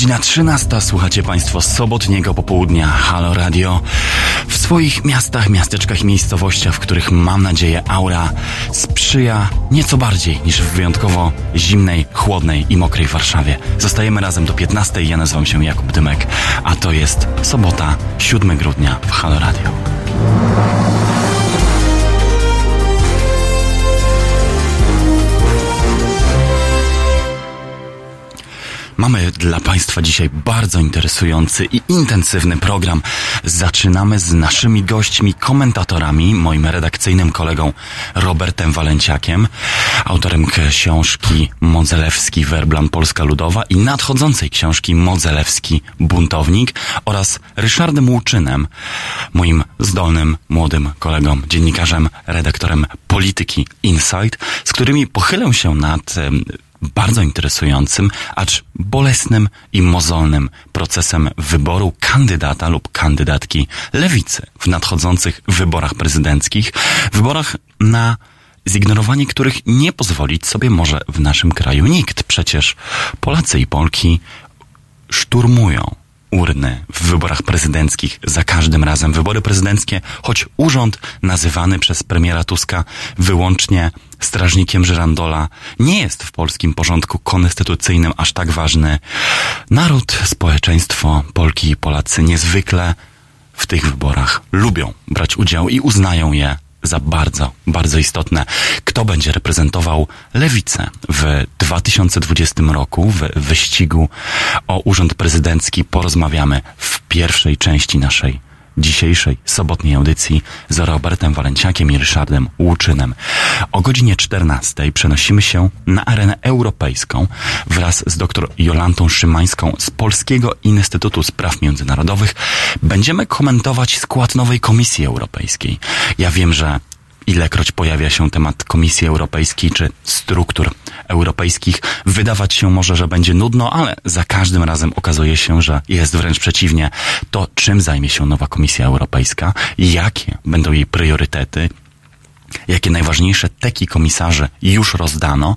Godzina 0.00 0.18
13. 0.18 0.80
Słuchacie 0.80 1.22
Państwo 1.22 1.60
sobotniego 1.60 2.34
popołudnia 2.34 2.86
Halo 2.86 3.34
Radio. 3.34 3.80
W 4.48 4.56
swoich 4.56 5.04
miastach, 5.04 5.48
miasteczkach 5.48 6.00
i 6.00 6.06
miejscowościach, 6.06 6.74
w 6.74 6.78
których 6.78 7.10
mam 7.10 7.42
nadzieję 7.42 7.82
aura 7.88 8.32
sprzyja 8.72 9.50
nieco 9.70 9.96
bardziej 9.96 10.40
niż 10.46 10.62
w 10.62 10.72
wyjątkowo 10.72 11.32
zimnej, 11.56 12.06
chłodnej 12.12 12.66
i 12.68 12.76
mokrej 12.76 13.06
Warszawie. 13.06 13.58
Zostajemy 13.78 14.20
razem 14.20 14.44
do 14.44 14.52
15. 14.52 15.02
Ja 15.02 15.16
nazywam 15.16 15.46
się 15.46 15.64
Jakub 15.64 15.92
Dymek, 15.92 16.26
a 16.64 16.76
to 16.76 16.92
jest 16.92 17.26
sobota, 17.42 17.96
7 18.18 18.56
grudnia 18.56 18.96
w 19.06 19.10
Halo 19.10 19.38
Radio. 19.38 19.89
Mamy 29.10 29.30
dla 29.30 29.60
Państwa 29.60 30.02
dzisiaj 30.02 30.30
bardzo 30.30 30.80
interesujący 30.80 31.64
i 31.64 31.80
intensywny 31.88 32.56
program. 32.56 33.02
Zaczynamy 33.44 34.18
z 34.18 34.32
naszymi 34.32 34.82
gośćmi, 34.82 35.34
komentatorami, 35.34 36.34
moim 36.34 36.66
redakcyjnym 36.66 37.32
kolegą 37.32 37.72
Robertem 38.14 38.72
Walenciakiem, 38.72 39.48
autorem 40.04 40.46
książki 40.46 41.50
Modzelewski 41.60 42.44
Werblan 42.44 42.88
Polska 42.88 43.24
Ludowa 43.24 43.62
i 43.62 43.76
nadchodzącej 43.76 44.50
książki 44.50 44.94
Modzelewski 44.94 45.82
Buntownik 46.00 46.74
oraz 47.04 47.38
Ryszardem 47.56 48.10
Łuczynem, 48.10 48.68
moim 49.34 49.64
zdolnym, 49.78 50.36
młodym 50.48 50.90
kolegą, 50.98 51.40
dziennikarzem, 51.48 52.08
redaktorem 52.26 52.86
Polityki 53.06 53.66
Insight, 53.82 54.38
z 54.64 54.72
którymi 54.72 55.06
pochylę 55.06 55.54
się 55.54 55.74
nad 55.74 56.14
bardzo 56.82 57.22
interesującym, 57.22 58.10
acz 58.36 58.64
bolesnym 58.74 59.48
i 59.72 59.82
mozolnym 59.82 60.50
procesem 60.72 61.30
wyboru 61.38 61.92
kandydata 62.00 62.68
lub 62.68 62.92
kandydatki 62.92 63.68
lewicy 63.92 64.46
w 64.58 64.66
nadchodzących 64.66 65.40
wyborach 65.48 65.94
prezydenckich, 65.94 66.72
wyborach 67.12 67.56
na 67.80 68.16
zignorowanie 68.68 69.26
których 69.26 69.66
nie 69.66 69.92
pozwolić 69.92 70.46
sobie 70.46 70.70
może 70.70 71.00
w 71.08 71.20
naszym 71.20 71.52
kraju 71.52 71.86
nikt. 71.86 72.22
Przecież 72.22 72.76
Polacy 73.20 73.58
i 73.58 73.66
Polki 73.66 74.20
szturmują 75.10 75.99
urny 76.30 76.84
w 76.92 77.02
wyborach 77.02 77.42
prezydenckich 77.42 78.20
za 78.24 78.44
każdym 78.44 78.84
razem. 78.84 79.12
Wybory 79.12 79.40
prezydenckie, 79.40 80.00
choć 80.22 80.46
urząd 80.56 80.98
nazywany 81.22 81.78
przez 81.78 82.02
premiera 82.02 82.44
Tuska 82.44 82.84
wyłącznie 83.18 83.90
strażnikiem 84.20 84.84
Żyrandola, 84.84 85.48
nie 85.78 86.00
jest 86.00 86.24
w 86.24 86.32
polskim 86.32 86.74
porządku 86.74 87.18
konstytucyjnym 87.18 88.12
aż 88.16 88.32
tak 88.32 88.50
ważny. 88.50 88.98
Naród, 89.70 90.12
społeczeństwo, 90.24 91.22
Polki 91.34 91.70
i 91.70 91.76
Polacy 91.76 92.22
niezwykle 92.22 92.94
w 93.52 93.66
tych 93.66 93.86
wyborach 93.86 94.42
lubią 94.52 94.92
brać 95.08 95.36
udział 95.36 95.68
i 95.68 95.80
uznają 95.80 96.32
je 96.32 96.56
za 96.82 97.00
bardzo, 97.00 97.52
bardzo 97.66 97.98
istotne. 97.98 98.46
Kto 98.84 99.04
będzie 99.04 99.32
reprezentował 99.32 100.08
lewicę 100.34 100.90
w 101.08 101.44
2020 101.58 102.62
roku 102.62 103.10
w 103.10 103.20
wyścigu 103.36 104.08
o 104.68 104.80
urząd 104.84 105.14
prezydencki 105.14 105.84
porozmawiamy 105.84 106.60
w 106.76 107.00
pierwszej 107.00 107.56
części 107.56 107.98
naszej 107.98 108.49
dzisiejszej 108.80 109.36
sobotniej 109.44 109.94
audycji 109.94 110.42
z 110.68 110.78
Robertem 110.78 111.34
Walenciakiem 111.34 111.90
i 111.90 111.98
Ryszardem 111.98 112.48
Łuczynem. 112.58 113.14
O 113.72 113.80
godzinie 113.80 114.16
14 114.16 114.92
przenosimy 114.92 115.42
się 115.42 115.70
na 115.86 116.04
arenę 116.04 116.38
europejską 116.42 117.26
wraz 117.66 118.04
z 118.06 118.16
dr 118.16 118.48
Jolantą 118.58 119.08
Szymańską 119.08 119.76
z 119.78 119.90
Polskiego 119.90 120.54
Instytutu 120.64 121.22
Spraw 121.22 121.62
Międzynarodowych. 121.62 122.34
Będziemy 122.82 123.26
komentować 123.26 123.98
skład 123.98 124.34
nowej 124.34 124.60
Komisji 124.60 125.06
Europejskiej. 125.06 125.78
Ja 126.18 126.30
wiem, 126.30 126.52
że 126.52 126.80
ilekroć 127.30 127.72
pojawia 127.72 128.10
się 128.10 128.30
temat 128.30 128.64
Komisji 128.64 129.06
Europejskiej 129.08 129.70
czy 129.70 129.88
struktur 130.04 130.70
europejskich, 131.08 131.76
wydawać 132.06 132.54
się 132.54 132.70
może, 132.70 132.96
że 132.96 133.08
będzie 133.08 133.34
nudno, 133.34 133.72
ale 133.72 133.96
za 134.04 134.24
każdym 134.24 134.62
razem 134.62 134.92
okazuje 134.96 135.36
się, 135.36 135.62
że 135.62 135.82
jest 135.88 136.16
wręcz 136.16 136.38
przeciwnie. 136.38 136.90
To 137.30 137.48
czym 137.54 137.80
zajmie 137.80 138.08
się 138.08 138.26
nowa 138.26 138.46
Komisja 138.46 138.86
Europejska, 138.86 139.54
jakie 139.78 140.38
będą 140.44 140.72
jej 140.72 140.86
priorytety, 140.86 141.68
jakie 142.68 142.90
najważniejsze 142.90 143.48
teki 143.48 143.86
komisarzy 143.86 144.48
już 144.62 144.94
rozdano? 144.94 145.56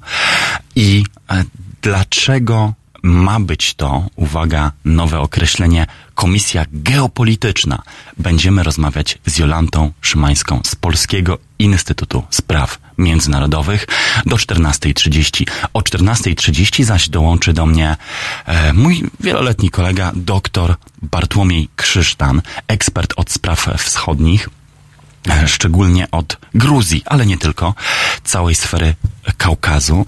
I 0.76 1.04
e, 1.32 1.44
dlaczego 1.82 2.74
ma 3.04 3.40
być 3.40 3.74
to, 3.74 4.06
uwaga, 4.16 4.72
nowe 4.86 5.20
określenie, 5.20 5.88
Komisja 6.16 6.66
Geopolityczna. 6.74 7.82
Będziemy 8.18 8.64
rozmawiać 8.64 9.18
z 9.26 9.38
Jolantą 9.38 9.92
Szymańską 10.02 10.62
z 10.66 10.76
Polskiego 10.76 11.38
Instytutu 11.60 12.24
Spraw 12.30 12.80
Międzynarodowych 12.98 13.88
do 14.26 14.36
14.30. 14.36 15.46
O 15.74 15.80
14.30 15.80 16.84
zaś 16.84 17.10
dołączy 17.10 17.54
do 17.54 17.66
mnie 17.66 17.96
e, 18.46 18.74
mój 18.74 19.04
wieloletni 19.20 19.70
kolega, 19.70 20.12
dr 20.16 20.76
Bartłomiej 21.02 21.70
Krzysztan, 21.76 22.42
ekspert 22.68 23.14
od 23.16 23.32
spraw 23.32 23.68
wschodnich, 23.78 24.50
szczególnie 25.46 26.12
od 26.12 26.38
Gruzji, 26.54 27.02
ale 27.06 27.26
nie 27.26 27.38
tylko, 27.38 27.74
całej 28.24 28.56
sfery 28.56 28.96
Kaukazu. 29.38 30.06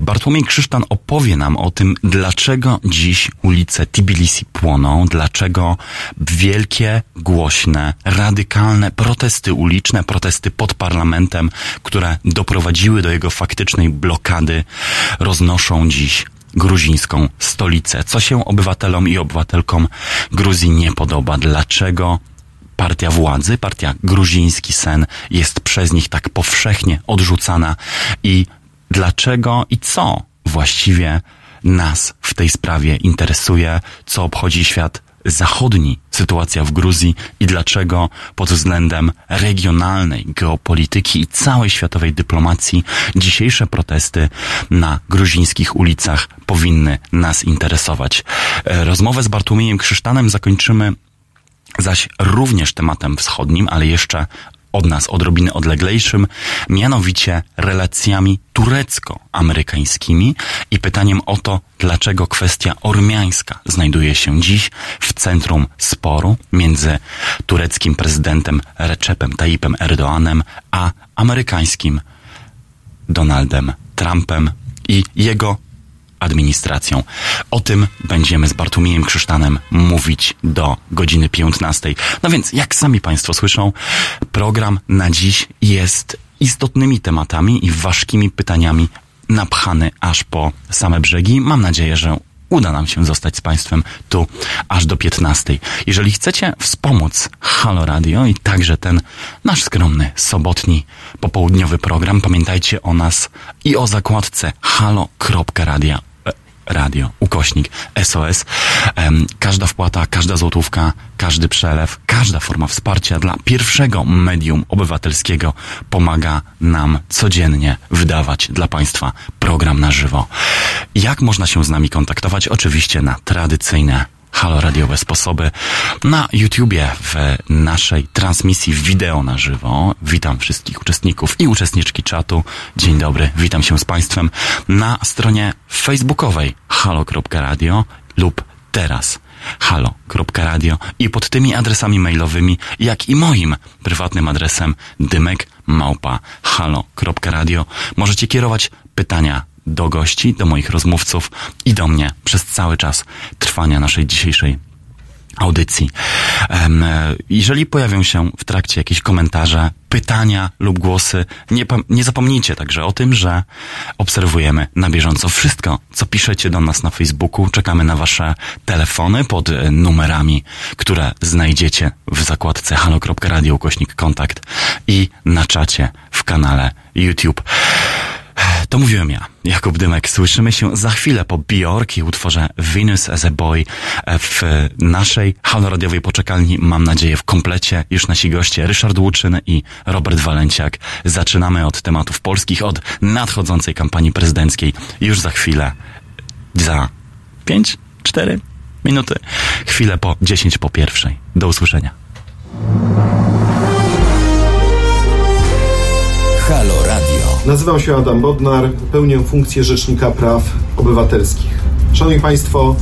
Bartłomiej 0.00 0.44
Krzysztan 0.44 0.84
opowie 0.88 1.36
nam 1.36 1.56
o 1.56 1.70
tym, 1.70 1.94
dlaczego 2.04 2.80
dziś 2.84 3.30
ulice 3.42 3.86
Tbilisi 3.86 4.44
płoną, 4.44 5.06
dlaczego 5.10 5.76
wielkie, 6.20 7.02
głośne, 7.16 7.94
radykalne 8.04 8.90
protesty 8.90 9.52
uliczne, 9.52 10.04
protesty 10.04 10.50
pod 10.50 10.74
parlamentem, 10.74 11.50
które 11.82 12.16
doprowadziły 12.24 13.02
do 13.02 13.10
jego 13.10 13.30
faktycznej 13.30 13.90
blokady, 13.90 14.64
roznoszą 15.18 15.88
dziś 15.88 16.24
gruzińską 16.54 17.28
stolicę. 17.38 18.04
Co 18.04 18.20
się 18.20 18.44
obywatelom 18.44 19.08
i 19.08 19.18
obywatelkom 19.18 19.88
Gruzji 20.32 20.70
nie 20.70 20.92
podoba? 20.92 21.38
Dlaczego 21.38 22.18
partia 22.76 23.10
władzy, 23.10 23.58
partia 23.58 23.94
gruziński 24.04 24.72
sen 24.72 25.06
jest 25.30 25.60
przez 25.60 25.92
nich 25.92 26.08
tak 26.08 26.28
powszechnie 26.28 27.00
odrzucana. 27.06 27.76
I 28.22 28.46
dlaczego 28.90 29.66
i 29.70 29.78
co 29.78 30.22
właściwie 30.46 31.20
nas 31.64 32.14
w 32.20 32.34
tej 32.34 32.48
sprawie 32.48 32.96
interesuje, 32.96 33.80
co 34.06 34.24
obchodzi 34.24 34.64
świat 34.64 35.02
zachodni? 35.24 35.98
Sytuacja 36.10 36.64
w 36.64 36.72
Gruzji 36.72 37.14
i 37.40 37.46
dlaczego 37.46 38.08
pod 38.34 38.50
względem 38.50 39.12
regionalnej 39.28 40.24
geopolityki 40.26 41.20
i 41.20 41.26
całej 41.26 41.70
światowej 41.70 42.12
dyplomacji 42.12 42.84
dzisiejsze 43.16 43.66
protesty 43.66 44.28
na 44.70 45.00
gruzińskich 45.08 45.76
ulicach 45.76 46.28
powinny 46.46 46.98
nas 47.12 47.44
interesować. 47.44 48.24
E, 48.64 48.84
rozmowę 48.84 49.22
z 49.22 49.28
Bartłomiejem 49.28 49.78
Krzysztanem 49.78 50.30
zakończymy 50.30 50.92
zaś 51.78 52.08
również 52.18 52.72
tematem 52.72 53.16
wschodnim, 53.16 53.68
ale 53.68 53.86
jeszcze 53.86 54.26
od 54.72 54.86
nas 54.86 55.08
odrobinę 55.08 55.52
odleglejszym, 55.52 56.26
mianowicie 56.68 57.42
relacjami 57.56 58.38
turecko-amerykańskimi 58.52 60.34
i 60.70 60.78
pytaniem 60.78 61.20
o 61.26 61.36
to, 61.36 61.60
dlaczego 61.78 62.26
kwestia 62.26 62.74
ormiańska 62.80 63.58
znajduje 63.66 64.14
się 64.14 64.40
dziś 64.40 64.70
w 65.00 65.12
centrum 65.12 65.66
sporu 65.78 66.36
między 66.52 66.98
tureckim 67.46 67.94
prezydentem 67.94 68.60
Recepem 68.78 69.32
Tayyipem 69.32 69.74
Erdoanem 69.80 70.42
a 70.70 70.90
amerykańskim 71.16 72.00
Donaldem 73.08 73.72
Trumpem 73.96 74.50
i 74.88 75.04
jego 75.16 75.56
administracją. 76.22 77.02
O 77.50 77.60
tym 77.60 77.86
będziemy 78.04 78.48
z 78.48 78.52
Bartłomiejem 78.52 79.04
Krzysztanem 79.04 79.58
mówić 79.70 80.34
do 80.44 80.76
godziny 80.90 81.28
15. 81.28 81.94
No 82.22 82.30
więc, 82.30 82.52
jak 82.52 82.74
sami 82.74 83.00
Państwo 83.00 83.34
słyszą, 83.34 83.72
program 84.32 84.80
na 84.88 85.10
dziś 85.10 85.48
jest 85.62 86.16
istotnymi 86.40 87.00
tematami 87.00 87.66
i 87.66 87.70
ważkimi 87.70 88.30
pytaniami 88.30 88.88
napchany 89.28 89.90
aż 90.00 90.24
po 90.24 90.52
same 90.70 91.00
brzegi. 91.00 91.40
Mam 91.40 91.60
nadzieję, 91.60 91.96
że 91.96 92.16
uda 92.52 92.72
nam 92.72 92.86
się 92.86 93.04
zostać 93.04 93.36
z 93.36 93.40
Państwem 93.40 93.84
tu 94.08 94.26
aż 94.68 94.86
do 94.86 94.96
15. 94.96 95.58
Jeżeli 95.86 96.10
chcecie 96.10 96.52
wspomóc 96.58 97.28
Halo 97.40 97.86
Radio 97.86 98.26
i 98.26 98.34
także 98.34 98.76
ten 98.76 99.00
nasz 99.44 99.62
skromny, 99.62 100.10
sobotni, 100.16 100.86
popołudniowy 101.20 101.78
program, 101.78 102.20
pamiętajcie 102.20 102.82
o 102.82 102.94
nas 102.94 103.28
i 103.64 103.76
o 103.76 103.86
zakładce 103.86 104.52
halo.radia 104.60 106.11
Radio, 106.66 107.10
ukośnik 107.20 107.70
SOS. 108.02 108.44
Każda 109.38 109.66
wpłata, 109.66 110.06
każda 110.06 110.36
złotówka, 110.36 110.92
każdy 111.16 111.48
przelew, 111.48 112.00
każda 112.06 112.40
forma 112.40 112.66
wsparcia 112.66 113.18
dla 113.18 113.34
pierwszego 113.44 114.04
medium 114.04 114.64
obywatelskiego 114.68 115.54
pomaga 115.90 116.42
nam 116.60 116.98
codziennie 117.08 117.76
wydawać 117.90 118.48
dla 118.52 118.68
Państwa 118.68 119.12
program 119.38 119.80
na 119.80 119.90
żywo. 119.90 120.26
Jak 120.94 121.20
można 121.20 121.46
się 121.46 121.64
z 121.64 121.70
nami 121.70 121.88
kontaktować? 121.88 122.48
Oczywiście 122.48 123.02
na 123.02 123.16
tradycyjne 123.24 124.04
halo 124.32 124.60
radiowe 124.60 124.98
sposoby 124.98 125.50
na 126.04 126.28
YouTubie 126.32 126.88
w 127.02 127.14
naszej 127.48 128.08
transmisji 128.12 128.74
wideo 128.74 129.22
na 129.22 129.38
żywo. 129.38 129.94
Witam 130.02 130.38
wszystkich 130.38 130.80
uczestników 130.80 131.36
i 131.38 131.48
uczestniczki 131.48 132.02
czatu. 132.02 132.44
Dzień 132.76 132.98
dobry, 132.98 133.30
witam 133.36 133.62
się 133.62 133.78
z 133.78 133.84
Państwem 133.84 134.30
na 134.68 134.98
stronie 135.04 135.52
facebookowej 135.70 136.54
halo.radio 136.68 137.84
lub 138.16 138.44
teraz 138.72 139.18
halo.radio 139.60 140.78
i 140.98 141.10
pod 141.10 141.28
tymi 141.28 141.54
adresami 141.54 141.98
mailowymi, 141.98 142.58
jak 142.78 143.08
i 143.08 143.16
moim 143.16 143.56
prywatnym 143.82 144.28
adresem 144.28 144.74
dymek 145.00 145.46
małpa 145.66 146.20
halo.radio 146.42 147.66
możecie 147.96 148.26
kierować 148.26 148.70
pytania 148.94 149.51
do 149.66 149.88
gości, 149.88 150.34
do 150.34 150.46
moich 150.46 150.70
rozmówców 150.70 151.30
i 151.64 151.74
do 151.74 151.88
mnie 151.88 152.10
przez 152.24 152.44
cały 152.44 152.76
czas 152.76 153.04
trwania 153.38 153.80
naszej 153.80 154.06
dzisiejszej 154.06 154.58
audycji. 155.36 155.90
E, 156.50 156.68
jeżeli 157.30 157.66
pojawią 157.66 158.02
się 158.02 158.30
w 158.38 158.44
trakcie 158.44 158.80
jakieś 158.80 159.00
komentarze, 159.00 159.70
pytania 159.88 160.50
lub 160.60 160.78
głosy, 160.78 161.24
nie, 161.50 161.66
nie 161.88 162.04
zapomnijcie 162.04 162.56
także 162.56 162.84
o 162.84 162.92
tym, 162.92 163.14
że 163.14 163.42
obserwujemy 163.98 164.66
na 164.76 164.90
bieżąco 164.90 165.28
wszystko, 165.28 165.78
co 165.92 166.06
piszecie 166.06 166.50
do 166.50 166.60
nas 166.60 166.82
na 166.82 166.90
Facebooku. 166.90 167.48
Czekamy 167.48 167.84
na 167.84 167.96
wasze 167.96 168.34
telefony 168.64 169.24
pod 169.24 169.48
e, 169.48 169.70
numerami, 169.70 170.44
które 170.76 171.12
znajdziecie 171.20 171.90
w 172.12 172.22
zakładce 172.22 172.76
halo.radio 172.76 173.58
kontakt 173.96 174.40
i 174.86 175.08
na 175.24 175.46
czacie 175.46 175.88
w 176.10 176.24
kanale 176.24 176.70
YouTube. 176.94 177.42
To 178.72 178.78
mówiłem 178.78 179.10
ja, 179.10 179.26
Jakub 179.44 179.78
Dymek. 179.78 180.08
Słyszymy 180.08 180.52
się 180.52 180.76
za 180.76 180.90
chwilę 180.90 181.24
po 181.24 181.38
Bjork 181.38 181.96
i 181.96 182.02
utworze 182.02 182.48
Venus 182.56 183.08
as 183.08 183.24
a 183.24 183.30
Boy 183.30 183.64
w 184.18 184.42
naszej 184.78 185.34
haloradiowej 185.42 186.00
poczekalni. 186.00 186.58
Mam 186.58 186.84
nadzieję 186.84 187.16
w 187.16 187.22
komplecie 187.22 187.84
już 187.90 188.08
nasi 188.08 188.30
goście 188.30 188.66
Ryszard 188.66 188.98
Łuczyn 188.98 189.40
i 189.46 189.62
Robert 189.86 190.20
Walenciak. 190.20 190.78
Zaczynamy 191.04 191.66
od 191.66 191.82
tematów 191.82 192.20
polskich, 192.20 192.62
od 192.62 192.80
nadchodzącej 193.02 193.74
kampanii 193.74 194.12
prezydenckiej. 194.12 194.74
Już 195.00 195.20
za 195.20 195.30
chwilę, 195.30 195.72
za 196.54 196.88
pięć, 197.44 197.78
cztery 198.02 198.40
minuty, 198.84 199.14
chwilę 199.66 199.98
po 199.98 200.16
dziesięć 200.22 200.58
po 200.58 200.70
pierwszej. 200.70 201.18
Do 201.36 201.48
usłyszenia. 201.48 201.90
Nazywam 207.46 207.80
się 207.80 207.96
Adam 207.96 208.20
Bodnar, 208.20 208.70
pełnię 208.92 209.20
funkcję 209.20 209.64
Rzecznika 209.64 210.10
Praw 210.10 210.42
Obywatelskich. 210.76 211.50
Szanowni 211.92 212.20
Państwo, 212.20 212.76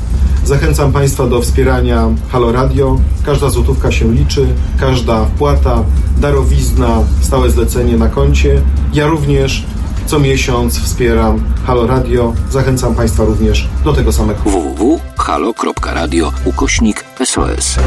zachęcam 0.44 0.92
Państwa 0.92 1.26
do 1.26 1.40
wspierania 1.40 2.08
Halo 2.28 2.52
Radio. 2.52 2.98
Każda 3.26 3.50
złotówka 3.50 3.92
się 3.92 4.12
liczy, 4.12 4.46
każda 4.80 5.24
wpłata, 5.24 5.84
darowizna, 6.18 6.98
stałe 7.20 7.50
zlecenie 7.50 7.96
na 7.96 8.08
koncie. 8.08 8.62
Ja 8.92 9.06
również 9.06 9.64
co 10.06 10.18
miesiąc 10.18 10.78
wspieram 10.78 11.44
Halo 11.66 11.86
Radio. 11.86 12.32
Zachęcam 12.50 12.94
Państwa 12.94 13.24
również 13.24 13.68
do 13.84 13.92
tego 13.92 14.12
samego. 14.12 14.40
www.halo.radio 14.40 16.32
ukośnik 16.44 17.04
SOS. 17.24 17.78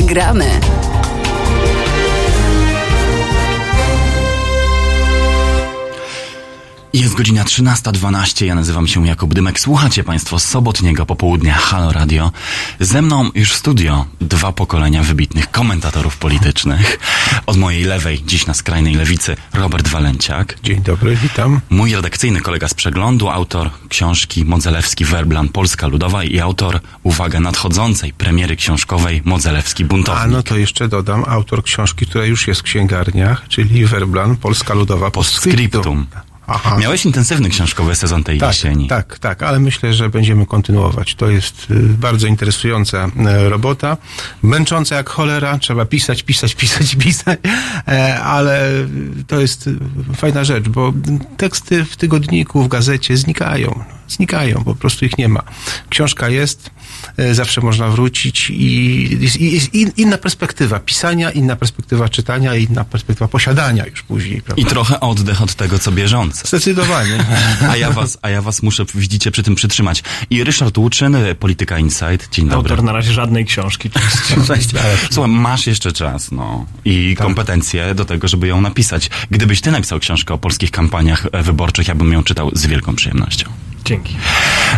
Gramy. 0.00 0.47
13.12, 7.58 8.44
ja 8.44 8.54
nazywam 8.54 8.86
się 8.86 9.06
Jakub 9.06 9.34
Dymek. 9.34 9.60
Słuchacie 9.60 10.04
Państwo 10.04 10.38
sobotniego 10.38 11.06
popołudnia 11.06 11.54
Halo 11.54 11.92
Radio. 11.92 12.32
Ze 12.80 13.02
mną 13.02 13.30
już 13.34 13.52
w 13.52 13.56
studio 13.56 14.06
dwa 14.20 14.52
pokolenia 14.52 15.02
wybitnych 15.02 15.50
komentatorów 15.50 16.16
politycznych. 16.16 16.98
Od 17.46 17.56
mojej 17.56 17.84
lewej, 17.84 18.22
dziś 18.26 18.46
na 18.46 18.54
skrajnej 18.54 18.94
lewicy, 18.94 19.36
Robert 19.54 19.88
Walenciak. 19.88 20.58
Dzień 20.62 20.82
dobry, 20.82 21.16
witam. 21.16 21.60
Mój 21.70 21.94
redakcyjny 21.94 22.40
kolega 22.40 22.68
z 22.68 22.74
przeglądu, 22.74 23.28
autor 23.28 23.70
książki 23.88 24.44
Modzelewski 24.44 25.04
Werblan 25.04 25.48
Polska 25.48 25.86
Ludowa 25.86 26.24
i 26.24 26.40
autor, 26.40 26.80
uwaga, 27.02 27.40
nadchodzącej 27.40 28.12
premiery 28.12 28.56
książkowej 28.56 29.22
Modzelewski 29.24 29.84
Buntownik. 29.84 30.24
A 30.24 30.26
no 30.26 30.42
to 30.42 30.56
jeszcze 30.56 30.88
dodam, 30.88 31.24
autor 31.26 31.62
książki, 31.62 32.06
która 32.06 32.24
już 32.24 32.48
jest 32.48 32.60
w 32.60 32.64
księgarniach, 32.64 33.48
czyli 33.48 33.86
Werblan, 33.86 34.36
Polska 34.36 34.74
Ludowa 34.74 35.10
Postscriptum. 35.10 36.06
Aha. 36.50 36.76
Miałeś 36.78 37.04
intensywny 37.06 37.48
książkowy 37.48 37.94
sezon 37.94 38.24
tej 38.24 38.38
Tak, 38.38 38.48
jesieni. 38.48 38.88
tak, 38.88 39.18
tak, 39.18 39.42
ale 39.42 39.60
myślę, 39.60 39.94
że 39.94 40.08
będziemy 40.08 40.46
kontynuować. 40.46 41.14
To 41.14 41.28
jest 41.30 41.66
y, 41.70 41.74
bardzo 41.78 42.26
interesująca 42.26 43.06
y, 43.06 43.48
robota, 43.48 43.96
męcząca 44.42 44.96
jak 44.96 45.10
cholera, 45.10 45.58
trzeba 45.58 45.84
pisać, 45.84 46.22
pisać, 46.22 46.54
pisać, 46.60 46.96
pisać, 46.96 47.38
e, 47.88 48.20
ale 48.20 48.70
to 49.26 49.40
jest 49.40 49.70
fajna 50.16 50.44
rzecz, 50.44 50.68
bo 50.68 50.92
teksty 51.36 51.84
w 51.84 51.96
tygodniku, 51.96 52.62
w 52.62 52.68
gazecie 52.68 53.16
znikają, 53.16 53.84
znikają, 54.08 54.64
po 54.64 54.74
prostu 54.74 55.04
ich 55.04 55.18
nie 55.18 55.28
ma. 55.28 55.42
Książka 55.88 56.28
jest, 56.28 56.70
e, 57.16 57.34
zawsze 57.34 57.60
można 57.60 57.88
wrócić 57.88 58.50
i 58.50 59.18
jest, 59.40 59.74
inna 59.74 60.18
perspektywa 60.18 60.80
pisania, 60.80 61.30
inna 61.30 61.56
perspektywa 61.56 62.08
czytania, 62.08 62.54
inna 62.54 62.84
perspektywa 62.84 63.28
posiadania 63.28 63.86
już 63.86 64.02
później, 64.02 64.42
prawda? 64.42 64.62
I 64.62 64.66
trochę 64.66 65.00
oddech 65.00 65.42
od 65.42 65.54
tego, 65.54 65.78
co 65.78 65.92
bieżące. 65.92 66.48
Zdecydowanie. 66.48 67.24
A 67.70 67.76
ja 67.76 67.90
was, 67.90 68.18
a 68.22 68.30
ja 68.30 68.42
was 68.42 68.62
muszę, 68.62 68.84
widzicie, 68.94 69.30
przy 69.30 69.42
tym 69.42 69.54
przytrzymać. 69.54 70.02
I 70.30 70.44
Ryszard 70.44 70.78
Łuczyn, 70.78 71.16
Polityka 71.40 71.78
Insight. 71.78 72.28
Dzień 72.32 72.48
dobry. 72.48 72.70
Autor 72.70 72.84
na 72.84 72.92
razie 72.92 73.12
żadnej 73.12 73.44
książki. 73.44 73.90
Cześć. 74.46 74.68
Słuchaj, 75.10 75.30
masz 75.32 75.66
jeszcze 75.66 75.92
czas, 75.92 76.32
no. 76.32 76.66
I 76.84 77.14
Tak. 77.18 77.26
kompetencje 77.26 77.94
do 77.94 78.04
tego, 78.04 78.28
żeby 78.28 78.46
ją 78.48 78.60
napisać. 78.60 79.10
Gdybyś 79.30 79.60
ty 79.60 79.70
napisał 79.70 79.98
książkę 80.00 80.34
o 80.34 80.38
polskich 80.38 80.70
kampaniach 80.70 81.26
e, 81.32 81.42
wyborczych, 81.42 81.88
ja 81.88 81.94
bym 81.94 82.12
ją 82.12 82.24
czytał 82.24 82.50
z 82.54 82.66
wielką 82.66 82.96
przyjemnością. 82.96 83.48
Dzięki. 83.88 84.16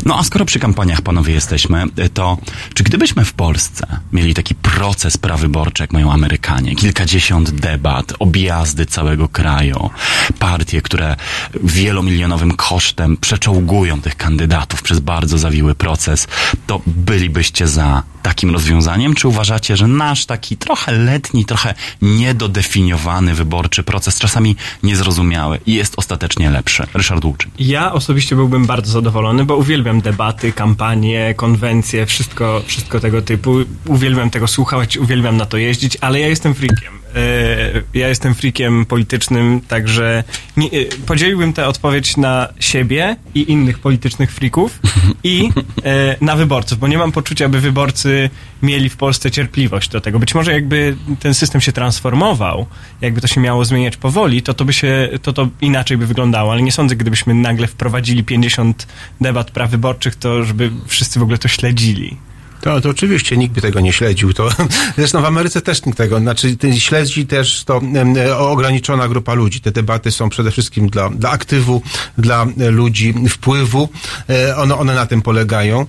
No 0.05 0.19
a 0.19 0.25
skoro 0.25 0.45
przy 0.45 0.59
kampaniach, 0.59 1.03
panowie, 1.03 1.35
jesteśmy, 1.35 1.85
to 2.15 2.39
czy 2.75 2.85
gdybyśmy 2.85 3.25
w 3.25 3.33
Polsce 3.33 3.87
mieli 4.13 4.35
taki 4.35 4.55
proces 4.55 5.17
prawyborczy, 5.17 5.83
jak 5.83 5.93
mają 5.93 6.13
Amerykanie, 6.13 6.75
kilkadziesiąt 6.77 7.51
debat, 7.51 8.13
objazdy 8.19 8.87
całego 8.87 9.29
kraju, 9.29 9.91
partie, 10.39 10.83
które 10.83 11.17
wielomilionowym 11.65 12.53
kosztem 12.57 13.17
przeczołgują 13.17 14.01
tych 14.01 14.17
kandydatów 14.17 14.83
przez 14.83 15.01
bardzo 15.01 15.39
zawiły 15.39 15.75
proces, 15.75 16.29
to 16.67 16.81
bylibyście 16.87 17.69
za 17.69 18.03
takim 18.23 18.51
rozwiązaniem? 18.51 19.15
Czy 19.15 19.29
uważacie, 19.29 19.77
że 19.77 19.87
nasz 19.87 20.27
taki 20.27 20.57
trochę 20.57 20.93
letni, 20.93 21.45
trochę 21.45 21.75
niedodefiniowany 22.03 23.35
wyborczy 23.35 23.83
proces, 23.83 24.19
czasami 24.19 24.57
niezrozumiały 24.83 25.61
i 25.67 25.75
jest 25.75 25.95
ostatecznie 25.97 26.51
lepszy? 26.51 26.87
Ryszard 26.95 27.25
Łuczyn. 27.25 27.51
Ja 27.59 27.93
osobiście 27.93 28.37
byłbym 28.37 28.67
bardzo 28.67 29.00
zadowolony, 29.01 29.45
bo 29.45 29.57
uwielbiam 29.57 30.01
debaty, 30.01 30.53
kampanie, 30.53 31.35
konwencje, 31.37 32.07
wszystko, 32.07 32.63
wszystko 32.67 33.01
tego 33.01 33.23
typu. 33.23 33.57
Uwielbiam 33.87 34.31
tego 34.31 34.47
słuchać, 34.47 34.97
uwielbiam 34.97 35.37
na 35.37 35.47
to 35.47 35.57
jeździć, 35.57 35.99
ale 36.01 36.21
ja 36.21 36.29
jestem 36.29 36.55
freakiem. 36.55 37.00
E, 37.17 37.83
Ja 37.95 38.09
jestem 38.09 38.35
freakiem 38.35 38.87
politycznym, 38.87 39.61
także 39.69 40.25
nie, 40.57 40.67
e, 40.67 40.85
podzieliłbym 41.07 41.53
tę 41.53 41.67
odpowiedź 41.67 42.17
na 42.17 42.49
siebie 42.61 43.17
i 43.35 43.53
innych 43.53 43.79
politycznych 43.79 44.33
freaków 44.33 44.81
i 45.25 45.51
e, 45.85 46.17
na 46.21 46.37
wyborców, 46.37 46.79
bo 46.79 46.89
nie 46.89 46.99
mam 46.99 47.13
poczucia, 47.13 47.49
by 47.49 47.61
wyborcy 47.61 48.31
mieli 48.63 48.89
w 48.89 48.97
Polsce 48.97 49.31
cierpliwość 49.31 49.89
do 49.89 50.01
tego. 50.01 50.19
Być 50.19 50.35
może 50.35 50.53
jakby 50.53 50.97
ten 51.21 51.35
system 51.35 51.61
się 51.61 51.73
transformował, 51.73 52.67
jakby 53.01 53.21
to 53.21 53.27
się 53.27 53.41
miało 53.41 53.65
zmieniać 53.65 53.97
powoli, 53.97 54.43
to 54.43 54.55
to 54.55 54.65
by 54.65 54.73
się, 54.73 55.09
to 55.23 55.33
to 55.33 55.49
inaczej 55.61 55.97
by 55.97 56.07
wyglądało, 56.07 56.53
ale 56.53 56.63
nie 56.63 56.73
sądzę, 56.73 56.97
gdybyśmy 56.97 57.35
nagle 57.35 57.67
wprowadzili 57.67 58.25
50 58.25 58.87
debat 59.21 59.51
praw 59.51 59.71
wyborczych, 59.71 60.17
to 60.17 60.45
żeby 60.45 60.71
wszyscy 60.87 61.21
w 61.21 61.23
ogóle 61.23 61.39
to 61.39 61.49
śledzili. 61.49 62.17
To, 62.61 62.81
to 62.81 62.89
oczywiście 62.89 63.37
nikt 63.37 63.55
by 63.55 63.61
tego 63.61 63.81
nie 63.81 63.93
śledził. 63.93 64.33
To, 64.33 64.49
zresztą 64.99 65.23
w 65.23 65.25
Ameryce 65.25 65.61
też 65.61 65.85
nikt 65.85 65.99
tego, 65.99 66.19
znaczy 66.19 66.57
śledzi 66.79 67.27
też 67.27 67.65
to 67.65 67.81
e, 68.17 68.39
ograniczona 68.39 69.09
grupa 69.09 69.35
ludzi. 69.35 69.61
Te 69.61 69.71
debaty 69.73 70.11
są 70.11 70.29
przede 70.29 70.51
wszystkim 70.51 70.89
dla, 70.89 71.11
dla 71.11 71.31
aktywu, 71.31 71.83
dla 72.19 72.47
e, 72.61 72.71
ludzi 72.71 73.15
wpływu. 73.29 73.89
E, 74.29 74.57
one, 74.57 74.75
one 74.75 74.95
na 74.95 75.07
tym 75.07 75.23
polegają. 75.23 75.87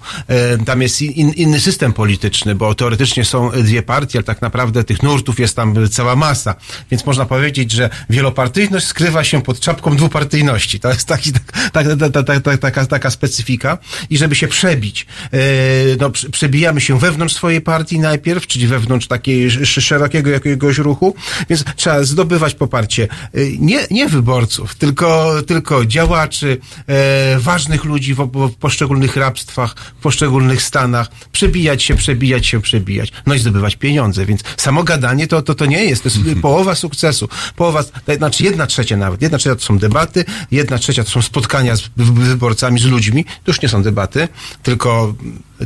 Tam 0.65 0.81
jest 0.81 1.01
in, 1.01 1.29
inny 1.29 1.59
system 1.59 1.93
polityczny, 1.93 2.55
bo 2.55 2.75
teoretycznie 2.75 3.25
są 3.25 3.51
dwie 3.51 3.81
partie, 3.83 4.19
ale 4.19 4.23
tak 4.23 4.41
naprawdę 4.41 4.83
tych 4.83 5.03
nurtów 5.03 5.39
jest 5.39 5.55
tam 5.55 5.89
cała 5.89 6.15
masa. 6.15 6.55
Więc 6.91 7.05
można 7.05 7.25
powiedzieć, 7.25 7.71
że 7.71 7.89
wielopartyjność 8.09 8.85
skrywa 8.85 9.23
się 9.23 9.41
pod 9.41 9.59
czapką 9.59 9.95
dwupartyjności. 9.95 10.79
To 10.79 10.89
jest 10.89 11.07
taki, 11.07 11.31
tak, 11.33 11.43
tak, 11.71 11.87
tak, 12.13 12.25
tak, 12.25 12.41
tak, 12.43 12.59
taka, 12.59 12.85
taka 12.85 13.09
specyfika. 13.09 13.77
I 14.09 14.17
żeby 14.17 14.35
się 14.35 14.47
przebić, 14.47 15.05
no, 15.99 16.09
prze- 16.09 16.29
przebijamy 16.61 16.81
się 16.81 16.99
wewnątrz 16.99 17.35
swojej 17.35 17.61
partii 17.61 17.99
najpierw, 17.99 18.47
czyli 18.47 18.67
wewnątrz 18.67 19.07
takiej 19.07 19.45
sz- 19.45 19.83
szerokiego 19.83 20.29
jakiegoś 20.29 20.77
ruchu, 20.77 21.15
więc 21.49 21.63
trzeba 21.75 22.03
zdobywać 22.03 22.55
poparcie 22.55 23.03
e, 23.03 23.39
nie, 23.59 23.79
nie 23.91 24.07
wyborców, 24.07 24.75
tylko, 24.75 25.33
tylko 25.47 25.85
działaczy, 25.85 26.57
e, 26.87 27.39
ważnych 27.39 27.83
ludzi 27.85 28.13
w, 28.13 28.29
w 28.33 28.55
poszczególnych 28.55 29.15
rabstwach, 29.15 29.75
w 29.99 30.01
poszczególnych 30.01 30.61
stanach, 30.61 31.07
przebijać 31.31 31.83
się, 31.83 31.95
przebijać 31.95 32.47
się, 32.47 32.61
przebijać, 32.61 33.11
no 33.25 33.33
i 33.33 33.39
zdobywać 33.39 33.75
pieniądze, 33.75 34.25
więc 34.25 34.41
samo 34.57 34.83
gadanie 34.83 35.27
to, 35.27 35.41
to, 35.41 35.55
to 35.55 35.65
nie 35.65 35.85
jest, 35.85 36.03
to 36.03 36.09
jest 36.09 36.39
połowa 36.41 36.75
sukcesu, 36.75 37.29
połowa, 37.55 37.83
to 37.83 38.15
znaczy 38.15 38.43
jedna 38.43 38.67
trzecia 38.67 38.97
nawet, 38.97 39.21
jedna 39.21 39.37
trzecia 39.37 39.55
to 39.55 39.61
są 39.61 39.77
debaty, 39.77 40.25
jedna 40.51 40.77
trzecia 40.77 41.03
to 41.03 41.09
są 41.09 41.21
spotkania 41.21 41.75
z 41.75 41.81
wy- 41.97 42.13
wyborcami, 42.25 42.79
z 42.79 42.85
ludźmi, 42.85 43.25
to 43.25 43.31
już 43.47 43.61
nie 43.61 43.69
są 43.69 43.83
debaty, 43.83 44.27
tylko 44.63 45.13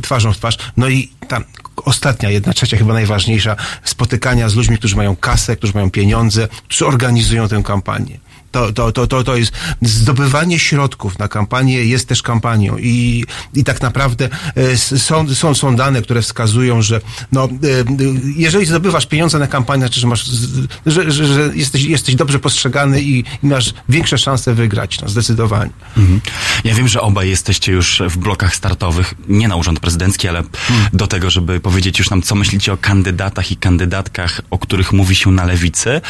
twarzą 0.02 0.32
w 0.32 0.36
twarz, 0.36 0.58
no 0.76 0.88
i 0.88 1.08
tam 1.28 1.44
ostatnia, 1.76 2.30
jedna 2.30 2.52
trzecia, 2.52 2.76
chyba 2.76 2.92
najważniejsza, 2.92 3.56
spotykania 3.84 4.48
z 4.48 4.54
ludźmi, 4.54 4.78
którzy 4.78 4.96
mają 4.96 5.16
kasę, 5.16 5.56
którzy 5.56 5.72
mają 5.74 5.90
pieniądze, 5.90 6.48
którzy 6.68 6.86
organizują 6.86 7.48
tę 7.48 7.62
kampanię. 7.62 8.18
To, 8.56 8.72
to, 8.72 8.92
to, 8.92 9.06
to, 9.06 9.24
to 9.24 9.36
jest 9.36 9.52
zdobywanie 9.82 10.58
środków 10.58 11.18
na 11.18 11.28
kampanię 11.28 11.84
jest 11.84 12.08
też 12.08 12.22
kampanią 12.22 12.78
i, 12.78 13.24
i 13.54 13.64
tak 13.64 13.80
naprawdę 13.80 14.28
e, 14.54 14.76
są, 14.76 15.34
są, 15.34 15.54
są 15.54 15.76
dane, 15.76 16.02
które 16.02 16.22
wskazują, 16.22 16.82
że 16.82 17.00
no, 17.32 17.44
e, 17.44 17.48
jeżeli 18.36 18.66
zdobywasz 18.66 19.06
pieniądze 19.06 19.38
na 19.38 19.46
kampanię, 19.46 19.80
znaczy, 19.80 20.00
że, 20.00 20.06
masz, 20.06 20.24
że, 20.86 21.10
że, 21.10 21.26
że 21.26 21.50
jesteś, 21.54 21.82
jesteś 21.82 22.14
dobrze 22.14 22.38
postrzegany 22.38 23.02
i, 23.02 23.18
i 23.42 23.46
masz 23.46 23.74
większe 23.88 24.18
szanse 24.18 24.54
wygrać, 24.54 25.00
no, 25.00 25.08
zdecydowanie. 25.08 25.70
Mhm. 25.96 26.20
Ja 26.64 26.74
wiem, 26.74 26.88
że 26.88 27.00
obaj 27.00 27.28
jesteście 27.28 27.72
już 27.72 28.02
w 28.10 28.18
blokach 28.18 28.56
startowych, 28.56 29.14
nie 29.28 29.48
na 29.48 29.56
urząd 29.56 29.80
prezydencki, 29.80 30.28
ale 30.28 30.42
do 30.92 31.06
tego, 31.06 31.30
żeby 31.30 31.60
powiedzieć 31.60 31.98
już 31.98 32.10
nam, 32.10 32.22
co 32.22 32.34
myślicie 32.34 32.72
o 32.72 32.76
kandydatach 32.76 33.50
i 33.50 33.56
kandydatkach, 33.56 34.40
o 34.50 34.58
których 34.58 34.92
mówi 34.92 35.14
się 35.14 35.30
na 35.30 35.44
lewicy, 35.44 36.00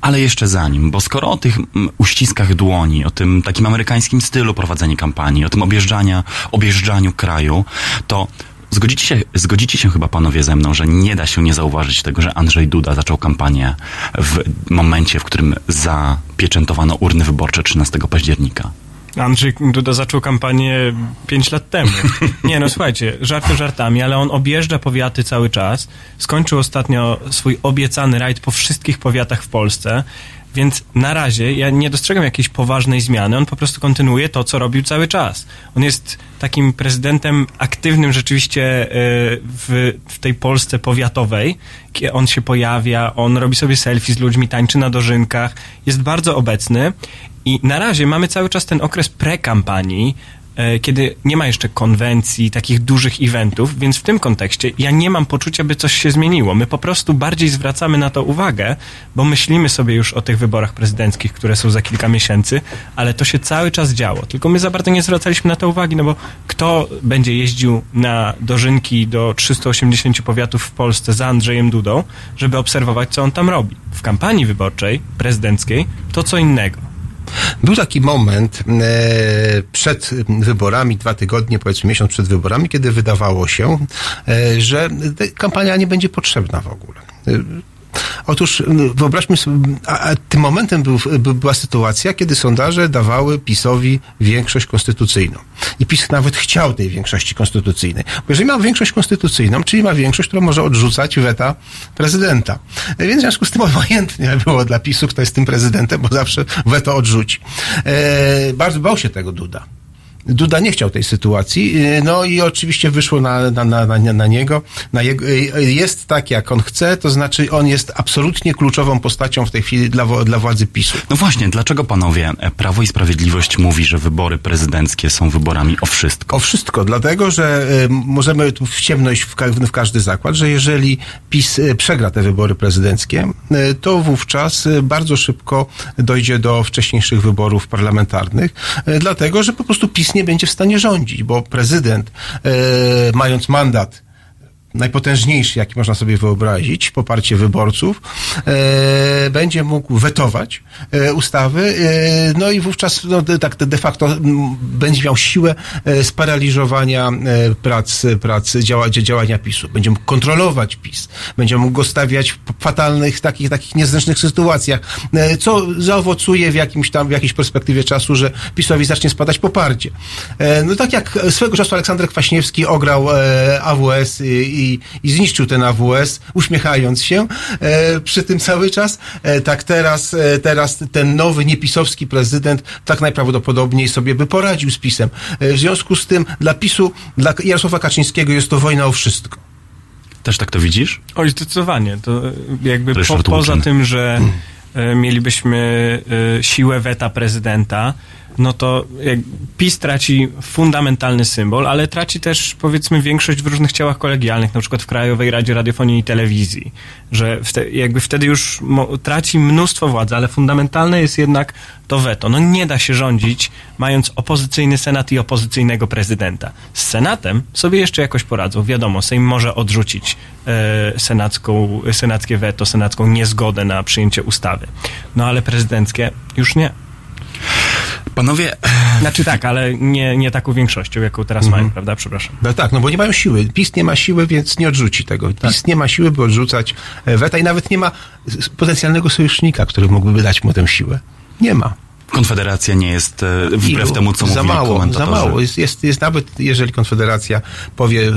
ale 0.00 0.20
jeszcze 0.20 0.48
zanim, 0.48 0.90
bo 0.90 1.00
skoro 1.00 1.30
o 1.30 1.36
tych 1.36 1.56
uściskach 1.98 2.54
dłoni, 2.54 3.04
o 3.04 3.10
tym 3.10 3.42
takim 3.42 3.66
amerykańskim 3.66 4.20
stylu 4.20 4.54
prowadzenia 4.54 4.96
kampanii, 4.96 5.44
o 5.44 5.48
tym 5.48 5.62
objeżdżania, 5.62 6.24
objeżdżaniu 6.52 7.12
kraju, 7.12 7.64
to 8.06 8.26
Zgodzicie 8.70 9.06
się, 9.06 9.22
zgodzicie 9.34 9.78
się 9.78 9.90
chyba 9.90 10.08
panowie 10.08 10.42
ze 10.42 10.56
mną, 10.56 10.74
że 10.74 10.86
nie 10.86 11.16
da 11.16 11.26
się 11.26 11.42
nie 11.42 11.54
zauważyć 11.54 12.02
tego, 12.02 12.22
że 12.22 12.38
Andrzej 12.38 12.68
Duda 12.68 12.94
zaczął 12.94 13.18
kampanię 13.18 13.74
w 14.18 14.42
momencie, 14.70 15.20
w 15.20 15.24
którym 15.24 15.54
zapieczętowano 15.68 16.94
urny 16.94 17.24
wyborcze 17.24 17.62
13 17.62 17.98
października. 18.10 18.70
Andrzej 19.16 19.54
Duda 19.60 19.92
zaczął 19.92 20.20
kampanię 20.20 20.92
5 21.26 21.52
lat 21.52 21.70
temu. 21.70 21.90
Nie 22.44 22.60
no, 22.60 22.68
słuchajcie, 22.68 23.18
żarty 23.20 23.56
żartami, 23.56 24.02
ale 24.02 24.18
on 24.18 24.30
objeżdża 24.30 24.78
powiaty 24.78 25.24
cały 25.24 25.50
czas. 25.50 25.88
Skończył 26.18 26.58
ostatnio 26.58 27.20
swój 27.30 27.58
obiecany 27.62 28.18
rajd 28.18 28.40
po 28.40 28.50
wszystkich 28.50 28.98
powiatach 28.98 29.42
w 29.42 29.48
Polsce. 29.48 30.04
Więc 30.56 30.84
na 30.94 31.14
razie 31.14 31.52
ja 31.52 31.70
nie 31.70 31.90
dostrzegam 31.90 32.24
jakiejś 32.24 32.48
poważnej 32.48 33.00
zmiany. 33.00 33.36
On 33.36 33.46
po 33.46 33.56
prostu 33.56 33.80
kontynuuje 33.80 34.28
to, 34.28 34.44
co 34.44 34.58
robił 34.58 34.82
cały 34.82 35.08
czas. 35.08 35.46
On 35.76 35.82
jest 35.82 36.18
takim 36.38 36.72
prezydentem 36.72 37.46
aktywnym 37.58 38.12
rzeczywiście 38.12 38.82
e, 38.82 38.88
w, 39.42 39.92
w 40.08 40.18
tej 40.18 40.34
Polsce 40.34 40.78
powiatowej. 40.78 41.58
On 42.12 42.26
się 42.26 42.42
pojawia, 42.42 43.12
on 43.16 43.36
robi 43.36 43.56
sobie 43.56 43.76
selfie 43.76 44.14
z 44.14 44.18
ludźmi, 44.18 44.48
tańczy 44.48 44.78
na 44.78 44.90
dożynkach. 44.90 45.54
Jest 45.86 46.02
bardzo 46.02 46.36
obecny. 46.36 46.92
I 47.44 47.60
na 47.62 47.78
razie 47.78 48.06
mamy 48.06 48.28
cały 48.28 48.48
czas 48.48 48.66
ten 48.66 48.80
okres 48.80 49.08
prekampanii, 49.08 50.16
kiedy 50.82 51.14
nie 51.24 51.36
ma 51.36 51.46
jeszcze 51.46 51.68
konwencji, 51.68 52.50
takich 52.50 52.80
dużych 52.80 53.22
eventów, 53.22 53.78
więc 53.78 53.98
w 53.98 54.02
tym 54.02 54.18
kontekście 54.18 54.70
ja 54.78 54.90
nie 54.90 55.10
mam 55.10 55.26
poczucia, 55.26 55.64
by 55.64 55.76
coś 55.76 55.92
się 55.92 56.10
zmieniło. 56.10 56.54
My 56.54 56.66
po 56.66 56.78
prostu 56.78 57.14
bardziej 57.14 57.48
zwracamy 57.48 57.98
na 57.98 58.10
to 58.10 58.22
uwagę, 58.22 58.76
bo 59.16 59.24
myślimy 59.24 59.68
sobie 59.68 59.94
już 59.94 60.12
o 60.12 60.22
tych 60.22 60.38
wyborach 60.38 60.72
prezydenckich, 60.72 61.32
które 61.32 61.56
są 61.56 61.70
za 61.70 61.82
kilka 61.82 62.08
miesięcy, 62.08 62.60
ale 62.96 63.14
to 63.14 63.24
się 63.24 63.38
cały 63.38 63.70
czas 63.70 63.92
działo. 63.92 64.26
Tylko 64.26 64.48
my 64.48 64.58
za 64.58 64.70
bardzo 64.70 64.90
nie 64.90 65.02
zwracaliśmy 65.02 65.48
na 65.48 65.56
to 65.56 65.68
uwagi, 65.68 65.96
no 65.96 66.04
bo 66.04 66.16
kto 66.46 66.88
będzie 67.02 67.36
jeździł 67.36 67.82
na 67.94 68.34
dożynki 68.40 69.06
do 69.06 69.34
380 69.36 70.22
powiatów 70.22 70.62
w 70.62 70.70
Polsce 70.70 71.12
za 71.12 71.26
Andrzejem 71.26 71.70
Dudą, 71.70 72.04
żeby 72.36 72.58
obserwować, 72.58 73.10
co 73.10 73.22
on 73.22 73.32
tam 73.32 73.50
robi. 73.50 73.76
W 73.92 74.02
kampanii 74.02 74.46
wyborczej, 74.46 75.00
prezydenckiej, 75.18 75.86
to 76.12 76.22
co 76.22 76.38
innego. 76.38 76.85
Był 77.64 77.76
taki 77.76 78.00
moment 78.00 78.62
e, 78.68 79.62
przed 79.72 80.10
wyborami, 80.28 80.96
dwa 80.96 81.14
tygodnie, 81.14 81.58
powiedzmy 81.58 81.88
miesiąc 81.88 82.10
przed 82.10 82.28
wyborami, 82.28 82.68
kiedy 82.68 82.92
wydawało 82.92 83.48
się, 83.48 83.78
e, 84.28 84.60
że 84.60 84.88
kampania 85.36 85.76
nie 85.76 85.86
będzie 85.86 86.08
potrzebna 86.08 86.60
w 86.60 86.66
ogóle. 86.66 87.00
Otóż 88.26 88.62
wyobraźmy 88.94 89.36
sobie, 89.36 89.76
a, 89.86 89.98
a 89.98 90.14
tym 90.28 90.40
momentem 90.40 90.82
był, 90.82 90.98
by, 91.18 91.34
była 91.34 91.54
sytuacja, 91.54 92.14
kiedy 92.14 92.34
sondaże 92.34 92.88
dawały 92.88 93.38
PiSowi 93.38 94.00
większość 94.20 94.66
konstytucyjną. 94.66 95.38
I 95.80 95.86
PiS 95.86 96.08
nawet 96.10 96.36
chciał 96.36 96.74
tej 96.74 96.88
większości 96.88 97.34
konstytucyjnej. 97.34 98.04
Bo 98.04 98.24
jeżeli 98.28 98.46
ma 98.46 98.58
większość 98.58 98.92
konstytucyjną, 98.92 99.62
czyli 99.62 99.82
ma 99.82 99.94
większość, 99.94 100.28
która 100.28 100.42
może 100.42 100.62
odrzucać 100.62 101.18
weta 101.18 101.54
prezydenta. 101.94 102.58
E, 102.98 103.06
Więc 103.06 103.18
w 103.18 103.20
związku 103.20 103.44
z 103.44 103.50
tym 103.50 103.62
obojętnie 103.70 104.38
było 104.44 104.64
dla 104.64 104.78
PiSu, 104.78 105.08
kto 105.08 105.22
jest 105.22 105.34
tym 105.34 105.44
prezydentem, 105.44 106.00
bo 106.00 106.08
zawsze 106.08 106.44
weto 106.66 106.96
odrzuci. 106.96 107.40
E, 107.84 108.52
bardzo 108.52 108.80
bał 108.80 108.96
się 108.96 109.10
tego 109.10 109.32
Duda. 109.32 109.75
Duda 110.26 110.60
nie 110.60 110.72
chciał 110.72 110.90
tej 110.90 111.02
sytuacji, 111.02 111.72
yy, 111.72 112.02
no 112.04 112.24
i 112.24 112.40
oczywiście 112.40 112.90
wyszło 112.90 113.20
na, 113.20 113.50
na, 113.50 113.64
na, 113.64 113.86
na, 113.86 114.12
na 114.12 114.26
niego. 114.26 114.62
Na 114.92 115.02
jego, 115.02 115.26
yy, 115.26 115.72
jest 115.72 116.06
tak, 116.06 116.30
jak 116.30 116.52
on 116.52 116.60
chce, 116.60 116.96
to 116.96 117.10
znaczy 117.10 117.50
on 117.50 117.66
jest 117.66 117.92
absolutnie 117.94 118.54
kluczową 118.54 119.00
postacią 119.00 119.46
w 119.46 119.50
tej 119.50 119.62
chwili 119.62 119.90
dla, 119.90 120.06
dla 120.24 120.38
władzy 120.38 120.66
PiSu. 120.66 120.98
No 121.10 121.16
właśnie, 121.16 121.48
dlaczego 121.48 121.84
panowie 121.84 122.32
e, 122.38 122.50
Prawo 122.50 122.82
i 122.82 122.86
Sprawiedliwość 122.86 123.58
mówi, 123.58 123.84
że 123.84 123.98
wybory 123.98 124.38
prezydenckie 124.38 125.10
są 125.10 125.30
wyborami 125.30 125.76
o 125.80 125.86
wszystko? 125.86 126.36
O 126.36 126.38
wszystko, 126.38 126.84
dlatego, 126.84 127.30
że 127.30 127.66
y, 127.84 127.88
możemy 127.88 128.52
tu 128.52 128.66
w 128.66 128.80
ciemność 128.80 129.22
w, 129.22 129.34
ka- 129.34 129.48
w 129.48 129.70
każdy 129.70 130.00
zakład, 130.00 130.34
że 130.34 130.50
jeżeli 130.50 130.98
PiS 131.30 131.58
y, 131.58 131.74
przegra 131.74 132.10
te 132.10 132.22
wybory 132.22 132.54
prezydenckie, 132.54 133.32
y, 133.70 133.74
to 133.74 133.98
wówczas 133.98 134.66
y, 134.66 134.82
bardzo 134.82 135.16
szybko 135.16 135.66
dojdzie 135.98 136.38
do 136.38 136.62
wcześniejszych 136.64 137.22
wyborów 137.22 137.68
parlamentarnych, 137.68 138.54
y, 138.88 138.98
dlatego, 138.98 139.42
że 139.42 139.52
po 139.52 139.64
prostu 139.64 139.88
PiS 139.88 140.14
nie 140.16 140.24
będzie 140.24 140.46
w 140.46 140.50
stanie 140.50 140.78
rządzić, 140.78 141.22
bo 141.22 141.42
prezydent, 141.42 142.10
y, 142.10 142.50
mając 143.14 143.48
mandat 143.48 144.05
najpotężniejszy, 144.76 145.58
jaki 145.58 145.74
można 145.76 145.94
sobie 145.94 146.16
wyobrazić, 146.16 146.90
poparcie 146.90 147.36
wyborców, 147.36 148.02
e, 148.46 149.30
będzie 149.30 149.64
mógł 149.64 149.98
wetować 149.98 150.62
e, 150.90 151.14
ustawy, 151.14 151.74
e, 151.78 152.38
no 152.38 152.50
i 152.50 152.60
wówczas 152.60 153.04
no, 153.04 153.22
de- 153.22 153.38
tak 153.38 153.56
de 153.56 153.78
facto 153.78 154.06
m, 154.06 154.56
będzie 154.60 155.02
miał 155.02 155.16
siłę 155.16 155.54
e, 155.84 156.04
sparaliżowania 156.04 157.08
e, 157.08 157.54
prac, 157.54 158.06
prac 158.20 158.56
działa, 158.56 158.90
działania 158.90 159.38
PiSu. 159.38 159.68
Będzie 159.68 159.90
mógł 159.90 160.02
kontrolować 160.04 160.76
PiS, 160.76 161.08
będzie 161.36 161.56
mógł 161.56 161.72
go 161.72 161.84
stawiać 161.84 162.32
w 162.32 162.38
fatalnych, 162.60 163.20
takich, 163.20 163.50
takich 163.50 163.74
niezręcznych 163.74 164.18
sytuacjach, 164.18 164.80
e, 165.14 165.36
co 165.36 165.66
zaowocuje 165.78 166.50
w 166.52 166.54
jakimś 166.54 166.90
tam, 166.90 167.08
w 167.08 167.10
jakiejś 167.10 167.32
perspektywie 167.32 167.84
czasu, 167.84 168.14
że 168.14 168.30
PiSowi 168.54 168.84
zacznie 168.84 169.10
spadać 169.10 169.38
poparcie. 169.38 169.90
No 170.64 170.76
tak 170.76 170.92
jak 170.92 171.18
swego 171.30 171.56
czasu 171.56 171.74
Aleksander 171.74 172.08
Kwaśniewski 172.08 172.66
ograł 172.66 173.08
AWS 173.62 174.20
i, 174.20 174.24
i, 174.24 174.65
i 175.02 175.10
zniszczył 175.10 175.46
ten 175.46 175.62
AWS, 175.62 176.20
uśmiechając 176.34 177.02
się 177.02 177.26
e, 177.60 178.00
przy 178.00 178.22
tym 178.22 178.38
cały 178.38 178.70
czas, 178.70 178.98
e, 179.22 179.40
tak 179.40 179.64
teraz, 179.64 180.14
e, 180.14 180.38
teraz 180.38 180.78
ten 180.92 181.16
nowy, 181.16 181.44
niepisowski 181.44 182.06
prezydent 182.06 182.62
tak 182.84 183.00
najprawdopodobniej 183.00 183.88
sobie 183.88 184.14
by 184.14 184.26
poradził 184.26 184.70
z 184.70 184.78
PiSem. 184.78 185.10
E, 185.40 185.52
w 185.52 185.58
związku 185.58 185.96
z 185.96 186.06
tym 186.06 186.26
dla 186.40 186.54
PiSu, 186.54 186.92
dla 187.18 187.34
Jarosława 187.44 187.78
Kaczyńskiego 187.78 188.32
jest 188.32 188.50
to 188.50 188.60
wojna 188.60 188.86
o 188.86 188.92
wszystko. 188.92 189.38
Też 190.22 190.38
tak 190.38 190.50
to 190.50 190.60
widzisz? 190.60 191.00
Oj, 191.14 191.30
zdecydowanie. 191.30 191.98
To 192.02 192.28
e, 192.28 192.32
jakby 192.62 192.94
po, 192.94 193.22
poza 193.22 193.56
tym, 193.56 193.84
że 193.84 194.20
e, 194.74 194.94
mielibyśmy 194.94 196.02
siłę 196.40 196.80
weta 196.80 197.10
prezydenta, 197.10 197.94
no 198.38 198.52
to 198.52 198.84
jak 199.00 199.18
PiS 199.56 199.78
traci 199.78 200.28
fundamentalny 200.42 201.24
symbol, 201.24 201.66
ale 201.66 201.88
traci 201.88 202.20
też 202.20 202.54
powiedzmy 202.54 203.02
większość 203.02 203.42
w 203.42 203.46
różnych 203.46 203.72
ciałach 203.72 203.98
kolegialnych, 203.98 204.54
na 204.54 204.60
przykład 204.60 204.82
w 204.82 204.86
Krajowej 204.86 205.30
Radzie 205.30 205.54
Radiofonii 205.54 205.98
i 205.98 206.04
Telewizji, 206.04 206.72
że 207.12 207.44
wte, 207.44 207.70
jakby 207.70 208.00
wtedy 208.00 208.26
już 208.26 208.60
traci 209.02 209.38
mnóstwo 209.38 209.88
władzy, 209.88 210.16
ale 210.16 210.28
fundamentalne 210.28 211.00
jest 211.00 211.18
jednak 211.18 211.52
to 211.88 211.98
weto. 211.98 212.28
No 212.28 212.38
nie 212.38 212.66
da 212.66 212.78
się 212.78 212.94
rządzić 212.94 213.50
mając 213.78 214.12
opozycyjny 214.16 214.78
senat 214.78 215.12
i 215.12 215.18
opozycyjnego 215.18 215.86
prezydenta. 215.86 216.52
Z 216.72 216.84
senatem 216.84 217.42
sobie 217.52 217.78
jeszcze 217.78 218.02
jakoś 218.02 218.22
poradzą. 218.22 218.62
Wiadomo, 218.62 219.02
Sejm 219.02 219.22
może 219.22 219.54
odrzucić 219.54 220.16
e, 220.46 221.00
senacką, 221.00 221.80
senackie 221.92 222.38
weto, 222.38 222.66
senacką 222.66 223.06
niezgodę 223.06 223.64
na 223.64 223.82
przyjęcie 223.82 224.22
ustawy. 224.22 224.66
No 225.16 225.26
ale 225.26 225.42
prezydenckie 225.42 226.10
już 226.36 226.56
nie. 226.56 226.70
Panowie, 228.16 228.56
Znaczy 229.00 229.24
tak, 229.24 229.44
ale 229.44 229.74
nie, 229.74 230.16
nie 230.16 230.30
taką 230.30 230.52
większością, 230.52 231.00
jaką 231.00 231.24
teraz 231.24 231.48
mają, 231.48 231.70
prawda? 231.70 231.96
Przepraszam. 231.96 232.36
No 232.42 232.52
tak, 232.52 232.72
no 232.72 232.80
bo 232.80 232.90
nie 232.90 232.96
mają 232.96 233.12
siły. 233.12 233.44
PiS 233.54 233.76
nie 233.76 233.84
ma 233.84 233.96
siły, 233.96 234.26
więc 234.26 234.58
nie 234.58 234.68
odrzuci 234.68 235.04
tego. 235.04 235.32
PiS 235.42 235.66
nie 235.66 235.76
ma 235.76 235.88
siły, 235.88 236.10
by 236.10 236.22
odrzucać 236.22 236.74
e, 237.04 237.16
weta 237.16 237.38
i 237.38 237.42
nawet 237.42 237.70
nie 237.70 237.78
ma 237.78 237.90
potencjalnego 238.56 239.10
sojusznika, 239.10 239.66
który 239.66 239.88
mógłby 239.88 240.22
dać 240.22 240.44
mu 240.44 240.52
tę 240.52 240.68
siłę. 240.68 241.00
Nie 241.40 241.54
ma. 241.54 241.74
Konfederacja 242.06 242.74
nie 242.74 242.88
jest, 242.88 243.22
e, 243.22 243.46
wbrew 243.46 243.68
Ilu? 243.68 243.92
temu, 243.92 244.12
co 244.12 244.26
za 244.26 244.42
mówili 244.42 244.56
mało, 244.56 244.78
komentatorzy. 244.78 245.10
Za 245.10 245.24
mało. 245.24 245.40
Jest, 245.40 245.58
jest, 245.58 245.84
jest 245.84 246.00
nawet, 246.00 246.40
jeżeli 246.40 246.72
Konfederacja 246.72 247.40
powie, 247.76 248.12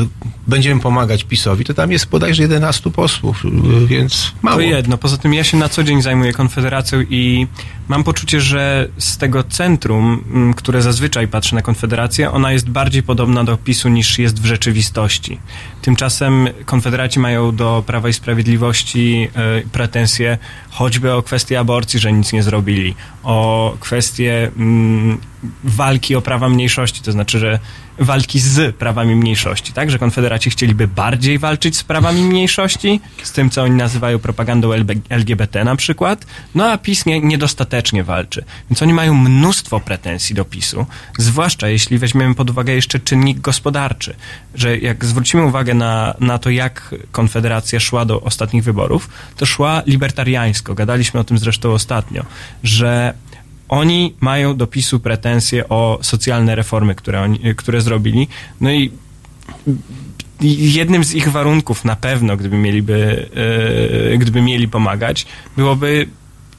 będziemy 0.48 0.82
pomagać 0.82 1.24
PiSowi, 1.24 1.66
to 1.66 1.74
tam 1.74 1.92
jest 1.92 2.10
bodajże 2.10 2.44
11 2.44 2.92
posłów, 2.92 3.46
y, 3.46 3.88
więc 3.88 4.32
mało. 4.42 4.58
To 4.58 4.62
jedno. 4.62 4.98
Poza 4.98 5.18
tym 5.18 5.34
ja 5.34 5.44
się 5.44 5.58
na 5.58 5.70
co 5.70 5.84
dzień 5.84 6.02
zajmuję 6.02 6.34
Konfederacją 6.34 7.02
i 7.02 7.48
mam 7.90 8.04
poczucie, 8.04 8.42
że 8.42 8.88
z 8.98 9.18
tego 9.18 9.44
centrum, 9.44 10.24
m, 10.34 10.54
które 10.54 10.82
zazwyczaj 10.82 11.28
patrzy 11.28 11.56
na 11.56 11.62
Konfederację, 11.62 12.32
ona 12.32 12.52
jest 12.52 12.70
bardziej 12.70 13.04
podobna 13.04 13.44
do 13.44 13.58
PiSu 13.58 13.90
niż 13.90 14.20
jest 14.20 14.42
w 14.42 14.46
rzeczywistości. 14.46 15.40
Tymczasem 15.82 16.48
Konfederaci 16.66 17.20
mają 17.20 17.56
do 17.56 17.84
Prawa 17.88 18.10
i 18.10 18.14
Sprawiedliwości 18.14 19.28
e, 19.36 19.62
pretensje 19.72 20.38
choćby 20.70 21.14
o 21.14 21.24
kwestię 21.24 21.60
aborcji, 21.60 22.00
że 22.00 22.14
nic 22.14 22.34
nie 22.34 22.44
zrobili, 22.44 22.96
o 23.24 23.76
kwestię 23.80 24.52
mm, 24.58 25.18
walki 25.64 26.16
o 26.16 26.22
prawa 26.22 26.50
mniejszości, 26.50 27.02
to 27.02 27.12
znaczy, 27.12 27.40
że 27.40 27.60
walki 28.00 28.40
z 28.40 28.76
prawami 28.76 29.16
mniejszości, 29.16 29.74
tak? 29.74 29.92
Że 29.92 30.00
konfederaci 30.00 30.50
chcieliby 30.50 30.88
bardziej 30.88 31.40
walczyć 31.40 31.78
z 31.78 31.84
prawami 31.84 32.22
mniejszości, 32.22 33.02
z 33.24 33.32
tym, 33.32 33.50
co 33.50 33.64
oni 33.64 33.76
nazywają 33.76 34.20
propagandą 34.20 34.72
LGBT 35.10 35.64
na 35.64 35.76
przykład, 35.76 36.26
no 36.56 36.72
a 36.72 36.78
PiS 36.78 37.06
nie, 37.06 37.20
niedostatecznie 37.20 38.04
walczy. 38.04 38.46
Więc 38.70 38.82
oni 38.82 38.94
mają 38.94 39.14
mnóstwo 39.14 39.80
pretensji 39.80 40.36
do 40.36 40.46
PiSu, 40.46 40.86
zwłaszcza 41.18 41.68
jeśli 41.68 41.98
weźmiemy 41.98 42.36
pod 42.36 42.50
uwagę 42.50 42.74
jeszcze 42.74 43.00
czynnik 43.00 43.40
gospodarczy, 43.40 44.16
że 44.56 44.78
jak 44.78 45.06
zwrócimy 45.06 45.44
uwagę 45.44 45.74
na, 45.74 46.14
na 46.20 46.38
to, 46.38 46.50
jak 46.50 46.96
Konfederacja 47.12 47.80
szła 47.80 48.06
do 48.06 48.22
ostatnich 48.22 48.64
wyborów, 48.64 49.10
to 49.38 49.46
szła 49.46 49.82
libertariańsko. 49.86 50.76
Gadaliśmy 50.76 51.20
o 51.20 51.24
tym 51.24 51.38
zresztą 51.38 51.72
ostatnio, 51.72 52.26
że 52.64 53.14
oni 53.70 54.14
mają 54.20 54.58
do 54.58 54.68
PiSu 54.68 55.00
pretensje 55.00 55.70
o 55.70 56.00
socjalne 56.02 56.56
reformy, 56.56 56.96
które, 56.96 57.22
oni, 57.22 57.56
które 57.56 57.82
zrobili. 57.82 58.28
No 58.62 58.72
i 58.72 58.92
jednym 60.74 61.04
z 61.04 61.14
ich 61.14 61.28
warunków 61.28 61.86
na 61.86 61.96
pewno, 61.96 62.38
gdyby 62.38 62.58
mieliby, 62.58 63.30
e, 64.14 64.18
gdyby 64.18 64.42
mieli 64.42 64.68
pomagać, 64.68 65.26
byłoby 65.58 66.08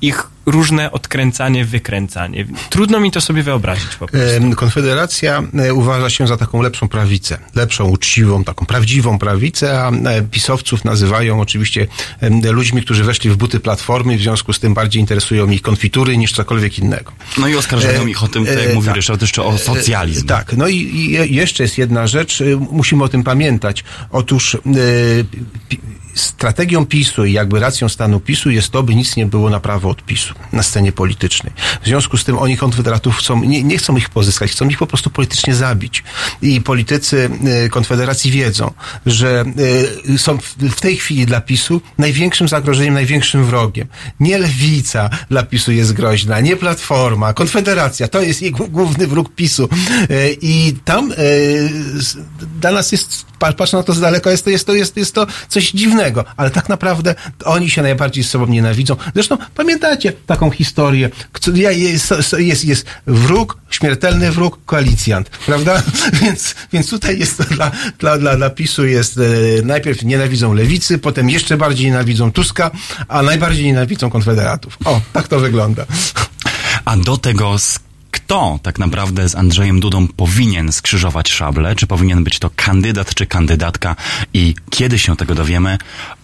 ich 0.02 0.30
różne 0.50 0.92
odkręcanie, 0.92 1.64
wykręcanie. 1.64 2.46
Trudno 2.70 3.00
mi 3.00 3.10
to 3.10 3.20
sobie 3.20 3.42
wyobrazić 3.42 3.94
po 3.98 4.06
prostu. 4.06 4.56
Konfederacja 4.56 5.42
e, 5.58 5.74
uważa 5.74 6.10
się 6.10 6.26
za 6.26 6.36
taką 6.36 6.62
lepszą 6.62 6.88
prawicę, 6.88 7.38
lepszą, 7.54 7.84
uczciwą, 7.84 8.44
taką 8.44 8.66
prawdziwą 8.66 9.18
prawicę, 9.18 9.80
a 9.84 9.90
e, 9.90 10.22
pisowców 10.22 10.84
nazywają 10.84 11.40
oczywiście 11.40 11.86
ludźmi, 12.52 12.82
którzy 12.82 13.04
weszli 13.04 13.30
w 13.30 13.36
buty 13.36 13.60
platformy, 13.60 14.16
w 14.18 14.20
związku 14.20 14.52
z 14.52 14.60
tym 14.60 14.74
bardziej 14.74 15.00
interesują 15.00 15.50
ich 15.50 15.62
konfitury 15.62 16.16
niż 16.16 16.32
cokolwiek 16.32 16.78
innego. 16.78 17.12
No 17.38 17.48
i 17.48 17.56
oskarżają 17.56 18.02
E, 18.02 18.10
ich 18.10 18.22
o 18.24 18.28
tym, 18.28 18.46
tak 18.46 18.58
jak 18.58 18.70
e, 18.70 18.74
mówił 18.74 18.86
tak. 18.88 18.96
Ryszard, 18.96 19.20
jeszcze 19.22 19.42
o 19.42 19.58
socjalizm. 19.58 20.24
E, 20.24 20.28
Tak, 20.28 20.52
no 20.56 20.68
i, 20.68 20.76
i 20.76 21.10
je- 21.10 21.26
jeszcze 21.26 21.62
jest 21.62 21.78
jedna 21.78 22.06
rzecz, 22.06 22.42
musimy 22.70 23.04
o 23.04 23.08
tym 23.08 23.22
pamiętać. 23.24 23.84
Otóż 24.10 24.56
strategią 26.14 26.86
PiSu 26.86 27.24
i 27.24 27.32
jakby 27.32 27.60
racją 27.60 27.88
stanu 27.88 28.20
PiSu 28.20 28.50
jest 28.50 28.70
to, 28.70 28.82
by 28.82 28.94
nic 28.94 29.16
nie 29.16 29.26
było 29.26 29.50
na 29.50 29.60
prawo 29.60 29.88
od 29.90 30.02
PiSu 30.04 30.34
na 30.52 30.62
scenie 30.62 30.92
politycznej. 30.92 31.52
W 31.82 31.86
związku 31.86 32.16
z 32.16 32.24
tym 32.24 32.38
oni 32.38 32.56
konfederatów 32.56 33.16
chcą, 33.16 33.44
nie, 33.44 33.62
nie 33.62 33.78
chcą 33.78 33.96
ich 33.96 34.08
pozyskać, 34.10 34.50
chcą 34.50 34.68
ich 34.68 34.78
po 34.78 34.86
prostu 34.86 35.10
politycznie 35.10 35.54
zabić. 35.54 36.04
I 36.42 36.60
politycy 36.60 37.30
y, 37.66 37.68
Konfederacji 37.68 38.30
wiedzą, 38.30 38.72
że 39.06 39.44
y, 40.08 40.18
są 40.18 40.38
w, 40.70 40.80
tej 40.80 40.96
chwili 40.96 41.26
dla 41.26 41.40
PiSu 41.40 41.80
największym 41.98 42.48
zagrożeniem, 42.48 42.94
największym 42.94 43.44
wrogiem. 43.44 43.88
Nie 44.20 44.38
lewica 44.38 45.10
dla 45.30 45.42
PiSu 45.42 45.72
jest 45.72 45.92
groźna, 45.92 46.40
nie 46.40 46.56
Platforma, 46.56 47.32
Konfederacja, 47.34 48.08
to 48.08 48.20
jest 48.22 48.40
gł- 48.40 48.68
główny 48.68 49.06
wróg 49.06 49.34
PiSu. 49.34 49.68
Y, 50.10 50.36
I 50.42 50.74
tam 50.84 51.12
dla 52.60 52.70
nas 52.70 52.92
jest, 52.92 53.24
pa- 53.38 53.52
patrz 53.52 53.72
na 53.72 53.82
to 53.82 53.92
z 53.92 54.00
daleka, 54.00 54.30
jest 54.30 54.44
to, 54.44 54.50
jest 54.50 54.66
to, 54.66 54.74
jest, 54.74 54.96
jest 54.96 55.14
to 55.14 55.26
coś 55.48 55.70
dziwnego, 55.70 56.09
ale 56.36 56.50
tak 56.50 56.68
naprawdę 56.68 57.14
oni 57.44 57.70
się 57.70 57.82
najbardziej 57.82 58.24
z 58.24 58.30
sobą 58.30 58.46
nienawidzą. 58.46 58.96
Zresztą 59.14 59.38
pamiętacie 59.54 60.12
taką 60.26 60.50
historię, 60.50 61.10
jest, 61.54 62.14
jest, 62.38 62.64
jest 62.64 62.86
wróg, 63.06 63.58
śmiertelny 63.70 64.32
wróg, 64.32 64.58
koalicjant, 64.66 65.30
prawda? 65.30 65.82
Więc, 66.22 66.54
więc 66.72 66.90
tutaj 66.90 67.18
jest 67.18 67.42
dla, 67.42 67.70
dla, 67.98 68.18
dla, 68.18 68.36
dla 68.36 68.50
PiSu 68.50 68.86
jest 68.86 69.18
e, 69.18 69.22
najpierw 69.62 70.02
nienawidzą 70.02 70.54
lewicy, 70.54 70.98
potem 70.98 71.30
jeszcze 71.30 71.56
bardziej 71.56 71.86
nienawidzą 71.86 72.32
Tuska, 72.32 72.70
a 73.08 73.22
najbardziej 73.22 73.64
nienawidzą 73.64 74.10
konfederatów. 74.10 74.78
O, 74.84 75.00
tak 75.12 75.28
to 75.28 75.40
wygląda. 75.40 75.86
A 76.84 76.96
do 76.96 77.16
tego 77.16 77.58
kto 78.10 78.58
tak 78.62 78.78
naprawdę 78.78 79.28
z 79.28 79.34
Andrzejem 79.34 79.80
Dudą 79.80 80.08
powinien 80.08 80.72
skrzyżować 80.72 81.30
szable? 81.30 81.76
Czy 81.76 81.86
powinien 81.86 82.24
być 82.24 82.38
to 82.38 82.50
kandydat 82.56 83.14
czy 83.14 83.26
kandydatka? 83.26 83.96
I 84.34 84.54
kiedy 84.70 84.98
się 84.98 85.16
tego 85.16 85.34
dowiemy? 85.34 85.78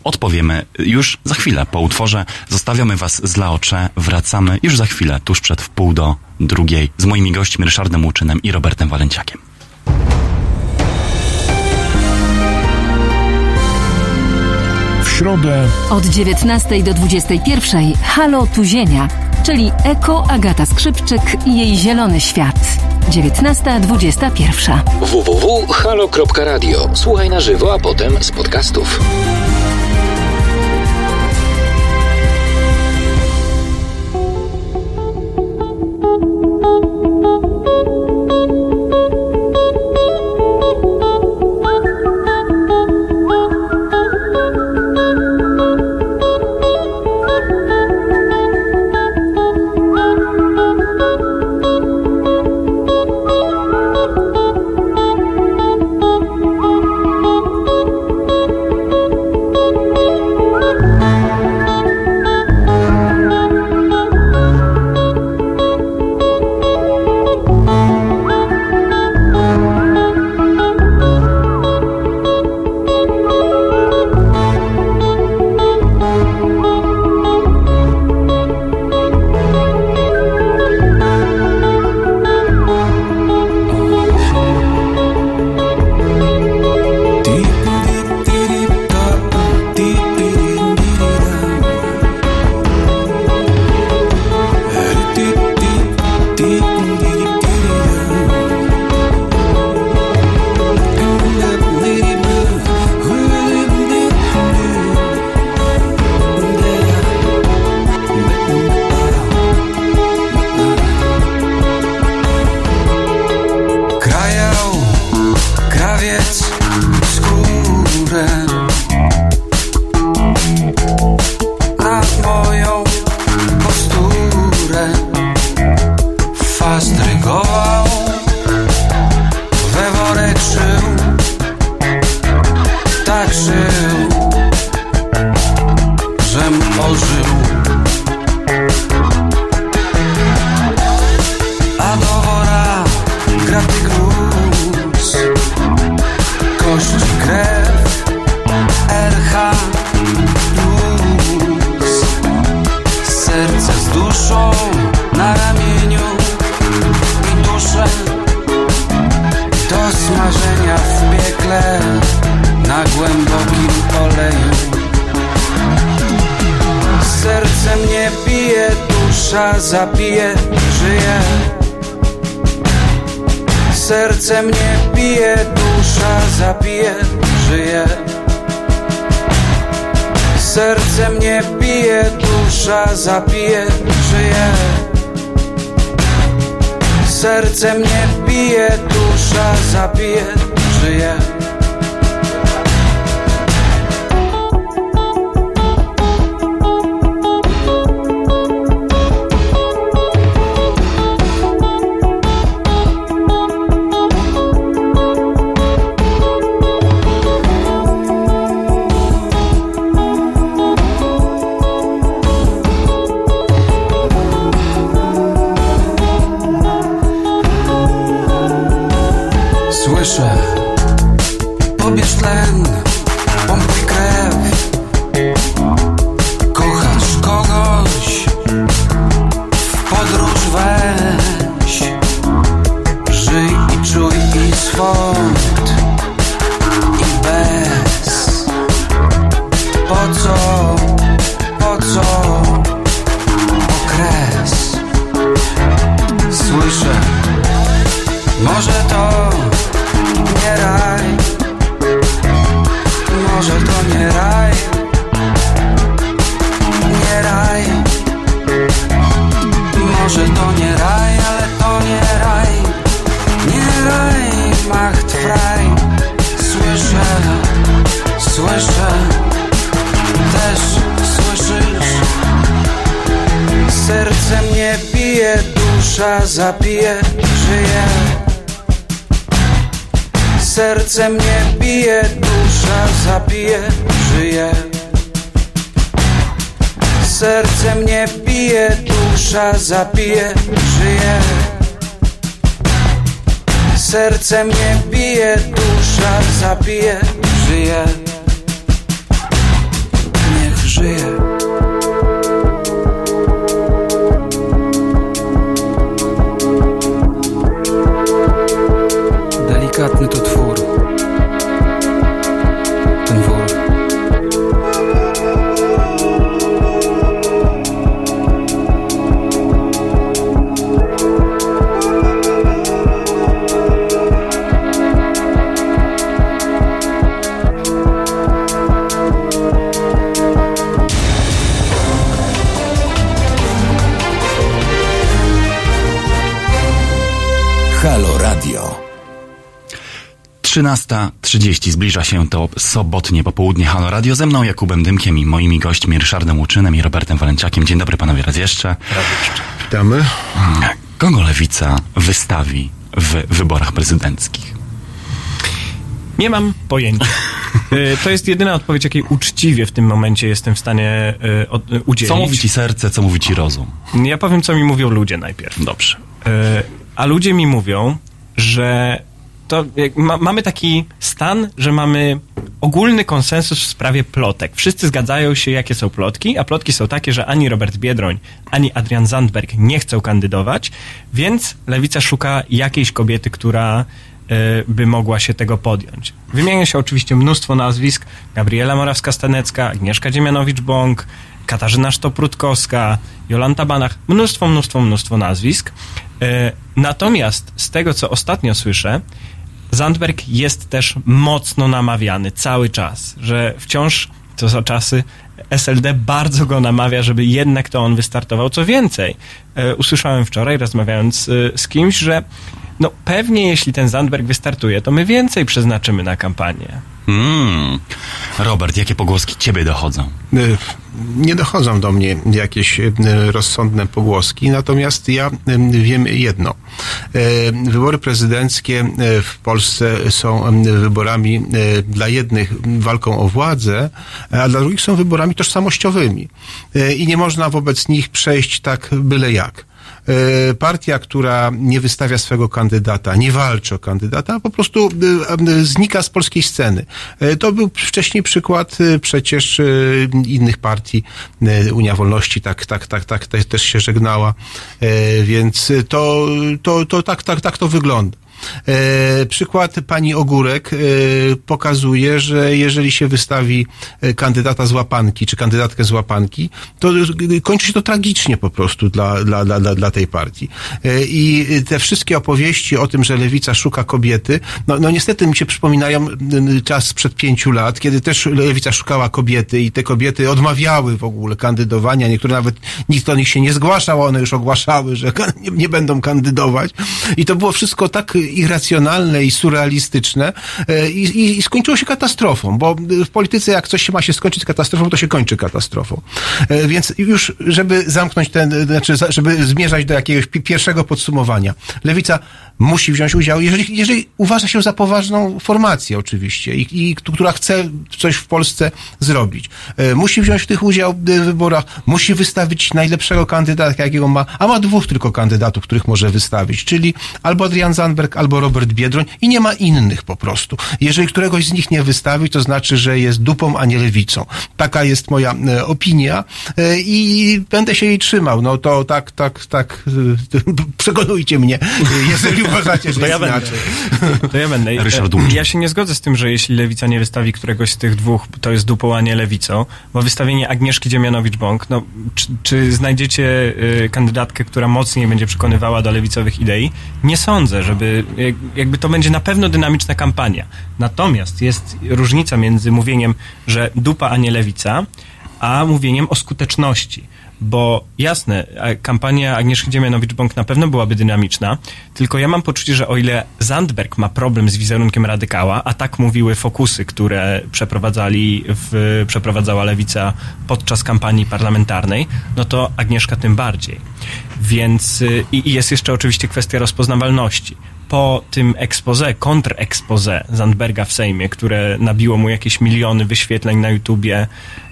Odpowiemy 0.04 0.66
już 0.78 1.18
za 1.24 1.34
chwilę 1.34 1.66
po 1.66 1.80
utworze. 1.80 2.24
Zostawiamy 2.48 2.96
Was 2.96 3.28
z 3.28 3.36
Laocze. 3.36 3.88
Wracamy 3.96 4.58
już 4.62 4.76
za 4.76 4.86
chwilę, 4.86 5.20
tuż 5.24 5.40
przed 5.40 5.62
wpół 5.62 5.92
do 5.92 6.16
drugiej, 6.40 6.90
z 6.98 7.04
moimi 7.04 7.32
gośćmi 7.32 7.64
Ryszardem 7.64 8.04
Łuczynem 8.04 8.42
i 8.42 8.52
Robertem 8.52 8.88
Walenciakiem. 8.88 9.40
W 15.04 15.18
środę 15.18 15.68
Od 15.90 16.06
19 16.06 16.82
do 16.82 16.94
21 16.94 17.94
Halo 17.94 18.46
Tuzienia, 18.46 19.08
czyli 19.46 19.72
Eko 19.84 20.24
Agata 20.28 20.66
Skrzypczyk 20.66 21.20
i 21.46 21.58
jej 21.58 21.76
zielony 21.76 22.20
świat. 22.20 22.56
19.21. 23.10 24.80
www.halo.radio. 25.00 26.90
Słuchaj 26.94 27.30
na 27.30 27.40
żywo, 27.40 27.74
a 27.74 27.78
potem 27.78 28.22
z 28.22 28.30
podcastów. 28.30 29.00
Zabije, 289.66 290.34
żyje. 290.78 291.20
Serce 293.76 294.44
mnie 294.44 294.76
bije, 294.90 295.36
dusza 295.36 296.22
zabije, 296.40 297.00
13.30 340.56 341.70
zbliża 341.70 342.04
się 342.04 342.28
to 342.28 342.48
sobotnie 342.58 343.24
popołudnie 343.24 343.64
Halo 343.66 343.90
Radio 343.90 344.14
ze 344.14 344.26
mną 344.26 344.42
Jakubem 344.42 344.82
Dymkiem 344.82 345.18
i 345.18 345.26
moimi 345.26 345.58
gośćmi 345.58 345.98
Ryszardem 345.98 346.38
Łuczynem 346.38 346.76
i 346.76 346.82
Robertem 346.82 347.18
Walenciakiem. 347.18 347.64
Dzień 347.66 347.78
dobry 347.78 347.96
panowie 347.96 348.22
raz 348.22 348.36
jeszcze. 348.36 348.76
Witamy. 349.64 350.04
Kogo 350.98 351.22
lewica 351.22 351.78
wystawi 351.96 352.70
w 352.96 353.34
wyborach 353.34 353.72
prezydenckich? 353.72 354.54
Nie 356.18 356.30
mam 356.30 356.54
pojęcia. 356.68 357.06
Y, 357.72 357.96
To 358.04 358.10
jest 358.10 358.28
jedyna 358.28 358.54
odpowiedź, 358.54 358.84
jakiej 358.84 359.02
uczciwie 359.02 359.66
w 359.66 359.72
tym 359.72 359.86
momencie 359.86 360.28
jestem 360.28 360.54
w 360.54 360.58
stanie 360.58 361.14
od- 361.50 361.72
y, 361.72 361.82
udzielić. 361.86 362.08
Co 362.08 362.16
mówi 362.16 362.38
ci 362.38 362.48
serce, 362.48 362.90
co 362.90 363.02
mówi 363.02 363.20
ci 363.20 363.34
rozum? 363.34 363.66
Ja 364.04 364.18
powiem, 364.18 364.42
co 364.42 364.54
mi 364.54 364.64
mówią 364.64 364.90
ludzie 364.90 365.16
najpierw. 365.18 365.64
Dobrze. 365.64 365.96
A 366.96 367.06
ludzie 367.06 367.34
mi 367.34 367.46
mówią, 367.46 367.96
że 368.36 369.02
to 369.48 369.64
ma, 369.96 370.16
mamy 370.16 370.42
taki 370.42 370.84
stan, 371.00 371.48
że 371.58 371.72
mamy 371.72 372.20
ogólny 372.60 373.04
konsensus 373.04 373.60
w 373.62 373.66
sprawie 373.66 374.04
plotek. 374.04 374.52
Wszyscy 374.54 374.88
zgadzają 374.88 375.34
się, 375.34 375.50
jakie 375.50 375.74
są 375.74 375.90
plotki, 375.90 376.38
a 376.38 376.44
plotki 376.44 376.72
są 376.72 376.88
takie, 376.88 377.12
że 377.12 377.26
ani 377.26 377.48
Robert 377.48 377.76
Biedroń, 377.76 378.18
ani 378.50 378.72
Adrian 378.72 379.06
Zandberg 379.06 379.54
nie 379.54 379.78
chcą 379.78 380.00
kandydować, 380.00 380.72
więc 381.14 381.56
lewica 381.66 382.00
szuka 382.00 382.42
jakiejś 382.50 382.92
kobiety, 382.92 383.30
która 383.30 383.84
y, 384.30 384.64
by 384.68 384.86
mogła 384.86 385.20
się 385.20 385.34
tego 385.34 385.58
podjąć. 385.58 386.12
Wymienia 386.34 386.66
się 386.66 386.78
oczywiście 386.78 387.16
mnóstwo 387.16 387.54
nazwisk. 387.54 388.06
Gabriela 388.34 388.76
Morawska-Stanecka, 388.76 389.70
Agnieszka 389.70 390.10
Dziemianowicz-Bąk, 390.10 391.06
Katarzyna 391.46 391.90
Sztoprutkowska, 391.90 392.98
Jolanta 393.28 393.64
Banach, 393.64 393.98
mnóstwo, 394.08 394.48
mnóstwo, 394.48 394.80
mnóstwo 394.80 395.16
nazwisk. 395.18 395.72
E, 396.22 396.52
Natomiast 396.76 397.52
z 397.56 397.70
tego, 397.70 397.94
co 397.94 398.10
ostatnio 398.10 398.54
słyszę, 398.54 399.00
Zandberg 399.76 400.28
jest 400.28 400.70
też 400.70 400.94
mocno 401.04 401.68
namawiany 401.68 402.30
cały 402.30 402.68
czas, 402.68 403.16
że 403.20 403.54
wciąż, 403.58 404.08
co 404.36 404.48
za 404.48 404.62
czasy, 404.62 405.04
SLD 405.50 405.94
bardzo 405.94 406.46
go 406.46 406.60
namawia, 406.60 407.02
żeby 407.02 407.24
jednak 407.24 407.68
to 407.68 407.80
on 407.80 407.96
wystartował. 407.96 408.50
Co 408.50 408.64
więcej, 408.64 409.16
e, 409.54 409.76
usłyszałem 409.76 410.24
wczoraj, 410.24 410.58
rozmawiając 410.58 411.28
e, 411.28 411.58
z 411.58 411.68
kimś, 411.68 411.98
że 411.98 412.22
no 412.80 412.90
pewnie 413.04 413.48
jeśli 413.48 413.72
ten 413.72 413.88
Zandberg 413.88 414.26
wystartuje, 414.26 414.82
to 414.82 414.90
my 414.90 415.04
więcej 415.04 415.44
przeznaczymy 415.44 416.02
na 416.02 416.16
kampanię. 416.16 416.95
Mm. 417.08 417.78
Robert, 418.38 418.76
jakie 418.76 418.94
pogłoski 418.94 419.36
ciebie 419.38 419.64
dochodzą? 419.64 420.10
Y, 420.34 420.58
Nie 421.16 421.34
dochodzą 421.34 421.80
do 421.80 421.92
mnie 421.92 422.16
jakieś 422.32 422.80
y, 422.80 422.92
rozsądne 423.30 423.86
pogłoski, 423.86 424.50
natomiast 424.50 425.08
ja 425.08 425.30
y, 425.30 425.58
wiem 425.70 426.06
jedno. 426.06 426.54
Wybory 427.64 427.98
prezydenckie 427.98 428.90
w 429.22 429.38
Polsce 429.38 430.12
są 430.12 430.62
wyborami 430.62 431.42
dla 431.88 432.08
jednych 432.08 432.52
walką 432.80 433.18
o 433.18 433.28
władzę, 433.28 433.90
a 434.30 434.48
dla 434.48 434.60
drugich 434.60 434.80
są 434.80 434.96
wyborami 434.96 435.34
tożsamościowymi. 435.34 436.28
I 436.96 437.06
nie 437.06 437.16
można 437.16 437.50
wobec 437.50 437.88
nich 437.88 438.08
przejść 438.08 438.60
tak 438.60 438.88
byle 438.92 439.32
jak. 439.32 439.64
E, 440.08 440.54
partia, 440.54 440.98
która 440.98 441.50
nie 441.58 441.80
wystawia 441.80 442.18
swego 442.18 442.48
kandydata, 442.48 443.16
nie 443.16 443.32
walczy 443.32 443.74
o 443.74 443.78
kandydata, 443.78 444.40
po 444.40 444.50
prostu 444.50 444.88
e, 445.28 445.32
e, 445.32 445.64
znika 445.64 446.02
z 446.02 446.10
polskiej 446.10 446.42
sceny. 446.42 446.86
To 447.40 447.52
był 447.52 447.70
wcześniej 447.74 448.22
przykład 448.22 448.78
przecież 449.00 449.60
innych 450.26 450.58
partii. 450.58 451.02
Unia 451.72 451.94
Wolności 451.94 452.40
tak, 452.40 452.66
tak, 452.66 452.86
tak, 452.86 453.04
tak 453.04 453.26
te- 453.26 453.44
też 453.44 453.62
się 453.62 453.80
żegnała, 453.80 454.34
więc 455.22 455.72
to, 455.88 456.26
to, 456.62 456.86
to 456.86 457.02
tak, 457.02 457.22
tak, 457.22 457.40
tak 457.40 457.58
to 457.58 457.68
wygląda. 457.68 458.16
E, 458.68 459.26
przykład 459.26 459.74
pani 459.86 460.14
Ogórek 460.14 460.70
e, 460.72 460.76
pokazuje, 461.36 462.20
że 462.20 462.56
jeżeli 462.56 462.92
się 462.92 463.08
wystawi 463.08 463.66
e, 464.00 464.14
kandydata 464.14 464.66
z 464.66 464.72
łapanki, 464.72 465.26
czy 465.26 465.36
kandydatkę 465.36 465.84
z 465.84 465.92
łapanki, 465.92 466.50
to 466.78 466.92
kończy 467.42 467.66
się 467.66 467.72
to 467.72 467.82
tragicznie 467.82 468.36
po 468.36 468.50
prostu 468.50 468.90
dla, 468.90 469.24
dla, 469.24 469.44
dla, 469.44 469.74
dla, 469.74 469.90
tej 469.90 470.06
partii. 470.06 470.48
I 471.08 471.46
te 471.68 471.78
wszystkie 471.78 472.16
opowieści 472.16 472.76
o 472.76 472.86
tym, 472.86 473.04
że 473.04 473.16
lewica 473.16 473.54
szuka 473.54 473.84
kobiety, 473.84 474.40
no, 474.66 474.78
no 474.78 474.90
niestety 474.90 475.26
mi 475.26 475.36
się 475.36 475.46
przypominają 475.46 476.06
czas 476.64 476.86
sprzed 476.86 477.14
pięciu 477.14 477.50
lat, 477.50 477.80
kiedy 477.80 478.00
też 478.00 478.26
lewica 478.26 478.72
szukała 478.72 479.08
kobiety 479.08 479.60
i 479.60 479.72
te 479.72 479.82
kobiety 479.82 480.30
odmawiały 480.30 480.96
w 480.96 481.04
ogóle 481.04 481.36
kandydowania, 481.36 482.08
niektóre 482.08 482.34
nawet 482.34 482.54
nikt 482.88 483.06
do 483.06 483.14
nich 483.14 483.28
się 483.28 483.40
nie 483.40 483.52
zgłaszał, 483.52 484.02
one 484.02 484.20
już 484.20 484.32
ogłaszały, 484.32 484.96
że 484.96 485.12
nie, 485.42 485.50
nie 485.50 485.68
będą 485.68 486.00
kandydować. 486.00 486.70
I 487.16 487.24
to 487.24 487.36
było 487.36 487.52
wszystko 487.52 487.88
tak 487.88 488.14
irracjonalne 488.26 489.24
i 489.24 489.30
surrealistyczne 489.30 490.32
e, 490.68 490.90
i, 490.90 491.38
i, 491.38 491.42
skończyło 491.42 491.76
się 491.76 491.86
katastrofą, 491.86 492.58
bo 492.58 492.74
w 493.04 493.08
polityce 493.08 493.52
jak 493.52 493.68
coś 493.68 493.82
się 493.82 493.92
ma 493.92 494.02
się 494.02 494.12
skończyć 494.12 494.44
katastrofą, 494.44 494.90
to 494.90 494.96
się 494.96 495.08
kończy 495.08 495.36
katastrofą. 495.36 496.00
E, 496.48 496.68
Więc 496.68 496.92
już, 496.98 497.32
żeby 497.40 497.84
zamknąć 497.86 498.28
ten, 498.28 498.66
znaczy, 498.66 498.94
żeby 499.08 499.44
zmierzać 499.44 499.84
do 499.84 499.94
jakiegoś 499.94 500.26
pi- 500.26 500.40
pierwszego 500.40 500.84
podsumowania. 500.84 501.54
Lewica 501.84 502.18
musi 502.58 502.92
wziąć 502.92 503.14
udział, 503.14 503.40
jeżeli, 503.40 503.76
jeżeli 503.76 504.08
uważa 504.16 504.48
się 504.48 504.62
za 504.62 504.72
poważną 504.72 505.38
formację 505.38 505.98
oczywiście 505.98 506.54
i, 506.54 506.90
i 506.90 506.94
która 506.94 507.32
chce 507.32 507.68
coś 507.98 508.16
w 508.16 508.26
Polsce 508.26 508.70
zrobić. 509.00 509.50
E, 509.76 509.94
Musi 509.94 510.22
wziąć 510.22 510.42
w 510.42 510.46
tych 510.46 510.62
udział 510.62 510.94
w 510.94 511.04
wyborach, 511.04 511.64
musi 511.86 512.14
wystawić 512.14 512.74
najlepszego 512.74 513.26
kandydata, 513.26 513.84
jakiego 513.84 514.08
ma, 514.08 514.26
a 514.38 514.46
ma 514.46 514.60
dwóch 514.60 514.86
tylko 514.86 515.12
kandydatów, 515.12 515.64
których 515.64 515.88
może 515.88 516.10
wystawić, 516.10 516.64
czyli 516.64 516.94
albo 517.22 517.44
Adrian 517.44 517.74
Zandberg, 517.74 518.16
albo 518.16 518.40
Robert 518.40 518.72
Biedroń 518.72 519.04
i 519.20 519.28
nie 519.28 519.40
ma 519.40 519.52
innych 519.52 520.02
po 520.02 520.16
prostu. 520.16 520.56
Jeżeli 520.80 521.08
któregoś 521.08 521.46
z 521.46 521.52
nich 521.52 521.70
nie 521.70 521.82
wystawi, 521.82 522.30
to 522.30 522.40
znaczy, 522.40 522.76
że 522.76 522.98
jest 522.98 523.22
dupą, 523.22 523.58
a 523.58 523.64
nie 523.64 523.78
lewicą. 523.78 524.26
Taka 524.56 524.84
jest 524.84 525.10
moja 525.10 525.34
e, 525.48 525.66
opinia 525.66 526.24
e, 526.56 526.80
i 526.80 527.40
będę 527.50 527.74
się 527.74 527.86
jej 527.86 527.98
trzymał. 527.98 528.42
No 528.42 528.58
to 528.58 528.84
tak, 528.84 529.10
tak, 529.12 529.46
tak, 529.46 529.82
przekonujcie 530.78 531.38
mnie, 531.38 531.58
jeżeli 532.10 532.45
uważacie, 532.52 532.92
że 532.92 533.00
To 533.00 533.06
ja 533.06 533.16
jest 533.16 533.20
będę. 533.20 533.38
inaczej. 533.38 533.58
To 534.32 534.38
ja 534.38 534.48
będę. 534.48 534.84
Ryszard 534.84 535.14
E. 535.14 535.18
Ja 535.34 535.44
się 535.44 535.58
nie 535.58 535.68
zgodzę 535.68 535.94
z 535.94 536.00
tym, 536.00 536.16
że 536.16 536.30
jeśli 536.30 536.56
lewica 536.56 536.86
nie 536.86 536.98
wystawi 536.98 537.32
któregoś 537.32 537.70
z 537.72 537.76
tych 537.76 537.94
dwóch, 537.96 538.26
to 538.40 538.50
jest 538.52 538.64
dupą, 538.66 538.96
a 538.96 539.00
nie 539.00 539.14
lewicą, 539.16 539.66
bo 539.94 540.02
wystawienie 540.02 540.48
Agnieszki 540.48 540.88
Dziemianowicz-Bąk, 540.90 541.66
no, 541.70 541.82
czy, 542.14 542.26
czy 542.42 542.72
znajdziecie 542.72 543.24
y, 543.84 543.88
kandydatkę, 543.92 544.44
która 544.44 544.68
mocniej 544.68 545.06
będzie 545.06 545.26
przekonywała 545.26 545.82
do 545.82 545.90
lewicowych 545.90 546.40
idei? 546.40 546.72
Nie 547.04 547.16
sądzę, 547.16 547.62
żeby, 547.62 548.04
jak- 548.16 548.56
jakby 548.56 548.78
to 548.78 548.88
będzie 548.88 549.10
na 549.10 549.20
pewno 549.20 549.48
dynamiczna 549.48 549.94
kampania. 549.94 550.44
Natomiast 550.78 551.42
jest 551.42 551.76
różnica 551.88 552.36
między 552.36 552.70
mówieniem, 552.72 553.14
że 553.46 553.70
dupa, 553.76 554.08
a 554.10 554.16
nie 554.16 554.30
lewica, 554.30 554.86
a 555.40 555.64
mówieniem 555.66 556.06
o 556.10 556.14
skuteczności. 556.14 557.04
Bo 557.40 557.84
jasne, 557.98 558.46
kampania 558.82 559.36
Agnieszki 559.36 559.70
Dziemianowicz-Bąk 559.70 560.36
na 560.36 560.44
pewno 560.44 560.68
byłaby 560.68 560.94
dynamiczna, 560.94 561.58
tylko 561.94 562.18
ja 562.18 562.28
mam 562.28 562.42
poczucie, 562.42 562.74
że 562.74 562.88
o 562.88 562.96
ile 562.96 563.24
Zandberg 563.38 563.98
ma 563.98 564.08
problem 564.08 564.48
z 564.48 564.56
wizerunkiem 564.56 565.06
radykała, 565.06 565.64
a 565.64 565.74
tak 565.74 565.98
mówiły 565.98 566.34
fokusy, 566.34 566.84
które 566.84 567.40
przeprowadzali 567.52 568.44
w, 568.48 569.04
przeprowadzała 569.06 569.64
lewica 569.64 570.12
podczas 570.46 570.84
kampanii 570.84 571.26
parlamentarnej, 571.26 572.06
no 572.36 572.44
to 572.44 572.70
Agnieszka 572.76 573.16
tym 573.16 573.36
bardziej. 573.36 573.80
Więc 574.40 575.02
y, 575.02 575.24
i, 575.32 575.48
i 575.48 575.52
jest 575.52 575.70
jeszcze 575.70 575.92
oczywiście 575.92 576.28
kwestia 576.28 576.58
rozpoznawalności. 576.58 577.56
Po 577.88 578.24
tym 578.30 578.54
expose, 578.58 579.14
kontrexpose 579.14 580.24
Zandberga 580.28 580.84
w 580.84 580.92
Sejmie, 580.92 581.28
które 581.28 581.76
nabiło 581.80 582.16
mu 582.16 582.28
jakieś 582.28 582.60
miliony 582.60 583.04
wyświetleń 583.04 583.58
na 583.58 583.70
YouTubie 583.70 584.26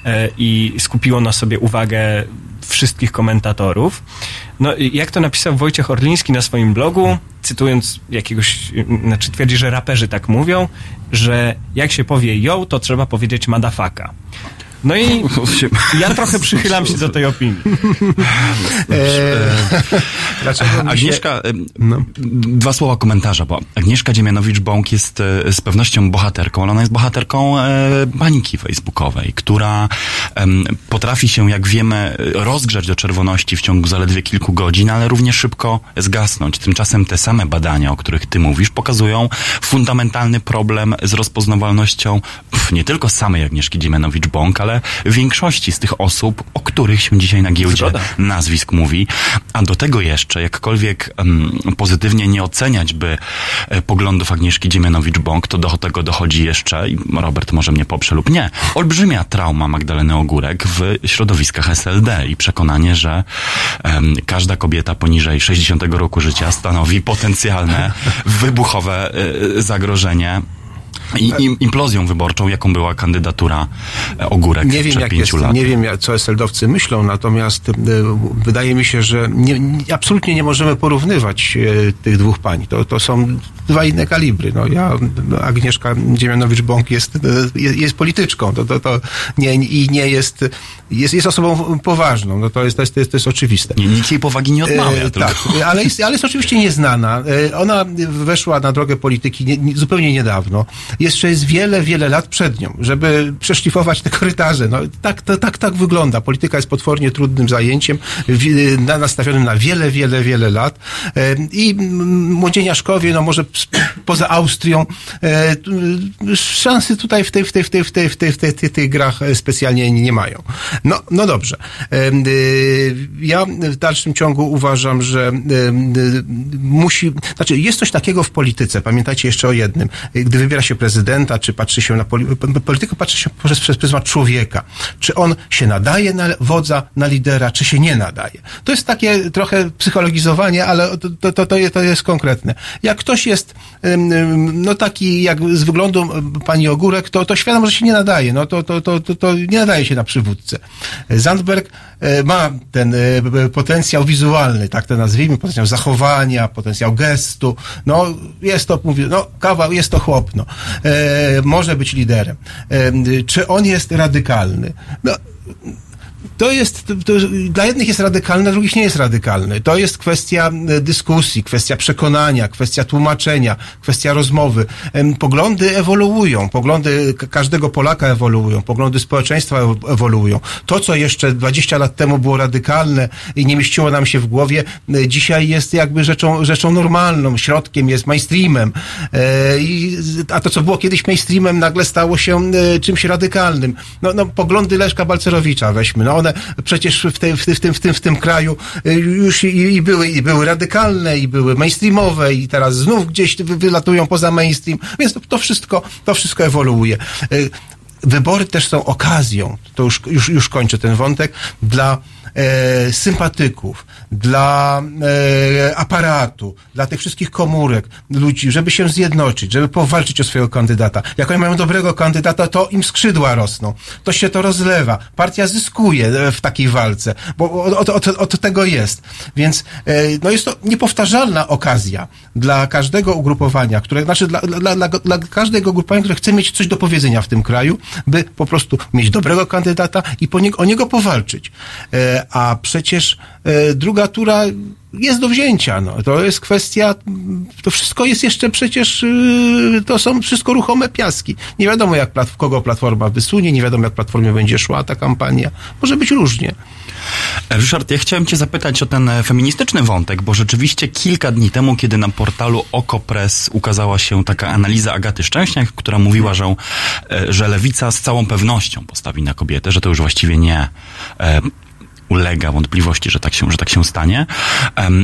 e, 0.05 0.29
i 0.39 0.75
skupiło 0.79 1.21
na 1.21 1.33
sobie 1.33 1.59
uwagę 1.59 2.25
wszystkich 2.69 3.13
komentatorów. 3.13 4.03
No, 4.61 4.73
jak 4.93 5.11
to 5.11 5.21
napisał 5.21 5.57
Wojciech 5.57 5.91
Orliński 5.91 6.33
na 6.33 6.43
swoim 6.43 6.75
blogu, 6.75 7.19
cytując 7.43 8.01
jakiegoś, 8.11 8.73
znaczy 9.05 9.31
twierdzi, 9.31 9.57
że 9.57 9.71
raperzy 9.71 10.09
tak 10.09 10.29
mówią, 10.29 10.69
że 11.13 11.55
jak 11.75 11.93
się 11.93 12.05
powie 12.05 12.39
yo, 12.39 12.67
to 12.67 12.81
trzeba 12.81 13.07
powiedzieć 13.07 13.49
madafaka. 13.49 14.15
No 14.85 14.97
i 14.97 15.25
ja 16.01 16.15
trochę 16.15 16.39
przychylam 16.39 16.87
się 16.87 16.95
do 16.95 17.09
tej 17.09 17.25
opinii. 17.25 17.63
Się- 20.55 20.91
Agnieszka, 20.91 21.31
e, 21.31 21.41
dwa 22.33 22.73
słowa 22.73 22.97
komentarza, 22.97 23.45
bo 23.47 23.61
Agnieszka 23.75 24.13
Dziemianowicz-Bąk 24.13 24.93
jest 24.93 25.21
e, 25.21 25.53
z 25.53 25.61
pewnością 25.61 26.11
bohaterką, 26.11 26.63
ale 26.63 26.73
ona 26.73 26.81
jest 26.81 26.93
bohaterką 26.93 27.59
e, 27.59 28.07
bańki 28.07 28.59
facebookowej, 28.59 29.33
która 29.35 29.89
potrafi 30.89 31.29
się, 31.29 31.51
jak 31.51 31.67
wiemy, 31.67 32.17
rozgrzać 32.35 32.87
do 32.87 32.97
czerwoności 32.97 33.57
w 33.57 33.61
ciągu 33.61 33.89
zaledwie 33.89 34.23
kilku 34.23 34.53
godzin, 34.53 34.91
ale 34.91 35.09
równie 35.09 35.33
szybko 35.33 35.81
zgasnąć. 35.97 36.59
Tymczasem 36.59 37.05
te 37.05 37.19
same 37.19 37.47
badania, 37.47 37.93
o 37.93 37.97
których 37.97 38.27
ty 38.27 38.39
mówisz, 38.41 38.71
pokazują 38.71 39.29
fundamentalny 39.63 40.41
problem 40.41 40.95
z 41.03 41.13
rozpoznawalnością 41.13 42.21
pf, 42.51 42.73
nie 42.73 42.85
tylko 42.85 43.09
samej 43.09 43.45
Agnieszki 43.45 43.79
Dziemianowicz-Bąk, 43.79 44.61
ale 44.61 44.74
większości 45.07 45.73
z 45.73 45.79
tych 45.79 46.01
osób, 46.01 46.45
o 46.55 46.61
których 46.61 47.03
się 47.03 47.19
dzisiaj 47.19 47.43
na 47.43 47.53
giełdzie 47.53 47.77
Zgoda. 47.77 48.01
nazwisk 48.19 48.73
mówi, 48.73 49.07
a 49.53 49.63
do 49.63 49.75
tego 49.75 50.01
jeszcze, 50.01 50.43
jakkolwiek 50.43 51.15
em, 51.17 51.59
pozytywnie 51.77 52.29
nie 52.29 52.43
oceniać 52.43 52.93
by 52.93 53.19
e, 53.69 53.83
poglądów 53.83 54.33
Agnieszki 54.33 54.69
Dziemianowicz-Bąk, 54.69 55.47
to 55.47 55.59
do 55.59 55.77
tego 55.77 56.03
dochodzi 56.03 56.45
jeszcze, 56.45 56.89
i 56.89 56.99
Robert 57.21 57.53
może 57.53 57.73
mnie 57.73 57.85
poprze 57.85 58.15
lub 58.15 58.31
nie, 58.31 58.51
olbrzymia 58.75 59.25
trauma 59.25 59.69
Magdaleny 59.69 60.17
Ogórek 60.17 60.65
w 60.67 60.97
środowiskach 61.07 61.71
SLD 61.71 62.27
i 62.27 62.37
przekonanie, 62.37 62.97
że 62.97 63.25
em, 63.83 64.17
każda 64.27 64.57
kobieta 64.57 64.95
poniżej 64.95 65.41
60 65.41 65.83
roku 65.83 66.21
życia 66.21 66.53
stanowi 66.53 67.03
potencjalne 67.03 67.93
wybuchowe 68.27 69.15
e, 69.59 69.63
zagrożenie 69.63 70.43
i 71.19 71.33
im, 71.39 71.59
implozją 71.61 72.07
wyborczą, 72.07 72.49
jaką 72.49 72.73
była 72.73 72.95
kandydatura 72.95 73.67
e, 74.21 74.31
Ogórek 74.31 74.65
Nie 74.65 74.83
wiem, 74.83 75.01
jak 75.01 75.13
jest, 75.13 75.33
pięciu 75.33 75.37
lat. 75.37 75.55
nie 75.55 75.67
wiem, 75.67 75.85
co 76.01 76.15
SLD-owcy 76.15 76.69
myślą, 76.69 77.03
natomiast 77.03 77.69
e, 77.69 77.73
wydaje 78.45 78.75
mi 78.75 78.85
się, 78.85 79.03
że 79.03 79.29
nie, 79.33 79.61
nie, 79.61 79.95
absolutnie 79.95 80.35
nie 80.35 80.43
możemy 80.43 80.77
porównywać 80.77 81.57
e, 81.57 81.93
tych 81.93 82.17
dwóch 82.17 82.39
pań. 82.39 82.67
To, 82.67 82.85
to 82.85 83.01
są 83.01 83.39
dwa 83.69 83.85
inne 83.85 84.07
kalibry. 84.07 84.53
No, 84.55 84.67
ja, 84.67 84.93
Agnieszka 85.41 85.95
Dziemianowicz-Bąk 85.95 86.91
jest, 86.91 87.19
jest, 87.55 87.77
jest 87.77 87.97
polityczką 87.97 88.55
to, 88.55 88.65
to, 88.65 88.81
to 88.81 89.01
nie, 89.39 89.55
i 89.55 89.89
nie 89.91 90.09
jest, 90.09 90.45
jest, 90.91 91.15
jest 91.15 91.27
osobą 91.27 91.79
poważną. 91.79 92.39
No, 92.39 92.51
to, 92.51 92.65
jest, 92.65 92.77
to, 92.77 92.83
jest, 92.83 92.95
to, 92.95 93.01
jest, 93.01 93.11
to 93.11 93.17
jest 93.17 93.29
oczywiste. 93.29 93.75
Nie, 93.79 93.87
nikt 93.87 94.11
jej 94.11 94.21
powagi 94.21 94.53
nie 94.53 94.65
odmawia, 94.65 95.05
E. 95.05 95.11
Tak, 95.11 95.35
ale 95.67 95.85
jest, 95.85 96.01
ale 96.01 96.13
jest 96.13 96.25
oczywiście 96.25 96.59
nieznana. 96.59 97.23
Ona 97.57 97.85
weszła 98.09 98.61
na 98.61 98.73
drogę 98.73 98.97
polityki 98.97 99.45
nie, 99.45 99.57
nie, 99.57 99.77
zupełnie 99.77 100.13
niedawno. 100.13 100.67
Jeszcze 101.05 101.29
jest 101.31 101.45
wiele, 101.45 101.83
wiele 101.83 102.09
lat 102.09 102.27
przed 102.29 102.61
nią, 102.61 102.77
żeby 102.81 103.33
przeszlifować 103.41 104.03
te 104.03 104.11
korytarze. 104.11 104.69
No, 104.69 104.79
tak, 105.03 105.23
to, 105.23 105.37
tak, 105.39 105.59
tak 105.59 105.75
wygląda. 105.75 106.21
Polityka 106.21 106.59
jest 106.59 106.69
potwornie 106.69 107.11
trudnym 107.11 107.49
zajęciem, 107.49 107.99
wi- 108.29 108.79
na, 108.79 108.99
nastawionym 108.99 109.45
na 109.45 109.57
wiele, 109.57 109.91
wiele, 109.91 110.23
wiele 110.23 110.51
lat. 110.51 110.79
E, 111.17 111.35
I 111.53 111.75
młodzieniaszkowie, 111.75 113.13
no 113.13 113.23
może 113.23 113.45
poza 114.07 114.29
Austrią, 114.29 114.87
e, 115.23 115.57
szansy 116.37 116.97
tutaj 116.97 117.25
w 117.25 117.31
tej, 117.31 117.45
w 117.45 117.53
tej, 117.53 117.65
w 117.65 117.71
tej, 117.71 117.85
w 117.85 117.91
tej, 117.93 118.09
w 118.11 118.17
tej, 118.17 118.33
w 118.33 118.37
tej, 118.37 118.51
w 118.69 118.73
tych 118.73 118.89
grach 118.89 119.23
e, 119.23 119.35
specjalnie 119.35 119.91
nie 119.91 120.13
mają. 120.13 120.43
No, 120.85 121.03
no 121.11 121.27
dobrze. 121.27 121.57
Y, 121.93 122.97
Ja 123.21 123.47
w 123.47 123.77
dalszym 123.77 124.15
ciągu 124.15 124.51
uważam, 124.53 125.03
że 125.03 125.33
musi, 126.63 127.13
znaczy 127.37 127.59
jest 127.59 127.79
coś 127.79 127.91
takiego 127.91 128.23
w 128.23 128.31
polityce, 128.31 128.81
pamiętajcie 128.81 129.29
jeszcze 129.29 129.49
o 129.49 129.53
jednym, 129.53 129.89
gdy 130.15 130.39
wybiera 130.39 130.63
się 130.63 130.75
prezydenta, 130.85 131.39
czy 131.39 131.53
patrzy 131.53 131.83
się 131.83 131.97
na 131.97 132.05
politykę, 132.65 132.97
patrzy 132.97 133.17
się 133.17 133.31
przez, 133.45 133.61
przez 133.61 133.77
pryzmat 133.77 134.05
człowieka. 134.05 134.63
Czy 135.01 135.15
on 135.15 135.35
się 135.51 135.67
nadaje 135.67 136.15
na 136.15 136.25
wodza, 136.41 136.83
na 136.97 137.07
lidera, 137.07 137.51
czy 137.51 137.65
się 137.65 137.79
nie 137.79 137.97
nadaje. 137.97 138.43
To 138.65 138.73
jest 138.73 138.87
takie 138.87 139.31
trochę 139.31 139.71
psychologizowanie, 139.71 140.67
ale 140.67 140.99
to, 140.99 141.11
to, 141.21 141.33
to, 141.33 141.47
to, 141.71 141.83
jest, 141.83 142.03
konkretne. 142.03 142.55
Jak 142.83 142.99
ktoś 142.99 143.27
jest 143.27 143.55
no 144.53 144.75
taki 144.75 145.23
jak 145.23 145.39
z 145.57 145.65
wyglądu 145.65 146.09
pani 146.47 146.69
Ogórek, 146.69 147.11
to, 147.11 147.25
to 147.25 147.37
świadomo, 147.37 147.67
że 147.67 147.73
się 147.73 147.85
nie 147.85 147.93
nadaje. 147.93 148.33
No 148.33 148.47
to, 148.47 148.63
to, 148.63 148.81
to, 148.81 149.01
to, 149.01 149.15
to 149.15 149.35
nie 149.35 149.59
nadaje 149.59 149.85
się 149.85 149.95
na 149.95 150.05
przywódcę. 150.05 150.59
Zandberg 151.11 151.69
e, 152.01 152.23
ma 152.23 152.51
ten 152.73 152.95
e, 152.95 153.49
potencjał 153.49 154.05
wizualny, 154.05 154.69
tak 154.69 154.87
to 154.87 154.97
nazwijmy, 154.97 155.39
potencjał 155.39 155.67
zachowania, 155.67 156.49
potencjał 156.49 156.95
gestu. 156.95 157.57
No, 157.87 158.07
jest 158.43 158.69
to, 158.69 158.81
mówię, 158.85 159.07
no, 159.07 159.27
kawał, 159.41 159.73
jest 159.73 159.91
to 159.91 159.99
chłop, 159.99 160.31
no. 160.35 160.45
E, 160.45 160.74
może 161.45 161.77
być 161.77 161.93
liderem. 161.93 162.37
E, 162.69 162.93
czy 163.23 163.47
on 163.47 163.65
jest 163.65 163.93
radykalny? 163.93 164.73
No, 165.05 165.13
to 166.39 166.51
jest, 166.53 166.87
to, 167.05 167.13
dla 167.51 167.67
jednych 167.67 167.89
jest 167.89 168.01
radykalne, 168.01 168.43
dla 168.43 168.53
drugich 168.53 168.77
nie 168.77 168.83
jest 168.83 168.97
radykalne. 168.97 169.61
To 169.61 169.77
jest 169.77 169.99
kwestia 169.99 170.51
e, 170.69 170.81
dyskusji, 170.81 171.45
kwestia 171.45 171.77
przekonania, 171.77 172.49
kwestia 172.49 172.85
tłumaczenia, 172.85 173.57
kwestia 173.81 174.13
rozmowy. 174.13 174.67
Poglądy 175.19 175.77
ewoluują, 175.77 176.49
poglądy 176.49 177.15
każdego 177.31 177.69
Polaka 177.69 178.07
ewoluują, 178.07 178.63
poglądy 178.63 178.99
społeczeństwa 178.99 179.57
ew- 179.61 179.91
ewoluują. 179.93 180.41
To, 180.67 180.81
co 180.81 180.95
jeszcze 180.95 181.33
20 181.33 181.79
lat 181.79 181.97
temu 181.97 182.19
było 182.19 182.37
radykalne 182.37 183.09
i 183.37 183.47
nie 183.47 183.57
mieściło 183.57 183.91
nam 183.91 184.07
się 184.07 184.19
w 184.19 184.27
głowie, 184.27 184.65
e, 184.95 185.09
dzisiaj 185.09 185.49
jest 185.49 185.75
jakby 185.75 186.05
rzeczą, 186.05 186.45
rzeczą 186.45 186.73
normalną, 186.73 187.37
środkiem 187.37 187.89
jest 187.89 188.07
mainstreamem. 188.07 188.73
E, 189.13 190.29
a 190.29 190.41
to, 190.41 190.51
co 190.51 190.63
było 190.63 190.79
kiedyś 190.79 191.07
mainstreamem, 191.07 191.59
nagle 191.59 191.85
stało 191.85 192.17
się 192.17 192.51
czymś 192.83 193.05
radykalnym. 193.05 193.75
No, 194.03 194.13
no 194.13 194.27
poglądy 194.27 194.79
Leszka 194.79 195.05
Balcerowicza 195.05 195.73
weźmy. 195.73 196.05
No 196.05 196.14
one 196.15 196.33
przecież 196.65 197.03
w, 197.03 197.11
w, 197.13 197.19
tym- 197.19 197.37
w, 197.37 197.45
tym, 197.45 197.75
w, 197.75 197.81
tym, 197.81 197.95
w 197.95 198.01
tym 198.01 198.17
kraju 198.17 198.57
e, 198.85 198.93
już 198.95 199.45
i, 199.45 199.57
i, 199.75 199.83
były, 199.83 200.09
i 200.09 200.23
były 200.23 200.47
radykalne, 200.47 201.19
i 201.19 201.29
były 201.29 201.55
mainstreamowe, 201.55 202.35
i 202.35 202.49
teraz 202.49 202.77
znów 202.77 203.07
gdzieś 203.07 203.37
wy- 203.37 203.57
wylatują 203.57 204.07
poza 204.07 204.31
mainstream. 204.31 204.79
Więc 204.99 205.13
to, 205.13 205.21
to 205.29 205.39
wszystko, 205.39 205.83
to 206.05 206.15
wszystko 206.15 206.45
ewoluuje. 206.45 206.97
E, 207.23 207.27
Wybory 208.03 208.45
też 208.45 208.69
są 208.69 208.85
okazją, 208.85 209.57
to 209.75 209.83
już, 209.83 210.01
już, 210.07 210.29
już 210.29 210.49
kończę 210.49 210.79
ten 210.79 210.95
wątek, 210.95 211.33
dla 211.63 211.99
e, 212.35 212.93
sympatyków, 212.93 213.87
dla 214.13 214.83
e, 215.71 215.77
aparatu, 215.77 216.55
dla 216.75 216.87
tych 216.87 217.01
wszystkich 217.01 217.31
komórek, 217.31 217.89
ludzi, 218.11 218.51
żeby 218.51 218.71
się 218.71 218.89
zjednoczyć, 218.89 219.53
żeby 219.53 219.69
powalczyć 219.69 220.21
o 220.21 220.25
swojego 220.25 220.49
kandydata. 220.49 221.03
Jak 221.17 221.31
oni 221.31 221.41
mają 221.41 221.57
dobrego 221.57 221.95
kandydata, 221.95 222.47
to 222.47 222.69
im 222.69 222.85
skrzydła 222.85 223.35
rosną. 223.35 223.75
To 224.05 224.13
się 224.13 224.29
to 224.29 224.43
rozlewa. 224.43 224.99
Partia 225.17 225.47
zyskuje 225.47 226.07
e, 226.07 226.33
w 226.33 226.41
takiej 226.41 226.69
walce, 226.69 227.15
bo 227.39 227.65
od, 227.65 227.89
od, 227.89 228.09
od, 228.09 228.41
tego 228.41 228.65
jest. 228.65 229.03
Więc 229.37 229.65
e, 229.87 229.93
no 230.23 230.31
jest 230.31 230.45
to 230.45 230.57
niepowtarzalna 230.65 231.49
okazja 231.49 232.09
dla 232.37 232.67
każdego 232.67 233.15
ugrupowania, 233.15 233.81
które, 233.81 234.05
znaczy 234.05 234.27
dla, 234.27 234.41
dla, 234.41 234.77
dla, 234.77 234.89
dla 234.89 235.19
każdego 235.19 235.71
ugrupowania, 235.71 236.03
które 236.03 236.15
chce 236.15 236.33
mieć 236.33 236.51
coś 236.51 236.67
do 236.67 236.77
powiedzenia 236.77 237.23
w 237.23 237.29
tym 237.29 237.43
kraju, 237.43 237.79
by 238.07 238.25
po 238.25 238.47
prostu 238.47 238.79
mieć 238.93 239.11
dobrego 239.11 239.47
kandydata 239.47 240.03
i 240.21 240.29
po 240.29 240.41
niego, 240.41 240.59
o 240.59 240.65
niego 240.65 240.87
powalczyć. 240.87 241.53
E, 241.93 242.24
a 242.31 242.57
przecież 242.63 243.19
e, 243.45 243.75
druga 243.75 244.09
tura 244.09 244.45
jest 244.99 245.21
do 245.21 245.29
wzięcia. 245.29 245.81
No. 245.81 246.03
To 246.03 246.25
jest 246.25 246.41
kwestia, 246.41 246.95
to 247.63 247.71
wszystko 247.71 248.05
jest 248.05 248.23
jeszcze 248.23 248.51
przecież, 248.51 249.03
y, 249.03 249.83
to 249.87 249.99
są 249.99 250.23
wszystko 250.23 250.53
ruchome 250.53 250.89
piaski. 250.89 251.37
Nie 251.59 251.67
wiadomo, 251.67 251.97
jak 251.97 252.11
kogo 252.37 252.61
Platforma 252.61 253.09
wysunie, 253.09 253.53
nie 253.53 253.63
wiadomo, 253.63 253.85
jak 253.85 253.93
Platformie 253.93 254.33
będzie 254.33 254.59
szła 254.59 254.85
ta 254.85 254.95
kampania. 254.95 255.51
Może 255.83 255.97
być 255.97 256.11
różnie. 256.11 256.55
Ryszard, 257.51 257.91
ja 257.91 257.99
chciałem 257.99 258.27
cię 258.27 258.37
zapytać 258.37 258.83
o 258.83 258.87
ten 258.87 259.09
e, 259.09 259.23
feministyczny 259.23 259.83
wątek, 259.83 260.23
bo 260.23 260.35
rzeczywiście 260.35 260.89
kilka 260.89 261.33
dni 261.33 261.51
temu, 261.51 261.77
kiedy 261.77 261.99
na 261.99 262.09
portalu 262.09 262.65
Okopres 262.73 263.51
ukazała 263.53 263.99
się 263.99 264.25
taka 264.25 264.49
analiza 264.49 264.93
Agaty 264.93 265.23
Szczęśniak, 265.23 265.73
która 265.73 265.99
mówiła, 265.99 266.35
że, 266.35 266.55
e, 267.11 267.33
że 267.33 267.49
lewica 267.49 267.91
z 267.91 268.01
całą 268.01 268.27
pewnością 268.27 268.87
postawi 268.87 269.23
na 269.23 269.35
kobietę, 269.35 269.73
że 269.73 269.81
to 269.81 269.89
już 269.89 270.01
właściwie 270.01 270.39
nie 270.39 270.69
e, 271.21 271.41
ulega 272.09 272.53
wątpliwości, 272.53 273.11
że 273.11 273.21
tak 273.21 273.35
się, 273.35 273.51
że 273.51 273.57
tak 273.57 273.69
się 273.69 273.85
stanie. 273.85 274.27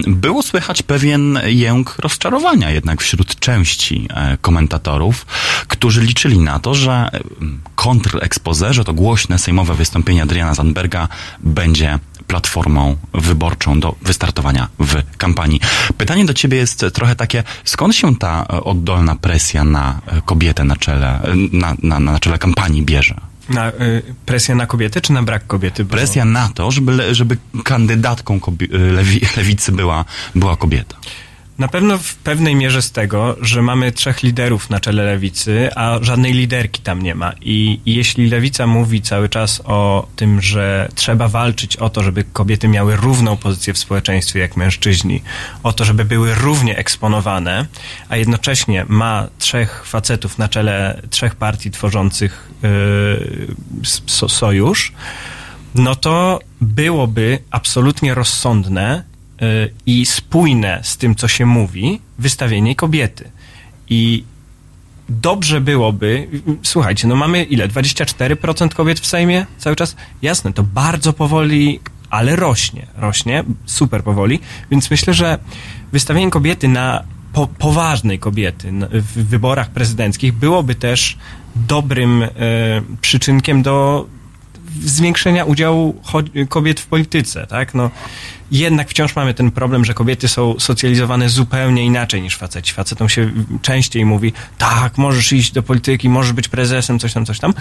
Było 0.06 0.42
słychać 0.42 0.82
pewien 0.82 1.38
jęk 1.46 1.96
rozczarowania 1.98 2.70
jednak 2.70 3.02
wśród 3.02 3.40
części 3.40 4.08
e, 4.10 4.36
komentatorów, 4.40 5.26
którzy 5.68 6.00
liczyli 6.00 6.38
na 6.38 6.58
to, 6.58 6.74
że 6.74 7.10
em, 7.12 7.60
kontrexpose, 7.74 8.74
że 8.74 8.84
to 8.84 8.94
głośne 8.94 9.38
sejmowe 9.38 9.74
wystąpienie 9.74 10.22
Adriana 10.22 10.54
Zandberga 10.54 11.08
będzie 11.40 11.98
platformą 12.26 12.96
wyborczą 13.14 13.80
do 13.80 13.94
wystartowania 14.02 14.68
w 14.78 15.16
kampanii. 15.16 15.60
Pytanie 15.98 16.24
do 16.24 16.34
ciebie 16.34 16.58
jest 16.58 16.84
trochę 16.92 17.16
takie, 17.16 17.42
skąd 17.64 17.96
się 17.96 18.16
ta 18.16 18.46
e, 18.52 18.64
oddolna 18.64 19.16
presja 19.16 19.64
na 19.64 20.00
e, 20.06 20.20
kobietę 20.22 20.64
na 20.64 20.76
czele, 20.76 21.20
na, 21.52 21.76
na, 21.82 22.00
na 22.00 22.18
czele 22.18 22.38
kampanii 22.38 22.82
bierze? 22.82 23.29
Na, 23.50 23.68
y, 23.68 24.02
presja 24.26 24.54
na 24.54 24.66
kobiety, 24.66 25.00
czy 25.00 25.12
na 25.12 25.22
brak 25.22 25.46
kobiety? 25.46 25.84
Presja 25.84 26.24
na 26.24 26.48
to, 26.48 26.70
żeby, 26.70 27.14
żeby 27.14 27.36
kandydatką 27.64 28.38
kobie- 28.40 28.68
lewi, 28.92 29.20
lewicy 29.36 29.72
była, 29.72 30.04
była 30.34 30.56
kobieta. 30.56 30.96
Na 31.60 31.68
pewno 31.68 31.98
w 31.98 32.14
pewnej 32.14 32.56
mierze 32.56 32.82
z 32.82 32.92
tego, 32.92 33.36
że 33.40 33.62
mamy 33.62 33.92
trzech 33.92 34.22
liderów 34.22 34.70
na 34.70 34.80
czele 34.80 35.04
lewicy, 35.04 35.70
a 35.76 35.98
żadnej 36.02 36.32
liderki 36.32 36.82
tam 36.82 37.02
nie 37.02 37.14
ma. 37.14 37.32
I, 37.40 37.80
I 37.86 37.94
jeśli 37.94 38.30
lewica 38.30 38.66
mówi 38.66 39.02
cały 39.02 39.28
czas 39.28 39.62
o 39.64 40.06
tym, 40.16 40.42
że 40.42 40.88
trzeba 40.94 41.28
walczyć 41.28 41.76
o 41.76 41.90
to, 41.90 42.02
żeby 42.02 42.24
kobiety 42.24 42.68
miały 42.68 42.96
równą 42.96 43.36
pozycję 43.36 43.74
w 43.74 43.78
społeczeństwie 43.78 44.40
jak 44.40 44.56
mężczyźni, 44.56 45.22
o 45.62 45.72
to, 45.72 45.84
żeby 45.84 46.04
były 46.04 46.34
równie 46.34 46.76
eksponowane, 46.76 47.66
a 48.08 48.16
jednocześnie 48.16 48.84
ma 48.88 49.28
trzech 49.38 49.86
facetów 49.86 50.38
na 50.38 50.48
czele 50.48 51.02
trzech 51.10 51.34
partii 51.34 51.70
tworzących 51.70 52.50
yy, 52.62 53.54
so, 54.06 54.28
sojusz, 54.28 54.92
no 55.74 55.96
to 55.96 56.38
byłoby 56.60 57.38
absolutnie 57.50 58.14
rozsądne 58.14 59.09
i 59.86 60.06
spójne 60.06 60.80
z 60.82 60.96
tym, 60.96 61.14
co 61.14 61.28
się 61.28 61.46
mówi, 61.46 62.00
wystawienie 62.18 62.74
kobiety. 62.76 63.30
I 63.88 64.24
dobrze 65.08 65.60
byłoby, 65.60 66.28
słuchajcie, 66.62 67.08
no 67.08 67.16
mamy 67.16 67.44
ile? 67.44 67.68
24% 67.68 68.68
kobiet 68.68 69.00
w 69.00 69.06
Sejmie 69.06 69.46
cały 69.58 69.76
czas? 69.76 69.96
Jasne, 70.22 70.52
to 70.52 70.62
bardzo 70.62 71.12
powoli, 71.12 71.80
ale 72.10 72.36
rośnie, 72.36 72.86
rośnie, 72.96 73.44
super 73.66 74.02
powoli, 74.02 74.40
więc 74.70 74.90
myślę, 74.90 75.14
że 75.14 75.38
wystawienie 75.92 76.30
kobiety 76.30 76.68
na 76.68 77.04
po, 77.32 77.46
poważnej 77.46 78.18
kobiety 78.18 78.72
w 78.90 79.28
wyborach 79.28 79.70
prezydenckich 79.70 80.32
byłoby 80.32 80.74
też 80.74 81.18
dobrym 81.56 82.22
e, 82.22 82.28
przyczynkiem 83.00 83.62
do 83.62 84.06
zwiększenia 84.84 85.44
udziału 85.44 86.02
kobiet 86.48 86.80
w 86.80 86.86
polityce, 86.86 87.46
tak? 87.46 87.74
No, 87.74 87.90
jednak 88.50 88.88
wciąż 88.88 89.16
mamy 89.16 89.34
ten 89.34 89.50
problem, 89.50 89.84
że 89.84 89.94
kobiety 89.94 90.28
są 90.28 90.54
socjalizowane 90.58 91.28
zupełnie 91.28 91.84
inaczej 91.84 92.22
niż 92.22 92.36
faceci. 92.36 92.72
Facetom 92.72 93.08
się 93.08 93.30
częściej 93.62 94.04
mówi, 94.04 94.32
tak, 94.58 94.98
możesz 94.98 95.32
iść 95.32 95.52
do 95.52 95.62
polityki, 95.62 96.08
możesz 96.08 96.32
być 96.32 96.48
prezesem, 96.48 96.98
coś 96.98 97.12
tam, 97.12 97.26
coś 97.26 97.38
tam. 97.38 97.54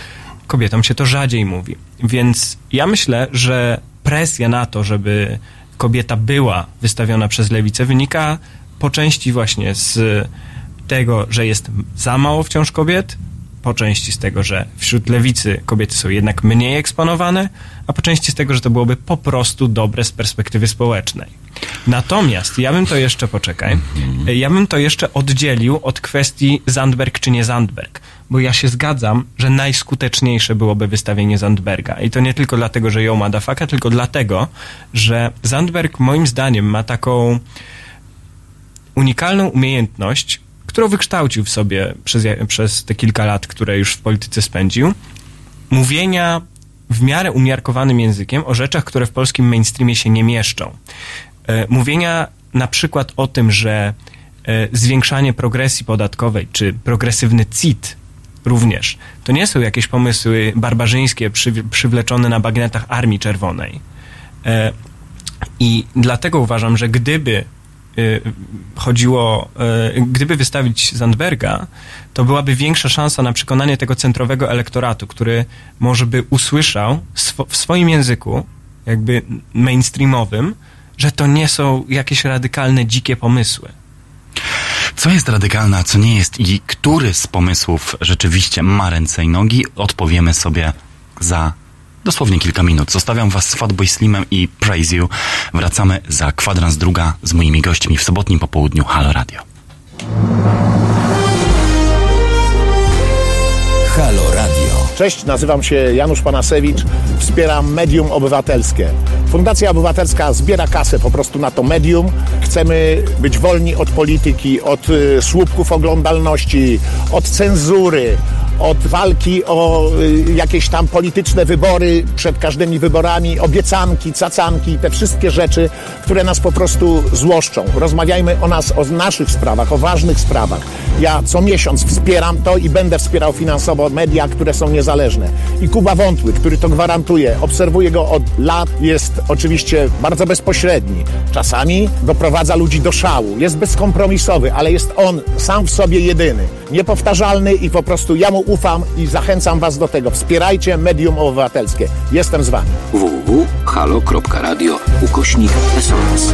Kobietom 0.48 0.84
się 0.84 0.96
to 0.96 1.06
rzadziej 1.06 1.46
mówi. 1.46 1.76
Więc 2.04 2.58
ja 2.72 2.88
myślę, 2.88 3.28
że 3.32 3.82
presja 4.04 4.50
na 4.50 4.66
to, 4.66 4.84
żeby 4.84 5.40
kobieta 5.78 6.18
była 6.18 6.66
wystawiona 6.82 7.28
przez 7.28 7.52
lewicę, 7.52 7.86
wynika 7.86 8.38
po 8.80 8.90
części 8.90 9.32
właśnie 9.32 9.76
z 9.76 10.28
tego, 10.88 11.28
że 11.30 11.48
jest 11.48 11.72
za 11.96 12.18
mało 12.18 12.44
wciąż 12.44 12.72
kobiet, 12.72 13.18
po 13.62 13.74
części 13.74 14.12
z 14.12 14.18
tego, 14.18 14.44
że 14.44 14.66
wśród 14.78 15.10
lewicy 15.10 15.62
kobiety 15.66 15.96
są 15.96 16.10
jednak 16.10 16.44
mniej 16.44 16.78
eksponowane, 16.78 17.50
a 17.88 17.94
po 17.94 18.02
części 18.02 18.32
z 18.32 18.36
tego, 18.36 18.54
że 18.54 18.62
to 18.62 18.70
byłoby 18.70 18.96
po 18.96 19.18
prostu 19.18 19.68
dobre 19.68 20.04
z 20.04 20.12
perspektywy 20.12 20.68
społecznej. 20.68 21.30
Natomiast 21.88 22.60
ja 22.60 22.74
bym 22.74 22.86
to 22.86 22.96
jeszcze, 22.96 23.28
poczekaj, 23.28 23.78
ja 24.26 24.50
bym 24.50 24.68
to 24.68 24.78
jeszcze 24.78 25.14
oddzielił 25.14 25.80
od 25.84 26.02
kwestii 26.02 26.62
Zandberg 26.66 27.20
czy 27.20 27.32
nie 27.32 27.44
Zandberg, 27.44 28.02
bo 28.30 28.40
ja 28.40 28.54
się 28.54 28.68
zgadzam, 28.68 29.26
że 29.38 29.50
najskuteczniejsze 29.50 30.56
byłoby 30.56 30.88
wystawienie 30.88 31.38
Zandberga. 31.38 32.00
I 32.00 32.10
to 32.10 32.20
nie 32.20 32.34
tylko 32.34 32.58
dlatego, 32.58 32.90
że 32.90 33.04
ją 33.04 33.16
ma 33.16 33.30
dafaka, 33.30 33.68
tylko 33.68 33.90
dlatego, 33.90 34.48
że 34.94 35.32
Zandberg 35.44 36.00
moim 36.00 36.28
zdaniem 36.28 36.66
ma 36.66 36.84
taką 36.84 37.40
unikalną 38.96 39.48
umiejętność, 39.48 40.40
którą 40.70 40.88
wykształcił 40.88 41.44
w 41.44 41.50
sobie 41.50 41.94
przez, 42.04 42.24
przez 42.48 42.84
te 42.86 42.96
kilka 42.96 43.26
lat, 43.26 43.48
które 43.48 43.78
już 43.78 43.94
w 43.94 44.02
polityce 44.02 44.42
spędził, 44.42 44.94
mówienia 45.70 46.42
w 46.90 47.02
miarę 47.02 47.32
umiarkowanym 47.32 48.00
językiem 48.00 48.44
o 48.46 48.54
rzeczach, 48.54 48.84
które 48.84 49.06
w 49.06 49.12
polskim 49.12 49.48
mainstreamie 49.48 49.96
się 49.96 50.10
nie 50.10 50.24
mieszczą. 50.24 50.72
E, 51.48 51.66
mówienia 51.70 52.28
na 52.54 52.68
przykład 52.68 53.14
o 53.18 53.28
tym, 53.28 53.52
że 53.52 53.94
e, 54.48 54.68
zwiększanie 54.72 55.34
progresji 55.34 55.86
podatkowej, 55.86 56.48
czy 56.52 56.74
progresywny 56.74 57.46
CIT 57.46 57.98
również, 58.46 58.98
to 59.24 59.32
nie 59.32 59.48
są 59.48 59.60
jakieś 59.60 59.88
pomysły 59.88 60.54
barbarzyńskie 60.56 61.30
przy, 61.30 61.64
przywleczone 61.64 62.30
na 62.30 62.40
bagnetach 62.40 62.86
Armii 62.88 63.20
Czerwonej. 63.20 63.80
E, 64.46 64.74
I 65.60 65.86
dlatego 65.96 66.40
uważam, 66.40 66.78
że 66.78 66.90
gdyby 66.90 67.46
chodziło, 68.76 69.50
y, 69.98 70.02
gdyby 70.02 70.36
wystawić 70.36 70.96
Zandberga, 70.96 71.68
to 72.14 72.26
byłaby 72.26 72.56
większa 72.56 72.90
szansa 72.90 73.24
na 73.24 73.34
przekonanie 73.34 73.78
tego 73.78 73.96
centrowego 73.96 74.52
elektoratu, 74.52 75.08
który 75.08 75.46
może 75.80 76.06
by 76.06 76.24
usłyszał 76.30 77.00
swo, 77.16 77.46
w 77.50 77.58
swoim 77.58 77.90
języku, 77.90 78.46
jakby 78.86 79.22
mainstreamowym, 79.54 80.56
że 80.98 81.12
to 81.12 81.28
nie 81.28 81.48
są 81.48 81.86
jakieś 81.90 82.24
radykalne, 82.24 82.86
dzikie 82.86 83.16
pomysły. 83.16 83.70
Co 84.96 85.10
jest 85.10 85.30
radykalne, 85.30 85.78
a 85.78 85.84
co 85.84 85.98
nie 85.98 86.16
jest 86.16 86.40
i 86.40 86.60
który 86.60 87.14
z 87.14 87.28
pomysłów 87.28 87.96
rzeczywiście 88.02 88.64
ma 88.64 88.90
ręce 88.90 89.24
i 89.24 89.28
nogi, 89.28 89.66
odpowiemy 89.76 90.34
sobie 90.34 90.74
za 91.20 91.54
dosłownie 92.10 92.40
kilka 92.40 92.64
minut. 92.64 92.92
Zostawiam 92.92 93.30
was 93.30 93.50
z 93.50 93.56
Fatboy 93.56 93.88
Slimem 93.88 94.26
i 94.32 94.48
Praise 94.48 94.96
You. 94.96 95.10
Wracamy 95.54 96.02
za 96.08 96.32
kwadrans 96.32 96.78
druga 96.78 97.14
z 97.24 97.34
moimi 97.34 97.62
gośćmi 97.62 97.98
w 97.98 98.04
sobotnim 98.04 98.40
popołudniu 98.40 98.84
Halo 98.84 99.14
Radio. 99.14 99.42
Halo 103.96 104.24
Radio. 104.34 104.88
Cześć, 104.98 105.26
nazywam 105.26 105.64
się 105.64 105.76
Janusz 105.76 106.22
Panasewicz, 106.22 106.86
wspieram 107.20 107.74
Medium 107.74 108.12
Obywatelskie. 108.12 108.90
Fundacja 109.28 109.70
Obywatelska 109.70 110.34
zbiera 110.34 110.68
kasę 110.68 111.00
po 111.00 111.12
prostu 111.12 111.40
na 111.40 111.52
to 111.52 111.64
medium. 111.64 112.12
Chcemy 112.42 113.04
być 113.20 113.38
wolni 113.38 113.76
od 113.76 113.90
polityki, 113.90 114.62
od 114.62 114.90
y, 114.90 115.22
słupków 115.22 115.72
oglądalności, 115.72 116.80
od 117.12 117.24
cenzury, 117.24 118.18
od 118.60 118.78
walki 118.78 119.46
o 119.46 119.90
y, 120.00 120.34
jakieś 120.34 120.70
tam 120.70 120.88
polityczne 120.88 121.46
wybory 121.46 122.04
przed 122.16 122.38
każdymi 122.38 122.80
wyborami, 122.80 123.40
obiecanki, 123.40 124.14
cacanki, 124.14 124.78
te 124.78 124.90
wszystkie 124.90 125.32
rzeczy, 125.32 125.70
które 126.04 126.24
nas 126.24 126.40
po 126.40 126.52
prostu 126.52 127.04
złoszczą. 127.14 127.66
Rozmawiajmy 127.76 128.38
o 128.42 128.48
nas, 128.48 128.74
o 128.78 128.86
naszych 128.86 129.32
sprawach, 129.32 129.74
o 129.74 129.78
ważnych 129.78 130.20
sprawach. 130.20 130.62
Ja 131.00 131.22
co 131.26 131.42
miesiąc 131.42 131.86
wspieram 131.86 132.38
to 132.38 132.58
i 132.58 132.70
będę 132.70 133.00
wspierał 133.00 133.34
finansowo 133.34 133.90
media, 133.90 134.28
które 134.28 134.54
są 134.54 134.70
niezależne. 134.70 135.30
I 135.62 135.70
Kuba 135.70 135.96
Wątły, 135.96 136.34
który 136.34 136.58
to 136.58 136.70
gwarantuje, 136.70 137.38
obserwuję 137.42 137.92
go 137.92 138.10
od 138.10 138.24
lat, 138.40 138.70
jest 138.82 139.14
oczywiście 139.28 139.90
bardzo 140.02 140.26
bezpośredni. 140.26 141.04
Czasami 141.32 141.90
doprowadza 142.04 142.56
ludzi 142.56 142.82
do 142.82 142.92
szału, 142.92 143.38
jest 143.38 143.58
bezkompromisowy, 143.58 144.54
ale 144.54 144.72
jest 144.72 144.94
on 144.96 145.22
sam 145.38 145.66
w 145.66 145.72
sobie 145.72 146.00
jedyny, 146.00 146.48
niepowtarzalny 146.72 147.54
i 147.54 147.70
po 147.70 147.84
prostu 147.84 148.16
ja 148.16 148.32
mu 148.32 148.40
ufam 148.40 148.84
i 148.98 149.08
zachęcam 149.08 149.60
was 149.60 149.78
do 149.78 149.88
tego. 149.88 150.12
Wspierajcie 150.12 150.78
medium 150.78 151.20
obywatelskie. 151.20 151.88
Jestem 152.12 152.44
z 152.44 152.50
wami. 152.50 152.70
www.halo.radio 152.94 154.80
ukośnik 155.02 155.52
SOS. 155.80 156.34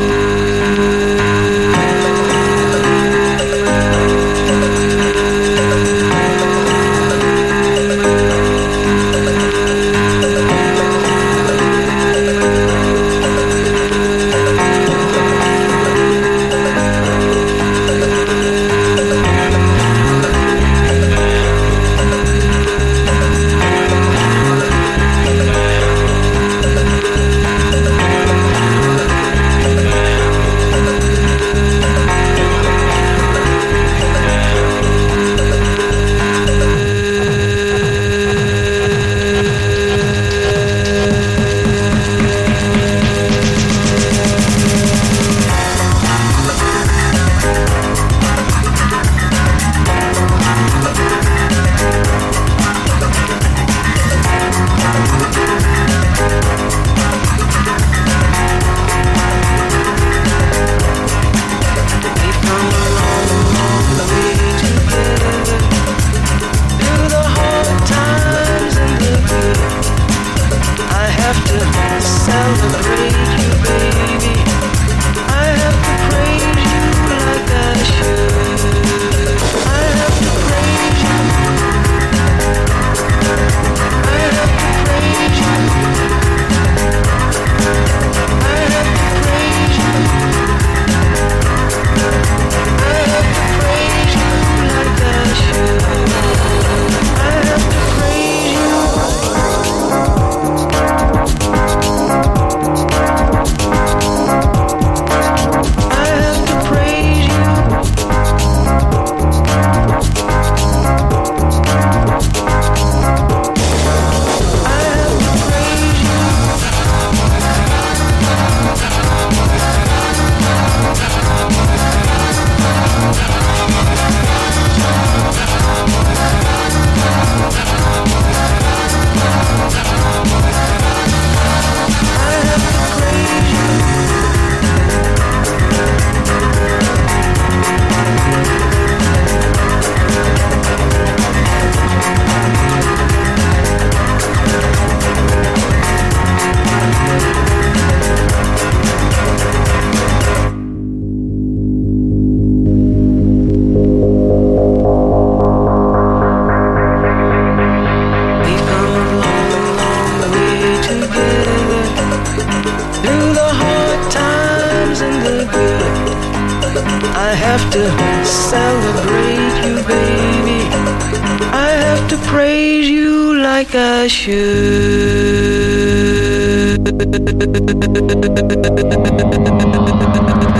Thank 177.03 177.25
you. 180.45 180.50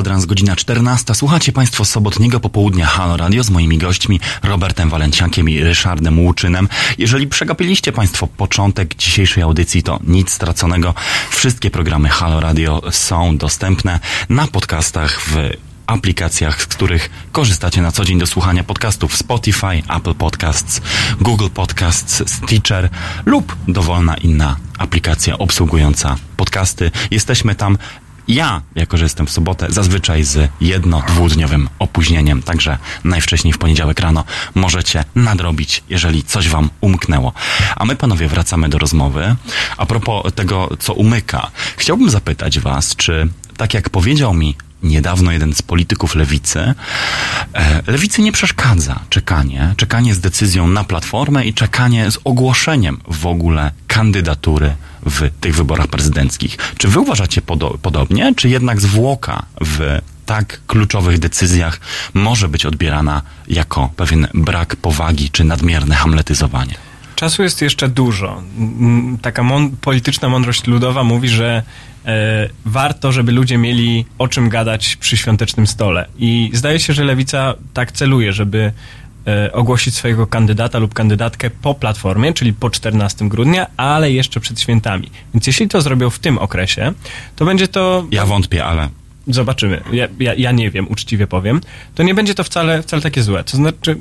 Kwadrans, 0.00 0.26
godzina 0.26 0.56
14. 0.56 1.14
Słuchacie 1.14 1.52
Państwo 1.52 1.84
sobotniego 1.84 2.40
popołudnia 2.40 2.86
Halo 2.86 3.16
Radio 3.16 3.44
z 3.44 3.50
moimi 3.50 3.78
gośćmi 3.78 4.20
Robertem 4.42 4.90
Walenciakiem 4.90 5.48
i 5.48 5.62
Ryszardem 5.62 6.18
Łuczynem. 6.18 6.68
Jeżeli 6.98 7.26
przegapiliście 7.26 7.92
Państwo 7.92 8.26
początek 8.26 8.94
dzisiejszej 8.94 9.42
audycji, 9.42 9.82
to 9.82 10.00
nic 10.04 10.30
straconego. 10.30 10.94
Wszystkie 11.30 11.70
programy 11.70 12.08
Halo 12.08 12.40
Radio 12.40 12.82
są 12.90 13.36
dostępne 13.36 14.00
na 14.28 14.46
podcastach 14.46 15.20
w 15.20 15.36
aplikacjach, 15.86 16.62
z 16.62 16.66
których 16.66 17.10
korzystacie 17.32 17.82
na 17.82 17.92
co 17.92 18.04
dzień 18.04 18.18
do 18.18 18.26
słuchania 18.26 18.64
podcastów 18.64 19.16
Spotify, 19.16 19.82
Apple 19.96 20.14
Podcasts, 20.14 20.80
Google 21.20 21.48
Podcasts, 21.54 22.22
Stitcher 22.26 22.88
lub 23.26 23.56
dowolna 23.68 24.14
inna 24.14 24.56
aplikacja 24.78 25.38
obsługująca 25.38 26.16
podcasty. 26.36 26.90
Jesteśmy 27.10 27.54
tam 27.54 27.78
ja, 28.34 28.62
jako 28.74 28.96
że 28.96 29.04
jestem 29.04 29.26
w 29.26 29.30
sobotę, 29.30 29.66
zazwyczaj 29.68 30.24
z 30.24 30.50
jedno-dwudniowym 30.60 31.68
opóźnieniem, 31.78 32.42
także 32.42 32.78
najwcześniej 33.04 33.52
w 33.52 33.58
poniedziałek 33.58 34.00
rano 34.00 34.24
możecie 34.54 35.04
nadrobić, 35.14 35.82
jeżeli 35.88 36.22
coś 36.22 36.48
wam 36.48 36.70
umknęło. 36.80 37.32
A 37.76 37.84
my, 37.84 37.96
panowie, 37.96 38.28
wracamy 38.28 38.68
do 38.68 38.78
rozmowy. 38.78 39.36
A 39.76 39.86
propos 39.86 40.32
tego, 40.34 40.70
co 40.78 40.92
umyka, 40.94 41.50
chciałbym 41.76 42.10
zapytać 42.10 42.58
was, 42.58 42.96
czy 42.96 43.28
tak 43.56 43.74
jak 43.74 43.90
powiedział 43.90 44.34
mi 44.34 44.56
niedawno 44.82 45.32
jeden 45.32 45.54
z 45.54 45.62
polityków 45.62 46.14
lewicy, 46.14 46.74
e, 47.54 47.82
lewicy 47.86 48.22
nie 48.22 48.32
przeszkadza 48.32 49.00
czekanie, 49.10 49.74
czekanie 49.76 50.14
z 50.14 50.20
decyzją 50.20 50.68
na 50.68 50.84
platformę 50.84 51.44
i 51.44 51.54
czekanie 51.54 52.10
z 52.10 52.18
ogłoszeniem 52.24 53.00
w 53.08 53.26
ogóle 53.26 53.70
kandydatury 53.94 54.74
w 55.06 55.30
tych 55.40 55.54
wyborach 55.54 55.86
prezydenckich. 55.86 56.56
Czy 56.78 56.88
wy 56.88 57.00
uważacie 57.00 57.42
podo- 57.42 57.78
podobnie, 57.82 58.32
czy 58.36 58.48
jednak 58.48 58.80
zwłoka 58.80 59.42
w 59.60 59.98
tak 60.26 60.60
kluczowych 60.66 61.18
decyzjach 61.18 61.80
może 62.14 62.48
być 62.48 62.66
odbierana 62.66 63.22
jako 63.48 63.90
pewien 63.96 64.28
brak 64.34 64.76
powagi 64.76 65.30
czy 65.30 65.44
nadmierne 65.44 65.94
hamletyzowanie? 65.94 66.74
Czasu 67.16 67.42
jest 67.42 67.62
jeszcze 67.62 67.88
dużo. 67.88 68.42
Taka 69.22 69.44
polityczna 69.80 70.28
mądrość 70.28 70.66
ludowa 70.66 71.04
mówi, 71.04 71.28
że 71.28 71.62
e, 72.06 72.48
warto, 72.64 73.12
żeby 73.12 73.32
ludzie 73.32 73.58
mieli 73.58 74.06
o 74.18 74.28
czym 74.28 74.48
gadać 74.48 74.96
przy 74.96 75.16
świątecznym 75.16 75.66
stole. 75.66 76.06
I 76.18 76.50
zdaje 76.52 76.80
się, 76.80 76.92
że 76.92 77.04
lewica 77.04 77.54
tak 77.74 77.92
celuje, 77.92 78.32
żeby 78.32 78.72
ogłosić 79.52 79.94
swojego 79.94 80.26
kandydata 80.26 80.78
lub 80.78 80.94
kandydatkę 80.94 81.50
po 81.50 81.74
platformie, 81.74 82.32
czyli 82.32 82.52
po 82.52 82.70
14 82.70 83.28
grudnia, 83.28 83.66
ale 83.76 84.12
jeszcze 84.12 84.40
przed 84.40 84.60
świętami. 84.60 85.10
Więc 85.34 85.46
jeśli 85.46 85.68
to 85.68 85.80
zrobią 85.80 86.10
w 86.10 86.18
tym 86.18 86.38
okresie, 86.38 86.92
to 87.36 87.44
będzie 87.44 87.68
to 87.68 88.06
Ja 88.10 88.26
wątpię, 88.26 88.64
ale 88.64 88.88
Zobaczymy. 89.26 89.80
Ja, 89.92 90.08
ja, 90.18 90.34
ja 90.34 90.52
nie 90.52 90.70
wiem, 90.70 90.88
uczciwie 90.88 91.26
powiem. 91.26 91.60
To 91.94 92.02
nie 92.02 92.14
będzie 92.14 92.34
to 92.34 92.44
wcale, 92.44 92.82
wcale 92.82 93.02
takie 93.02 93.22
złe. 93.22 93.44
To 93.44 93.56
znaczy, 93.56 93.96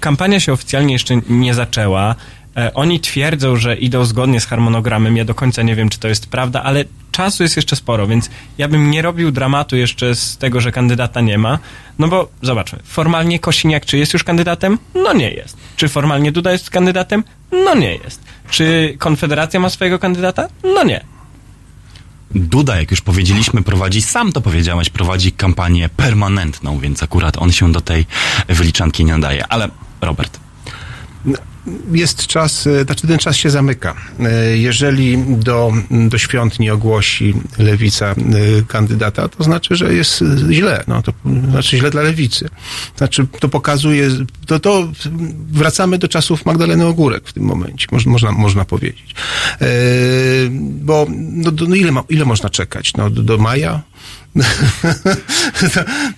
kampania 0.00 0.40
się 0.40 0.52
oficjalnie 0.52 0.92
jeszcze 0.92 1.20
nie 1.28 1.54
zaczęła. 1.54 2.14
E, 2.56 2.74
oni 2.74 3.00
twierdzą, 3.00 3.56
że 3.56 3.76
idą 3.76 4.04
zgodnie 4.04 4.40
z 4.40 4.46
harmonogramem. 4.46 5.16
Ja 5.16 5.24
do 5.24 5.34
końca 5.34 5.62
nie 5.62 5.76
wiem, 5.76 5.88
czy 5.88 5.98
to 5.98 6.08
jest 6.08 6.26
prawda, 6.26 6.62
ale 6.62 6.84
czasu 7.16 7.42
jest 7.42 7.56
jeszcze 7.56 7.76
sporo, 7.76 8.06
więc 8.06 8.30
ja 8.58 8.68
bym 8.68 8.90
nie 8.90 9.02
robił 9.02 9.30
dramatu 9.30 9.76
jeszcze 9.76 10.14
z 10.14 10.36
tego, 10.36 10.60
że 10.60 10.72
kandydata 10.72 11.20
nie 11.20 11.38
ma. 11.38 11.58
No 11.98 12.08
bo 12.08 12.28
zobaczmy, 12.42 12.78
formalnie 12.84 13.38
Kosiniak 13.38 13.86
czy 13.86 13.98
jest 13.98 14.12
już 14.12 14.24
kandydatem? 14.24 14.78
No 14.94 15.12
nie 15.12 15.30
jest. 15.30 15.56
Czy 15.76 15.88
formalnie 15.88 16.32
Duda 16.32 16.52
jest 16.52 16.70
kandydatem? 16.70 17.24
No 17.52 17.74
nie 17.74 17.94
jest. 17.94 18.20
Czy 18.50 18.94
Konfederacja 18.98 19.60
ma 19.60 19.70
swojego 19.70 19.98
kandydata? 19.98 20.48
No 20.64 20.84
nie. 20.84 21.04
Duda, 22.34 22.76
jak 22.76 22.90
już 22.90 23.00
powiedzieliśmy, 23.00 23.62
prowadzi, 23.62 24.02
sam 24.02 24.32
to 24.32 24.40
powiedziałeś, 24.40 24.90
prowadzi 24.90 25.32
kampanię 25.32 25.88
permanentną, 25.88 26.78
więc 26.78 27.02
akurat 27.02 27.38
on 27.38 27.52
się 27.52 27.72
do 27.72 27.80
tej 27.80 28.06
wyliczanki 28.48 29.04
nie 29.04 29.12
nadaje. 29.12 29.46
Ale 29.46 29.68
Robert, 30.00 30.40
jest 31.92 32.26
czas, 32.26 32.66
e, 32.66 32.84
znaczy 32.84 33.06
ten 33.06 33.18
czas 33.18 33.36
się 33.36 33.50
zamyka. 33.50 33.94
E, 34.20 34.56
Jeżeli 34.56 35.18
do, 35.28 35.72
do 36.08 36.18
świąt 36.18 36.58
nie 36.58 36.74
ogłosi 36.74 37.34
lewica 37.58 38.06
e, 38.06 38.14
kandydata, 38.68 39.28
to 39.28 39.44
znaczy, 39.44 39.76
że 39.76 39.94
jest 39.94 40.24
źle. 40.50 40.84
No, 40.86 41.02
to 41.02 41.12
znaczy 41.50 41.78
źle 41.78 41.90
dla 41.90 42.02
lewicy. 42.02 42.48
Znaczy, 42.96 43.26
to 43.40 43.48
pokazuje, 43.48 44.10
to, 44.46 44.60
to 44.60 44.88
wracamy 45.52 45.98
do 45.98 46.08
czasów 46.08 46.46
Magdaleny 46.46 46.86
Ogórek 46.86 47.28
w 47.28 47.32
tym 47.32 47.42
momencie, 47.42 47.86
moż, 47.92 48.06
można, 48.06 48.32
można 48.32 48.64
powiedzieć. 48.64 49.14
Bo 50.60 51.06
no, 51.10 51.50
no 51.68 51.74
ile, 51.74 51.92
ma, 51.92 52.02
ile 52.08 52.24
można 52.24 52.50
czekać? 52.50 52.94
No, 52.94 53.10
do, 53.10 53.22
do 53.22 53.38
maja? 53.38 53.82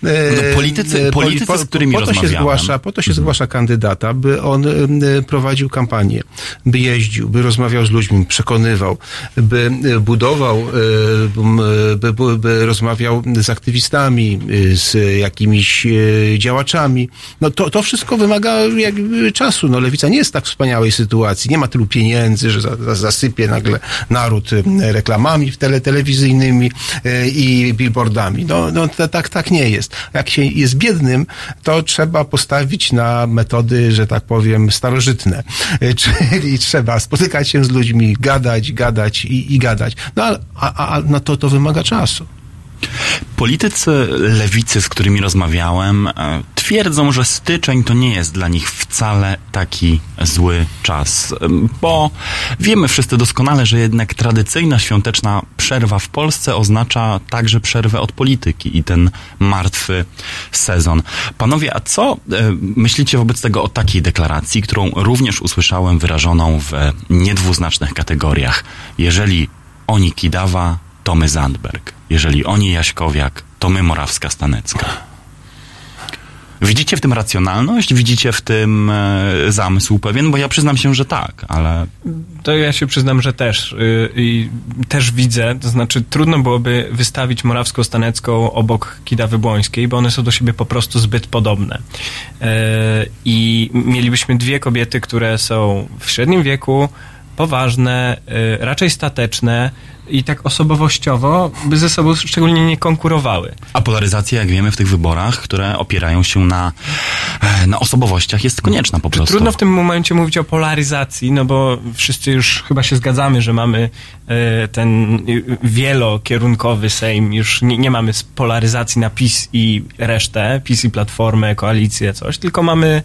No, 0.02 0.10
politycy- 0.54 1.10
politycy, 1.12 1.58
z 1.58 1.64
którymi 1.64 1.92
po 1.94 2.00
to 2.06 2.14
się 2.14 2.28
zgłasza, 2.28 2.78
po 2.78 2.92
to 2.92 3.02
się 3.02 3.12
zgłasza 3.12 3.46
kandydata, 3.46 4.14
by 4.14 4.42
on 4.42 4.64
e, 4.66 5.22
prowadził 5.22 5.68
kampanię, 5.68 6.22
by 6.66 6.78
jeździł, 6.78 7.28
by 7.28 7.42
rozmawiał 7.42 7.86
z 7.86 7.90
ludźmi, 7.90 8.26
przekonywał, 8.26 8.98
by 9.36 9.70
e, 9.96 10.00
budował, 10.00 10.58
e, 10.58 11.96
by, 11.96 12.12
by, 12.12 12.38
by 12.38 12.66
rozmawiał 12.66 13.22
z 13.40 13.50
aktywistami, 13.50 14.38
e, 14.72 14.76
z 14.76 15.18
jakimiś 15.18 15.86
e, 15.86 16.38
działaczami. 16.38 17.08
No 17.40 17.50
to, 17.50 17.70
to 17.70 17.82
wszystko 17.82 18.16
wymaga 18.16 18.54
jakby 18.60 19.32
czasu. 19.32 19.68
No 19.68 19.80
lewica 19.80 20.08
nie 20.08 20.16
jest 20.16 20.30
w 20.30 20.32
tak 20.32 20.44
wspaniałej 20.44 20.92
sytuacji. 20.92 21.50
Nie 21.50 21.58
ma 21.58 21.68
tylu 21.68 21.86
pieniędzy, 21.86 22.50
że 22.50 22.60
za, 22.60 22.76
za, 22.76 22.94
zasypie 22.94 23.48
nagle 23.48 23.80
naród 24.10 24.50
e, 24.52 24.92
reklamami 24.92 25.52
tele, 25.52 25.80
telewizyjnymi 25.80 26.70
e, 27.04 27.28
i 27.28 27.74
billboardami. 27.74 28.07
No, 28.48 28.70
no 28.70 28.88
to, 28.88 29.08
tak, 29.08 29.28
tak 29.28 29.50
nie 29.50 29.70
jest. 29.70 29.96
Jak 30.14 30.30
się 30.30 30.44
jest 30.44 30.74
biednym, 30.74 31.26
to 31.62 31.82
trzeba 31.82 32.24
postawić 32.24 32.92
na 32.92 33.26
metody, 33.26 33.92
że 33.92 34.06
tak 34.06 34.24
powiem, 34.24 34.72
starożytne. 34.72 35.42
E, 35.80 35.94
Czyli 35.94 36.58
trzeba 36.68 37.00
spotykać 37.00 37.48
się 37.48 37.64
z 37.64 37.70
ludźmi, 37.70 38.16
gadać, 38.20 38.72
gadać 38.72 39.24
i, 39.24 39.54
i 39.54 39.58
gadać. 39.58 39.96
No 40.16 40.24
a, 40.54 40.96
a, 40.96 41.00
no 41.06 41.20
to, 41.20 41.36
to 41.36 41.48
wymaga 41.48 41.82
czasu. 41.82 42.26
Politycy 43.36 43.90
lewicy, 44.10 44.80
z 44.80 44.88
którymi 44.88 45.20
rozmawiałem, 45.20 46.06
e, 46.06 46.12
twierdzą, 46.68 47.12
że 47.12 47.24
styczeń 47.24 47.84
to 47.84 47.94
nie 47.94 48.14
jest 48.14 48.32
dla 48.32 48.48
nich 48.48 48.70
wcale 48.70 49.36
taki 49.52 50.00
zły 50.22 50.66
czas, 50.82 51.34
bo 51.80 52.10
wiemy 52.60 52.88
wszyscy 52.88 53.16
doskonale, 53.16 53.66
że 53.66 53.78
jednak 53.78 54.14
tradycyjna 54.14 54.78
świąteczna 54.78 55.42
przerwa 55.56 55.98
w 55.98 56.08
Polsce 56.08 56.56
oznacza 56.56 57.20
także 57.30 57.60
przerwę 57.60 58.00
od 58.00 58.12
polityki 58.12 58.78
i 58.78 58.84
ten 58.84 59.10
martwy 59.38 60.04
sezon. 60.52 61.02
Panowie, 61.38 61.76
a 61.76 61.80
co 61.80 62.12
e, 62.12 62.16
myślicie 62.60 63.18
wobec 63.18 63.40
tego 63.40 63.62
o 63.62 63.68
takiej 63.68 64.02
deklaracji, 64.02 64.62
którą 64.62 64.90
również 64.96 65.42
usłyszałem 65.42 65.98
wyrażoną 65.98 66.60
w 66.60 66.72
niedwuznacznych 67.10 67.94
kategoriach? 67.94 68.64
Jeżeli 68.98 69.48
oni 69.86 70.12
Kidawa, 70.12 70.78
to 71.04 71.14
my 71.14 71.28
Zandberg. 71.28 71.92
Jeżeli 72.10 72.44
oni 72.44 72.72
Jaśkowiak, 72.72 73.42
to 73.58 73.68
my 73.68 73.82
Morawska-Stanecka. 73.82 75.07
Widzicie 76.62 76.96
w 76.96 77.00
tym 77.00 77.12
racjonalność? 77.12 77.94
Widzicie 77.94 78.32
w 78.32 78.40
tym 78.40 78.90
e, 78.90 79.52
zamysł 79.52 79.98
pewien? 79.98 80.30
Bo 80.30 80.36
ja 80.36 80.48
przyznam 80.48 80.76
się, 80.76 80.94
że 80.94 81.04
tak, 81.04 81.44
ale 81.48 81.86
To 82.42 82.56
ja 82.56 82.72
się 82.72 82.86
przyznam, 82.86 83.22
że 83.22 83.32
też. 83.32 83.76
Yy, 83.78 84.12
I 84.16 84.48
też 84.88 85.12
widzę, 85.12 85.58
to 85.60 85.68
znaczy 85.68 86.02
trudno 86.02 86.38
byłoby 86.38 86.88
wystawić 86.92 87.44
Morawską-Stanecką 87.44 88.52
obok 88.52 89.00
Kidawy 89.04 89.38
Błońskiej, 89.38 89.88
bo 89.88 89.96
one 89.96 90.10
są 90.10 90.22
do 90.22 90.30
siebie 90.30 90.52
po 90.52 90.66
prostu 90.66 90.98
zbyt 90.98 91.26
podobne. 91.26 91.78
Yy, 92.40 92.46
I 93.24 93.70
mielibyśmy 93.74 94.38
dwie 94.38 94.60
kobiety, 94.60 95.00
które 95.00 95.38
są 95.38 95.88
w 96.00 96.10
średnim 96.10 96.42
wieku, 96.42 96.88
poważne, 97.36 98.16
yy, 98.26 98.58
raczej 98.60 98.90
stateczne 98.90 99.70
i 100.10 100.24
tak 100.24 100.46
osobowościowo 100.46 101.50
by 101.64 101.78
ze 101.78 101.88
sobą 101.88 102.14
szczególnie 102.14 102.66
nie 102.66 102.76
konkurowały. 102.76 103.54
a 103.72 103.80
polaryzacja, 103.80 104.38
jak 104.38 104.48
wiemy, 104.48 104.70
w 104.70 104.76
tych 104.76 104.88
wyborach, 104.88 105.40
które 105.40 105.78
opierają 105.78 106.22
się 106.22 106.40
na, 106.40 106.72
e, 107.40 107.66
na 107.66 107.80
osobowościach, 107.80 108.44
jest 108.44 108.62
konieczna 108.62 109.00
po 109.00 109.10
prostu. 109.10 109.32
Trudno 109.32 109.52
w 109.52 109.56
tym 109.56 109.72
momencie 109.72 110.14
mówić 110.14 110.38
o 110.38 110.44
polaryzacji, 110.44 111.32
no 111.32 111.44
bo 111.44 111.78
wszyscy 111.94 112.32
już 112.32 112.62
chyba 112.68 112.82
się 112.82 112.96
zgadzamy, 112.96 113.42
że 113.42 113.52
mamy 113.52 113.90
e, 114.26 114.68
ten 114.68 115.14
e, 115.14 115.18
wielokierunkowy 115.62 116.90
Sejm, 116.90 117.32
już 117.32 117.62
nie, 117.62 117.78
nie 117.78 117.90
mamy 117.90 118.12
polaryzacji 118.34 119.00
na 119.00 119.10
PiS 119.10 119.48
i 119.52 119.84
resztę, 119.98 120.60
PiS 120.64 120.84
i 120.84 120.90
Platformę, 120.90 121.54
koalicję, 121.54 122.12
coś, 122.12 122.38
tylko 122.38 122.62
mamy 122.62 123.02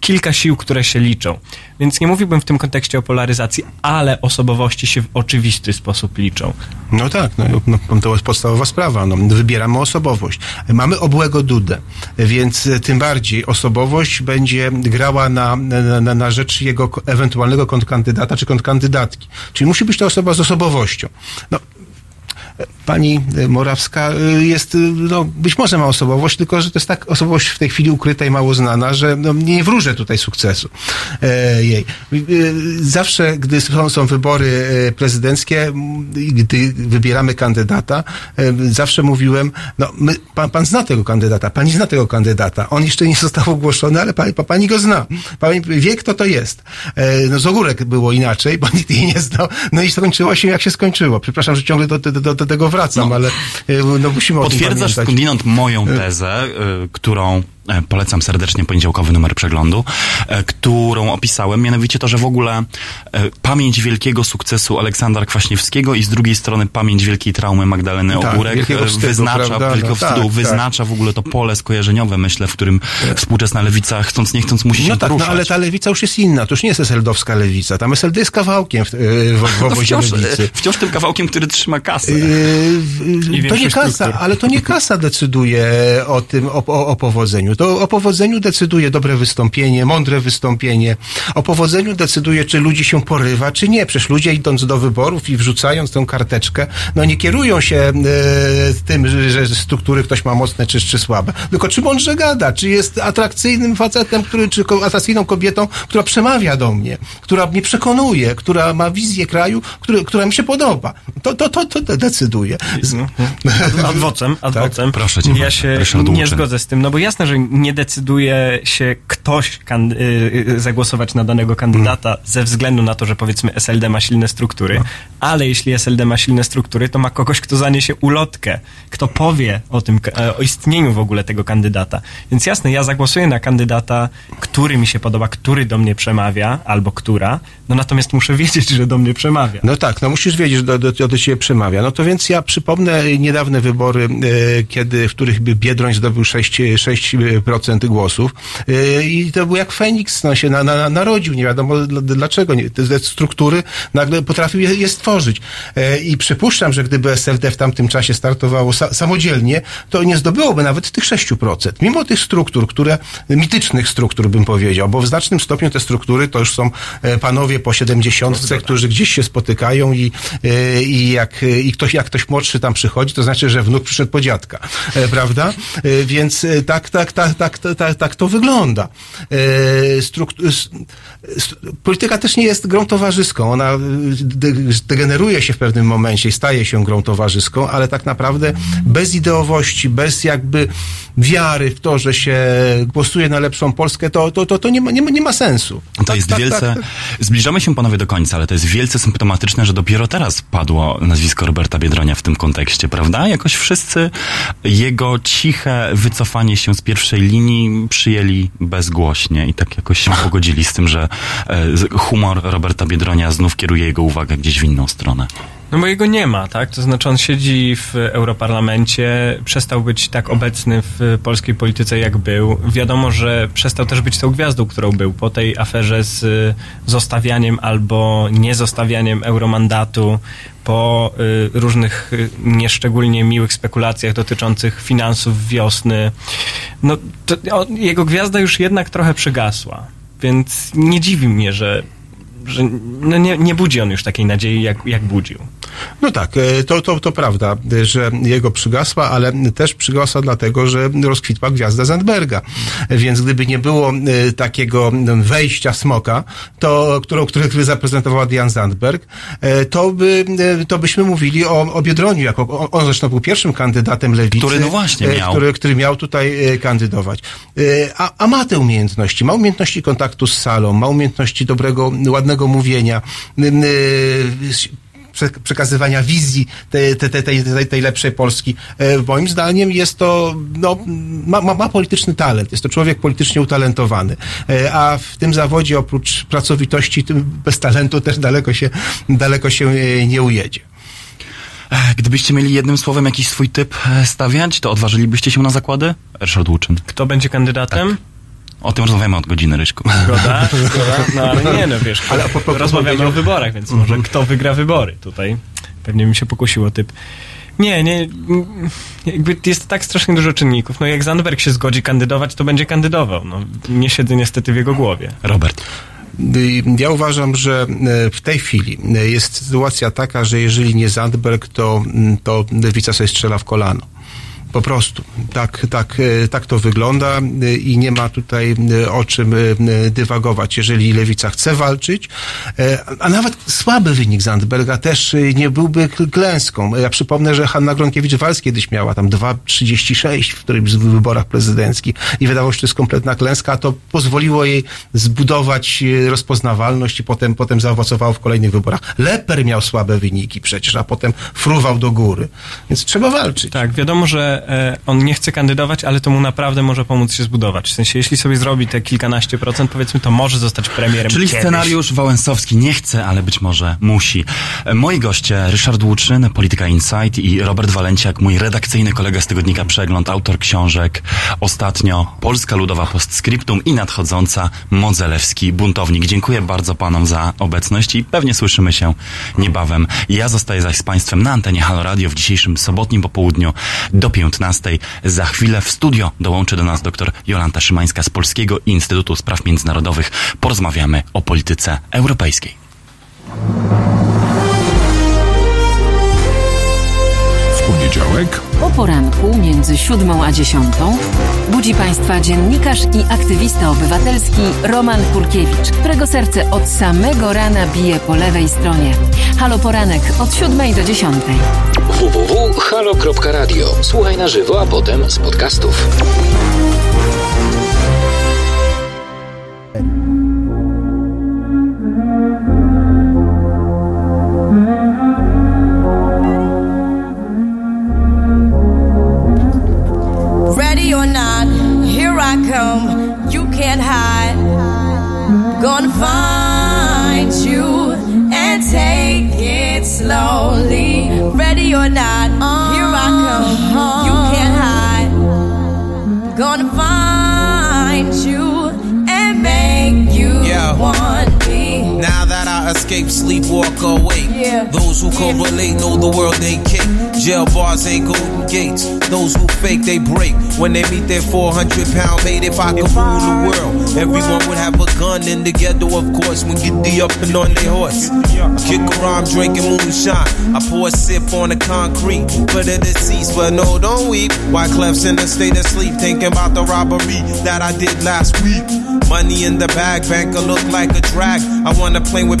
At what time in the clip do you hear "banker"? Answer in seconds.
480.08-480.40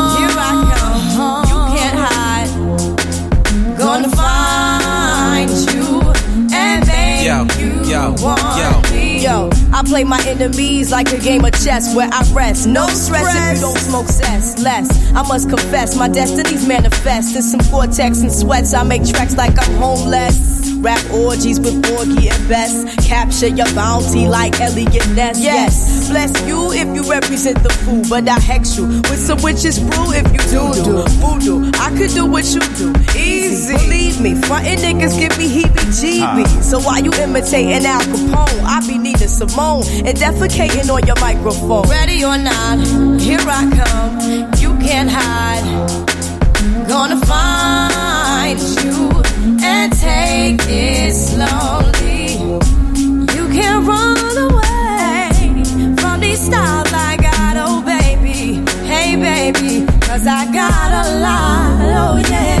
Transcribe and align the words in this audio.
I 9.81 9.83
play 9.83 10.03
my 10.03 10.21
enemies 10.27 10.91
like 10.91 11.11
a 11.11 11.17
game 11.17 11.43
of 11.43 11.53
chess 11.53 11.95
where 11.95 12.07
I 12.11 12.21
rest. 12.33 12.67
No 12.67 12.85
stress 12.89 13.25
if 13.35 13.55
you 13.55 13.61
don't 13.61 13.79
smoke 13.79 14.05
cess. 14.05 14.61
Less, 14.61 15.11
I 15.13 15.27
must 15.27 15.49
confess, 15.49 15.97
my 15.97 16.07
destinies 16.07 16.67
manifest. 16.67 17.35
In 17.35 17.41
some 17.41 17.61
cortex 17.61 18.21
and 18.21 18.31
sweats, 18.31 18.75
I 18.75 18.83
make 18.83 19.03
tracks 19.03 19.35
like 19.35 19.57
I'm 19.57 19.73
homeless. 19.77 20.69
Rap 20.81 21.03
orgies 21.11 21.59
with 21.59 21.81
Borgie 21.81 22.29
and 22.31 22.49
Best. 22.49 23.07
Capture 23.07 23.47
your 23.47 23.71
bounty 23.73 24.27
like 24.27 24.59
Elliot 24.61 25.07
Ness. 25.15 25.39
Yes, 25.39 26.09
bless 26.09 26.31
you 26.47 26.71
if 26.73 26.87
you 26.95 27.09
represent 27.09 27.61
the 27.63 27.69
fool, 27.69 28.03
but 28.07 28.29
I 28.29 28.39
hex 28.39 28.77
you 28.77 28.85
with 28.85 29.19
some 29.19 29.41
witches 29.41 29.79
brew 29.79 30.13
if 30.13 30.25
you 30.31 30.41
do 30.49 30.83
do 30.85 31.03
voodoo. 31.17 31.71
I 31.79 31.89
could 31.97 32.11
do 32.11 32.27
what 32.27 32.45
you 32.53 32.61
do, 32.77 32.93
easy. 33.51 33.73
Believe 33.73 34.21
me, 34.21 34.35
frontin' 34.41 34.79
niggas 34.79 35.19
give 35.19 35.37
me 35.37 35.47
heebie-jeebies. 35.47 36.63
So 36.63 36.79
why 36.79 36.99
you 36.99 37.11
imitating 37.13 37.85
Al 37.85 38.01
Capone? 38.01 38.63
I 38.63 38.85
be 38.87 38.97
needing 38.97 39.27
Simone 39.27 39.83
and 40.07 40.17
defecating 40.17 40.89
on 40.89 41.05
your 41.05 41.19
microphone. 41.19 41.87
Ready 41.89 42.23
or 42.23 42.37
not, 42.37 42.79
here 43.19 43.39
I 43.41 43.63
come. 43.79 44.13
You 44.57 44.71
can't 44.85 45.09
hide. 45.09 45.65
Gonna 46.87 47.19
find 47.25 48.59
you 48.83 49.11
and 49.63 49.91
take 49.93 50.61
it 50.67 51.13
slowly. 51.13 52.33
You 53.35 53.43
can't 53.55 53.85
run 53.87 54.37
away 54.49 55.63
from 56.01 56.19
these 56.19 56.39
styles 56.39 56.91
I 56.93 57.17
got, 57.17 57.55
oh 57.57 57.81
baby. 57.81 58.63
Hey 58.85 59.15
baby, 59.15 59.85
cause 60.01 60.27
I 60.27 60.51
got 60.51 60.89
a 61.05 61.19
lot, 61.19 61.81
oh 62.03 62.29
yeah. 62.29 62.60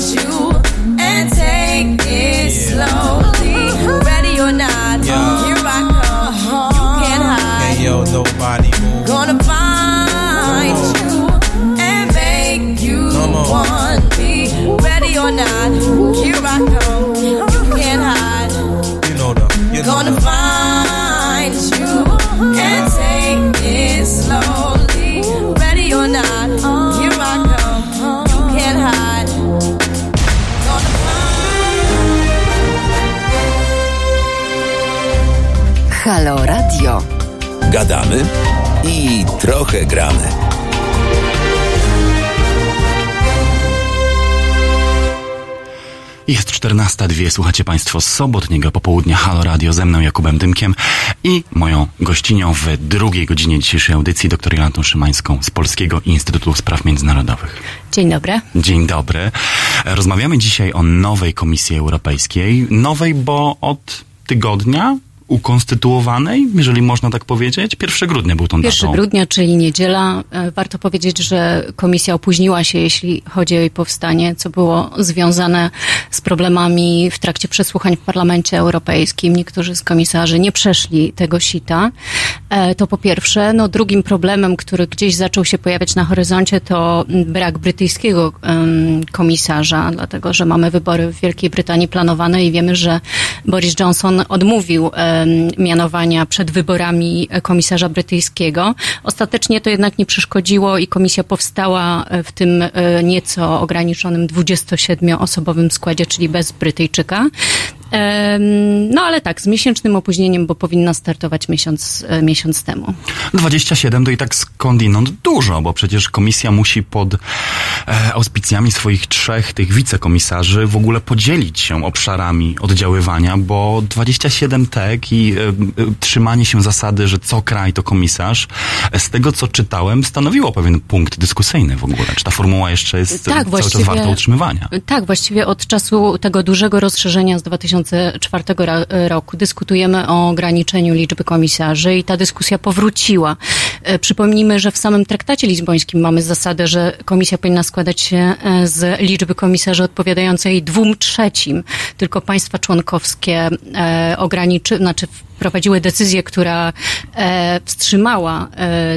you 0.00 0.50
and 0.98 1.30
take 1.32 2.00
it 2.06 2.50
slowly. 2.50 3.54
Ready 4.04 4.40
or 4.40 4.52
not, 4.52 5.04
Yeah. 5.04 5.44
here 5.46 5.56
I 5.64 5.80
come. 6.02 6.34
You 6.74 7.06
can't 7.06 7.22
hide. 7.22 7.74
Hey, 7.76 7.84
yo, 7.84 8.02
nobody 8.04 8.63
Halo 36.14 36.46
Radio. 36.46 37.02
Gadamy 37.72 38.24
i 38.84 39.24
trochę 39.40 39.86
gramy. 39.86 40.28
Jest 46.28 46.50
14.02, 46.50 47.30
słuchacie 47.30 47.64
Państwo 47.64 48.00
sobotniego 48.00 48.70
popołudnia 48.70 49.16
Halo 49.16 49.44
Radio 49.44 49.72
ze 49.72 49.84
mną 49.84 50.00
Jakubem 50.00 50.38
Dymkiem 50.38 50.74
i 51.24 51.44
moją 51.52 51.86
gościnią 52.00 52.52
w 52.52 52.76
drugiej 52.76 53.26
godzinie 53.26 53.58
dzisiejszej 53.58 53.94
audycji 53.94 54.28
dr 54.28 54.54
Jolantą 54.54 54.82
Szymańską 54.82 55.38
z 55.42 55.50
Polskiego 55.50 56.00
Instytutu 56.04 56.54
Spraw 56.54 56.84
Międzynarodowych. 56.84 57.62
Dzień 57.92 58.10
dobry. 58.10 58.40
Dzień 58.54 58.86
dobry. 58.86 59.30
Rozmawiamy 59.84 60.38
dzisiaj 60.38 60.72
o 60.72 60.82
nowej 60.82 61.34
Komisji 61.34 61.76
Europejskiej. 61.76 62.66
Nowej, 62.70 63.14
bo 63.14 63.56
od 63.60 64.04
tygodnia 64.26 64.96
ukonstytuowanej, 65.28 66.46
jeżeli 66.54 66.82
można 66.82 67.10
tak 67.10 67.24
powiedzieć. 67.24 67.76
1 67.82 68.08
grudnia 68.08 68.36
był 68.36 68.48
tą 68.48 68.56
1 68.56 68.70
datą. 68.72 68.92
grudnia, 68.92 69.26
czyli 69.26 69.56
niedziela. 69.56 70.24
E, 70.30 70.50
Warto 70.50 70.78
powiedzieć, 70.78 71.18
że 71.18 71.66
komisja 71.76 72.14
opóźniła 72.14 72.64
się, 72.64 72.78
jeśli 72.78 73.22
chodzi 73.30 73.56
o 73.56 73.60
jej 73.60 73.70
powstanie, 73.70 74.34
co 74.34 74.50
było 74.50 74.90
związane 74.98 75.70
z 76.10 76.20
problemami 76.20 77.10
w 77.10 77.18
trakcie 77.18 77.48
przesłuchań 77.48 77.96
w 77.96 78.00
Parlamencie 78.00 78.58
Europejskim. 78.58 79.36
Niektórzy 79.36 79.76
z 79.76 79.82
komisarzy 79.82 80.38
nie 80.38 80.52
przeszli 80.52 81.12
tego 81.12 81.40
sita. 81.40 81.90
E, 82.50 82.74
To 82.74 82.86
po 82.86 82.98
pierwsze. 82.98 83.52
No, 83.52 83.68
drugim 83.68 84.02
problemem, 84.02 84.56
który 84.56 84.86
gdzieś 84.86 85.14
zaczął 85.14 85.44
się 85.44 85.58
pojawiać 85.58 85.94
na 85.94 86.04
horyzoncie, 86.04 86.60
to 86.60 87.04
brak 87.26 87.58
brytyjskiego 87.58 88.32
komisarza, 89.12 89.90
dlatego 89.92 90.32
że 90.32 90.44
mamy 90.44 90.70
wybory 90.70 91.12
w 91.12 91.20
Wielkiej 91.20 91.50
Brytanii 91.50 91.88
planowane 91.88 92.44
i 92.44 92.52
wiemy, 92.52 92.76
że 92.76 93.00
Boris 93.46 93.74
Johnson 93.80 94.24
odmówił 94.28 94.90
mianowania 95.58 96.26
przed 96.26 96.50
wyborami 96.50 97.28
komisarza 97.42 97.88
brytyjskiego. 97.88 98.74
Ostatecznie 99.02 99.60
to 99.60 99.70
jednak 99.70 99.98
nie 99.98 100.06
przeszkodziło 100.06 100.78
i 100.78 100.86
komisja 100.86 101.24
powstała 101.24 102.04
e, 102.04 102.22
w 102.22 102.32
tym 102.32 102.62
e, 102.62 103.02
nieco 103.02 103.60
ograniczonym 103.60 104.26
27-osobowym 104.26 105.70
składzie, 105.70 106.06
czyli 106.06 106.28
bez 106.28 106.52
Brytyjczyka. 106.52 107.26
No 108.90 109.02
ale 109.02 109.20
tak, 109.20 109.40
z 109.40 109.46
miesięcznym 109.46 109.96
opóźnieniem, 109.96 110.46
bo 110.46 110.54
powinna 110.54 110.94
startować 110.94 111.48
miesiąc, 111.48 112.04
e, 112.08 112.22
miesiąc 112.22 112.62
temu. 112.62 112.94
27 113.34 114.04
to 114.04 114.10
i 114.10 114.16
tak 114.16 114.34
skądinąd 114.34 115.10
dużo, 115.10 115.62
bo 115.62 115.72
przecież 115.72 116.08
komisja 116.08 116.50
musi 116.50 116.82
pod 116.82 117.14
auspicjami 118.14 118.72
swoich 118.72 119.06
trzech 119.06 119.52
tych 119.52 119.72
wicekomisarzy 119.72 120.66
w 120.66 120.76
ogóle 120.76 121.00
podzielić 121.00 121.60
się 121.60 121.84
obszarami 121.84 122.56
oddziaływania, 122.60 123.36
bo 123.36 123.82
27 123.90 124.66
tek 124.66 125.12
i 125.12 125.32
e, 125.32 125.48
e, 125.48 125.52
trzymanie 126.00 126.44
się 126.44 126.62
zasady, 126.62 127.08
że 127.08 127.18
co 127.18 127.42
kraj 127.42 127.72
to 127.72 127.82
komisarz, 127.82 128.48
e, 128.92 128.98
z 128.98 129.10
tego 129.10 129.32
co 129.32 129.48
czytałem, 129.48 130.04
stanowiło 130.04 130.52
pewien 130.52 130.80
punkt 130.80 131.18
dyskusyjny 131.18 131.76
w 131.76 131.84
ogóle. 131.84 132.06
Czy 132.16 132.24
ta 132.24 132.30
formuła 132.30 132.70
jeszcze 132.70 132.98
jest 132.98 133.24
Tak, 133.24 133.50
cały 133.50 133.62
czas 133.62 133.82
warta 133.82 134.08
utrzymywania? 134.08 134.68
Tak, 134.86 135.06
właściwie 135.06 135.46
od 135.46 135.66
czasu 135.66 136.18
tego 136.18 136.42
dużego 136.42 136.80
rozszerzenia 136.80 137.38
z 137.38 137.42
2004 137.42 138.44
ra- 138.58 138.84
roku 139.08 139.36
dyskutujemy 139.36 140.08
o 140.08 140.28
ograniczeniu 140.28 140.94
liczby 140.94 141.24
komisarzy 141.24 141.96
i 141.96 142.04
ta 142.04 142.16
dyskusja 142.16 142.58
powróciła. 142.58 143.36
E, 143.84 143.98
Przypomnijmy, 143.98 144.60
że 144.60 144.70
w 144.70 144.76
samym 144.76 145.06
traktacie 145.06 145.46
lizbońskim 145.46 146.00
mamy 146.00 146.22
zasadę, 146.22 146.66
że 146.66 146.92
komisja 147.04 147.38
powinna 147.38 147.62
składać 147.62 148.00
się 148.00 148.16
e, 148.16 148.66
z 148.66 149.00
liczby 149.00 149.34
komisarzy 149.34 149.82
odpowiadającej 149.82 150.62
dwóm 150.62 150.96
trzecim. 150.98 151.64
Tylko 151.96 152.20
państwa 152.20 152.58
członkowskie 152.58 153.48
e, 153.74 154.14
ograniczy, 154.18 154.76
znaczy 154.76 155.06
wprowadziły 155.36 155.80
decyzję, 155.80 156.22
która 156.22 156.72
e, 157.16 157.60
wstrzymała 157.64 158.48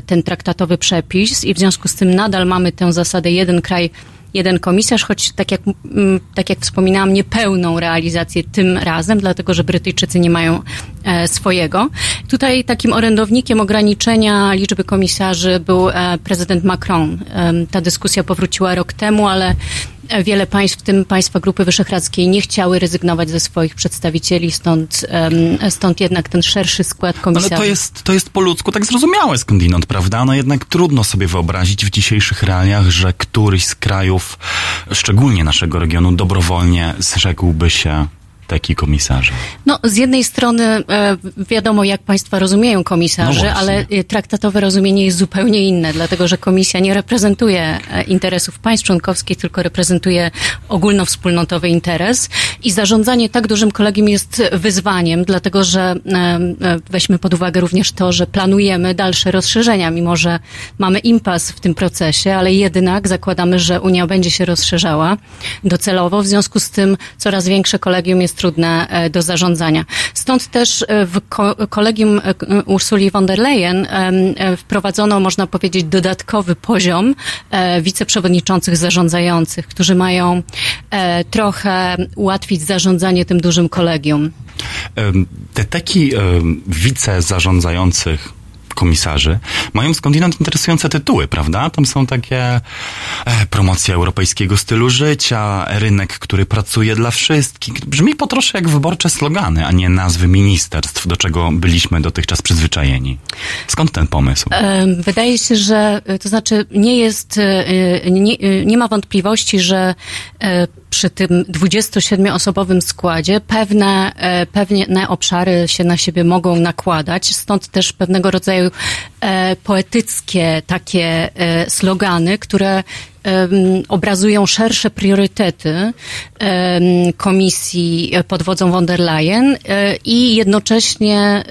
ten 0.06 0.24
traktatowy 0.24 0.78
przepis 0.78 1.44
i 1.44 1.54
w 1.54 1.58
związku 1.60 1.88
z 1.88 1.96
tym 1.96 2.16
nadal 2.16 2.46
mamy 2.48 2.72
tę 2.72 2.94
zasadę 2.94 3.32
jeden 3.32 3.62
kraj 3.62 3.90
jeden 4.38 4.60
komisarz, 4.60 5.04
choć 5.04 5.32
tak 5.32 5.52
jak, 5.52 5.62
mm, 5.92 6.20
tak 6.36 6.50
jak 6.50 6.60
wspominałam, 6.60 7.14
niepełną 7.14 7.80
realizację 7.80 8.44
tym 8.44 8.78
razem, 8.78 9.20
dlatego 9.20 9.54
że 9.54 9.64
Brytyjczycy 9.64 10.20
nie 10.20 10.30
mają 10.30 10.62
e, 11.04 11.28
swojego. 11.28 11.90
Tutaj 12.30 12.64
takim 12.64 12.94
orędownikiem 12.94 13.60
ograniczenia 13.60 14.54
liczby 14.54 14.84
komisarzy 14.84 15.60
był 15.60 15.90
e, 15.90 16.18
prezydent 16.24 16.64
Macron. 16.64 17.18
Ta 17.72 17.82
dyskusja 17.82 18.24
powróciła 18.24 18.76
rok 18.76 18.94
temu, 18.94 19.28
ale 19.28 19.56
wiele 20.24 20.48
państw, 20.48 20.80
w 20.80 20.82
tym 20.82 21.06
państwa 21.06 21.40
Grupy 21.40 21.66
Wyszehradzkiej, 21.66 22.28
nie 22.28 22.42
chciały 22.42 22.80
rezygnować 22.80 23.30
ze 23.30 23.40
swoich 23.40 23.76
przedstawicieli, 23.76 24.52
stąd, 24.52 25.06
stąd 25.70 26.00
jednak 26.00 26.30
ten 26.30 26.44
szerszy 26.44 26.84
skład 26.84 27.16
Ale 27.16 27.24
komisarzy. 27.24 27.56
to 27.56 27.64
jest, 27.64 28.04
to 28.04 28.14
jest 28.14 28.30
po 28.30 28.42
ludzku 28.42 28.72
tak 28.72 28.86
zrozumiałe 28.86 29.38
skądinąd, 29.38 29.86
prawda? 29.86 30.26
No 30.26 30.34
jednak 30.34 30.66
trudno 30.66 31.04
sobie 31.04 31.28
wyobrazić 31.28 31.86
w 31.86 31.90
dzisiejszych 31.90 32.44
realiach, 32.44 32.90
że 32.90 33.14
któryś 33.14 33.66
z 33.66 33.76
krajów, 33.76 34.40
szczególnie 34.92 35.44
naszego 35.44 35.80
regionu, 35.80 36.12
dobrowolnie 36.12 36.94
zrzekłby 37.00 37.70
się 37.70 38.08
taki 38.48 38.76
komisarzy. 38.76 39.32
No, 39.66 39.80
z 39.84 39.98
jednej 39.98 40.24
strony 40.24 40.64
e, 40.64 40.84
wiadomo, 41.50 41.84
jak 41.84 42.02
państwa 42.02 42.40
rozumieją 42.40 42.78
No 42.78 42.84
komisarzy, 42.84 43.40
właśnie. 43.40 43.56
ale 43.56 43.86
e, 43.90 44.04
traktatowe 44.04 44.60
rozumienie 44.60 45.06
jest 45.06 45.18
zupełnie 45.18 45.62
inne, 45.68 45.94
dlatego 45.94 46.28
że 46.28 46.38
komisja 46.38 46.80
nie 46.80 46.94
reprezentuje 46.94 47.80
e, 47.92 48.04
interesów 48.04 48.60
państw 48.60 48.86
członkowskich, 48.86 49.38
tylko 49.38 49.64
reprezentuje 49.64 50.32
ogólnowspólnotowy 50.70 51.70
interes 51.70 52.30
i 52.64 52.72
zarządzanie 52.72 53.30
tak 53.30 53.48
dużym 53.48 53.72
kolegium 53.72 54.10
jest 54.10 54.44
wyzwaniem, 54.52 55.24
dlatego 55.24 55.64
że 55.64 55.96
weźmy 56.90 57.20
pod 57.20 57.34
uwagę 57.34 57.62
również 57.62 57.92
to, 57.92 58.12
że 58.12 58.28
planujemy 58.28 58.94
dalsze 58.96 59.32
rozszerzenia, 59.32 59.92
mimo 59.92 60.16
że 60.16 60.40
mamy 60.78 61.00
impas 61.00 61.52
w 61.52 61.60
tym 61.60 61.76
procesie, 61.76 62.36
ale 62.36 62.54
jednak 62.54 63.08
zakładamy, 63.08 63.60
że 63.60 63.82
Unia 63.82 64.08
będzie 64.08 64.32
się 64.32 64.46
rozszerzała 64.46 65.18
docelowo, 65.64 66.22
w 66.22 66.28
związku 66.28 66.60
z 66.60 66.70
tym 66.70 66.98
coraz 67.18 67.48
większe 67.48 67.80
kolegium 67.80 68.22
jest 68.22 68.37
trudne 68.38 68.88
e, 68.90 69.10
do 69.10 69.22
zarządzania. 69.22 69.86
Stąd 70.14 70.48
też 70.48 70.86
e, 70.88 71.06
w 71.06 71.22
ko- 71.30 71.56
kolegium 71.70 72.22
e, 72.24 72.34
Ursuli 72.66 73.12
von 73.12 73.26
der 73.26 73.40
Leyen 73.40 73.88
wprowadzono, 74.58 75.20
można 75.20 75.48
powiedzieć, 75.48 75.84
dodatkowy 75.84 76.56
poziom 76.56 77.16
wiceprzewodniczących 77.82 78.78
zarządzających, 78.78 79.68
którzy 79.68 79.96
mają 79.96 80.44
trochę 81.32 81.98
ułatwić 82.16 82.62
zarządzanie 82.62 83.26
tym 83.26 83.42
dużym 83.42 83.70
kolegium. 83.70 84.32
Te 85.54 85.64
teki 85.66 86.12
wicezarządzających 86.68 88.37
komisarzy 88.78 89.40
mają 89.74 89.94
skądinąd 89.94 90.40
interesujące 90.40 90.90
tytuły, 90.90 91.28
prawda? 91.28 91.70
Tam 91.70 91.86
są 91.86 92.06
takie 92.06 92.42
e, 92.42 92.62
promocja 93.50 93.96
europejskiego 93.96 94.58
stylu 94.58 94.90
życia, 94.90 95.66
rynek, 95.70 96.20
który 96.20 96.46
pracuje 96.46 96.96
dla 96.96 97.12
wszystkich. 97.12 97.86
Brzmi 97.86 98.16
po 98.16 98.28
trosze 98.28 98.58
jak 98.58 98.70
wyborcze 98.70 99.10
slogany, 99.10 99.66
a 99.66 99.72
nie 99.72 99.90
nazwy 99.90 100.28
ministerstw, 100.28 101.08
do 101.08 101.18
czego 101.18 101.52
byliśmy 101.52 102.02
dotychczas 102.02 102.42
przyzwyczajeni. 102.42 103.18
Skąd 103.68 103.92
ten 103.92 104.08
pomysł? 104.08 104.50
Em, 104.52 105.02
Wydaje 105.02 105.38
się, 105.38 105.56
że 105.56 106.02
y, 106.10 106.20
to 106.20 106.30
znaczy 106.30 106.66
nie 106.72 106.98
jest, 106.98 107.40
nie, 108.12 108.38
nie 108.66 108.78
ma 108.78 108.88
wątpliwości, 108.88 109.60
że 109.60 109.96
e, 110.40 110.68
przy 110.98 111.10
tym 111.10 111.44
27-osobowym 111.44 112.82
składzie. 112.82 113.42
Pewne, 113.42 114.12
e, 114.16 114.46
pewne 114.46 115.10
obszary 115.10 115.68
się 115.68 115.84
na 115.84 115.98
siebie 115.98 116.24
mogą 116.24 116.56
nakładać, 116.56 117.36
stąd 117.36 117.68
też 117.68 117.94
pewnego 117.94 118.32
rodzaju 118.32 118.72
e, 119.22 119.56
poetyckie 119.56 120.62
takie 120.68 121.30
e, 121.36 121.70
slogany, 121.70 122.38
które 122.38 122.84
obrazują 123.88 124.46
szersze 124.46 124.90
priorytety 124.90 125.94
komisji 127.18 128.12
pod 128.28 128.44
wodzą 128.44 128.72
von 128.72 128.86
der 128.86 129.00
Leyen 129.00 129.58
e, 129.70 129.96
i 129.96 130.36
jednocześnie 130.36 131.44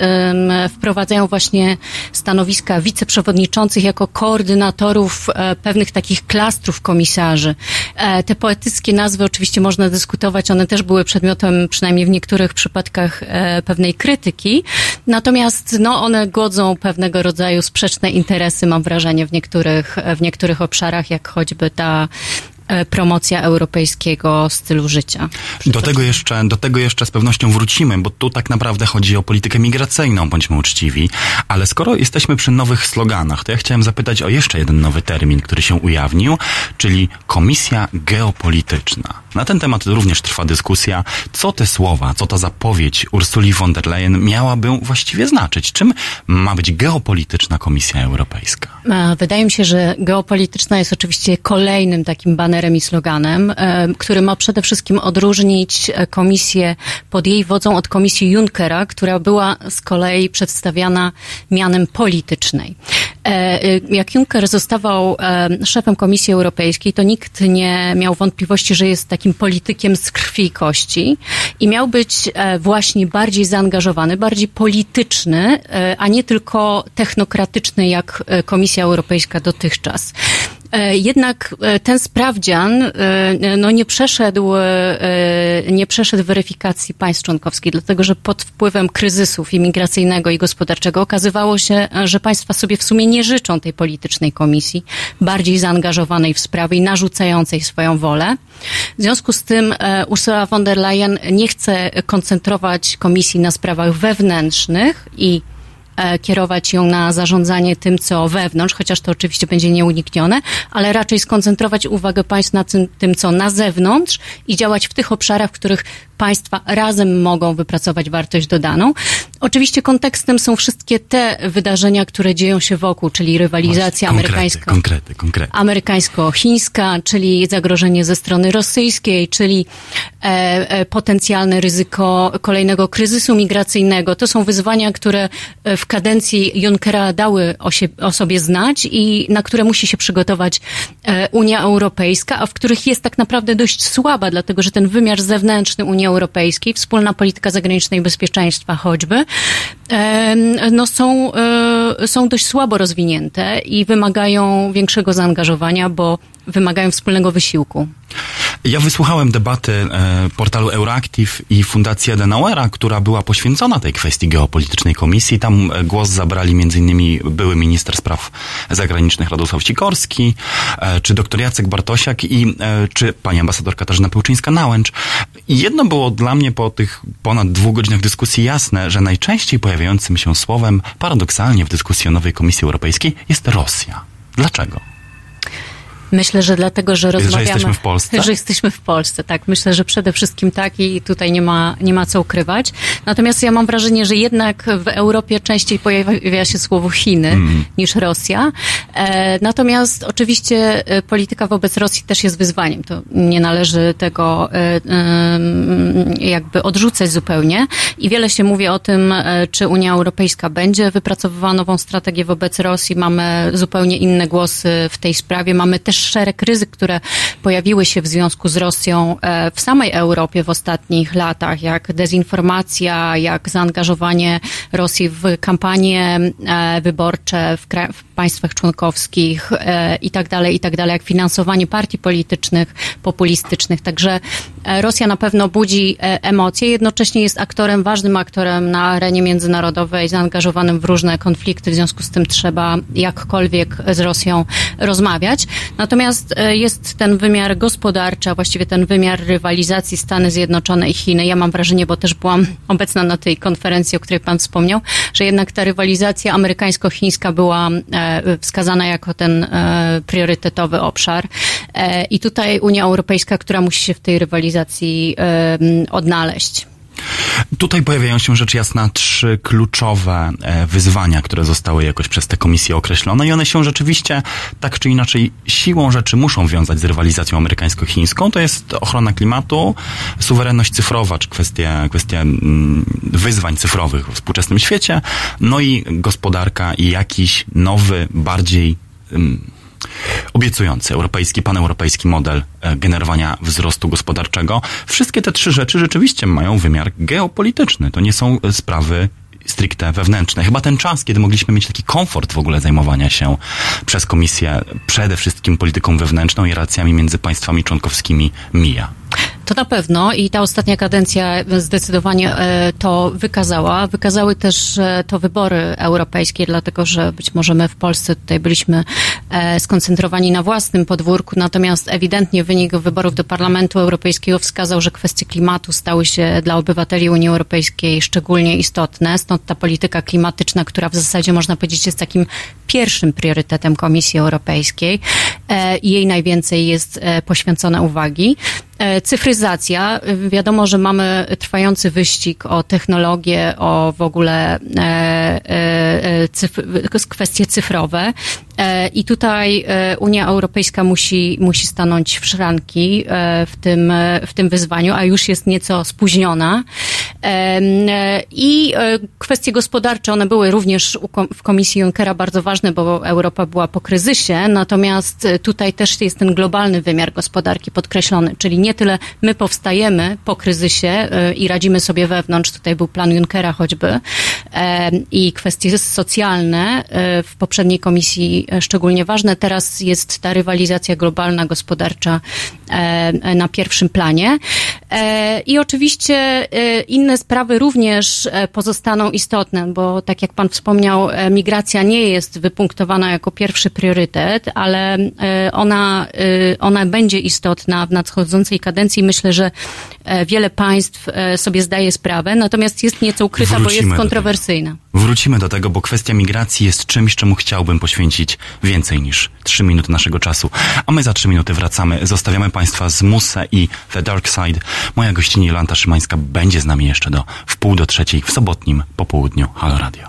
wprowadzają 0.69 1.27
właśnie 1.27 1.77
stanowiska 2.13 2.81
wiceprzewodniczących 2.81 3.85
jako 3.85 4.09
koordynatorów 4.09 5.29
e, 5.35 5.57
pewnych 5.57 5.91
takich 5.93 6.27
klastrów 6.27 6.81
komisarzy. 6.81 7.55
E, 7.97 8.23
Te 8.23 8.35
poetyckie 8.35 8.93
nazwy 8.93 9.25
oczywiście 9.25 9.61
można 9.61 9.89
dyskutować, 9.89 10.51
one 10.51 10.67
też 10.67 10.83
były 10.83 11.05
przedmiotem 11.05 11.69
przynajmniej 11.69 12.07
w 12.07 12.11
niektórych 12.11 12.55
przypadkach 12.55 13.23
e, 13.23 13.63
pewnej 13.63 13.95
krytyki, 13.95 14.65
natomiast 15.07 15.77
no, 15.81 16.03
one 16.03 16.27
godzą 16.27 16.77
pewnego 16.77 17.23
rodzaju 17.23 17.63
sprzeczne 17.63 18.11
interesy, 18.11 18.67
mam 18.67 18.83
wrażenie, 18.83 19.27
w 19.27 19.33
niektórych, 19.33 19.97
w 20.17 20.21
niektórych 20.21 20.63
obszarach, 20.63 21.11
jak 21.11 21.29
choćby 21.29 21.66
ta 21.71 22.09
e, 22.09 22.56
promocja 22.91 23.43
europejskiego 23.43 24.51
stylu 24.51 24.89
życia. 24.89 25.29
Do 25.67 25.83
tego, 25.83 26.03
jeszcze, 26.03 26.49
do 26.49 26.57
tego 26.57 26.81
jeszcze 26.81 27.07
z 27.07 27.11
pewnością 27.11 27.51
wrócimy, 27.51 27.99
bo 27.99 28.11
tu 28.11 28.31
tak 28.31 28.51
naprawdę 28.51 28.87
chodzi 28.87 29.17
o 29.17 29.23
politykę 29.23 29.59
migracyjną, 29.59 30.31
bądźmy 30.31 30.57
uczciwi. 30.57 31.11
Ale 31.49 31.67
skoro 31.67 31.95
jesteśmy 31.97 32.37
przy 32.37 32.51
nowych 32.51 32.87
sloganach, 32.87 33.45
to 33.45 33.53
ja 33.53 33.59
chciałem 33.59 33.83
zapytać 33.83 34.23
o 34.23 34.29
jeszcze 34.29 34.59
jeden 34.59 34.81
nowy 34.81 35.03
termin, 35.03 35.41
który 35.41 35.63
się 35.63 35.75
ujawnił, 35.75 36.39
czyli 36.77 37.09
Komisja 37.27 37.89
Geopolityczna. 37.93 39.15
Na 39.35 39.45
ten 39.45 39.61
temat 39.61 39.87
również 39.87 40.23
trwa 40.23 40.45
dyskusja, 40.45 41.05
co 41.33 41.53
te 41.53 41.67
słowa, 41.67 42.15
co 42.15 42.27
ta 42.27 42.39
zapowiedź 42.39 43.07
Ursuli 43.13 43.53
von 43.53 43.73
der 43.73 43.87
Leyen 43.87 44.25
miałaby 44.25 44.69
właściwie 44.83 45.29
znaczyć. 45.29 45.73
Czym 45.73 45.95
ma 46.27 46.55
być 46.55 46.73
geopolityczna 46.73 47.59
Komisja 47.59 48.03
Europejska? 48.05 48.69
E, 48.91 49.17
Wydaje 49.17 49.45
mi 49.45 49.51
się, 49.51 49.65
że 49.65 49.95
geopolityczna 49.99 50.79
jest 50.79 50.93
oczywiście 50.93 51.39
kolejnym 51.39 52.05
takim 52.05 52.37
banerem 52.57 52.77
i 52.77 52.81
sloganem, 52.81 53.51
e, 53.57 53.89
który 53.99 54.23
ma 54.23 54.37
przede 54.37 54.63
wszystkim 54.63 54.99
odróżnić 54.99 55.91
e, 55.95 56.07
komisję 56.07 56.77
pod 57.11 57.27
jej 57.27 57.45
wodzą 57.45 57.77
od 57.77 57.89
komisji 57.89 58.31
Junckera, 58.31 58.87
która 58.87 59.19
była 59.19 59.57
z 59.71 59.81
kolei 59.81 60.29
przedstawiana 60.29 61.13
mianem 61.51 61.87
politycznej. 61.87 62.75
E, 63.25 63.79
Jak 63.91 64.15
Juncker 64.15 64.49
zostawał 64.49 65.17
szefem 65.65 65.97
Komisji 65.97 66.35
Europejskiej, 66.35 66.93
to 66.93 67.03
nikt 67.03 67.41
nie 67.41 67.95
miał 67.97 68.15
wątpliwości, 68.15 68.75
że 68.75 68.87
jest 68.87 69.09
takim 69.09 69.35
politykiem 69.35 69.97
z 69.97 70.11
krwi 70.11 70.45
i 70.45 70.51
kości 70.51 71.17
i 71.61 71.69
miał 71.69 71.89
być 71.89 72.13
właśnie 72.61 73.07
bardziej 73.07 73.45
zaangażowany, 73.45 74.17
bardziej 74.17 74.49
polityczny, 74.49 75.59
a 75.99 76.09
nie 76.09 76.25
tylko 76.25 76.85
technokratyczny 76.95 77.89
jak 77.89 78.25
Komisja 78.45 78.85
Europejska 78.85 79.41
dotychczas. 79.41 80.13
E, 80.73 80.97
Jednak 80.97 81.55
e, 81.61 81.81
ten 81.81 81.99
sprawdzian 81.99 82.83
e, 82.83 82.93
no, 83.57 83.71
nie, 83.71 83.85
przeszedł, 83.85 84.53
nie 85.71 85.87
przeszedł 85.87 86.25
weryfikacji 86.25 86.95
państw 86.95 87.23
członkowskich, 87.23 87.73
dlatego 87.73 88.05
że 88.05 88.17
pod 88.17 88.43
wpływem 88.43 88.89
kryzysów 88.89 89.55
imigracyjnego 89.55 90.31
i 90.31 90.39
gospodarczego 90.39 91.01
okazywało 91.01 91.59
się, 91.59 91.89
że 92.05 92.21
państwa 92.21 92.55
sobie 92.55 92.77
w 92.77 92.83
sumie 92.83 93.07
nie 93.07 93.25
życzą 93.25 93.61
tej 93.61 93.73
politycznej 93.73 94.33
komisji, 94.33 94.85
bardziej 95.21 95.59
zaangażowanej 95.59 96.35
w 96.35 96.39
sprawy 96.39 96.77
i 96.77 96.81
narzucającej 96.81 97.61
swoją 97.61 97.99
wolę. 97.99 98.37
W 98.99 99.03
związku 99.03 99.33
z 99.33 99.43
tym 99.43 99.75
Ursula 100.09 100.47
von 100.47 100.65
der 100.65 100.79
Leyen 100.79 101.19
nie 101.33 101.49
chce 101.49 101.91
koncentrować 102.07 102.97
komisji 102.97 103.41
na 103.41 103.51
sprawach 103.51 103.93
wewnętrznych 103.93 105.09
i 105.17 105.43
kierować 106.23 106.73
ją 106.73 106.85
na 106.85 107.13
zarządzanie 107.13 107.77
tym, 107.77 107.99
co 107.99 108.29
wewnątrz, 108.29 108.75
chociaż 108.75 109.01
to 109.01 109.13
oczywiście 109.13 109.47
będzie 109.47 109.71
nieuniknione, 109.71 110.41
ale 110.71 110.93
raczej 110.93 111.19
skoncentrować 111.19 111.87
uwagę 111.87 112.25
państw 112.25 112.53
na 112.53 112.65
tym, 112.65 112.89
tym, 112.99 113.15
co 113.15 113.31
na 113.31 113.51
zewnątrz 113.51 114.19
i 114.49 114.57
działać 114.57 114.87
w 114.87 114.95
tych 114.95 115.13
obszarach, 115.13 115.51
w 115.51 115.55
których 115.55 115.85
państwa 116.17 116.61
razem 116.67 117.23
mogą 117.23 117.55
wypracować 117.55 118.11
wartość 118.11 118.47
dodaną. 118.47 118.93
Oczywiście 119.41 119.83
kontekstem 119.83 120.39
są 120.39 120.57
wszystkie 120.57 121.01
te 121.01 121.39
wydarzenia, 121.49 122.05
które 122.05 122.35
dzieją 122.35 122.61
się 122.61 122.77
wokół, 122.77 123.11
czyli 123.11 123.39
rywalizacja 123.39 124.09
amerykańska 124.09 124.73
amerykańsko-chińska, 125.53 127.01
czyli 127.05 127.47
zagrożenie 127.47 128.05
ze 128.05 128.17
strony 128.17 128.51
rosyjskiej, 128.53 129.29
czyli 129.29 129.67
e, 130.23 130.27
e, 130.71 130.85
potencjalne 130.85 131.61
ryzyko 131.61 132.33
kolejnego 132.41 132.89
kryzysu 132.89 133.35
migracyjnego. 133.35 134.17
To 134.17 134.27
są 134.27 134.45
wyzwania, 134.45 134.93
które 134.93 135.29
e, 135.65 135.77
w 135.77 135.87
kadencji 135.87 136.61
Junckera 136.61 137.13
dały 137.13 137.55
o, 137.59 137.71
sie, 137.71 137.89
o 138.01 138.13
sobie 138.13 138.41
znać 138.41 138.89
i 138.91 139.27
na 139.29 139.43
które 139.43 139.65
musi 139.65 139.87
się 139.87 139.97
przygotować 139.97 140.61
e, 141.05 141.29
Unia 141.29 141.61
Europejska, 141.61 142.39
a 142.39 142.47
w 142.47 142.55
których 142.55 142.87
jest 142.87 143.03
tak 143.03 143.19
naprawdę 143.19 143.55
dość 143.55 143.85
słaba, 143.85 144.31
dlatego 144.31 144.63
że 144.63 144.71
ten 144.71 144.89
wymiar 144.89 145.23
zewnętrzny 145.23 145.85
Unii 145.85 146.06
Europejskiej, 146.07 146.75
wspólna 146.75 147.13
polityka 147.13 147.51
zagraniczna 147.51 147.97
i 147.97 148.01
bezpieczeństwa 148.01 148.75
choćby, 148.75 149.25
no 150.73 150.87
są, 150.87 151.33
e, 151.35 152.09
są 152.09 152.29
dość 152.29 152.47
słabo 152.47 152.79
rozwinięte 152.79 153.59
i 153.59 153.85
wymagają 153.85 154.73
większego 154.73 155.13
zaangażowania, 155.13 155.89
bo 155.89 156.19
wymagają 156.47 156.91
wspólnego 156.91 157.33
wysiłku. 157.33 157.89
Ja 158.65 158.81
wysłuchałem 158.81 159.31
debaty 159.31 159.73
e, 159.73 160.29
portalu 160.37 160.69
Euractiv 160.69 161.43
i 161.51 161.65
Fundacji 161.65 162.13
Adenauera, 162.13 162.69
która 162.69 163.01
była 163.01 163.23
poświęcona 163.23 163.81
tej 163.81 163.93
kwestii 163.93 164.29
geopolitycznej 164.29 164.95
komisji. 164.95 165.39
Tam 165.39 165.73
e, 165.73 165.85
głos 165.85 166.09
zabrali 166.09 166.53
m.in. 166.53 167.19
były 167.31 167.57
minister 167.57 167.97
spraw 167.97 168.31
zagranicznych 168.71 169.29
Radosław 169.29 169.63
Sikorski, 169.63 170.35
e, 170.79 171.01
czy 171.01 171.15
doktor 171.15 171.41
Jacek 171.41 171.69
Bartosiak 171.69 172.25
i 172.25 172.55
e, 172.61 172.89
czy 172.95 173.13
pani 173.13 173.41
ambasador 173.41 173.77
Katarzyna 173.77 174.09
Pełczyńska-Nałęcz. 174.09 174.93
Jedno 175.49 175.85
było 175.85 176.11
dla 176.11 176.35
mnie 176.35 176.53
po 176.53 176.71
tych 176.71 177.03
ponad 177.23 177.53
dwóch 177.53 177.75
godzinach 177.75 178.01
dyskusji 178.01 178.45
jasne, 178.45 178.91
że 178.91 179.01
najczęściej 179.01 179.61
pojawiającym 179.61 180.17
się 180.17 180.35
słowem 180.35 180.83
paradoksalnie 180.99 181.65
w 181.65 181.69
dyskusji 181.69 182.09
o 182.09 182.11
nowej 182.11 182.33
Komisji 182.33 182.65
Europejskiej 182.65 183.15
jest 183.29 183.49
Rosja. 183.49 184.01
Dlaczego? 184.37 184.96
Myślę, 186.13 186.43
że 186.43 186.57
dlatego, 186.57 186.97
że 186.97 187.11
rozmawiamy... 187.11 187.45
Że 187.45 187.51
jesteśmy 187.51 187.75
w 187.75 187.79
Polsce? 187.79 188.23
Że 188.23 188.31
jesteśmy 188.31 188.71
w 188.71 188.81
Polsce, 188.81 189.25
tak. 189.25 189.49
Myślę, 189.49 189.75
że 189.75 189.85
przede 189.85 190.13
wszystkim 190.13 190.51
tak 190.51 190.81
i 190.81 191.01
tutaj 191.01 191.33
nie 191.33 191.43
ma, 191.43 191.77
nie 191.81 191.95
ma 191.95 192.07
co 192.07 192.21
ukrywać. 192.21 192.73
Natomiast 193.07 193.43
ja 193.43 193.53
mam 193.53 193.67
wrażenie, 193.67 194.07
że 194.07 194.17
jednak 194.17 194.65
w 194.79 194.89
Europie 194.89 195.41
częściej 195.41 195.79
pojawia 195.79 196.45
się 196.45 196.59
słowo 196.59 196.91
Chiny 196.91 197.27
Mm. 197.29 197.65
niż 197.79 197.95
Rosja. 197.95 198.53
E, 198.95 199.39
natomiast 199.43 200.05
oczywiście 200.05 200.87
e, 200.87 201.03
polityka 201.03 201.47
wobec 201.47 201.77
Rosji 201.77 202.03
też 202.07 202.25
jest 202.25 202.39
wyzwaniem. 202.39 202.85
To 202.85 203.03
nie 203.13 203.41
należy 203.41 203.95
tego 203.99 204.53
e, 204.53 204.81
em, 204.87 206.15
jakby 206.21 206.63
odrzucać 206.63 207.11
zupełnie. 207.11 207.67
I 207.99 208.09
wiele 208.09 208.31
się 208.31 208.45
mówi 208.45 208.69
o 208.69 208.79
tym, 208.79 209.13
e, 209.13 209.47
czy 209.51 209.69
Unia 209.69 209.93
Europejska 209.93 210.51
będzie 210.51 210.91
wypracowywała 210.91 211.53
nową 211.53 211.79
strategię 211.79 212.25
wobec 212.25 212.59
Rosji. 212.59 212.97
Mamy 212.97 213.51
zupełnie 213.55 213.97
inne 213.97 214.27
głosy 214.27 214.69
w 214.91 214.99
tej 214.99 215.15
sprawie. 215.15 215.55
Mamy 215.55 215.79
też 215.79 215.96
szereg 215.99 216.43
ryzyk, 216.43 216.71
które 216.71 217.01
pojawiły 217.43 217.85
się 217.85 218.03
w 218.03 218.07
związku 218.07 218.49
z 218.49 218.57
Rosją 218.57 219.17
e, 219.21 219.51
w 219.51 219.61
samej 219.61 219.91
Europie 219.93 220.45
w 220.45 220.51
ostatnich 220.51 221.15
latach, 221.15 221.63
jak 221.63 221.93
dezinformacja, 221.93 223.17
jak 223.17 223.49
zaangażowanie 223.49 224.41
Rosji 224.73 225.09
w 225.09 225.23
kampanie 225.41 226.21
e, 226.47 226.81
wyborcze 226.81 227.57
w, 227.57 227.67
w 227.93 228.05
państwach 228.05 228.55
członkowskich 228.55 229.53
e, 229.53 229.97
i 229.97 230.11
tak 230.11 230.29
dalej, 230.29 230.55
i 230.55 230.61
tak 230.61 230.77
dalej, 230.77 230.93
jak 230.93 231.03
finansowanie 231.03 231.67
partii 231.67 231.99
politycznych, 231.99 232.75
populistycznych. 233.03 233.81
Także 233.81 234.21
Rosja 234.81 235.07
na 235.07 235.17
pewno 235.17 235.49
budzi 235.49 235.97
emocje, 236.23 236.69
jednocześnie 236.69 237.23
jest 237.23 237.41
aktorem, 237.41 237.83
ważnym 237.83 238.17
aktorem 238.17 238.71
na 238.71 238.83
arenie 238.83 239.23
międzynarodowej, 239.23 240.09
zaangażowanym 240.09 240.81
w 240.81 240.85
różne 240.85 241.19
konflikty, 241.19 241.71
w 241.71 241.75
związku 241.75 242.03
z 242.03 242.11
tym 242.11 242.27
trzeba 242.27 242.77
jakkolwiek 242.95 243.77
z 243.93 244.01
Rosją 244.01 244.45
rozmawiać. 244.79 245.47
Natomiast 245.87 246.35
e, 246.37 246.57
jest 246.57 246.95
ten 246.95 247.17
wymiar 247.17 247.59
gospodarczy, 247.59 248.31
a 248.31 248.35
właściwie 248.35 248.67
ten 248.67 248.87
wymiar 248.87 249.27
rywalizacji 249.27 249.97
Stany 249.97 250.31
Zjednoczone 250.31 250.91
i 250.91 250.93
Chiny. 250.93 251.27
Ja 251.27 251.37
mam 251.37 251.51
wrażenie, 251.51 251.87
bo 251.87 251.97
też 251.97 252.15
byłam 252.15 252.47
obecna 252.69 253.03
na 253.03 253.17
tej 253.17 253.37
konferencji, 253.37 253.97
o 253.97 254.01
której 254.01 254.21
Pan 254.21 254.39
wspomniał, 254.39 254.81
że 255.15 255.25
jednak 255.25 255.53
ta 255.53 255.65
rywalizacja 255.65 256.33
amerykańsko-chińska 256.33 257.33
była 257.33 257.69
e, 257.93 258.39
wskazana 258.39 258.87
jako 258.87 259.15
ten 259.15 259.45
e, 259.45 260.01
priorytetowy 260.07 260.81
obszar. 260.81 261.29
I 262.11 262.21
tutaj 262.21 262.61
Unia 262.61 262.85
Europejska, 262.85 263.39
która 263.39 263.61
musi 263.61 263.85
się 263.85 263.95
w 263.95 264.01
tej 264.01 264.19
rywalizacji 264.19 265.17
odnaleźć. 265.91 266.67
Tutaj 267.59 267.83
pojawiają 267.83 268.19
się 268.19 268.37
rzecz 268.37 268.55
jasna 268.55 268.89
trzy 268.89 269.39
kluczowe 269.43 270.33
e, 270.43 270.67
wyzwania, 270.67 271.23
które 271.23 271.45
zostały 271.45 271.85
jakoś 271.85 272.09
przez 272.09 272.27
tę 272.27 272.37
komisję 272.37 272.77
określone 272.77 273.27
i 273.27 273.33
one 273.33 273.47
się 273.47 273.65
rzeczywiście 273.65 274.23
tak 274.61 274.79
czy 274.79 274.91
inaczej 274.91 275.33
siłą 275.47 275.91
rzeczy 275.91 276.17
muszą 276.17 276.47
wiązać 276.47 276.81
z 276.81 276.85
rywalizacją 276.85 277.39
amerykańsko-chińską. 277.39 278.31
To 278.31 278.41
jest 278.41 278.75
ochrona 278.75 279.13
klimatu, 279.13 279.75
suwerenność 280.21 280.73
cyfrowa, 280.73 281.19
czy 281.19 281.29
kwestie, 281.29 281.71
kwestie 281.91 282.21
mm, 282.21 282.85
wyzwań 283.03 283.57
cyfrowych 283.57 284.09
w 284.09 284.15
współczesnym 284.15 284.59
świecie, 284.59 285.01
no 285.41 285.61
i 285.61 285.85
gospodarka 285.91 286.75
i 286.75 286.91
jakiś 286.91 287.45
nowy, 287.55 288.09
bardziej 288.11 288.77
mm, 289.13 289.56
obiecujący 290.33 290.95
europejski, 290.95 291.43
paneuropejski 291.43 292.09
model 292.09 292.43
e, 292.61 292.77
generowania 292.77 293.39
wzrostu 293.43 293.89
gospodarczego. 293.89 294.63
Wszystkie 294.87 295.23
te 295.23 295.33
trzy 295.33 295.53
rzeczy 295.53 295.79
rzeczywiście 295.79 296.27
mają 296.27 296.59
wymiar 296.59 296.93
geopolityczny. 296.99 297.91
To 297.91 298.01
nie 298.01 298.13
są 298.13 298.39
e, 298.43 298.53
sprawy 298.53 299.09
stricte 299.47 299.93
wewnętrzne. 299.93 300.45
Chyba 300.45 300.61
ten 300.61 300.77
czas, 300.77 301.05
kiedy 301.05 301.21
mogliśmy 301.21 301.55
mieć 301.55 301.67
taki 301.67 301.83
komfort 301.83 302.33
w 302.33 302.39
ogóle 302.39 302.61
zajmowania 302.61 303.11
się 303.11 303.37
przez 303.87 304.07
komisję 304.07 304.61
przede 304.87 305.17
wszystkim 305.17 305.59
polityką 305.59 305.97
wewnętrzną 305.97 306.45
i 306.45 306.55
relacjami 306.55 306.93
między 306.93 307.19
państwami 307.19 307.65
członkowskimi 307.65 308.33
mija. 308.55 308.89
To 309.47 309.55
na 309.55 309.65
pewno 309.65 310.13
i 310.13 310.31
ta 310.31 310.41
ostatnia 310.41 310.77
kadencja 310.77 311.45
zdecydowanie 311.59 312.37
e, 312.37 312.73
to 312.79 313.11
wykazała. 313.15 313.87
Wykazały 313.87 314.37
też 314.37 314.79
e, 314.79 315.05
to 315.07 315.19
wybory 315.19 315.57
europejskie, 315.79 316.47
dlatego 316.47 316.87
że 316.87 317.13
być 317.13 317.35
może 317.35 317.55
my 317.55 317.69
w 317.69 317.77
Polsce 317.77 318.17
tutaj 318.17 318.41
byliśmy 318.41 318.85
e, 319.31 319.61
skoncentrowani 319.61 320.31
na 320.33 320.43
własnym 320.43 320.87
podwórku, 320.87 321.35
natomiast 321.39 321.89
ewidentnie 321.89 322.45
wynik 322.45 322.77
wyborów 322.77 323.15
do 323.15 323.25
Parlamentu 323.25 323.79
Europejskiego 323.79 324.39
wskazał, 324.39 324.81
że 324.81 324.91
kwestie 324.91 325.27
klimatu 325.27 325.73
stały 325.73 326.07
się 326.07 326.41
dla 326.45 326.57
obywateli 326.57 327.11
Unii 327.11 327.29
Europejskiej 327.29 328.03
szczególnie 328.03 328.57
istotne. 328.57 329.19
Stąd 329.19 329.45
ta 329.47 329.55
polityka 329.55 330.03
klimatyczna, 330.03 330.65
która 330.65 330.89
w 330.89 330.95
zasadzie 330.95 331.33
można 331.33 331.57
powiedzieć 331.57 331.87
jest 331.87 331.99
takim 331.99 332.27
pierwszym 332.67 333.13
priorytetem 333.13 333.77
Komisji 333.77 334.21
Europejskiej 334.21 335.01
i 335.83 335.91
jej 335.91 336.07
najwięcej 336.07 336.67
jest 336.67 337.01
poświęcone 337.27 337.83
uwagi. 337.83 338.37
E, 338.79 339.01
Cyfryzacja. 339.01 340.01
Wiadomo, 340.29 340.67
że 340.67 340.79
mamy 340.79 341.27
trwający 341.39 341.91
wyścig 341.91 342.47
o 342.47 342.63
technologię, 342.63 343.55
o 343.59 343.95
w 343.99 344.03
ogóle 344.03 344.59
e, 344.77 345.41
e, 345.45 346.29
cyf 346.29 346.59
kwestie 347.09 347.47
cyfrowe. 347.47 348.13
E, 348.59 348.89
I 348.89 349.05
tutaj 349.05 349.65
e, 349.69 349.97
Unia 349.99 350.27
Europejska 350.27 350.85
musi, 350.85 351.39
musi 351.41 351.67
stanąć 351.67 352.19
w 352.19 352.27
szranki 352.27 353.05
e, 353.09 353.47
w 353.47 353.57
tym, 353.57 353.93
w 354.27 354.35
tym 354.35 354.49
wyzwaniu, 354.49 354.95
a 354.95 355.05
już 355.05 355.29
jest 355.29 355.47
nieco 355.47 355.85
spóźniona. 355.85 356.65
I 358.31 358.75
kwestie 359.19 359.53
gospodarcze, 359.53 360.13
one 360.13 360.27
były 360.27 360.51
również 360.51 360.99
w 361.35 361.43
Komisji 361.43 361.81
Junckera 361.81 362.15
bardzo 362.15 362.43
ważne, 362.43 362.73
bo 362.73 363.07
Europa 363.07 363.47
była 363.47 363.69
po 363.69 363.81
kryzysie, 363.81 364.49
natomiast 364.49 365.29
tutaj 365.43 365.73
też 365.73 366.01
jest 366.01 366.19
ten 366.19 366.35
globalny 366.35 366.83
wymiar 366.83 367.13
gospodarki 367.13 367.71
podkreślony, 367.71 368.35
czyli 368.39 368.59
nie 368.59 368.75
tyle 368.75 368.99
my 369.23 369.35
powstajemy 369.35 370.17
po 370.25 370.37
kryzysie 370.37 371.09
i 371.37 371.49
radzimy 371.49 371.81
sobie 371.81 372.07
wewnątrz, 372.07 372.53
tutaj 372.53 372.77
był 372.77 372.89
plan 372.89 373.13
Junckera 373.13 373.53
choćby, 373.53 374.01
i 375.13 375.33
kwestie 375.33 375.79
socjalne 375.79 376.85
w 377.25 377.37
poprzedniej 377.39 377.79
komisji 377.79 378.47
szczególnie 378.61 379.05
ważne. 379.05 379.37
Teraz 379.37 379.81
jest 379.81 380.19
ta 380.19 380.33
rywalizacja 380.33 380.97
globalna, 380.97 381.47
gospodarcza 381.47 382.21
e, 382.69 383.35
na 383.35 383.49
pierwszym 383.49 383.89
planie. 383.89 384.39
E, 384.91 385.41
I 385.41 385.59
oczywiście 385.59 386.15
e, 386.15 386.81
inne 386.81 387.19
sprawy 387.19 387.59
również 387.59 388.29
pozostaną 388.53 389.11
istotne, 389.11 389.67
bo 389.67 390.03
tak 390.03 390.23
jak 390.23 390.33
Pan 390.33 390.49
wspomniał, 390.49 391.09
migracja 391.31 391.83
nie 391.83 392.09
jest 392.09 392.39
wypunktowana 392.39 393.11
jako 393.11 393.31
pierwszy 393.31 393.71
priorytet, 393.71 394.49
ale 394.55 394.99
ona, 395.53 396.07
ona 396.61 396.87
będzie 396.87 397.19
istotna 397.19 397.87
w 397.87 397.91
nadchodzącej 397.91 398.61
kadencji. 398.61 399.03
Myślę, 399.03 399.33
że 399.33 399.51
wiele 400.27 400.51
państw 400.51 401.07
sobie 401.37 401.63
zdaje 401.63 401.93
sprawę, 401.93 402.37
natomiast 402.37 402.83
jest 402.83 403.03
nieco 403.03 403.27
ukryta, 403.27 403.59
Wrócimy 403.59 403.83
bo 403.83 403.89
jest 403.89 403.97
kontrowersyjna. 403.97 404.36
Wrócimy 404.95 405.39
do 405.39 405.49
tego, 405.49 405.71
bo 405.71 405.81
kwestia 405.81 406.15
migracji 406.15 406.67
jest 406.67 406.87
czymś, 406.87 407.15
czemu 407.15 407.35
chciałbym 407.35 407.79
poświęcić 407.79 408.39
więcej 408.63 409.03
niż 409.03 409.31
3 409.45 409.63
minuty 409.63 409.93
naszego 409.93 410.19
czasu. 410.19 410.51
A 410.87 410.93
my 410.93 411.03
za 411.03 411.13
3 411.13 411.29
minuty 411.29 411.55
wracamy. 411.55 412.07
Zostawiamy 412.07 412.51
Państwa 412.51 412.89
z 412.89 413.03
Muse 413.03 413.47
i 413.53 413.69
The 413.93 414.03
Dark 414.03 414.29
Side. 414.29 414.61
Moja 414.97 415.13
gościni 415.13 415.47
Jolanta 415.47 415.75
Szymańska 415.75 416.17
będzie 416.17 416.61
z 416.61 416.65
nami 416.65 416.87
jeszcze 416.87 417.11
do 417.11 417.25
wpół 417.47 417.77
do 417.77 417.87
trzeciej 417.87 418.23
w 418.23 418.31
sobotnim 418.31 418.83
popołudniu. 418.97 419.49
Halo 419.55 419.79
Radio. 419.79 420.09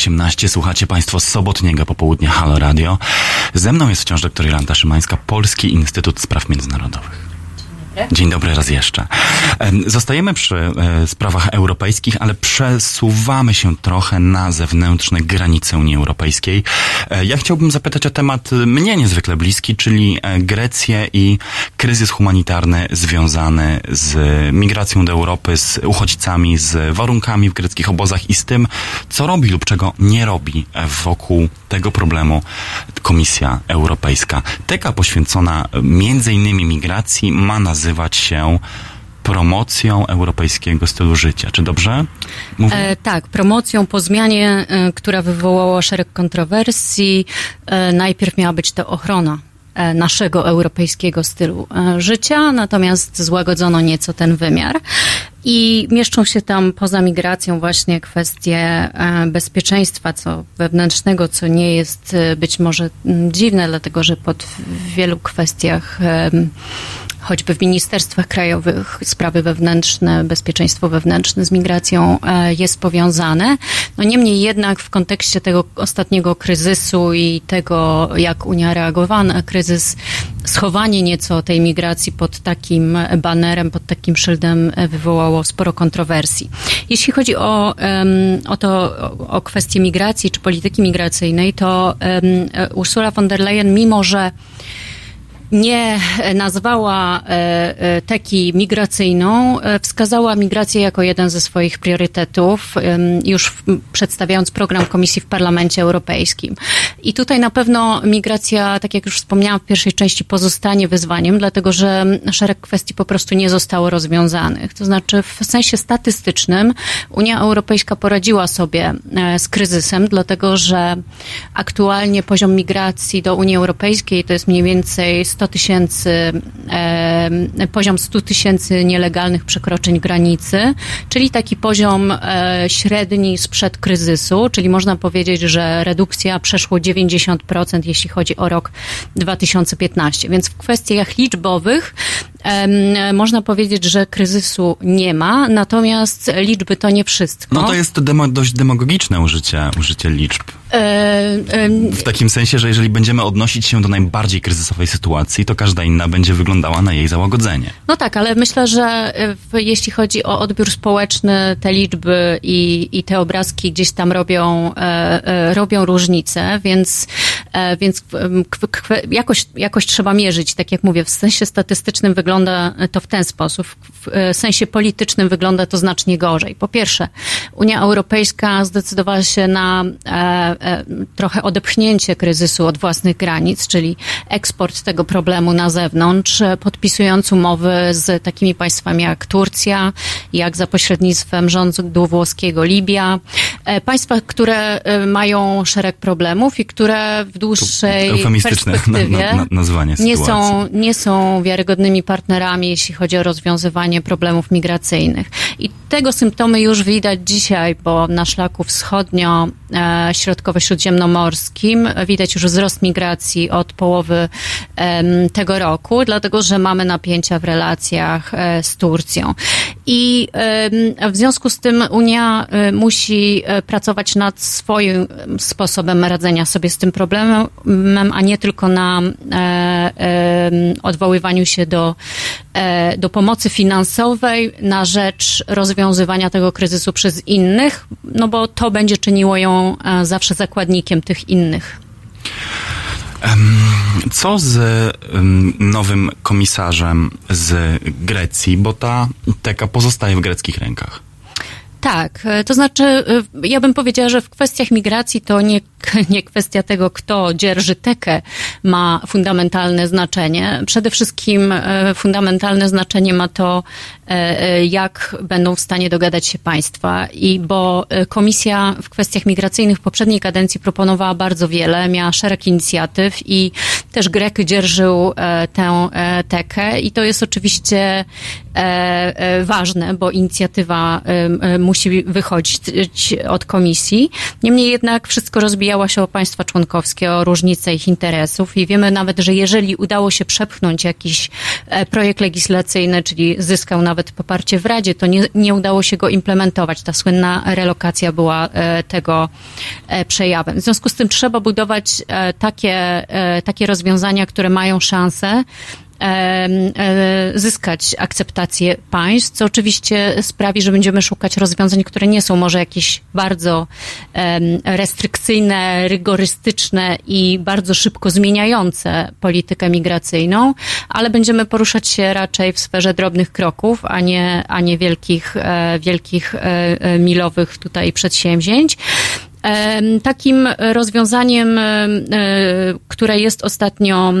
14.18. 0.00 0.48
Słuchacie 0.48 0.86
Państwo 0.86 1.20
sobotniego 1.20 1.86
popołudnia 1.86 2.30
Halo 2.30 2.58
Radio. 2.58 2.98
Ze 3.54 3.72
mną 3.72 3.88
jest 3.88 4.02
wciąż 4.02 4.20
doktor 4.20 4.46
Jolanta 4.46 4.74
Szymańska, 4.74 5.16
Polski 5.16 5.72
Instytut 5.72 6.20
Spraw 6.20 6.48
Międzynarodowych. 6.48 7.30
Dzień 8.12 8.30
dobry 8.30 8.54
raz 8.54 8.68
jeszcze. 8.68 9.06
Em, 9.58 9.90
Zostajemy 9.90 10.34
przy 10.34 10.56
e, 10.56 11.06
sprawach 11.06 11.48
europejskich, 11.48 12.16
ale 12.20 12.34
przesuwamy 12.34 13.54
się 13.54 13.76
trochę 13.76 14.18
na 14.18 14.52
zewnętrzne 14.52 15.20
granice 15.20 15.78
Unii 15.78 15.96
Europejskiej. 15.96 16.64
E, 17.10 17.24
Ja 17.24 17.36
chciałbym 17.36 17.70
zapytać 17.70 18.06
o 18.06 18.10
temat 18.10 18.52
e, 18.52 18.56
mnie 18.56 18.96
niezwykle 18.96 19.36
bliski, 19.36 19.76
czyli 19.76 20.18
Grecję 20.38 21.08
i 21.12 21.38
kryzys 21.76 22.10
humanitarny 22.10 22.86
związany 22.90 23.80
z 23.88 24.16
migracją 24.54 25.04
do 25.04 25.12
Europy, 25.12 25.56
z 25.56 25.78
uchodźcami, 25.84 26.58
z 26.58 26.94
warunkami 26.96 27.50
w 27.50 27.52
greckich 27.52 27.88
obozach 27.88 28.30
i 28.30 28.34
z 28.34 28.44
tym, 28.44 28.66
co 29.08 29.26
robi 29.26 29.48
lub 29.50 29.64
czego 29.64 29.92
nie 29.98 30.24
robi 30.26 30.66
wokół 31.04 31.48
tego 31.68 31.90
problemu 31.92 32.42
Komisja 33.02 33.60
Europejska. 33.68 34.42
Teka 34.66 34.92
poświęcona 34.92 35.68
między 35.82 36.32
innymi 36.32 36.64
migracji 36.64 37.32
ma 37.32 37.60
nazywać 37.60 38.16
się 38.16 38.58
promocją 39.22 40.06
europejskiego 40.06 40.86
stylu 40.86 41.16
życia. 41.16 41.50
Czy 41.50 41.62
dobrze? 41.62 42.04
E, 42.72 42.96
tak, 42.96 43.28
promocją 43.28 43.86
po 43.86 44.00
zmianie, 44.00 44.66
e, 44.68 44.92
która 44.92 45.22
wywołała 45.22 45.82
szereg 45.82 46.12
kontrowersji. 46.12 47.26
E, 47.66 47.92
najpierw 47.92 48.36
miała 48.36 48.52
być 48.52 48.72
to 48.72 48.86
ochrona 48.86 49.38
e, 49.74 49.94
naszego 49.94 50.48
europejskiego 50.48 51.24
stylu 51.24 51.66
życia, 51.98 52.52
natomiast 52.52 53.22
złagodzono 53.22 53.80
nieco 53.80 54.12
ten 54.12 54.36
wymiar. 54.36 54.80
I 55.44 55.88
mieszczą 55.90 56.24
się 56.24 56.42
tam 56.42 56.72
poza 56.72 57.02
migracją 57.02 57.60
właśnie 57.60 58.00
kwestie 58.00 58.88
bezpieczeństwa, 59.26 60.12
co 60.12 60.44
wewnętrznego, 60.58 61.28
co 61.28 61.46
nie 61.46 61.74
jest 61.76 62.16
być 62.36 62.58
może 62.58 62.90
dziwne, 63.28 63.68
dlatego 63.68 64.02
że 64.02 64.16
pod 64.16 64.46
wielu 64.96 65.18
kwestiach 65.18 65.98
choćby 67.20 67.54
w 67.54 67.60
ministerstwach 67.60 68.28
krajowych 68.28 68.98
sprawy 69.04 69.42
wewnętrzne, 69.42 70.24
bezpieczeństwo 70.24 70.88
wewnętrzne 70.88 71.44
z 71.44 71.50
migracją 71.50 72.18
e, 72.22 72.54
jest 72.54 72.80
powiązane. 72.80 73.56
No 73.98 74.04
niemniej 74.04 74.40
jednak 74.40 74.80
w 74.80 74.90
kontekście 74.90 75.40
tego 75.40 75.64
ostatniego 75.76 76.36
kryzysu 76.36 77.12
i 77.12 77.40
tego, 77.46 78.10
jak 78.16 78.46
Unia 78.46 78.74
reagowała 78.74 79.24
na 79.24 79.42
kryzys, 79.42 79.96
schowanie 80.44 81.02
nieco 81.02 81.42
tej 81.42 81.60
migracji 81.60 82.12
pod 82.12 82.38
takim 82.38 82.98
banerem, 83.18 83.70
pod 83.70 83.86
takim 83.86 84.16
szyldem 84.16 84.72
e, 84.76 84.88
wywołało 84.88 85.44
sporo 85.44 85.72
kontrowersji. 85.72 86.50
Jeśli 86.90 87.12
chodzi 87.12 87.36
o, 87.36 87.74
o 88.48 88.56
to, 88.56 88.96
o, 89.28 89.40
kwestię 89.40 89.80
migracji 89.80 90.30
czy 90.30 90.40
polityki 90.40 90.82
migracyjnej, 90.82 91.52
to 91.52 91.94
e, 92.00 92.74
Ursula 92.74 93.10
von 93.10 93.28
der 93.28 93.40
Leyen, 93.40 93.74
mimo 93.74 94.04
że 94.04 94.32
nie 95.52 96.00
nazwała 96.34 97.20
e, 97.20 97.22
e, 97.78 98.02
teki 98.02 98.52
migracyjną, 98.54 99.60
e, 99.60 99.80
wskazała 99.80 100.34
migrację 100.36 100.80
jako 100.80 101.02
jeden 101.02 101.30
ze 101.30 101.40
swoich 101.40 101.78
priorytetów, 101.78 102.74
już 103.24 103.54
przedstawiając 103.92 104.50
program 104.50 104.86
Komisji 104.86 105.22
w 105.22 105.26
Parlamencie 105.26 105.82
Europejskim. 105.82 106.54
I 107.02 107.14
tutaj 107.14 107.40
na 107.40 107.50
pewno 107.50 108.02
migracja, 108.02 108.80
tak 108.80 108.94
jak 108.94 109.06
już 109.06 109.16
wspomniałam 109.16 109.60
w 109.60 109.64
pierwszej 109.64 109.92
części, 109.92 110.24
pozostanie 110.24 110.88
wyzwaniem, 110.88 111.38
dlatego 111.38 111.72
że 111.72 112.04
szereg 112.32 112.60
kwestii 112.60 112.94
po 112.94 113.04
prostu 113.04 113.34
nie 113.34 113.50
zostało 113.50 113.90
rozwiązanych. 113.90 114.74
To 114.74 114.84
znaczy 114.84 115.22
w 115.22 115.44
sensie 115.44 115.76
statystycznym 115.76 116.74
Unia 117.10 117.40
Europejska 117.40 117.96
poradziła 117.96 118.46
sobie 118.46 118.94
e, 119.16 119.38
z 119.38 119.48
kryzysem, 119.48 120.08
dlatego 120.08 120.56
że 120.56 120.96
aktualnie 121.54 122.22
poziom 122.22 122.54
migracji 122.54 123.22
do 123.22 123.34
Unii 123.36 123.56
Europejskiej 123.56 124.24
to 124.24 124.32
jest 124.32 124.48
mniej 124.48 124.62
więcej 124.62 125.24
100 125.40 125.48
tysięcy, 125.48 126.32
poziom 127.72 127.98
100 127.98 128.20
tysięcy 128.20 128.84
nielegalnych 128.84 129.44
przekroczeń 129.44 130.00
granicy, 130.00 130.74
czyli 131.08 131.30
taki 131.30 131.56
poziom 131.56 132.12
e, 132.12 132.64
średni 132.68 133.38
sprzed 133.38 133.78
kryzysu, 133.78 134.48
czyli 134.52 134.68
można 134.68 134.96
powiedzieć, 134.96 135.40
że 135.40 135.84
redukcja 135.84 136.40
przeszło 136.40 136.78
90%, 136.78 137.80
jeśli 137.84 138.10
chodzi 138.10 138.36
o 138.36 138.48
rok 138.48 138.72
2015. 139.16 140.28
Więc 140.28 140.48
w 140.48 140.56
kwestiach 140.56 141.18
liczbowych 141.18 141.94
można 143.12 143.42
powiedzieć, 143.42 143.84
że 143.84 144.06
kryzysu 144.06 144.76
nie 144.80 145.14
ma, 145.14 145.48
natomiast 145.48 146.30
liczby 146.36 146.76
to 146.76 146.90
nie 146.90 147.04
wszystko. 147.04 147.54
No 147.54 147.62
to 147.66 147.74
jest 147.74 148.00
demo, 148.00 148.28
dość 148.28 148.52
demagogiczne 148.52 149.20
użycie, 149.20 149.70
użycie 149.78 150.10
liczb. 150.10 150.42
E, 150.72 151.38
W 151.92 152.02
takim 152.02 152.30
sensie, 152.30 152.58
że 152.58 152.68
jeżeli 152.68 152.88
będziemy 152.88 153.22
odnosić 153.22 153.66
się 153.66 153.82
do 153.82 153.88
najbardziej 153.88 154.40
kryzysowej 154.40 154.86
sytuacji, 154.86 155.44
to 155.44 155.54
każda 155.54 155.84
inna 155.84 156.08
będzie 156.08 156.34
wyglądała 156.34 156.82
na 156.82 156.92
jej 156.92 157.08
załagodzenie. 157.08 157.70
No 157.88 157.96
tak, 157.96 158.16
ale 158.16 158.34
myślę, 158.34 158.66
że 158.66 159.12
e, 159.52 159.62
jeśli 159.62 159.92
chodzi 159.92 160.24
o 160.24 160.38
odbiór 160.38 160.70
społeczny, 160.70 161.56
te 161.60 161.72
liczby 161.72 162.40
i, 162.42 162.88
i 162.92 163.02
te 163.04 163.20
obrazki 163.20 163.72
gdzieś 163.72 163.92
tam 163.92 164.12
robią, 164.12 164.74
e, 164.74 165.54
robią 165.54 165.84
różnicę, 165.84 166.60
więc, 166.64 167.06
więc 167.80 168.04
jakoś, 169.10 169.46
jakoś 169.56 169.86
trzeba 169.86 170.14
mierzyć. 170.14 170.54
Tak 170.54 170.72
jak 170.72 170.84
mówię, 170.84 171.04
w 171.04 171.10
sensie 171.10 171.46
statystycznym 171.46 172.14
wygląda 172.14 172.29
to 172.92 173.00
w 173.00 173.06
ten 173.06 173.24
sposób, 173.24 173.66
w 174.00 174.08
e, 174.08 174.34
sensie 174.34 174.66
politycznym 174.66 175.28
wygląda 175.28 175.66
to 175.66 175.78
znacznie 175.78 176.18
gorzej. 176.18 176.54
Po 176.54 176.68
pierwsze, 176.68 177.08
Unia 177.52 177.80
Europejska 177.80 178.64
zdecydowała 178.64 179.22
się 179.22 179.48
na 179.48 179.84
e, 179.84 180.10
e, 180.10 180.84
trochę 181.16 181.42
odepchnięcie 181.42 182.16
kryzysu 182.16 182.66
od 182.66 182.78
własnych 182.78 183.16
granic, 183.16 183.66
czyli 183.66 183.96
eksport 184.28 184.82
tego 184.82 185.04
problemu 185.04 185.52
na 185.52 185.70
zewnątrz, 185.70 186.42
podpisując 186.60 187.32
umowy 187.32 187.72
z 187.90 188.22
takimi 188.22 188.54
państwami 188.54 189.02
jak 189.02 189.26
Turcja, 189.26 189.92
jak 190.32 190.56
za 190.56 190.66
pośrednictwem 190.66 191.48
rządu 191.48 192.06
włoskiego 192.06 192.64
Libia. 192.64 193.18
Państwa, 193.84 194.20
które 194.26 194.80
mają 195.06 195.64
szereg 195.64 195.96
problemów 195.96 196.60
i 196.60 196.64
które 196.66 197.24
w 197.24 197.38
dłuższej 197.38 198.10
perspektywie 198.42 199.08
na, 199.08 199.34
na, 199.34 199.46
nazwanie 199.50 199.94
nie 199.98 200.16
są, 200.16 200.66
nie 200.72 200.94
są 200.94 201.42
wiarygodnymi 201.42 202.02
partnerami, 202.02 202.19
jeśli 202.70 202.94
chodzi 202.94 203.18
o 203.18 203.22
rozwiązywanie 203.22 204.02
problemów 204.02 204.50
migracyjnych. 204.50 205.30
I 205.58 205.70
tego 205.90 206.12
symptomy 206.12 206.60
już 206.60 206.82
widać 206.82 207.20
dzisiaj, 207.24 207.74
bo 207.74 208.08
na 208.08 208.24
szlaku 208.24 208.64
wschodnio 208.64 209.48
e, 209.72 210.12
widać 212.06 212.34
już 212.34 212.44
wzrost 212.44 212.82
migracji 212.82 213.50
od 213.50 213.72
połowy 213.72 214.28
tego 215.32 215.58
roku, 215.58 216.04
dlatego 216.04 216.42
że 216.42 216.58
mamy 216.58 216.84
napięcia 216.84 217.38
w 217.38 217.44
relacjach 217.44 218.34
e, 218.34 218.62
z 218.62 218.76
Turcją. 218.76 219.34
I 219.86 220.28
w 221.10 221.16
związku 221.16 221.50
z 221.50 221.58
tym 221.58 221.84
Unia 221.90 222.46
e, 222.46 222.72
musi 222.72 223.42
pracować 223.66 224.16
nad 224.16 224.40
swoim 224.40 224.96
em, 224.96 225.40
sposobem 225.40 226.04
radzenia 226.04 226.44
sobie 226.44 226.70
z 226.70 226.78
tym 226.78 226.92
problemem, 226.92 228.12
a 228.12 228.20
nie 228.20 228.38
tylko 228.38 228.68
na 228.68 229.02
odwoływaniu 230.82 231.46
się 231.46 231.66
do, 231.66 231.94
do 232.98 233.10
pomocy 233.10 233.50
finansowej 233.50 234.52
na 234.62 234.84
rzecz 234.84 235.44
rozwiązywania 235.80 236.30
tego 236.30 236.52
kryzysu 236.52 236.92
przez 236.92 237.26
innych, 237.28 237.86
no 238.04 238.28
bo 238.28 238.48
to 238.48 238.70
będzie 238.70 238.96
czyniło 238.96 239.36
ją 239.36 239.76
e, 239.84 240.06
zawsze 240.06 240.34
zakładnikiem 240.34 241.02
tych 241.02 241.28
innych. 241.28 241.80
Co 244.12 244.38
z 244.38 244.58
nowym 245.58 246.10
komisarzem 246.22 247.10
z 247.30 247.80
Grecji, 248.00 248.56
bo 248.56 248.72
ta 248.72 249.08
teka 249.42 249.66
pozostaje 249.66 250.16
w 250.16 250.20
greckich 250.20 250.58
rękach? 250.58 251.00
Tak, 251.80 252.20
e, 252.24 252.44
to 252.44 252.54
znaczy, 252.54 252.84
e, 252.84 253.04
ja 253.42 253.60
bym 253.60 253.74
powiedziała, 253.74 254.08
że 254.08 254.20
w 254.20 254.30
kwestiach 254.30 254.70
migracji 254.70 255.20
to 255.20 255.40
nie, 255.40 255.60
nie 256.10 256.22
kwestia 256.22 256.62
tego, 256.62 256.90
kto 256.90 257.34
dzierży 257.34 257.76
tekę 257.76 258.22
ma 258.62 259.00
fundamentalne 259.06 259.88
znaczenie. 259.88 260.62
Przede 260.66 260.90
wszystkim 260.90 261.52
e, 261.52 261.94
fundamentalne 261.94 262.68
znaczenie 262.68 263.14
ma 263.14 263.28
to, 263.28 263.62
e, 264.08 264.10
e, 264.42 264.66
jak 264.66 265.16
będą 265.22 265.54
w 265.54 265.60
stanie 265.60 265.88
dogadać 265.88 266.26
się 266.26 266.38
państwa. 266.38 267.06
I 267.06 267.40
bo 267.40 267.86
komisja 268.08 268.74
w 268.82 268.88
kwestiach 268.88 269.26
migracyjnych 269.26 269.78
w 269.78 269.80
poprzedniej 269.80 270.20
kadencji 270.20 270.60
proponowała 270.60 271.14
bardzo 271.14 271.48
wiele, 271.48 271.88
miała 271.88 272.12
szereg 272.12 272.46
inicjatyw 272.46 273.18
i 273.26 273.52
też 273.92 274.08
Grek 274.08 274.44
dzierżył 274.44 275.12
tę 275.52 275.88
tekę 276.28 276.80
i 276.80 276.90
to 276.90 277.04
jest 277.04 277.22
oczywiście 277.22 278.04
ważne, 279.44 279.94
bo 279.94 280.10
inicjatywa 280.10 281.00
musi 281.58 282.04
wychodzić 282.04 282.60
od 283.28 283.44
komisji. 283.44 284.10
Niemniej 284.42 284.70
jednak 284.70 285.08
wszystko 285.08 285.40
rozbijało 285.70 285.88
się 285.88 286.02
o 286.02 286.08
państwa 286.08 286.44
członkowskie, 286.44 287.12
o 287.12 287.24
różnice 287.24 287.74
ich 287.74 287.88
interesów 287.88 288.56
i 288.56 288.66
wiemy 288.66 288.90
nawet, 288.90 289.18
że 289.18 289.34
jeżeli 289.34 289.76
udało 289.76 290.10
się 290.10 290.24
przepchnąć 290.24 290.84
jakiś 290.84 291.30
e, 291.66 291.86
projekt 291.86 292.20
legislacyjny, 292.20 293.02
czyli 293.02 293.36
zyskał 293.38 293.82
nawet 293.82 294.12
poparcie 294.12 294.58
w 294.58 294.66
Radzie, 294.66 294.94
to 294.94 295.06
nie, 295.06 295.22
nie 295.34 295.54
udało 295.54 295.82
się 295.82 295.96
go 295.96 296.08
implementować. 296.08 296.82
Ta 296.82 296.92
słynna 296.92 297.42
relokacja 297.46 298.12
była 298.12 298.48
e, 298.48 298.82
tego 298.82 299.28
e, 299.88 300.04
przejawem. 300.04 300.56
W 300.56 300.60
związku 300.60 300.88
z 300.88 300.94
tym 300.94 301.08
trzeba 301.08 301.40
budować 301.40 302.02
takie, 302.38 303.06
takie 303.44 303.66
rozwiązania, 303.66 304.26
które 304.26 304.48
mają 304.48 304.80
szansę 304.80 305.44
zyskać 307.34 307.96
akceptację 307.98 308.76
państw, 308.90 309.36
co 309.36 309.44
oczywiście 309.44 310.22
sprawi, 310.22 310.62
że 310.62 310.72
będziemy 310.72 311.02
szukać 311.02 311.36
rozwiązań, 311.36 311.84
które 311.84 312.06
nie 312.06 312.22
są 312.22 312.36
może 312.36 312.58
jakieś 312.58 313.02
bardzo 313.14 313.66
restrykcyjne, 314.64 315.88
rygorystyczne 315.88 316.98
i 317.06 317.38
bardzo 317.38 317.74
szybko 317.74 318.10
zmieniające 318.10 319.12
politykę 319.20 319.70
migracyjną, 319.70 320.54
ale 320.88 321.10
będziemy 321.10 321.46
poruszać 321.46 321.88
się 321.88 322.14
raczej 322.14 322.52
w 322.52 322.58
sferze 322.58 322.94
drobnych 322.94 323.32
kroków, 323.32 323.84
a 323.84 324.00
nie, 324.00 324.44
a 324.48 324.60
nie 324.60 324.78
wielkich, 324.78 325.36
e, 325.36 325.78
wielkich 325.78 326.34
e, 326.34 326.40
e, 326.80 326.98
milowych 326.98 327.58
tutaj 327.58 327.92
przedsięwzięć. 327.92 328.76
Takim 330.02 330.48
rozwiązaniem, 330.58 331.58
em, 331.58 332.04
e, 332.12 332.74
które 332.88 333.18
jest 333.18 333.44
ostatnio 333.44 334.12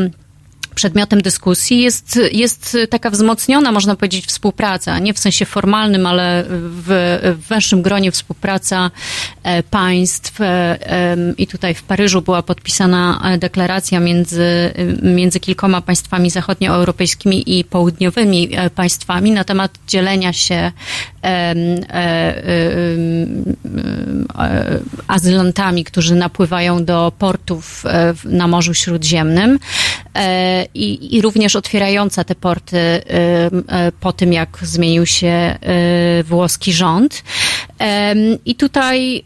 przedmiotem 0.74 1.22
dyskusji 1.22 1.80
jest, 1.80 2.20
jest 2.32 2.76
taka 2.90 3.10
wzmocniona, 3.10 3.72
można 3.72 3.96
powiedzieć, 3.96 4.26
współpraca, 4.26 4.98
nie 4.98 5.14
w 5.14 5.18
sensie 5.18 5.44
formalnym, 5.44 6.06
ale 6.06 6.44
w, 6.48 7.18
w 7.38 7.48
węższym 7.48 7.82
gronie 7.82 8.12
współpraca 8.12 8.90
e, 9.42 9.62
państw. 9.62 10.40
e, 10.40 10.78
I 11.38 11.46
tutaj 11.46 11.74
w 11.74 11.82
Paryżu 11.82 12.22
była 12.22 12.42
podpisana 12.42 13.20
e, 13.24 13.38
deklaracja 13.38 14.00
między, 14.00 14.72
między 15.02 15.40
kilkoma 15.40 15.80
państwami 15.80 16.30
zachodnioeuropejskimi 16.30 17.58
i 17.58 17.64
południowymi 17.64 18.50
państwami 18.74 19.30
na 19.30 19.44
temat 19.44 19.78
dzielenia 19.86 20.32
się 20.32 20.72
azylantami, 25.08 25.84
którzy 25.84 26.14
napływają 26.14 26.84
do 26.84 27.12
portów 27.18 27.86
e, 27.86 28.14
na 28.24 28.48
Morzu 28.48 28.74
Śródziemnym 28.74 29.58
e, 30.14 30.66
i, 30.74 31.16
i 31.16 31.22
również 31.22 31.56
otwierająca 31.56 32.24
te 32.24 32.34
porty 32.34 32.78
e, 32.78 33.02
e, 33.68 33.92
po 34.00 34.12
tym, 34.12 34.32
jak 34.32 34.58
zmienił 34.62 35.06
się 35.06 35.28
e, 35.28 35.58
włoski 36.24 36.72
rząd. 36.72 37.22
I 38.44 38.54
tutaj 38.54 39.22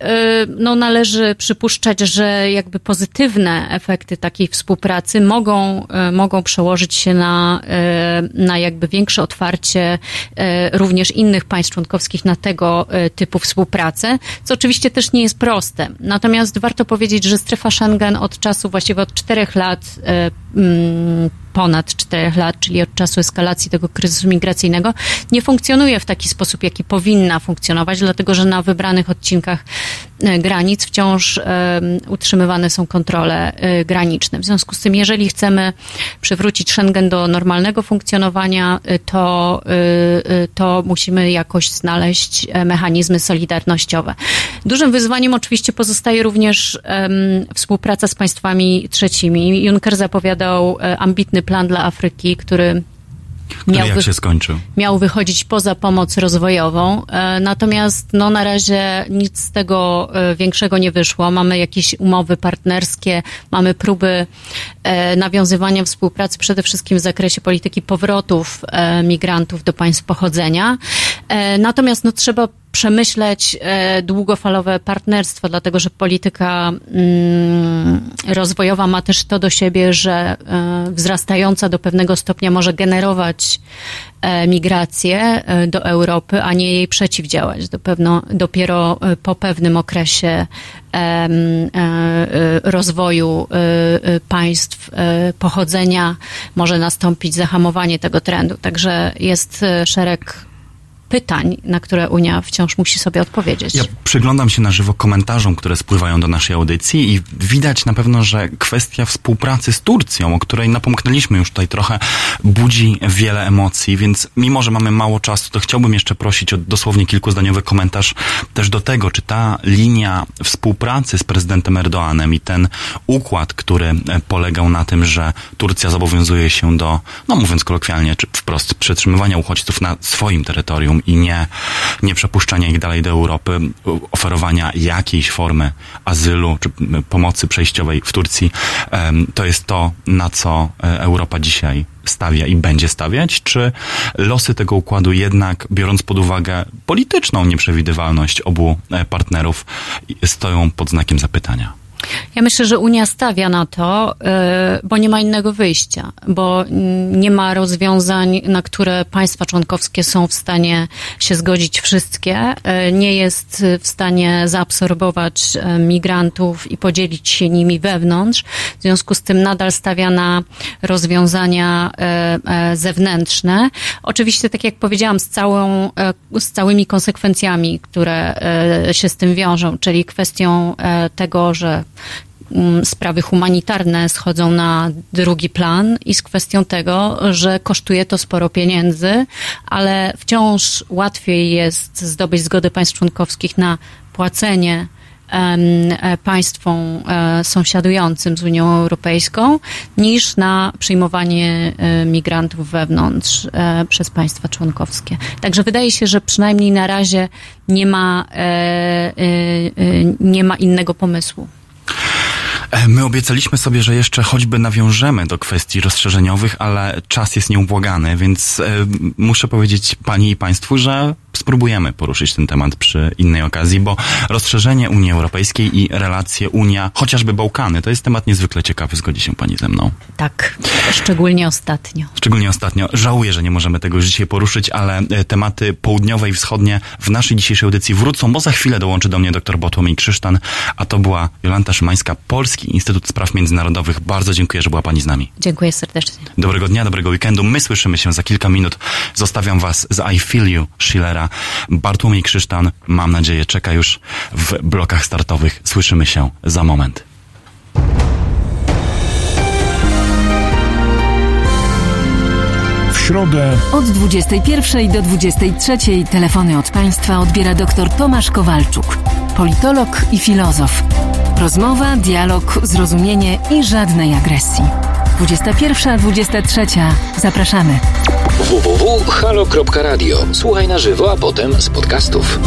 no, 0.49 0.75
należy 0.75 1.35
przypuszczać, 1.35 2.01
że 2.01 2.51
jakby 2.51 2.81
pozytywne 2.81 3.69
efekty 3.71 4.17
takiej 4.17 4.49
współpracy 4.49 5.21
mogą, 5.21 5.87
mogą 6.13 6.43
przełożyć 6.43 6.95
się 6.95 7.15
na, 7.15 7.61
na 8.35 8.59
jakby 8.59 8.89
większe 8.89 9.23
otwarcie 9.23 9.99
również 10.73 11.11
innych 11.11 11.45
państw 11.45 11.73
członkowskich 11.73 12.25
na 12.25 12.37
tego 12.37 12.87
typu 13.15 13.39
współpracę, 13.39 14.19
co 14.45 14.55
oczywiście 14.55 14.91
też 14.91 15.13
nie 15.13 15.23
jest 15.23 15.39
proste. 15.39 15.89
Natomiast 16.01 16.59
warto 16.59 16.85
powiedzieć, 16.85 17.25
że 17.25 17.39
strefa 17.39 17.71
Schengen 17.71 18.17
od 18.17 18.39
czasu 18.39 18.69
właściwie 18.69 19.03
od 19.03 19.15
czterech 19.15 19.55
lat 19.55 19.81
ponad 21.55 21.97
czterech 21.97 22.37
lat, 22.37 22.61
czyli 22.61 22.83
od 22.83 22.95
czasu 22.95 23.21
eskalacji 23.21 23.71
tego 23.71 23.89
kryzysu 23.89 24.29
migracyjnego, 24.29 24.95
nie 25.33 25.43
funkcjonuje 25.43 26.01
w 26.01 26.05
taki 26.05 26.29
sposób, 26.29 26.63
jaki 26.63 26.85
powinna 26.85 27.41
funkcjonować, 27.41 27.99
dlatego 27.99 28.35
że 28.35 28.45
na 28.45 28.63
wybranych 28.63 29.11
odcinkach 29.11 29.65
granic 30.39 30.87
wciąż 30.87 31.39
em, 31.39 31.45
utrzymywane 32.09 32.71
są 32.71 32.87
kontrole 32.87 33.53
e, 33.53 33.85
graniczne. 33.85 34.39
W 34.39 34.45
związku 34.45 34.75
z 34.75 34.81
tym, 34.81 34.95
jeżeli 34.95 35.29
chcemy 35.29 35.73
przywrócić 36.21 36.71
Schengen 36.71 37.09
do 37.09 37.29
normalnego 37.29 37.83
funkcjonowania, 37.83 38.81
e, 38.85 38.99
to, 38.99 39.63
e, 39.67 39.71
e, 39.71 40.49
to 40.55 40.83
musimy 40.87 41.31
jakoś 41.31 41.69
znaleźć 41.69 42.47
e, 42.53 42.65
mechanizmy 42.65 43.21
solidarnościowe. 43.21 44.15
Dużym 44.67 44.93
wyzwaniem 44.93 45.35
oczywiście 45.35 45.73
pozostaje 45.73 46.23
również 46.23 46.79
współpraca 47.55 48.09
z 48.09 48.15
państwami 48.15 48.89
trzecimi. 48.91 49.65
Juncker 49.65 49.97
zapowiadał 49.97 50.79
e, 50.81 50.99
ambitny 50.99 51.43
plan 51.43 51.69
dla 51.69 51.85
Afryki, 51.85 52.37
który 52.37 52.83
Który 53.59 53.77
miał 53.79 53.87
jak 53.87 54.03
się 54.03 54.13
skończył? 54.13 54.59
miał 54.77 54.99
wychodzić 54.99 55.45
poza 55.45 55.75
pomoc 55.75 56.19
rozwojową. 56.19 57.07
E, 57.07 57.41
Natomiast 57.41 58.09
no, 58.13 58.31
na 58.31 58.45
razie 58.45 59.05
nic 59.11 59.41
z 59.41 59.51
tego 59.51 60.09
e, 60.15 60.37
większego 60.37 60.79
nie 60.79 60.93
wyszło. 60.93 61.31
Mamy 61.31 61.59
jakieś 61.59 61.95
umowy 61.99 62.37
partnerskie, 62.37 63.23
mamy 63.51 63.75
próby 63.75 64.27
e, 64.83 65.17
nawiązywania 65.17 65.85
współpracy 65.85 66.39
przede 66.39 66.63
wszystkim 66.63 66.99
w 66.99 67.01
zakresie 67.01 67.41
polityki 67.41 67.83
powrotów 67.83 68.61
migrantów 69.05 69.65
do 69.65 69.73
państw 69.73 70.05
pochodzenia. 70.05 70.79
E, 71.29 71.59
Natomiast 71.59 72.05
no, 72.05 72.13
trzeba 72.13 72.49
przemyśleć 72.73 73.57
e, 73.61 74.03
długofalowe 74.03 74.81
partnerstwo, 74.81 75.49
dlatego 75.49 75.81
że 75.81 75.91
polityka 75.91 76.73
mm, 76.93 78.11
rozwojowa 78.29 78.87
ma 78.87 79.03
też 79.03 79.25
to 79.25 79.39
do 79.39 79.51
siebie, 79.51 79.93
że 79.93 80.13
e, 80.13 80.37
wzrastająca 80.91 81.69
do 81.69 81.79
pewnego 81.79 82.17
stopnia 82.17 82.51
może 82.51 82.73
generować 82.73 83.61
migrację 84.49 85.43
do 85.69 85.85
Europy, 85.85 86.43
a 86.43 86.53
nie 86.53 86.73
jej 86.73 86.89
przeciwdziałać. 86.89 87.69
Do 87.69 87.79
pewno, 87.79 88.23
dopiero 88.31 88.99
po 89.23 89.35
pewnym 89.35 89.77
okresie 89.77 90.47
rozwoju 92.63 93.49
państw 94.29 94.91
pochodzenia 95.39 96.17
może 96.57 96.79
nastąpić 96.79 97.35
zahamowanie 97.35 97.99
tego 97.99 98.21
trendu. 98.21 98.57
Także 98.57 99.13
jest 99.21 99.65
szereg 99.85 100.45
pytań, 101.15 101.57
na 101.65 101.81
które 101.81 102.09
Unia 102.09 102.41
wciąż 102.41 102.79
musi 102.79 102.99
sobie 102.99 103.23
odpowiedzieć. 103.23 103.75
Ja 103.75 103.85
przyglądam 104.05 104.51
się 104.51 104.63
na 104.63 104.71
żywo 104.71 104.95
komentarzom, 104.95 105.57
które 105.57 105.77
spływają 105.77 106.21
do 106.21 106.29
naszej 106.29 106.55
audycji 106.55 107.15
i 107.15 107.23
widać 107.33 107.85
na 107.85 107.95
pewno, 107.95 108.25
że 108.25 108.49
kwestia 108.49 109.05
współpracy 109.05 109.73
z 109.73 109.81
Turcją, 109.81 110.35
o 110.35 110.39
której 110.39 110.69
napomknęliśmy 110.69 111.39
już 111.39 111.49
tutaj 111.49 111.69
trochę, 111.69 111.99
budzi 112.45 112.99
wiele 113.09 113.47
emocji, 113.47 113.97
więc 113.97 114.29
mimo, 114.37 114.63
że 114.63 114.71
mamy 114.71 114.91
mało 114.91 115.21
czasu, 115.21 115.51
to 115.51 115.61
chciałbym 115.61 115.95
jeszcze 115.95 116.15
prosić 116.15 116.53
o 116.53 116.57
dosłownie 116.57 117.07
kilkuzdaniowy 117.07 117.63
komentarz 117.63 118.15
też 118.55 118.69
do 118.69 118.81
tego, 118.81 119.11
czy 119.11 119.23
ta 119.23 119.59
linia 119.63 120.27
współpracy 120.45 121.19
z 121.19 121.25
prezydentem 121.25 121.77
Erdoanem 121.77 122.35
i 122.35 122.41
ten 122.41 122.69
układ, 123.07 123.55
który 123.55 123.95
polegał 124.29 124.69
na 124.69 124.85
tym, 124.85 125.05
że 125.05 125.33
Turcja 125.57 125.91
zobowiązuje 125.91 126.51
się 126.51 126.77
do, 126.77 127.01
no 127.29 127.37
mówiąc 127.37 127.65
kolokwialnie, 127.65 128.17
czy 128.17 128.27
wprost 128.33 128.75
przetrzymywania 128.75 129.39
uchodźców 129.39 129.81
na 129.81 129.97
swoim 130.01 130.45
terytorium 130.45 131.04
i 131.07 131.17
nie, 131.17 131.47
nie 132.03 132.15
przepuszczania 132.15 132.69
ich 132.69 132.79
dalej 132.79 133.03
do 133.03 133.11
Europy, 133.11 133.61
oferowania 134.13 134.73
jakiejś 134.75 135.31
formy 135.31 135.73
azylu 136.05 136.59
czy 136.61 136.71
pomocy 137.09 137.47
przejściowej 137.47 138.03
w 138.05 138.13
Turcji, 138.13 138.51
to 139.35 139.45
jest 139.45 139.65
to, 139.67 139.93
na 140.07 140.31
co 140.31 140.69
e, 140.83 141.01
Europa 141.01 141.39
dzisiaj 141.39 141.85
stawia 142.05 142.47
i 142.47 142.57
będzie 142.57 142.89
stawiać, 142.89 143.43
czy 143.43 143.73
losy 144.19 144.55
tego 144.55 144.77
układu 144.77 145.13
jednak, 145.13 145.69
biorąc 145.73 146.03
pod 146.03 146.19
uwagę 146.19 146.65
polityczną 146.87 147.45
nieprzewidywalność 147.45 148.41
obu 148.41 148.79
e, 148.91 149.05
partnerów, 149.05 149.67
stoją 150.25 150.71
pod 150.71 150.91
znakiem 150.91 151.19
zapytania? 151.19 151.84
Ja 152.35 152.43
myślę, 152.43 152.65
że 152.67 152.79
Unia 152.79 153.07
stawia 153.07 153.49
na 153.49 153.67
to, 153.67 154.13
y, 154.13 154.81
bo 154.83 154.97
nie 154.97 155.09
ma 155.09 155.21
innego 155.21 155.53
wyjścia, 155.53 156.13
bo 156.29 156.65
nie 157.11 157.31
ma 157.31 157.55
rozwiązań, 157.55 158.41
na 158.45 158.63
które 158.63 159.05
państwa 159.05 159.47
członkowskie 159.47 160.05
są 160.05 160.27
w 160.27 160.35
stanie 160.35 160.89
się 161.19 161.35
zgodzić 161.35 161.81
wszystkie. 161.81 162.55
Y, 162.89 162.93
Nie 162.93 163.15
jest 163.15 163.65
w 163.81 163.87
stanie 163.87 164.49
zaabsorbować 164.49 165.43
y, 165.57 165.79
migrantów 165.79 166.71
i 166.71 166.77
podzielić 166.77 167.29
się 167.29 167.49
nimi 167.49 167.81
wewnątrz. 167.81 168.45
W 168.79 168.83
związku 168.83 169.15
z 169.15 169.23
tym 169.23 169.43
nadal 169.43 169.73
stawia 169.73 170.11
na 170.11 170.43
rozwiązania 170.83 171.91
zewnętrzne. 172.75 173.71
Oczywiście, 174.03 174.51
tak 174.51 174.65
jak 174.65 174.75
powiedziałam, 174.75 175.21
z, 175.21 175.29
całą, 175.29 175.91
z 176.39 176.51
całymi 176.51 176.87
konsekwencjami, 176.87 177.81
które 177.81 178.35
się 178.93 179.09
z 179.09 179.17
tym 179.17 179.35
wiążą, 179.35 179.79
czyli 179.79 180.05
kwestią 180.05 180.75
tego, 181.17 181.55
że 181.55 181.84
mm, 182.53 182.85
sprawy 182.85 183.23
humanitarne 183.23 184.09
schodzą 184.09 184.51
na 184.51 184.91
drugi 185.13 185.51
plan 185.51 185.99
i 186.05 186.15
z 186.15 186.23
kwestią 186.23 186.65
tego, 186.65 187.19
że 187.31 187.61
kosztuje 187.61 188.07
to 188.07 188.19
sporo 188.19 188.49
pieniędzy, 188.49 189.27
ale 189.67 190.13
wciąż 190.19 190.85
łatwiej 190.89 191.51
jest 191.51 192.03
zdobyć 192.03 192.43
zgodę 192.43 192.71
państw 192.71 192.99
członkowskich 192.99 193.59
na 193.59 193.79
płacenie 194.15 194.87
e, 195.29 196.19
państwom 196.25 196.79
e, 197.09 197.45
sąsiadującym 197.45 198.37
z 198.37 198.43
Unią 198.43 198.77
Europejską 198.77 199.59
niż 199.99 200.37
na 200.37 200.73
przyjmowanie 200.79 201.73
e, 201.77 202.05
migrantów 202.05 202.71
wewnątrz 202.71 203.49
przez 203.89 204.11
państwa 204.11 204.49
członkowskie. 204.49 205.17
Także 205.41 205.63
wydaje 205.63 205.91
się, 205.91 206.07
że 206.07 206.21
przynajmniej 206.21 206.71
na 206.71 206.87
razie 206.87 207.29
nie 207.69 207.87
ma, 207.87 208.25
nie 210.21 210.45
ma 210.45 210.57
innego 210.57 210.95
pomysłu. 210.95 211.49
E, 212.71 212.89
My 212.89 213.05
obiecaliśmy 213.05 213.59
sobie, 213.59 213.83
że 213.83 213.95
jeszcze 213.95 214.23
choćby 214.23 214.59
nawiążemy 214.59 215.27
do 215.27 215.39
kwestii 215.39 215.81
rozszerzeniowych, 215.81 216.57
ale 216.59 217.03
czas 217.09 217.37
jest 217.37 217.51
nieubłagany, 217.51 218.17
więc 218.17 218.61
e, 218.61 218.87
muszę 219.19 219.49
powiedzieć 219.49 219.97
Pani 220.05 220.31
i 220.31 220.37
Państwu, 220.37 220.79
że 220.79 221.15
spróbujemy 221.37 221.93
poruszyć 221.93 222.35
ten 222.35 222.47
temat 222.47 222.77
przy 222.77 223.15
innej 223.19 223.43
okazji, 223.43 223.81
bo 223.81 223.97
rozszerzenie 224.29 224.91
Unii 224.91 225.13
Europejskiej 225.13 225.79
i 225.79 225.89
relacje 225.91 226.51
Unia, 226.51 226.91
chociażby 226.95 227.33
Bałkany, 227.33 227.83
to 227.83 227.91
jest 227.91 228.03
temat 228.03 228.27
niezwykle 228.27 228.63
ciekawy, 228.63 228.97
zgodzi 228.97 229.21
się 229.21 229.35
Pani 229.35 229.57
ze 229.57 229.69
mną. 229.69 229.91
Tak, 230.17 230.59
szczególnie 230.93 231.49
ostatnio. 231.49 232.07
Szczególnie 232.15 232.49
ostatnio. 232.49 232.89
Żałuję, 232.93 233.33
że 233.33 233.43
nie 233.43 233.51
możemy 233.51 233.81
tego 233.81 233.97
już 233.97 234.07
dzisiaj 234.07 234.27
poruszyć, 234.27 234.71
ale 234.71 234.99
e, 234.99 235.25
tematy 235.25 235.75
południowe 235.75 236.29
i 236.29 236.33
wschodnie 236.33 236.81
w 237.01 237.11
naszej 237.11 237.37
dzisiejszej 237.37 237.67
audycji 237.67 237.95
wrócą, 237.95 238.33
bo 238.33 238.41
za 238.41 238.53
chwilę 238.53 238.79
dołączy 238.79 239.09
do 239.09 239.19
mnie 239.19 239.33
dr 239.33 239.59
Botłomiej 239.59 239.97
Krzysztan, 239.97 240.39
a 240.77 240.85
to 240.85 240.99
była 240.99 241.29
Jolanta 241.43 241.73
Szymańska, 241.73 242.17
Polski 242.29 242.75
Instytut 242.75 243.09
Spraw 243.09 243.35
Międzynarodowych. 243.35 244.01
Bardzo 244.01 244.35
dziękuję, 244.35 244.63
że 244.63 244.71
była 244.71 244.83
Pani 244.83 245.01
z 245.01 245.07
nami. 245.07 245.33
Dziękuję 245.39 245.73
serdecznie. 245.73 246.25
Dobrego 246.39 246.69
dnia, 246.69 246.85
dobrego 246.85 247.11
weekendu. 247.11 247.45
My 247.45 247.61
słyszymy 247.61 247.99
się 247.99 248.13
za 248.13 248.23
kilka 248.23 248.49
minut. 248.49 248.79
Zostawiam 249.15 249.61
Was 249.61 249.87
z 249.91 250.13
I 250.15 250.19
Feel 250.19 250.49
You 250.49 250.67
Schillera. 250.79 251.24
Bartłomiej 251.69 252.23
Krzysztan, 252.23 252.71
mam 252.87 253.11
nadzieję, 253.11 253.47
czeka 253.47 253.73
już 253.73 254.01
w 254.33 254.59
blokach 254.63 255.05
startowych. 255.05 255.61
Słyszymy 255.65 256.07
się 256.07 256.31
za 256.45 256.65
moment. 256.65 257.05
W 262.93 263.07
środę 263.07 263.57
Od 263.73 263.85
21 263.85 264.93
do 264.93 265.03
23 265.03 265.79
telefony 266.11 266.59
od 266.59 266.71
Państwa 266.71 267.19
odbiera 267.19 267.55
dr 267.55 267.91
Tomasz 267.91 268.31
Kowalczuk, 268.31 268.99
politolog 269.37 270.01
i 270.13 270.19
filozof. 270.19 270.83
Rozmowa, 271.41 271.97
dialog, 271.97 272.59
zrozumienie 272.63 273.39
i 273.51 273.65
żadnej 273.65 274.15
agresji. 274.15 274.65
21-23. 275.21 276.81
Zapraszamy. 277.19 277.79
www.halo.radio. 278.39 280.27
Słuchaj 280.33 280.69
na 280.69 280.79
żywo, 280.79 281.13
a 281.13 281.17
potem 281.17 281.61
z 281.61 281.71
podcastów. 281.71 282.39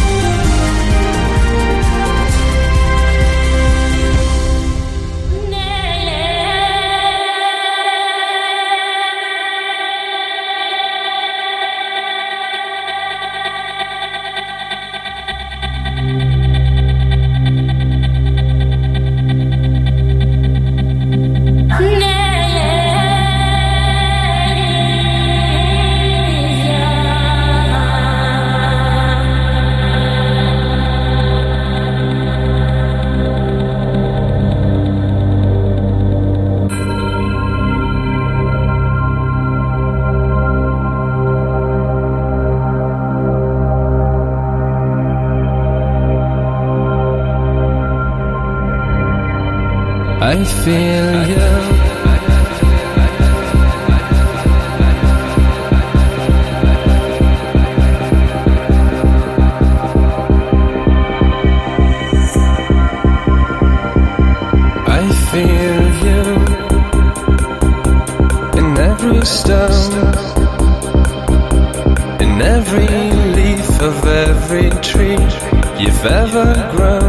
I 50.29 50.43
feel 50.43 51.09
you. 51.31 51.47
I 64.99 65.03
feel 65.31 65.81
you 66.05 66.23
in 68.59 68.69
every 68.91 69.21
stone, 69.25 69.93
in 72.19 72.41
every 72.41 72.87
leaf 73.37 73.69
of 73.81 74.05
every 74.05 74.71
tree 74.81 75.23
you've 75.79 76.05
ever 76.05 76.47
grown. 76.75 77.06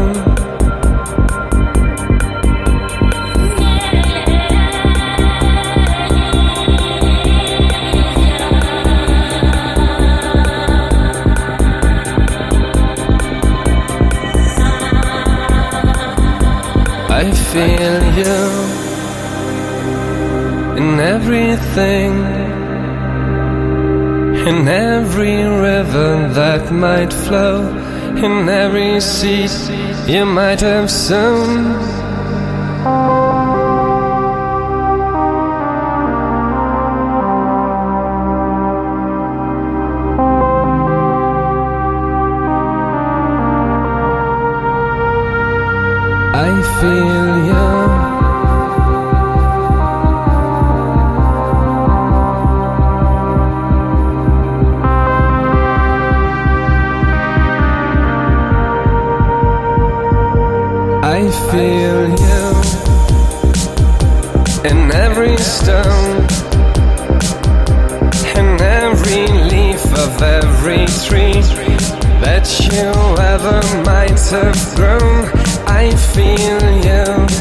In 28.98 29.04
every 29.04 29.46
seed 29.46 30.08
you 30.08 30.26
might 30.26 30.60
have 30.60 30.90
sown. 30.90 31.76
I 46.34 46.62
feel 46.80 47.17
stone, 65.68 66.24
in 68.40 68.48
every 68.82 69.26
leaf 69.52 69.84
of 70.04 70.22
every 70.22 70.86
tree 71.04 71.42
that 72.24 72.46
you 72.72 72.88
ever 73.34 73.60
might 73.84 74.18
have 74.36 74.60
grown. 74.76 75.26
I 75.66 75.84
feel 76.14 76.62
you 76.88 77.37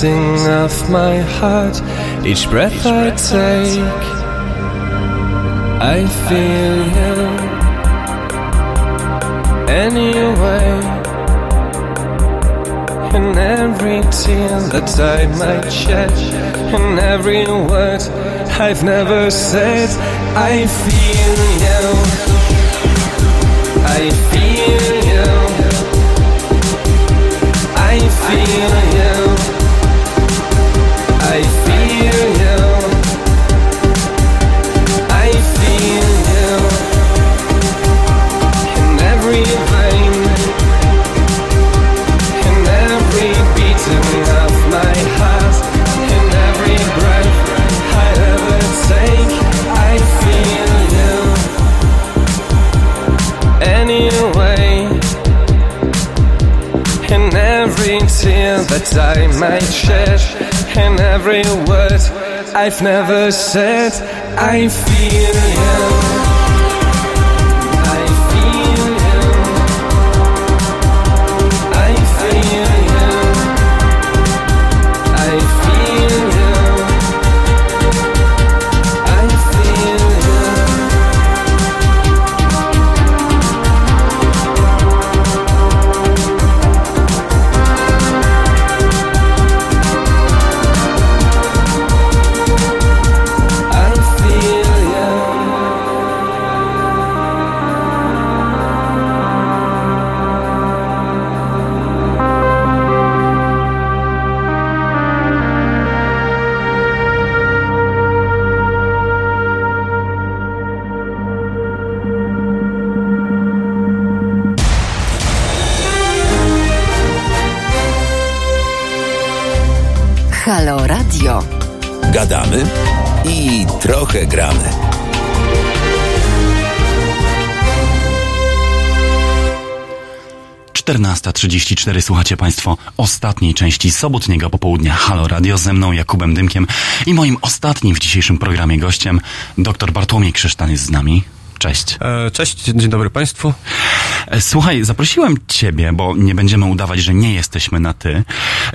beating 0.00 0.48
of 0.48 0.90
my 0.90 1.18
heart, 1.18 1.76
each 2.24 2.48
breath 2.48 2.86
I 2.86 3.10
take. 3.10 4.04
I 5.82 6.06
feel 6.26 6.76
you 6.96 7.16
Anyway, 9.84 10.70
in 13.16 13.38
every 13.38 14.00
tear 14.10 14.60
that 14.72 14.90
I 15.00 15.26
might 15.38 15.70
shed, 15.70 16.12
in 16.74 16.98
every 16.98 17.44
word 17.46 18.02
I've 18.58 18.82
never 18.82 19.30
said, 19.30 19.90
I 20.36 20.66
feel 20.84 21.36
you. 21.66 21.82
I 23.98 24.10
feel 24.30 24.86
you. 25.10 25.30
I 27.76 27.98
feel 28.24 28.74
you. 28.98 29.19
Every 39.20 39.44
vein, 39.44 40.14
in 42.48 42.58
every 42.88 43.32
beating 43.54 44.06
of 44.42 44.52
my 44.76 44.94
heart, 45.18 45.56
in 46.16 46.26
every 46.48 46.80
breath 46.96 47.36
for 47.90 48.10
ever 48.32 48.62
sake, 48.88 49.34
I 49.88 49.92
feel 50.20 50.72
you. 50.96 51.16
Anyway, 53.78 54.72
in 57.14 57.24
every 57.36 57.98
tear 58.18 58.54
that 58.64 58.88
I 58.96 59.26
might 59.38 59.70
shed, 59.72 60.39
in 60.76 61.00
every 61.00 61.42
word 61.68 62.00
I've 62.54 62.82
never 62.82 63.30
said, 63.30 63.92
I 64.36 64.68
feel 64.68 66.14
you. 66.14 66.19
Gadamy 122.30 122.64
i 123.24 123.66
trochę 123.80 124.26
gramy. 124.26 124.64
Czternasta 130.72 131.32
trzydzieści 131.32 131.76
cztery. 131.76 132.02
Słuchacie 132.02 132.36
Państwo 132.36 132.76
ostatniej 132.96 133.54
części 133.54 133.90
sobotniego 133.90 134.50
popołudnia 134.50 134.94
Halo 134.94 135.28
Radio 135.28 135.58
ze 135.58 135.72
mną 135.72 135.92
Jakubem 135.92 136.34
Dymkiem 136.34 136.66
i 137.06 137.14
moim 137.14 137.36
ostatnim 137.42 137.94
w 137.94 137.98
dzisiejszym 137.98 138.38
programie 138.38 138.78
gościem 138.78 139.20
dr 139.58 139.92
Bartłomiej 139.92 140.32
Krzysztan 140.32 140.70
jest 140.70 140.84
z 140.84 140.90
nami. 140.90 141.24
Cześć. 141.60 141.98
E, 142.00 142.30
Cześć, 142.30 142.64
dzień 142.64 142.90
dobry 142.90 143.10
Państwu. 143.10 143.54
E, 144.26 144.40
Słuchaj, 144.40 144.84
zaprosiłem 144.84 145.36
Ciebie, 145.48 145.92
bo 145.92 146.16
nie 146.16 146.34
będziemy 146.34 146.66
udawać, 146.66 147.00
że 147.00 147.14
nie 147.14 147.34
jesteśmy 147.34 147.80
na 147.80 147.94
Ty. 147.94 148.24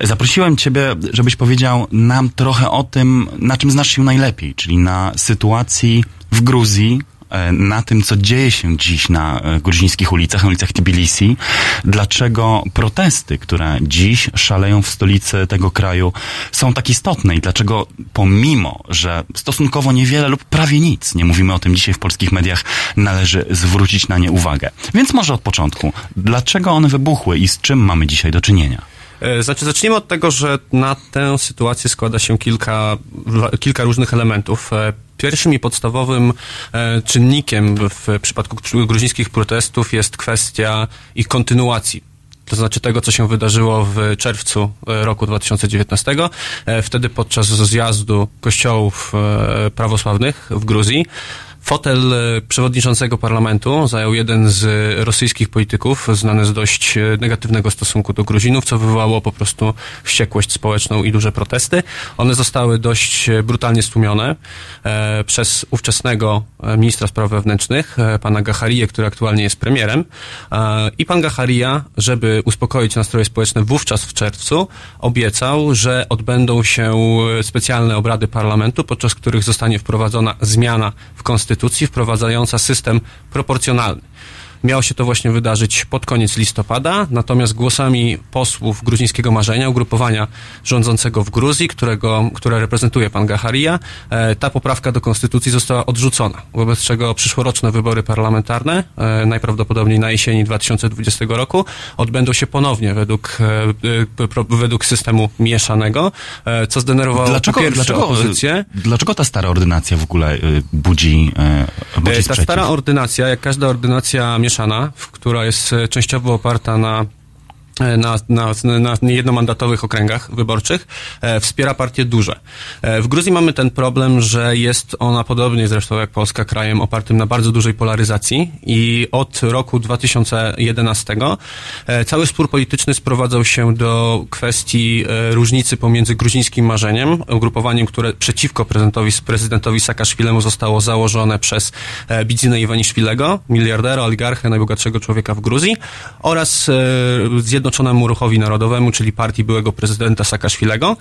Zaprosiłem 0.04 0.58
Ciebie, 0.58 0.96
żebyś 1.14 1.36
powiedział 1.36 1.88
nam 1.92 2.30
trochę 2.30 2.70
o 2.70 2.84
tym, 2.84 3.28
na 3.40 3.58
czym 3.58 3.72
znasz 3.72 3.88
się 3.88 4.04
najlepiej, 4.04 4.56
czyli 4.56 4.78
na 4.78 5.12
sytuacji 5.16 6.04
w 6.32 6.42
Gruzji, 6.42 7.02
e, 7.30 7.52
na 7.52 7.82
tym, 7.82 8.04
co 8.04 8.18
dzieje 8.18 8.52
się 8.52 8.78
dziś 8.78 9.10
na 9.10 9.40
e, 9.40 9.60
gruzińskich 9.60 10.12
ulicach, 10.12 10.44
na 10.44 10.48
ulicach 10.48 10.74
Tbilisi, 10.74 11.38
dlaczego 11.86 12.64
protesty, 12.74 13.38
które 13.38 13.78
dziś 13.82 14.30
szaleją 14.36 14.82
w 14.82 14.88
stolicy 14.88 15.48
tego 15.48 15.72
kraju, 15.72 16.14
są 16.52 16.74
tak 16.74 16.90
istotne 16.90 17.36
i 17.36 17.42
dlaczego 17.42 17.88
pomimo, 18.14 18.84
że 18.90 19.24
stosunkowo 19.36 19.92
niewiele 19.92 20.28
lub 20.28 20.44
prawie 20.44 20.80
nic, 20.80 21.16
nie 21.16 21.26
mówimy 21.26 21.54
o 21.54 21.60
tym 21.60 21.76
dzisiaj 21.76 21.94
w 21.94 22.00
polskich 22.00 22.32
mediach, 22.32 22.64
należy 22.98 23.46
zwrócić 23.50 24.08
na 24.08 24.18
nie 24.18 24.32
uwagę. 24.32 24.72
Więc 24.94 25.14
może 25.14 25.34
od 25.34 25.42
początku. 25.42 25.94
Dlaczego 26.18 26.72
one 26.72 26.88
wybuchły 26.88 27.38
i 27.38 27.48
z 27.48 27.62
czym 27.62 27.80
mamy 27.80 28.08
dzisiaj 28.08 28.32
do 28.32 28.42
czynienia? 28.42 28.95
E, 29.26 29.44
Znaczy, 29.44 29.66
zacznijmy 29.66 29.96
od 29.96 30.08
tego, 30.08 30.32
że 30.32 30.60
na 30.74 30.96
tę 31.12 31.38
sytuację 31.38 31.90
składa 31.90 32.20
się 32.20 32.38
kilka, 32.38 32.98
kilka 33.60 33.84
różnych 33.84 34.14
elementów. 34.14 34.74
E, 34.74 34.94
Pierwszym 35.18 35.54
i 35.54 35.60
podstawowym 35.60 36.34
e, 36.74 37.02
czynnikiem 37.02 37.76
w 37.90 38.08
przypadku 38.22 38.56
gru- 38.56 38.88
gruzińskich 38.88 39.30
protestów 39.30 39.94
jest 39.94 40.18
kwestia 40.18 40.88
ich 41.16 41.28
kontynuacji. 41.28 42.04
To 42.46 42.56
znaczy 42.56 42.80
tego, 42.80 43.02
co 43.02 43.12
się 43.12 43.28
wydarzyło 43.28 43.86
w 43.86 43.98
czerwcu 44.18 44.72
roku 44.86 45.26
2019. 45.26 46.16
E, 46.66 46.82
Wtedy 46.82 47.10
podczas 47.10 47.48
zjazdu 47.48 48.28
kościołów 48.42 49.12
prawosławnych 49.76 50.48
w 50.52 50.66
Gruzji 50.66 51.06
Fotel 51.66 52.14
e, 52.14 52.42
przewodniczącego 52.42 53.18
parlamentu 53.18 53.88
zajął 53.88 54.14
jeden 54.14 54.50
z 54.50 54.66
rosyjskich 55.08 55.50
polityków, 55.50 56.08
znany 56.14 56.46
z 56.46 56.54
dość 56.54 56.98
e, 56.98 57.02
negatywnego 57.22 57.72
stosunku 57.72 58.14
do 58.14 58.24
Gruzinów, 58.24 58.66
co 58.66 58.78
wywołało 58.78 59.22
po 59.22 59.32
prostu 59.32 59.74
wściekłość 60.04 60.52
społeczną 60.52 61.04
i 61.04 61.12
duże 61.12 61.32
protesty. 61.32 61.84
One 62.18 62.36
zostały 62.36 62.80
dość 62.80 63.30
e, 63.30 63.44
brutalnie 63.44 63.84
stłumione 63.84 64.36
przez 65.26 65.66
ówczesnego 65.72 66.44
ministra 66.78 67.08
spraw 67.08 67.30
wewnętrznych, 67.30 67.98
pana 68.22 68.42
Gacharię, 68.42 68.88
który 68.88 69.08
aktualnie 69.08 69.44
jest 69.44 69.60
premierem. 69.60 70.06
I 70.98 71.06
pan 71.06 71.22
Gacharia, 71.22 71.84
żeby 71.98 72.42
uspokoić 72.46 72.96
nastroje 72.96 73.26
społeczne 73.26 73.64
wówczas 73.64 74.06
w 74.06 74.14
czerwcu, 74.14 74.68
obiecał, 75.00 75.76
że 75.76 76.06
odbędą 76.10 76.64
się 76.64 76.96
specjalne 77.42 77.98
obrady 77.98 78.28
parlamentu, 78.28 78.84
podczas 78.84 79.16
których 79.16 79.44
zostanie 79.44 79.80
wprowadzona 79.80 80.36
zmiana 80.42 80.92
w 81.16 81.24
konstytucji, 81.24 81.55
wprowadzająca 81.88 82.58
system 82.58 83.02
proporcjonalny. 83.32 84.02
Miało 84.64 84.82
się 84.82 84.96
to 84.96 85.06
właśnie 85.06 85.32
wydarzyć 85.32 85.86
pod 85.86 86.06
koniec 86.06 86.38
listopada, 86.38 87.08
natomiast 87.10 87.54
głosami 87.54 88.18
posłów 88.32 88.84
gruzińskiego 88.84 89.32
marzenia, 89.32 89.70
ugrupowania 89.70 90.28
rządzącego 90.64 91.24
w 91.24 91.30
Gruzji, 91.30 91.68
którego, 91.68 92.30
które 92.34 92.60
reprezentuje 92.60 93.10
pan 93.10 93.26
Gacharia, 93.26 93.80
e, 94.10 94.36
ta 94.36 94.50
poprawka 94.50 94.92
do 94.92 95.02
konstytucji 95.02 95.52
została 95.52 95.86
odrzucona, 95.86 96.42
wobec 96.54 96.80
czego 96.80 97.14
przyszłoroczne 97.14 97.72
wybory 97.72 98.04
parlamentarne, 98.04 98.84
e, 98.98 99.26
najprawdopodobniej 99.26 100.00
na 100.00 100.12
jesieni 100.12 100.44
2020 100.44 101.26
roku, 101.38 101.66
odbędą 101.98 102.34
się 102.34 102.48
ponownie 102.48 102.94
według, 102.94 103.38
e, 104.50 104.56
według 104.58 104.86
systemu 104.86 105.30
mieszanego, 105.40 106.12
co 106.70 106.82
zdenerwowało 106.82 107.28
Dlaczego, 107.28 107.62
dlaczego, 107.72 108.06
opozycję. 108.08 108.66
dlaczego 108.76 109.16
ta 109.16 109.24
stara 109.24 109.50
ordynacja 109.50 109.98
w 109.98 110.04
ogóle 110.04 110.36
y, 110.36 110.64
budzi, 110.74 111.32
budzi 111.98 112.16
Ta 112.18 112.22
sprzeciw? 112.24 112.44
stara 112.44 112.68
ordynacja, 112.68 113.28
jak 113.28 113.40
każda 113.40 113.68
ordynacja 113.68 114.40
mieszana, 114.46 114.92
która 115.12 115.46
jest 115.46 115.74
e, 115.74 115.88
częściowo 115.88 116.34
oparta 116.34 116.78
na 116.78 117.06
na, 117.80 118.16
na, 118.30 118.54
na 119.02 119.12
jednomandatowych 119.12 119.84
okręgach 119.84 120.36
wyborczych, 120.36 120.88
e, 121.22 121.40
wspiera 121.40 121.74
partie 121.74 122.06
duże. 122.06 122.40
E, 122.82 123.02
w 123.02 123.08
Gruzji 123.08 123.32
mamy 123.32 123.54
ten 123.54 123.72
problem, 123.72 124.22
że 124.22 124.58
jest 124.58 124.96
ona 125.00 125.24
podobnie 125.24 125.68
zresztą 125.68 126.00
jak 126.00 126.10
Polska 126.10 126.46
krajem 126.46 126.82
opartym 126.82 127.18
na 127.18 127.26
bardzo 127.26 127.52
dużej 127.52 127.74
polaryzacji 127.74 128.52
i 128.66 129.08
od 129.12 129.42
roku 129.44 129.80
2011 129.80 131.16
e, 131.88 132.06
cały 132.06 132.28
spór 132.28 132.50
polityczny 132.50 132.94
sprowadzał 132.94 133.46
się 133.46 133.74
do 133.74 134.26
kwestii 134.30 135.06
e, 135.08 135.36
różnicy 135.36 135.78
pomiędzy 135.78 136.16
gruzińskim 136.16 136.66
marzeniem, 136.66 137.24
ugrupowaniem, 137.30 137.86
które 137.86 138.14
przeciwko 138.14 138.66
prezydentowi, 138.66 139.12
prezydentowi 139.26 139.80
Saakaszwilemu 139.80 140.42
zostało 140.42 140.82
założone 140.82 141.40
przez 141.40 141.72
e, 142.08 142.26
Bidzinę 142.26 142.62
Iwaniszwilego, 142.62 143.40
miliardera, 143.50 144.04
oligarchę, 144.04 144.50
najbogatszego 144.50 145.00
człowieka 145.00 145.34
w 145.36 145.40
Gruzji 145.40 145.78
oraz 146.22 146.70
e, 146.70 146.74
zjednoczonym 147.40 147.65
Zjednoczonemu 147.66 148.08
Ruchowi 148.08 148.40
Narodowemu, 148.40 148.92
czyli 148.92 149.12
partii 149.12 149.44
byłego 149.44 149.72
prezydenta 149.72 150.24
Saakaszwilego. 150.24 150.98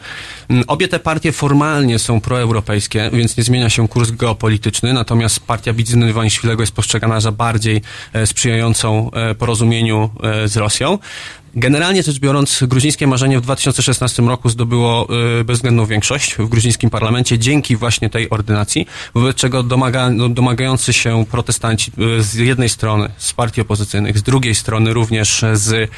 Mm, 0.49 0.65
Obie 0.67 0.89
te 0.89 0.99
partie 0.99 1.33
formalnie 1.33 1.99
są 1.99 2.21
proeuropejskie, 2.21 3.11
więc 3.13 3.37
nie 3.37 3.45
zmienia 3.45 3.71
się 3.71 3.89
kurs 3.89 4.11
geopolityczny, 4.11 4.93
natomiast 4.93 5.41
partia 5.41 5.73
Bidziny 5.73 6.11
Iwaniszwilego 6.11 6.63
jest 6.63 6.73
postrzegana 6.73 7.21
za 7.21 7.33
bardziej 7.33 7.83
e, 8.13 8.27
sprzyjającą 8.27 9.11
e, 9.11 9.35
porozumieniu 9.35 10.11
e, 10.23 10.49
z 10.49 10.57
Rosją. 10.57 10.99
Generalnie 11.57 12.03
rzecz 12.03 12.19
biorąc, 12.19 12.65
gruzińskie 12.69 13.07
marzenie 13.07 13.39
w 13.39 13.43
2016 13.43 14.23
roku 14.23 14.49
zdobyło 14.49 15.09
y, 15.41 15.45
bezwzględną 15.45 15.87
większość 15.87 16.35
w 16.35 16.49
gruzińskim 16.49 16.91
parlamencie 16.91 17.39
dzięki 17.39 17.77
właśnie 17.77 18.11
tej 18.11 18.31
ordynacji, 18.31 18.87
wobec 19.15 19.37
czego 19.37 19.63
domaga, 19.63 20.11
no, 20.11 20.29
domagający 20.29 20.93
się 20.93 21.25
protestanci 21.31 21.93
y, 22.19 22.23
z 22.23 22.35
jednej 22.35 22.69
strony 22.69 23.09
z 23.17 23.33
partii 23.33 23.61
opozycyjnych, 23.61 24.19
z 24.19 24.23
drugiej 24.23 24.55
strony 24.55 24.93
również 24.93 25.45
z 25.53 25.73
y, 25.73 25.89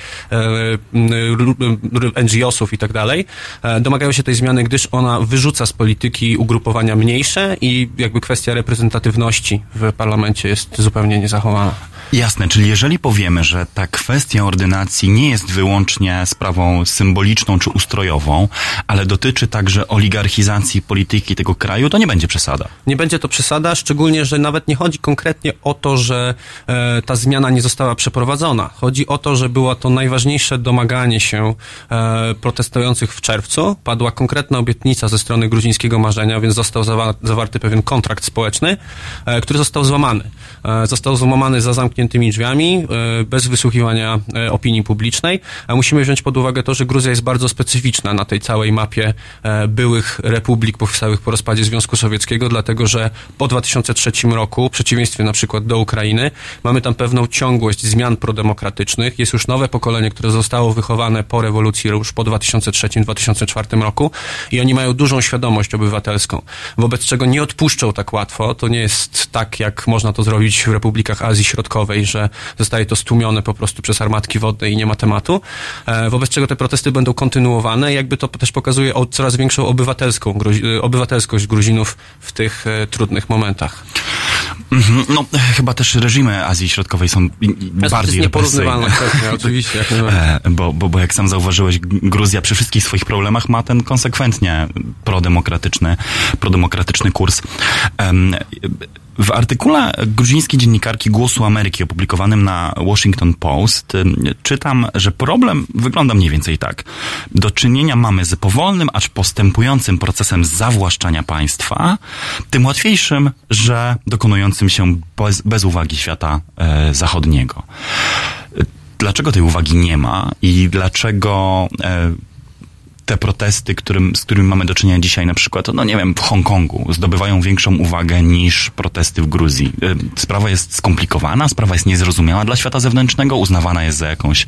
NGO-sów 2.22 2.72
i 2.72 2.78
tak 2.78 2.92
dalej, 2.92 3.26
e, 3.62 3.80
domagają 3.80 4.12
się 4.12 4.22
tej 4.22 4.34
zmiany, 4.34 4.64
gdyż 4.64 4.88
ona 4.92 5.20
wyrzuca 5.20 5.66
z 5.66 5.72
polityki 5.72 6.36
ugrupowania 6.36 6.96
mniejsze 6.96 7.56
i 7.60 7.88
jakby 7.98 8.20
kwestia 8.20 8.54
reprezentatywności 8.54 9.62
w 9.74 9.92
parlamencie 9.92 10.48
jest 10.48 10.82
zupełnie 10.82 11.18
niezachowana. 11.18 11.74
Jasne, 12.12 12.48
czyli 12.48 12.68
jeżeli 12.68 12.98
powiemy, 12.98 13.44
że 13.44 13.66
ta 13.74 13.86
kwestia 13.86 14.44
ordynacji 14.44 15.08
nie 15.08 15.30
jest 15.30 15.45
wyłącznie 15.48 16.22
sprawą 16.26 16.84
symboliczną 16.84 17.58
czy 17.58 17.70
ustrojową, 17.70 18.48
ale 18.86 19.06
dotyczy 19.06 19.48
także 19.48 19.88
oligarchizacji 19.88 20.82
polityki 20.82 21.36
tego 21.36 21.54
kraju, 21.54 21.90
to 21.90 21.98
nie 21.98 22.06
będzie 22.06 22.28
przesada. 22.28 22.68
Nie 22.86 22.96
będzie 22.96 23.18
to 23.18 23.28
przesada, 23.28 23.74
szczególnie, 23.74 24.24
że 24.24 24.38
nawet 24.38 24.68
nie 24.68 24.76
chodzi 24.76 24.98
konkretnie 24.98 25.52
o 25.62 25.74
to, 25.74 25.96
że 25.96 26.34
e, 26.66 27.02
ta 27.02 27.16
zmiana 27.16 27.50
nie 27.50 27.62
została 27.62 27.94
przeprowadzona. 27.94 28.70
Chodzi 28.74 29.06
o 29.06 29.18
to, 29.18 29.36
że 29.36 29.48
było 29.48 29.74
to 29.74 29.90
najważniejsze 29.90 30.58
domaganie 30.58 31.20
się 31.20 31.54
e, 31.90 32.34
protestujących 32.34 33.14
w 33.14 33.20
czerwcu. 33.20 33.76
Padła 33.84 34.10
konkretna 34.10 34.58
obietnica 34.58 35.08
ze 35.08 35.18
strony 35.18 35.48
gruzińskiego 35.48 35.98
marzenia, 35.98 36.40
więc 36.40 36.54
został 36.54 36.84
zawa 36.84 37.14
zawarty 37.22 37.60
pewien 37.60 37.82
kontrakt 37.82 38.24
społeczny, 38.24 38.76
e, 39.26 39.40
który 39.40 39.58
został 39.58 39.84
złamany. 39.84 40.30
E, 40.64 40.86
został 40.86 41.16
złamany 41.16 41.60
za 41.60 41.72
zamkniętymi 41.72 42.30
drzwiami, 42.30 42.86
e, 43.20 43.24
bez 43.24 43.46
wysłuchiwania 43.46 44.18
e, 44.34 44.52
opinii 44.52 44.82
publicznej. 44.82 45.35
A 45.68 45.74
musimy 45.74 46.02
wziąć 46.02 46.22
pod 46.22 46.36
uwagę 46.36 46.62
to, 46.62 46.74
że 46.74 46.86
Gruzja 46.86 47.10
jest 47.10 47.22
bardzo 47.22 47.48
specyficzna 47.48 48.14
na 48.14 48.24
tej 48.24 48.40
całej 48.40 48.72
mapie 48.72 49.14
e, 49.42 49.68
byłych 49.68 50.20
republik 50.22 50.78
powstałych 50.78 51.20
po 51.20 51.30
rozpadzie 51.30 51.64
Związku 51.64 51.96
Sowieckiego, 51.96 52.48
dlatego 52.48 52.86
że 52.86 53.10
po 53.38 53.48
2003 53.48 54.12
roku, 54.24 54.68
w 54.68 54.72
przeciwieństwie 54.72 55.24
na 55.24 55.32
przykład 55.32 55.66
do 55.66 55.78
Ukrainy, 55.78 56.30
mamy 56.64 56.80
tam 56.80 56.94
pewną 56.94 57.26
ciągłość 57.26 57.86
zmian 57.86 58.16
prodemokratycznych. 58.16 59.18
Jest 59.18 59.32
już 59.32 59.46
nowe 59.46 59.68
pokolenie, 59.68 60.10
które 60.10 60.30
zostało 60.30 60.72
wychowane 60.72 61.24
po 61.24 61.42
rewolucji 61.42 61.90
już 61.90 62.12
po 62.12 62.24
2003-2004 62.24 63.82
roku 63.82 64.10
i 64.52 64.60
oni 64.60 64.74
mają 64.74 64.92
dużą 64.92 65.20
świadomość 65.20 65.74
obywatelską, 65.74 66.42
wobec 66.78 67.04
czego 67.04 67.26
nie 67.26 67.42
odpuszczą 67.42 67.92
tak 67.92 68.12
łatwo. 68.12 68.54
To 68.54 68.68
nie 68.68 68.78
jest 68.78 69.32
tak, 69.32 69.60
jak 69.60 69.86
można 69.86 70.12
to 70.12 70.22
zrobić 70.22 70.62
w 70.62 70.68
republikach 70.68 71.22
Azji 71.22 71.44
Środkowej, 71.44 72.04
że 72.04 72.28
zostaje 72.58 72.86
to 72.86 72.96
stłumione 72.96 73.42
po 73.42 73.54
prostu 73.54 73.82
przez 73.82 74.00
armatki 74.00 74.38
wodne 74.38 74.70
i 74.70 74.76
nie 74.76 74.86
ma 74.86 74.94
tematu. 74.94 75.25
E, 75.86 76.10
wobec 76.10 76.30
czego 76.30 76.46
te 76.46 76.56
protesty 76.56 76.92
będą 76.92 77.14
kontynuowane. 77.14 77.92
Jakby 77.94 78.16
to 78.16 78.28
też 78.28 78.52
pokazuje 78.52 78.94
o 78.94 79.06
coraz 79.06 79.36
większą 79.36 79.66
obywatelską, 79.66 80.32
gruzi- 80.32 80.80
obywatelskość 80.82 81.46
Gruzinów 81.46 81.96
w 82.20 82.32
tych 82.32 82.66
e, 82.66 82.86
trudnych 82.86 83.28
momentach. 83.30 83.84
Mhm, 84.72 85.04
No, 85.08 85.24
chyba 85.56 85.74
też 85.74 85.94
reżimy 85.94 86.46
Azji 86.46 86.68
Środkowej 86.68 87.08
są 87.08 87.28
jest 87.82 87.90
bardziej 87.90 88.22
represyjne. 88.22 88.86
kwestia, 88.90 89.32
oczywiście, 89.34 89.78
jak. 89.78 89.86
E, 89.92 90.40
bo, 90.50 90.72
bo, 90.72 90.88
bo 90.88 90.98
jak 90.98 91.14
sam 91.14 91.28
zauważyłeś, 91.28 91.78
Gruzja 91.82 92.42
przy 92.42 92.54
wszystkich 92.54 92.84
swoich 92.84 93.04
problemach 93.04 93.48
ma 93.48 93.62
ten 93.62 93.82
konsekwentnie 93.82 94.66
prodemokratyczny, 95.04 95.96
prodemokratyczny 96.40 97.10
kurs. 97.12 97.42
W 99.18 99.30
artykule 99.32 99.92
gruzińskiej 100.06 100.60
dziennikarki 100.60 101.10
Głosu 101.10 101.44
Ameryki 101.44 101.84
opublikowanym 101.84 102.44
na 102.44 102.74
Washington 102.86 103.34
Post 103.34 103.92
czytam, 104.42 104.86
że 104.94 105.12
problem 105.12 105.66
wygląda 105.74 106.14
mniej 106.14 106.30
więcej 106.30 106.58
tak. 106.58 106.84
Do 107.34 107.50
czynienia 107.50 107.96
mamy 107.96 108.24
z 108.24 108.36
powolnym, 108.36 108.88
acz 108.92 109.08
postępującym 109.08 109.98
procesem 109.98 110.44
zawłaszczania 110.44 111.22
państwa, 111.22 111.98
tym 112.50 112.66
łatwiejszym, 112.66 113.30
że 113.50 113.96
dokonującym 114.06 114.68
się 114.68 114.96
bez, 115.16 115.42
bez 115.42 115.64
uwagi 115.64 115.96
świata 115.96 116.40
e, 116.56 116.94
zachodniego. 116.94 117.62
Dlaczego 118.98 119.32
tej 119.32 119.42
uwagi 119.42 119.76
nie 119.76 119.96
ma 119.96 120.30
i 120.42 120.68
dlaczego 120.68 121.68
e, 121.84 122.12
te 123.06 123.16
protesty, 123.16 123.74
którym, 123.74 124.16
z 124.16 124.24
którymi 124.24 124.48
mamy 124.48 124.64
do 124.64 124.74
czynienia 124.74 124.98
dzisiaj, 124.98 125.26
na 125.26 125.34
przykład, 125.34 125.68
no 125.74 125.84
nie 125.84 125.96
wiem, 125.96 126.14
w 126.14 126.20
Hongkongu, 126.20 126.92
zdobywają 126.92 127.40
większą 127.40 127.76
uwagę 127.76 128.22
niż 128.22 128.70
protesty 128.70 129.22
w 129.22 129.26
Gruzji. 129.26 129.72
E, 129.82 129.94
Sprawa 130.16 130.50
jest 130.50 130.76
skomplikowana, 130.76 131.48
sprawa 131.48 131.74
jest 131.74 131.86
niezrozumiała 131.86 132.44
dla 132.44 132.56
świata 132.56 132.80
zewnętrznego, 132.80 133.36
uznawana 133.36 133.84
jest 133.84 133.98
za 133.98 134.08
jakąś, 134.08 134.46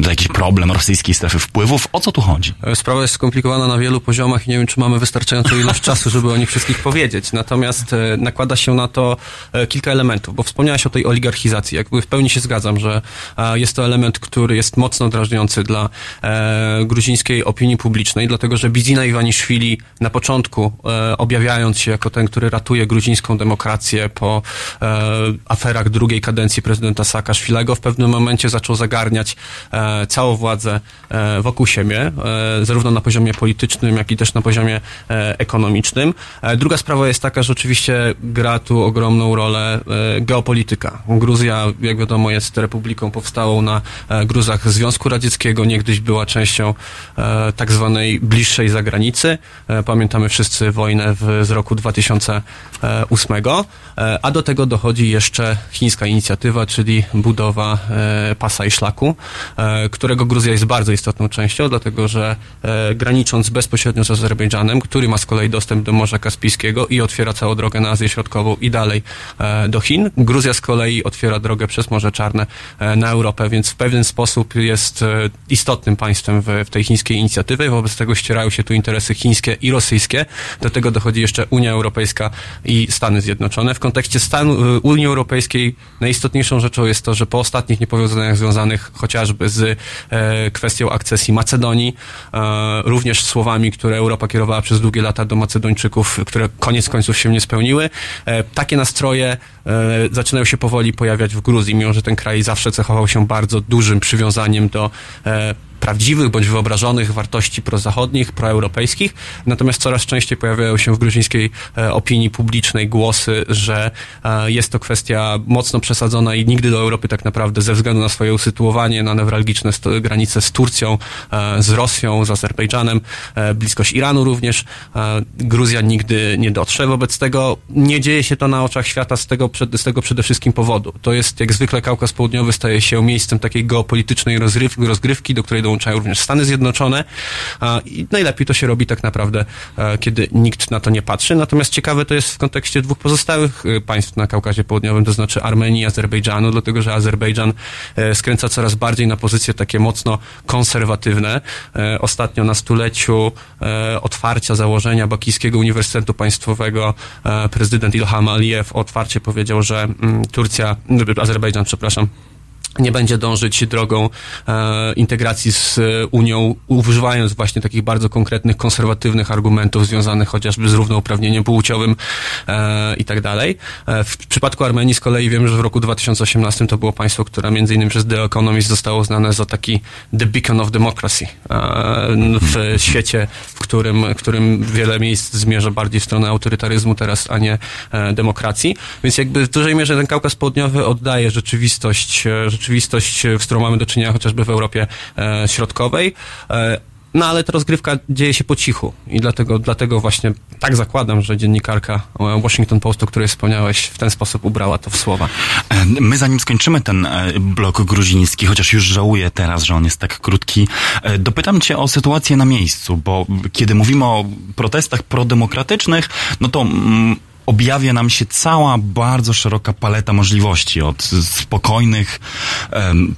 za 0.00 0.10
jakiś 0.10 0.28
problem 0.28 0.72
rosyjskiej 0.72 1.14
strefy 1.14 1.38
wpływów. 1.38 1.88
O 1.92 2.00
co 2.00 2.12
tu 2.12 2.20
chodzi? 2.20 2.54
Sprawa 2.74 3.02
jest 3.02 3.14
skomplikowana 3.14 3.66
na 3.68 3.78
wielu 3.78 4.00
poziomach 4.00 4.46
i 4.46 4.50
nie 4.50 4.58
wiem, 4.58 4.66
czy 4.66 4.80
mamy 4.80 4.98
wystarczającą 4.98 5.58
ilość 5.58 5.80
czasu, 5.88 6.10
żeby 6.10 6.32
o 6.32 6.36
nich 6.36 6.48
wszystkich 6.48 6.78
powiedzieć. 6.78 7.32
Natomiast 7.32 7.92
e, 7.92 8.16
nakłada 8.16 8.56
się 8.56 8.74
na 8.74 8.88
to 8.88 9.16
e, 9.52 9.66
kilka 9.66 9.90
elementów, 9.90 10.34
bo 10.34 10.42
wspomniałaś 10.42 10.86
o 10.86 10.90
tej 10.90 11.06
oligarchizacji. 11.06 11.76
Jakby 11.76 12.02
w 12.02 12.06
pełni 12.06 12.30
się 12.30 12.40
zgadzam, 12.40 12.80
że 12.80 13.02
e, 13.36 13.58
jest 13.58 13.76
to 13.76 13.84
element, 13.84 14.18
który 14.18 14.56
jest 14.56 14.76
mocno 14.76 15.08
drażniący 15.08 15.62
dla 15.62 15.88
e, 16.22 16.73
gruzińskiej 16.84 17.44
opinii 17.44 17.76
publicznej, 17.76 18.28
dlatego 18.28 18.56
że 18.56 18.70
Bizina 18.70 19.04
Iwaniszwili 19.04 19.78
na 20.00 20.10
początku, 20.10 20.72
e, 20.84 21.18
objawiając 21.18 21.78
się 21.78 21.90
jako 21.90 22.10
ten, 22.10 22.26
który 22.26 22.50
ratuje 22.50 22.86
gruzińską 22.86 23.38
demokrację 23.38 24.08
po 24.08 24.42
e, 24.82 25.00
aferach 25.48 25.88
drugiej 25.88 26.20
kadencji 26.20 26.62
prezydenta 26.62 27.04
Saakaszwilego, 27.04 27.74
w 27.74 27.80
pewnym 27.80 28.10
momencie 28.10 28.48
zaczął 28.48 28.76
zagarniać 28.76 29.36
e, 29.72 30.06
całą 30.06 30.36
władzę 30.36 30.80
wokół 31.42 31.66
siebie, 31.66 32.12
zarówno 32.62 32.90
na 32.90 33.00
poziomie 33.00 33.34
politycznym, 33.34 33.96
jak 33.96 34.10
i 34.10 34.16
też 34.16 34.34
na 34.34 34.42
poziomie 34.42 34.80
ekonomicznym. 35.38 36.14
Druga 36.56 36.76
sprawa 36.76 37.08
jest 37.08 37.22
taka, 37.22 37.42
że 37.42 37.52
oczywiście 37.52 38.14
gra 38.22 38.58
tu 38.58 38.82
ogromną 38.82 39.36
rolę 39.36 39.80
geopolityka. 40.20 41.02
Gruzja, 41.08 41.66
jak 41.80 41.98
wiadomo, 41.98 42.30
jest 42.30 42.58
republiką 42.58 43.10
powstałą 43.10 43.62
na 43.62 43.80
gruzach 44.26 44.68
Związku 44.68 45.08
Radzieckiego, 45.08 45.64
niegdyś 45.64 46.00
była 46.00 46.26
częścią 46.26 46.63
e, 46.68 47.52
tak 47.52 47.72
zwanej 47.72 48.20
bliższej 48.20 48.68
zagranicy. 48.68 49.38
E, 49.68 49.82
pamiętamy 49.82 50.28
wszyscy 50.28 50.72
wojnę 50.72 51.14
w, 51.14 51.40
z 51.42 51.50
roku 51.50 51.74
2008, 51.74 53.36
e, 53.36 54.18
a 54.22 54.30
do 54.30 54.42
tego 54.42 54.66
dochodzi 54.66 55.10
jeszcze 55.10 55.56
chińska 55.70 56.06
inicjatywa, 56.06 56.66
czyli 56.66 57.04
budowa 57.14 57.78
pasa 58.38 58.64
i 58.64 58.70
szlaku, 58.70 59.16
którego 59.90 60.26
Gruzja 60.26 60.52
jest 60.52 60.64
bardzo 60.64 60.92
istotną 60.92 61.28
częścią, 61.28 61.68
dlatego 61.68 62.08
że 62.08 62.36
granicząc 62.94 63.50
bezpośrednio 63.50 64.04
z 64.04 64.10
Azerbejdżanem, 64.10 64.80
który 64.80 65.08
ma 65.08 65.18
z 65.18 65.26
kolei 65.26 65.50
dostęp 65.50 65.84
do 65.84 65.92
Morza 65.92 66.18
Kaspijskiego 66.18 66.86
i 66.86 67.00
otwiera 67.00 67.32
całą 67.32 67.54
drogę 67.54 67.80
na 67.80 67.90
Azję 67.90 68.08
Środkową 68.08 68.56
i 68.60 68.70
dalej 68.70 69.02
do 69.68 69.80
Chin, 69.80 70.10
Gruzja 70.16 70.54
z 70.54 70.60
kolei 70.60 71.04
otwiera 71.04 71.38
drogę 71.38 71.66
przez 71.66 71.90
Morze 71.90 72.12
Czarne 72.12 72.46
na 72.96 73.10
Europę, 73.10 73.48
więc 73.48 73.70
w 73.70 73.74
pewien 73.76 74.04
sposób 74.04 74.54
jest 74.54 75.04
istotnym 75.50 75.96
państwem 75.96 76.42
w, 76.42 76.48
w 76.64 76.70
tej 76.70 76.84
chińskiej 76.84 77.16
inicjatywie, 77.16 77.70
wobec 77.70 77.96
tego 77.96 78.14
ścierają 78.14 78.50
się 78.50 78.64
tu 78.64 78.74
interesy 78.74 79.14
chińskie 79.14 79.56
i 79.62 79.70
rosyjskie, 79.70 80.26
do 80.60 80.70
tego 80.70 80.90
dochodzi 80.90 81.20
jeszcze 81.20 81.46
Unia 81.50 81.70
Europejska 81.70 82.30
i 82.64 82.86
Stany 82.90 83.20
Zjednoczone. 83.20 83.74
W 83.74 83.78
kontekście 83.78 84.20
Stanu, 84.20 84.76
y, 84.76 84.80
Unii 84.80 85.06
Europejskiej 85.06 85.76
najistotniejszą 86.00 86.60
rzeczą 86.60 86.86
jest 86.86 87.04
to, 87.04 87.14
że 87.14 87.26
po 87.26 87.38
ostatnich 87.38 87.80
niepowodzeniach 87.80 88.36
związanych 88.36 88.90
chociażby 88.94 89.48
z 89.48 89.78
e, 90.10 90.50
kwestią 90.50 90.90
akcesji 90.90 91.34
Macedonii, 91.34 91.96
e, 92.34 92.82
również 92.84 93.24
słowami, 93.24 93.72
które 93.72 93.96
Europa 93.96 94.28
kierowała 94.28 94.62
przez 94.62 94.80
długie 94.80 95.02
lata 95.02 95.24
do 95.24 95.36
Macedończyków, 95.36 96.20
które 96.26 96.48
koniec 96.58 96.88
końców 96.88 97.18
się 97.18 97.30
nie 97.30 97.40
spełniły, 97.40 97.90
e, 98.26 98.44
takie 98.44 98.76
nastroje 98.76 99.36
e, 99.66 100.08
zaczynają 100.12 100.44
się 100.44 100.56
powoli 100.56 100.92
pojawiać 100.92 101.34
w 101.34 101.40
Gruzji, 101.40 101.74
mimo 101.74 101.92
że 101.92 102.02
ten 102.02 102.16
kraj 102.16 102.42
zawsze 102.42 102.72
cechował 102.72 103.08
się 103.08 103.26
bardzo 103.26 103.60
dużym 103.60 104.00
przywiązaniem 104.00 104.68
do 104.68 104.90
e, 105.26 105.54
prawdziwych 105.84 106.28
bądź 106.28 106.46
wyobrażonych 106.46 107.12
wartości 107.12 107.62
prozachodnich, 107.62 108.32
proeuropejskich. 108.32 109.14
Natomiast 109.46 109.80
coraz 109.80 110.06
częściej 110.06 110.38
pojawiają 110.38 110.76
się 110.76 110.94
w 110.94 110.98
gruzińskiej 110.98 111.50
e, 111.78 111.92
opinii 111.92 112.30
publicznej 112.30 112.88
głosy, 112.88 113.44
że 113.48 113.90
e, 114.24 114.50
jest 114.50 114.72
to 114.72 114.78
kwestia 114.78 115.38
mocno 115.46 115.80
przesadzona 115.80 116.34
i 116.34 116.46
nigdy 116.46 116.70
do 116.70 116.78
Europy 116.78 117.08
tak 117.08 117.24
naprawdę 117.24 117.62
ze 117.62 117.74
względu 117.74 118.00
na 118.00 118.08
swoje 118.08 118.34
usytuowanie 118.34 119.02
na 119.02 119.14
newralgiczne 119.14 119.70
granice 120.00 120.40
z 120.40 120.52
Turcją, 120.52 120.98
e, 121.30 121.62
z 121.62 121.70
Rosją, 121.70 122.24
z 122.24 122.30
Azerbejdżanem, 122.30 123.00
bliskość 123.54 123.92
Iranu 123.92 124.24
również, 124.24 124.64
Gruzja 125.38 125.80
nigdy 125.80 126.36
nie 126.38 126.50
dotrze. 126.50 126.86
Wobec 126.86 127.18
tego 127.18 127.56
nie 127.70 128.00
dzieje 128.00 128.22
się 128.22 128.36
to 128.36 128.48
na 128.48 128.64
oczach 128.64 128.86
świata 128.86 129.16
z 129.16 129.26
tego, 129.26 129.50
z 129.76 129.84
tego 129.84 130.02
przede 130.02 130.22
wszystkim 130.22 130.52
powodu. 130.52 130.92
To 131.02 131.12
jest 131.12 131.40
jak 131.40 131.52
zwykle 131.52 131.82
Kaukaz 131.82 132.12
Południowy 132.12 132.52
staje 132.52 132.80
się 132.80 133.02
miejscem 133.02 133.38
takiej 133.38 133.66
geopolitycznej 133.66 134.38
rozgrywki, 134.78 135.34
do 135.34 135.42
której 135.42 135.62
dołączają 135.62 135.73
również 135.86 136.18
Stany 136.18 136.44
Zjednoczone 136.44 137.04
i 137.84 138.06
najlepiej 138.10 138.46
to 138.46 138.54
się 138.54 138.66
robi 138.66 138.86
tak 138.86 139.02
naprawdę, 139.02 139.44
e, 139.78 139.98
kiedy 139.98 140.28
nikt 140.32 140.70
na 140.70 140.80
to 140.80 140.90
nie 140.90 141.02
patrzy. 141.02 141.34
Natomiast 141.34 141.72
ciekawe 141.72 142.04
to 142.04 142.14
jest 142.14 142.34
w 142.34 142.38
kontekście 142.38 142.82
dwóch 142.82 142.98
pozostałych 142.98 143.66
e, 143.66 143.80
państw 143.80 144.16
na 144.16 144.26
Kaukazie 144.26 144.64
Południowym, 144.64 145.04
to 145.04 145.12
znaczy 145.12 145.42
Armenii 145.42 145.82
i 145.82 145.84
Azerbejdżanu, 145.84 146.50
dlatego 146.50 146.82
że 146.82 146.94
Azerbejdżan 146.94 147.52
e, 147.96 148.14
skręca 148.14 148.48
coraz 148.48 148.74
bardziej 148.74 149.06
na 149.06 149.16
pozycje 149.16 149.54
takie 149.54 149.78
mocno 149.78 150.18
konserwatywne. 150.46 151.40
Ostatnio 152.00 152.44
na 152.44 152.54
stuleciu 152.54 153.32
otwarcia 154.02 154.54
założenia 154.54 155.06
Bakijskiego 155.06 155.58
Uniwersytetu 155.58 156.14
Państwowego 156.14 156.94
prezydent 157.50 157.94
Ilham 157.94 158.28
Aliyev 158.28 158.74
otwarcie 158.74 159.20
powiedział, 159.20 159.62
że 159.62 159.82
mm, 159.82 160.24
Turcja, 160.24 160.76
Azerbejdżan, 161.20 161.64
przepraszam, 161.64 162.08
nie 162.78 162.92
będzie 162.92 163.18
dążyć 163.18 163.66
drogą 163.66 164.10
e, 164.48 164.92
integracji 164.92 165.52
z 165.52 165.80
Unią, 166.10 166.54
używając 166.66 167.32
właśnie 167.32 167.62
takich 167.62 167.82
bardzo 167.82 168.08
konkretnych, 168.08 168.56
konserwatywnych 168.56 169.30
argumentów 169.30 169.86
związanych 169.86 170.28
chociażby 170.28 170.68
z 170.68 170.74
równouprawnieniem 170.74 171.44
płciowym 171.44 171.96
e, 172.48 172.96
i 172.96 173.04
tak 173.04 173.20
dalej. 173.20 173.58
E, 173.86 174.04
w 174.04 174.16
przypadku 174.16 174.64
Armenii 174.64 174.94
z 174.94 175.00
kolei 175.00 175.30
wiem, 175.30 175.48
że 175.48 175.56
w 175.56 175.60
roku 175.60 175.80
2018 175.80 176.66
to 176.66 176.78
było 176.78 176.92
państwo, 176.92 177.24
które 177.24 177.50
między 177.50 177.74
innymi 177.74 177.90
przez 177.90 178.06
The 178.06 178.22
Economist 178.22 178.68
zostało 178.68 179.04
znane 179.04 179.32
za 179.32 179.46
taki 179.46 179.80
the 180.18 180.26
beacon 180.26 180.60
of 180.60 180.70
democracy 180.70 181.26
e, 181.50 181.56
w 182.40 182.74
świecie, 182.76 183.26
w 183.46 183.58
którym, 183.58 184.14
w 184.14 184.16
którym 184.16 184.62
wiele 184.62 185.00
miejsc 185.00 185.34
zmierza 185.34 185.70
bardziej 185.70 186.00
w 186.00 186.04
stronę 186.04 186.28
autorytaryzmu 186.28 186.94
teraz, 186.94 187.30
a 187.30 187.38
nie 187.38 187.58
e, 187.92 188.12
demokracji. 188.12 188.76
Więc 189.04 189.18
jakby 189.18 189.46
w 189.46 189.50
dużej 189.50 189.74
mierze 189.74 189.96
ten 189.96 190.06
Kaukaz 190.06 190.34
Południowy 190.34 190.86
oddaje 190.86 191.30
rzeczywistość, 191.30 192.26
e, 192.26 192.50
rzeczywistość, 192.64 193.26
e, 193.26 193.38
z 193.38 193.42
którą 193.42 193.60
mamy 193.60 193.78
do 193.78 193.86
czynienia 193.86 194.12
chociażby 194.12 194.44
w 194.44 194.50
Europie 194.50 194.86
e, 195.18 195.48
Środkowej. 195.48 196.14
E, 196.50 196.80
no 197.14 197.26
ale 197.26 197.44
ta 197.44 197.52
rozgrywka 197.52 197.98
dzieje 198.08 198.34
się 198.34 198.44
po 198.44 198.56
cichu 198.56 198.92
i 199.06 199.20
dlatego, 199.20 199.58
dlatego 199.58 200.00
właśnie 200.00 200.32
tak 200.60 200.76
zakładam, 200.76 201.22
że 201.22 201.36
dziennikarka 201.36 202.00
Washington 202.42 202.80
Post, 202.80 203.02
o 203.02 203.06
której 203.06 203.28
wspomniałeś, 203.28 203.84
w 203.84 203.98
ten 203.98 204.10
sposób 204.10 204.44
ubrała 204.44 204.78
to 204.78 204.90
w 204.90 204.96
słowa. 204.96 205.28
My 206.00 206.16
zanim 206.16 206.40
skończymy 206.40 206.80
ten 206.80 207.08
blok 207.40 207.82
gruziński, 207.82 208.46
chociaż 208.46 208.72
już 208.72 208.84
żałuję 208.84 209.30
teraz, 209.30 209.62
że 209.62 209.74
on 209.74 209.84
jest 209.84 210.00
tak 210.00 210.20
krótki, 210.20 210.68
dopytam 211.18 211.60
cię 211.60 211.78
o 211.78 211.88
sytuację 211.88 212.36
na 212.36 212.44
miejscu, 212.44 212.96
bo 212.96 213.26
kiedy 213.52 213.74
mówimy 213.74 214.04
o 214.04 214.24
protestach 214.56 215.02
prodemokratycznych, 215.02 216.08
no 216.40 216.48
to 216.48 216.60
mm, 216.60 217.16
objawia 217.46 217.92
nam 217.92 218.10
się 218.10 218.26
cała 218.26 218.78
bardzo 218.78 219.32
szeroka 219.32 219.72
paleta 219.72 220.12
możliwości, 220.12 220.80
od 220.80 221.02
spokojnych 221.22 222.20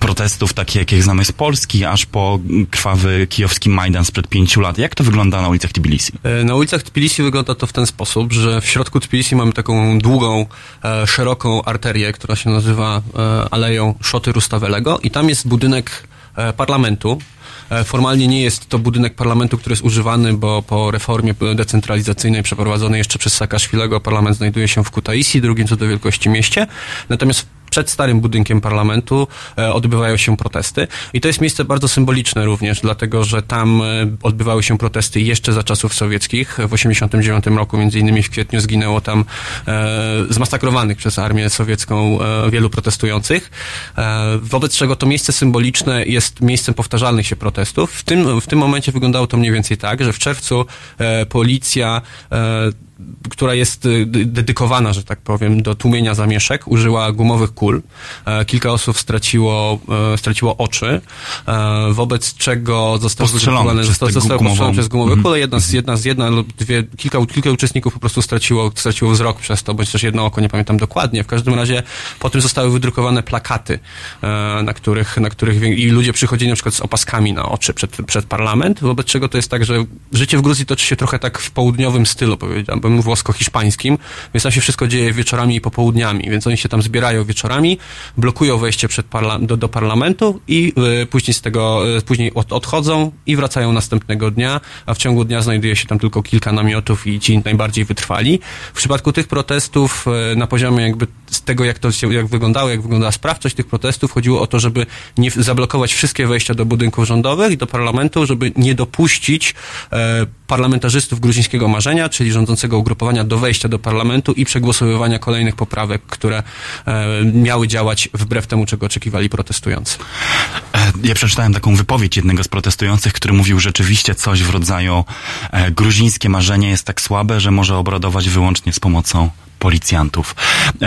protestów, 0.01 0.53
takie 0.53 0.79
jakie 0.79 1.03
znamy 1.03 1.25
z 1.25 1.33
Polski, 1.33 1.85
aż 1.85 2.07
po 2.07 2.39
krwawy 2.71 3.27
kijowski 3.27 3.71
Majdan 3.71 4.05
sprzed 4.05 4.29
pięciu 4.29 4.61
lat. 4.61 4.79
Jak 4.79 4.95
to 4.95 5.05
wygląda 5.05 5.43
na 5.43 5.49
ulicach 5.49 5.73
Tbilisi? 5.73 6.13
E, 6.23 6.45
Na 6.45 6.55
ulicach 6.55 6.83
Tbilisi 6.83 7.23
wygląda 7.23 7.55
to 7.55 7.67
w 7.67 7.73
ten 7.73 7.87
sposób, 7.87 8.33
że 8.33 8.61
w 8.61 8.67
środku 8.67 9.01
Tbilisi 9.01 9.37
mamy 9.37 9.53
taką 9.53 9.99
długą, 9.99 10.47
e, 10.85 11.07
szeroką 11.07 11.63
arterię, 11.65 12.13
która 12.13 12.37
się 12.37 12.51
nazywa 12.51 13.03
e, 13.19 13.47
Aleją 13.51 13.95
Szoty 14.03 14.33
Rustawelego 14.33 14.99
i 15.03 15.11
tam 15.11 15.29
jest 15.29 15.49
budynek 15.49 16.09
e, 16.37 16.53
parlamentu. 16.53 17.19
E, 17.71 17.85
Formalnie 17.85 18.29
nie 18.29 18.43
jest 18.43 18.69
to 18.69 18.79
budynek 18.79 19.15
parlamentu, 19.15 19.59
który 19.59 19.73
jest 19.73 19.85
używany, 19.85 20.33
bo 20.33 20.63
po 20.63 20.91
reformie 20.91 21.35
decentralizacyjnej 21.55 22.43
przeprowadzonej 22.43 22.99
jeszcze 22.99 23.19
przez 23.19 23.35
Saakaszwilego 23.35 24.01
parlament 24.01 24.37
znajduje 24.37 24.69
się 24.69 24.85
w 24.85 24.91
Kutaisi, 24.91 25.41
drugim 25.41 25.67
co 25.67 25.77
do 25.77 25.89
wielkości 25.89 26.29
mieście. 26.29 26.67
Natomiast 27.09 27.47
przed 27.77 27.91
starym 27.91 28.21
budynkiem 28.21 28.61
parlamentu 28.61 29.29
e, 29.59 29.73
odbywają 29.73 30.17
się 30.17 30.37
protesty. 30.37 30.89
I 31.13 31.21
to 31.21 31.29
jest 31.29 31.41
miejsce 31.41 31.65
bardzo 31.65 31.89
symboliczne 31.89 32.45
również, 32.45 32.81
dlatego 32.81 33.25
że 33.25 33.43
tam 33.43 33.83
e, 33.83 33.85
odbywały 34.23 34.63
się 34.63 34.79
protesty 34.79 35.21
jeszcze 35.21 35.53
za 35.53 35.63
czasów 35.63 35.95
sowieckich. 35.95 36.59
W 36.69 36.73
89 36.73 37.47
roku, 37.47 37.79
między 37.79 37.99
innymi 37.99 38.23
w 38.23 38.31
kwietniu, 38.31 38.61
zginęło 38.61 39.01
tam 39.01 39.25
e, 39.69 40.25
zmasakrowanych 40.31 40.99
przez 40.99 41.19
armię 41.19 41.51
sowiecką 41.51 42.19
wielu 42.51 42.71
protestujących. 42.71 43.51
Wobec 44.43 44.77
czego 44.77 44.97
to 44.97 45.07
miejsce 45.07 45.33
symboliczne 45.33 46.05
jest 46.05 46.41
miejscem 46.41 46.75
powtarzalnych 46.75 47.27
się 47.27 47.37
protestów. 47.37 47.93
W 47.93 48.03
tym, 48.03 48.41
w 48.41 48.47
tym 48.47 48.59
momencie 48.59 48.93
wyglądało 48.93 49.27
to 49.27 49.37
mniej 49.37 49.53
więcej 49.53 49.77
tak, 49.77 50.05
że 50.05 50.13
w 50.13 50.19
czerwcu 50.19 50.67
policja 51.29 52.03
która 53.31 53.55
jest 53.55 53.87
y, 53.87 54.07
dedykowana, 54.07 54.93
że 54.93 55.05
tak 55.05 55.21
powiem, 55.21 55.63
do 55.63 55.75
tłumienia 55.75 56.15
zamieszek, 56.15 56.69
użyła 56.69 57.13
gumowych 57.13 57.55
kul. 57.55 57.83
E, 58.25 58.45
Kilka 58.45 58.71
osób 58.73 58.99
straciło, 58.99 59.79
e, 60.15 60.19
straciło 60.19 60.57
oczy, 60.57 61.01
e, 61.47 61.93
wobec 61.93 62.35
czego 62.35 62.99
został 63.01 63.27
Postrzelony 63.27 63.71
wydedykowane- 63.71 63.83
przez 63.83 64.15
został, 64.15 64.39
postrzelony 64.39 64.73
przez 64.73 64.89
gumowe 64.89 65.13
Mhm. 65.13 65.23
kule. 65.23 65.39
Jedna 65.39 65.61
z, 65.61 65.73
jedna 65.73 65.97
z 65.97 66.05
jedna 66.05 66.29
lub 66.31 66.53
dwie, 66.53 66.85
kilka, 66.97 67.27
kilka 67.27 67.51
uczestników 67.51 67.93
po 67.95 68.01
prostu 68.01 68.23
straciło, 68.23 68.71
straciło 68.75 69.11
wzrok 69.11 69.39
przez 69.41 69.63
to, 69.63 69.75
bądź 69.75 69.93
też 69.93 70.03
jedno 70.03 70.25
oko, 70.27 70.41
nie 70.41 70.49
pamiętam 70.49 70.77
dokładnie. 70.77 71.25
W 71.25 71.27
każdym 71.27 71.55
razie 71.55 71.83
potem 72.19 72.41
zostały 72.41 72.71
wydrukowane 72.71 73.23
plakaty, 73.23 73.79
na 74.65 74.75
których, 74.75 75.17
na 75.17 75.31
których 75.31 75.63
i 75.79 75.89
ludzie 75.89 76.13
przychodzili 76.13 76.49
na 76.51 76.55
przykład 76.55 76.75
z 76.75 76.81
opaskami 76.81 77.33
na 77.33 77.49
oczy 77.49 77.75
przed, 77.75 77.97
przed 78.07 78.25
parlament, 78.27 78.81
wobec 78.81 79.07
czego 79.07 79.29
to 79.29 79.39
jest 79.39 79.51
tak, 79.51 79.65
że 79.65 79.85
życie 80.13 80.39
w 80.39 80.43
Gruzji 80.43 80.67
toczy 80.67 80.87
się 80.87 80.97
trochę 80.97 81.19
tak 81.19 81.39
w 81.39 81.51
południowym 81.51 82.07
stylu, 82.07 82.37
powiedziałbym, 82.37 82.86
włosko-hiszpańskim, 82.89 83.99
więc 84.35 84.43
tam 84.43 84.53
się 84.53 84.61
wszystko 84.61 84.89
dzieje 84.89 85.13
wieczorami 85.13 85.57
i 85.57 85.61
popołudniami, 85.61 86.31
więc 86.31 86.47
oni 86.47 86.57
się 86.57 86.69
tam 86.69 86.83
zbierają 86.83 87.25
wieczorami, 87.25 87.79
blokują 88.17 88.59
wejście 88.59 88.89
przed 88.89 89.07
parla- 89.07 89.47
do, 89.47 89.57
do 89.57 89.69
parlamentu 89.69 90.41
i 90.49 90.73
y, 91.03 91.07
później 91.07 91.35
z 91.35 91.41
tego, 91.41 91.97
y, 91.99 92.03
później 92.03 92.35
od, 92.35 92.53
odchodzą 92.53 93.13
i 93.27 93.37
wracają 93.37 93.73
następnego 93.73 94.31
dnia, 94.31 94.61
a 94.87 94.95
w 94.95 94.99
ciągu 94.99 95.25
dnia 95.25 95.43
znajduje 95.43 95.77
się 95.77 95.87
tam 95.87 95.99
tylko 95.99 96.23
kilka 96.23 96.53
namiotów 96.53 97.07
i 97.07 97.21
ci 97.21 97.39
najbardziej 97.45 97.85
wytrwali. 97.85 98.39
W 98.75 98.77
przypadku 98.77 99.13
tych 99.13 99.29
protestów 99.29 100.07
y, 100.33 100.37
na 100.37 100.47
poziomie 100.47 100.85
jakby 100.85 101.07
z 101.31 101.43
tego, 101.43 101.65
jak 101.65 101.79
to 101.79 101.93
się, 101.93 102.15
jak 102.15 102.27
wyglądało, 102.27 102.71
jak 102.71 102.83
wyglądała 102.83 103.13
sprawczość 103.13 103.55
tych 103.55 103.67
protestów, 103.67 104.13
chodziło 104.13 104.41
o 104.41 104.47
to, 104.47 104.61
żeby 104.61 104.87
nie 105.19 105.31
zablokować 105.31 105.95
wszystkie 105.95 106.27
wejścia 106.27 106.55
do 106.55 106.65
budynków 106.65 107.05
rządowych 107.05 107.53
i 107.53 107.57
do 107.57 107.67
parlamentu, 107.67 108.27
żeby 108.27 108.53
nie 108.57 108.75
dopuścić 108.75 109.55
parlamentarzystów 110.47 111.21
gruzińskiego 111.21 111.69
marzenia, 111.69 112.09
czyli 112.09 112.33
rządzącego 112.33 112.76
ugrupowania 112.77 113.25
do 113.25 113.39
wejścia 113.39 113.69
do 113.69 113.79
parlamentu 113.79 114.33
i 114.33 114.45
przegłosowywania 114.45 115.19
kolejnych 115.19 115.57
poprawek, 115.57 116.03
które 116.03 116.43
e, 116.87 117.25
miały 117.25 117.69
działać 117.69 118.09
wbrew 118.15 118.47
temu, 118.47 118.67
czego 118.67 118.87
oczekiwali 118.87 119.29
protestujący. 119.29 119.99
E, 120.75 120.93
Ja 121.05 121.15
przeczytałem 121.15 121.55
taką 121.55 121.75
wypowiedź 121.77 122.17
jednego 122.17 122.45
z 122.45 122.49
protestujących, 122.49 123.13
który 123.13 123.35
mówił 123.35 123.61
rzeczywiście 123.61 124.15
coś 124.15 124.43
w 124.43 124.51
rodzaju 124.51 125.05
e, 125.51 125.71
gruzińskie 125.71 126.29
marzenie 126.29 126.69
jest 126.69 126.85
tak 126.85 127.01
słabe, 127.01 127.41
że 127.41 127.51
może 127.51 127.77
obradować 127.77 128.29
wyłącznie 128.29 128.73
z 128.73 128.81
pomocą 128.81 129.31
policjantów. 129.59 130.35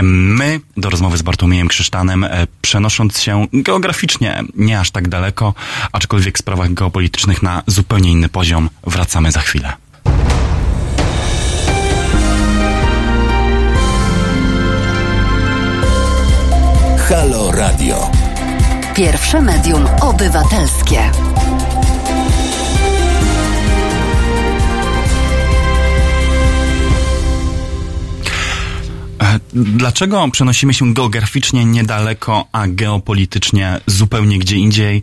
My 0.02 0.60
do 0.76 0.90
rozmowy 0.90 1.16
z 1.16 1.22
Bartłomiejem 1.22 1.68
Krzysztanem, 1.68 2.26
przenosząc 2.62 3.20
się 3.20 3.46
geograficznie 3.52 4.42
nie 4.56 4.80
aż 4.80 4.90
tak 4.90 5.08
daleko, 5.08 5.54
aczkolwiek 5.92 6.36
w 6.36 6.38
sprawach 6.38 6.74
geopolitycznych 6.74 7.42
na 7.42 7.62
zupełnie 7.66 8.10
inny 8.10 8.28
poziom, 8.28 8.70
wracamy 8.86 9.32
za 9.32 9.40
chwilę. 9.40 9.89
Halo 17.10 17.50
Radio. 17.50 18.10
Pierwsze 18.94 19.40
medium 19.40 19.86
obywatelskie. 20.00 21.00
Dlaczego 29.52 30.28
przenosimy 30.32 30.74
się 30.74 30.94
geograficznie 30.94 31.64
niedaleko, 31.64 32.46
a 32.52 32.66
geopolitycznie 32.66 33.80
zupełnie 33.86 34.38
gdzie 34.38 34.56
indziej? 34.56 35.02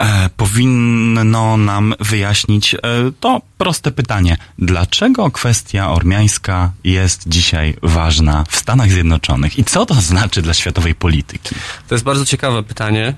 E, 0.00 0.30
powinno 0.36 1.56
nam 1.56 1.94
wyjaśnić 2.00 2.74
e, 2.74 2.78
to 3.20 3.40
proste 3.58 3.92
pytanie. 3.92 4.36
Dlaczego 4.58 5.30
kwestia 5.30 5.90
ormiańska 5.90 6.72
jest 6.84 7.24
dzisiaj 7.26 7.74
ważna 7.82 8.44
w 8.48 8.56
Stanach 8.56 8.90
Zjednoczonych 8.90 9.58
i 9.58 9.64
co 9.64 9.86
to 9.86 9.94
znaczy 9.94 10.42
dla 10.42 10.54
światowej 10.54 10.94
polityki? 10.94 11.54
To 11.88 11.94
jest 11.94 12.04
bardzo 12.04 12.24
ciekawe 12.24 12.62
pytanie 12.62 13.14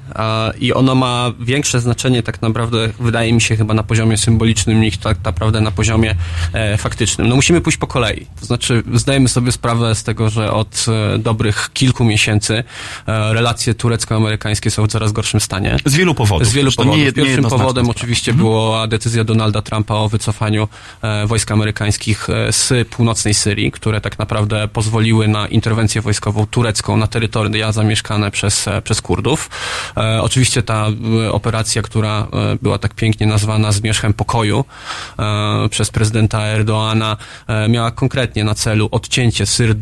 i 0.60 0.72
ono 0.72 0.94
ma 0.94 1.32
większe 1.40 1.80
znaczenie 1.80 2.22
tak 2.22 2.42
naprawdę, 2.42 2.88
wydaje 3.00 3.32
mi 3.32 3.40
się, 3.40 3.56
chyba 3.56 3.74
na 3.74 3.82
poziomie 3.82 4.16
symbolicznym 4.16 4.80
niż 4.80 4.98
tak 4.98 5.24
naprawdę 5.24 5.60
na 5.60 5.70
poziomie 5.70 6.14
e, 6.52 6.76
faktycznym. 6.76 7.28
No 7.28 7.36
musimy 7.36 7.60
pójść 7.60 7.78
po 7.78 7.86
kolei. 7.86 8.26
To 8.40 8.46
znaczy 8.46 8.82
zdajemy 8.94 9.28
sobie 9.28 9.52
sprawę 9.52 9.94
z 9.94 10.04
tego, 10.04 10.30
że 10.30 10.37
od 10.38 10.86
e, 11.14 11.18
dobrych 11.18 11.70
kilku 11.74 12.04
miesięcy 12.04 12.64
e, 13.06 13.32
relacje 13.34 13.74
turecko-amerykańskie 13.74 14.70
są 14.70 14.84
w 14.84 14.88
coraz 14.88 15.12
gorszym 15.12 15.40
stanie. 15.40 15.76
Z 15.84 15.94
wielu 15.94 16.14
powodów. 16.14 16.48
Z 16.48 16.52
wielu 16.52 16.72
powodów. 16.72 16.98
nie- 17.00 17.12
Pierwszym 17.12 17.44
powodem 17.44 17.84
sprawa. 17.84 17.90
oczywiście 17.90 18.32
była 18.34 18.86
decyzja 18.86 19.24
Donalda 19.24 19.62
Trumpa 19.62 19.94
o 19.94 20.08
wycofaniu 20.08 20.68
e, 21.02 21.26
wojsk 21.26 21.50
amerykańskich 21.50 22.28
z 22.50 22.88
północnej 22.88 23.34
Syrii, 23.34 23.70
które 23.72 24.00
tak 24.00 24.18
naprawdę 24.18 24.68
pozwoliły 24.68 25.28
na 25.28 25.46
interwencję 25.46 26.00
wojskową 26.02 26.46
turecką 26.46 26.96
na 26.96 27.06
terytoria 27.06 27.72
zamieszkane 27.72 28.30
przez, 28.30 28.66
przez 28.84 29.00
Kurdów. 29.00 29.50
E, 29.96 30.22
oczywiście 30.22 30.62
ta 30.62 30.86
operacja, 31.32 31.82
która 31.82 32.26
była 32.62 32.78
tak 32.78 32.94
pięknie 32.94 33.26
nazwana 33.26 33.72
zmierzchem 33.72 34.14
pokoju 34.14 34.64
e, 35.18 35.68
przez 35.68 35.90
prezydenta 35.90 36.46
Erdoana, 36.46 37.16
e, 37.46 37.68
miała 37.68 37.90
konkretnie 37.90 38.44
na 38.44 38.54
celu 38.54 38.88
odcięcie 38.90 39.46
Syr, 39.46 39.74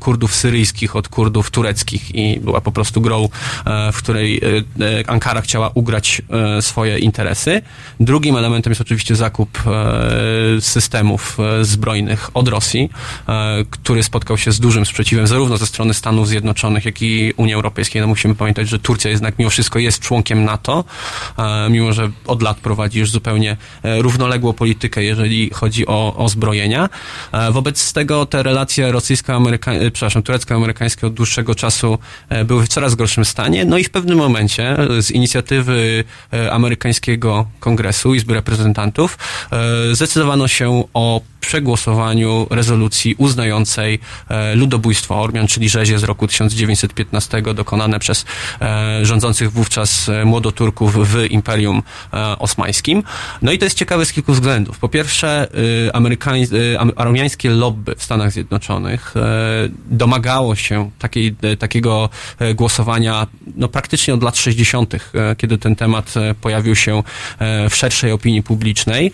Kurdów 0.00 0.34
syryjskich 0.34 0.96
od 0.96 1.08
Kurdów 1.08 1.50
tureckich 1.50 2.14
i 2.14 2.40
była 2.40 2.60
po 2.60 2.72
prostu 2.72 3.00
grą, 3.00 3.28
e, 3.66 3.92
w 3.92 3.96
której 3.96 4.40
e, 4.80 5.00
e, 5.00 5.10
Ankara 5.10 5.40
chciała 5.40 5.70
ugrać 5.74 6.22
swoje 6.60 6.98
interesy. 6.98 7.62
Drugim 8.00 8.36
elementem 8.36 8.70
jest 8.70 8.80
oczywiście 8.80 9.16
zakup 9.16 9.62
systemów 10.60 11.38
zbrojnych 11.62 12.30
od 12.34 12.48
Rosji, 12.48 12.90
który 13.70 14.02
spotkał 14.02 14.38
się 14.38 14.52
z 14.52 14.60
dużym 14.60 14.86
sprzeciwem 14.86 15.26
zarówno 15.26 15.56
ze 15.56 15.66
strony 15.66 15.94
Stanów 15.94 16.28
Zjednoczonych, 16.28 16.84
jak 16.84 17.02
i 17.02 17.32
Unii 17.36 17.54
Europejskiej. 17.54 18.02
No 18.02 18.08
musimy 18.08 18.34
pamiętać, 18.34 18.68
że 18.68 18.78
Turcja 18.78 19.10
jednak 19.10 19.38
mimo 19.38 19.50
wszystko 19.50 19.78
jest 19.78 20.00
członkiem 20.00 20.44
NATO, 20.44 20.84
mimo 21.70 21.92
że 21.92 22.10
od 22.26 22.42
lat 22.42 22.56
prowadzi 22.56 22.98
już 22.98 23.10
zupełnie 23.10 23.56
równoległą 23.84 24.52
politykę, 24.52 25.04
jeżeli 25.04 25.50
chodzi 25.50 25.86
o, 25.86 26.16
o 26.16 26.28
zbrojenia. 26.28 26.88
Wobec 27.50 27.92
tego 27.92 28.26
te 28.26 28.42
relacje 28.42 28.92
rosyjsko-amerykańskie, 28.92 29.75
przepraszam, 29.92 30.22
turecko-amerykańskie 30.22 31.06
od 31.06 31.14
dłuższego 31.14 31.54
czasu 31.54 31.98
e, 32.28 32.44
były 32.44 32.64
w 32.64 32.68
coraz 32.68 32.94
gorszym 32.94 33.24
stanie. 33.24 33.64
No 33.64 33.78
i 33.78 33.84
w 33.84 33.90
pewnym 33.90 34.18
momencie 34.18 34.78
e, 34.78 35.02
z 35.02 35.10
inicjatywy 35.10 36.04
e, 36.32 36.52
amerykańskiego 36.52 37.46
kongresu, 37.60 38.14
Izby 38.14 38.34
Reprezentantów, 38.34 39.18
e, 39.52 39.94
zdecydowano 39.94 40.48
się 40.48 40.84
o 40.94 41.20
przegłosowaniu 41.46 42.46
rezolucji 42.50 43.14
uznającej 43.18 43.98
e, 44.28 44.54
ludobójstwo 44.54 45.20
Ormian, 45.20 45.46
czyli 45.46 45.68
rzezie 45.68 45.98
z 45.98 46.02
roku 46.04 46.26
1915 46.26 47.42
dokonane 47.54 47.98
przez 47.98 48.24
e, 48.60 49.06
rządzących 49.06 49.52
wówczas 49.52 50.08
e, 50.08 50.24
młodoturków 50.24 51.08
w 51.08 51.24
Imperium 51.30 51.82
Osmańskim. 52.38 53.02
No 53.42 53.52
i 53.52 53.58
to 53.58 53.64
jest 53.64 53.78
ciekawe 53.78 54.06
z 54.06 54.12
kilku 54.12 54.32
względów. 54.32 54.78
Po 54.78 54.88
pierwsze, 54.88 55.48
y, 55.86 55.92
amerykań, 55.92 56.46
y, 56.52 56.80
am- 56.80 56.92
armiańskie 56.96 57.50
lobby 57.50 57.94
w 57.96 58.02
Stanach 58.02 58.32
Zjednoczonych 58.32 59.14
domagało 59.90 60.54
się 60.54 60.90
takiej, 60.98 61.34
takiego 61.58 62.08
głosowania 62.54 63.26
no, 63.56 63.68
praktycznie 63.68 64.14
od 64.14 64.22
lat 64.22 64.36
60., 64.36 64.94
e, 64.94 65.36
kiedy 65.36 65.58
ten 65.58 65.76
temat 65.76 66.14
pojawił 66.40 66.76
się 66.76 67.02
w 67.70 67.74
szerszej 67.74 68.12
opinii 68.12 68.42
publicznej. 68.42 69.12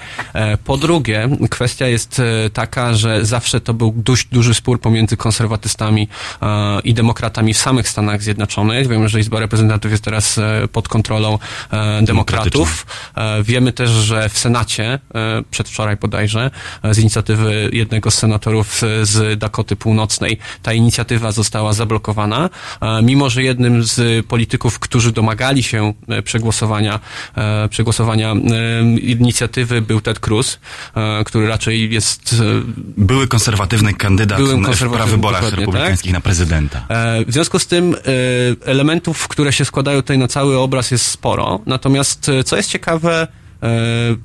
Po 0.65 0.77
drugie, 0.77 1.29
kwestia 1.51 1.87
jest 1.87 2.22
taka, 2.53 2.95
że 2.95 3.25
zawsze 3.25 3.61
to 3.61 3.75
był 3.75 3.95
dość 3.97 4.29
duży 4.33 4.55
spór 4.55 4.81
pomiędzy 4.81 5.17
konserwatystami 5.17 6.09
e, 6.43 6.81
i 6.81 6.95
demokratami 6.95 7.55
w 7.55 7.59
samych 7.59 7.89
Stanach 7.89 8.23
Zjednoczonych. 8.23 8.89
Wiemy, 8.89 9.09
że 9.09 9.21
Izba 9.21 9.41
Reprezentantów 9.41 9.91
jest 9.91 10.05
teraz 10.05 10.39
e, 10.39 10.69
pod 10.73 10.89
kontrolą 10.89 11.39
e, 11.71 12.03
demokratów. 12.03 12.87
E, 13.17 13.43
Wiemy 13.43 13.73
też, 13.73 13.91
że 13.91 14.29
w 14.29 14.39
Senacie, 14.39 14.99
e, 15.15 15.43
przedwczoraj 15.51 15.97
bodajże, 15.97 16.51
e, 16.83 16.95
z 16.95 16.99
inicjatywy 16.99 17.71
jednego 17.73 18.11
z 18.11 18.19
senatorów 18.19 18.83
e, 18.85 19.07
z 19.07 19.39
Dakoty 19.39 19.77
Północnej, 19.77 20.39
ta 20.63 20.73
inicjatywa 20.73 21.33
została 21.33 21.73
zablokowana, 21.73 22.51
e, 22.81 23.03
mimo 23.03 23.31
że 23.31 23.43
jednym 23.43 23.85
z 23.85 24.27
polityków, 24.27 24.79
którzy 24.79 25.13
domagali 25.13 25.63
się 25.63 25.93
e, 26.09 26.23
przegłosowania, 26.23 27.01
e, 27.37 27.69
przegłosowania 27.69 28.33
e, 28.33 28.37
inicjatywy 29.01 29.83
był 29.83 30.01
Ted 30.01 30.21
Cruz, 30.21 30.59
e, 30.97 31.25
który 31.25 31.49
raczej 31.49 31.93
jest... 31.93 32.02
Były 32.97 33.29
konserwatywny 33.29 33.95
kandydat 33.95 34.39
Byłym 34.39 34.63
w 34.63 34.67
konserwatywnym, 34.67 35.09
prawyborach 35.09 35.41
dokładnie, 35.41 35.67
republikańskich 35.67 36.13
na 36.13 36.21
prezydenta. 36.21 36.85
E, 36.89 37.25
W 37.25 37.33
związku 37.33 37.59
z 37.59 37.67
tym 37.67 37.95
e, 37.95 37.99
elementów, 38.67 39.29
które 39.29 39.53
się 39.53 39.65
składają 39.65 40.03
tutaj 40.03 40.19
na 40.19 40.29
cały 40.29 40.59
obraz 40.59 40.91
jest 40.91 41.05
sporo. 41.07 41.61
Natomiast 41.67 42.29
e, 42.29 42.45
co 42.45 42.57
jest 42.57 42.71
ciekawe, 42.71 43.29
e, 43.63 43.69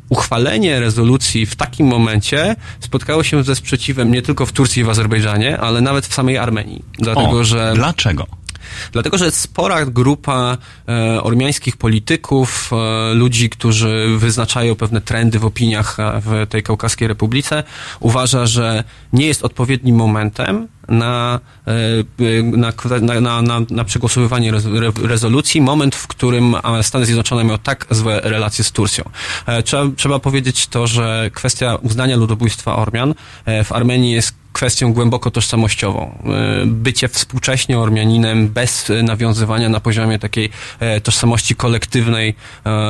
uchwalenie 0.09 0.79
rezolucji 0.79 1.45
w 1.45 1.55
takim 1.55 1.87
momencie 1.87 2.55
spotkało 2.79 3.23
się 3.23 3.43
ze 3.43 3.55
sprzeciwem 3.55 4.11
nie 4.11 4.21
tylko 4.21 4.45
w 4.45 4.51
Turcji 4.51 4.81
i 4.81 4.83
w 4.85 4.89
Azerbejdżanie, 4.89 5.59
ale 5.59 5.81
nawet 5.81 6.07
w 6.07 6.13
samej 6.13 6.37
Armenii. 6.37 6.83
Dlatego, 6.99 7.29
O, 7.29 7.43
że 7.43 7.71
Dlaczego? 7.75 8.27
Dlatego, 8.91 9.17
że 9.17 9.31
spora 9.31 9.85
grupa 9.85 10.57
e, 10.87 11.23
ormiańskich 11.23 11.77
polityków, 11.77 12.71
e, 12.73 13.13
ludzi, 13.13 13.49
którzy 13.49 14.07
wyznaczają 14.17 14.75
pewne 14.75 15.01
trendy 15.01 15.39
w 15.39 15.45
opiniach 15.45 15.99
e, 15.99 16.21
w 16.21 16.47
tej 16.49 16.63
Kaukaskiej 16.63 17.07
Republice, 17.07 17.63
uważa, 17.99 18.45
że 18.45 18.83
nie 19.13 19.27
jest 19.27 19.43
odpowiednim 19.43 19.95
momentem 19.95 20.67
na, 20.87 21.39
e, 21.67 22.43
na, 22.43 23.21
na, 23.21 23.41
na, 23.41 23.59
na, 23.69 23.83
przegłosowywanie 23.83 24.51
rez, 24.51 24.65
re, 24.65 24.91
rezolucji, 25.03 25.61
moment, 25.61 25.95
w 25.95 26.07
którym 26.07 26.55
Stany 26.81 27.05
Zjednoczone 27.05 27.43
miały 27.43 27.59
tak 27.59 27.85
złe 27.89 28.21
relacje 28.23 28.63
z 28.63 28.71
Turcją. 28.71 29.09
E, 29.45 29.63
Trzeba, 29.63 29.83
trzeba 29.95 30.19
powiedzieć 30.19 30.67
to, 30.67 30.87
że 30.87 31.29
kwestia 31.33 31.75
uznania 31.75 32.17
ludobójstwa 32.17 32.75
Ormian 32.75 33.13
e, 33.45 33.63
w 33.63 33.71
Armenii 33.71 34.11
jest 34.11 34.35
kwestią 34.53 34.93
głęboko 34.93 35.31
tożsamościową. 35.31 36.17
Bycie 36.65 37.07
współcześnie 37.07 37.79
Ormianinem 37.79 38.47
bez 38.47 38.91
nawiązywania 39.03 39.69
na 39.69 39.79
poziomie 39.79 40.19
takiej 40.19 40.49
tożsamości 41.03 41.55
kolektywnej 41.55 42.35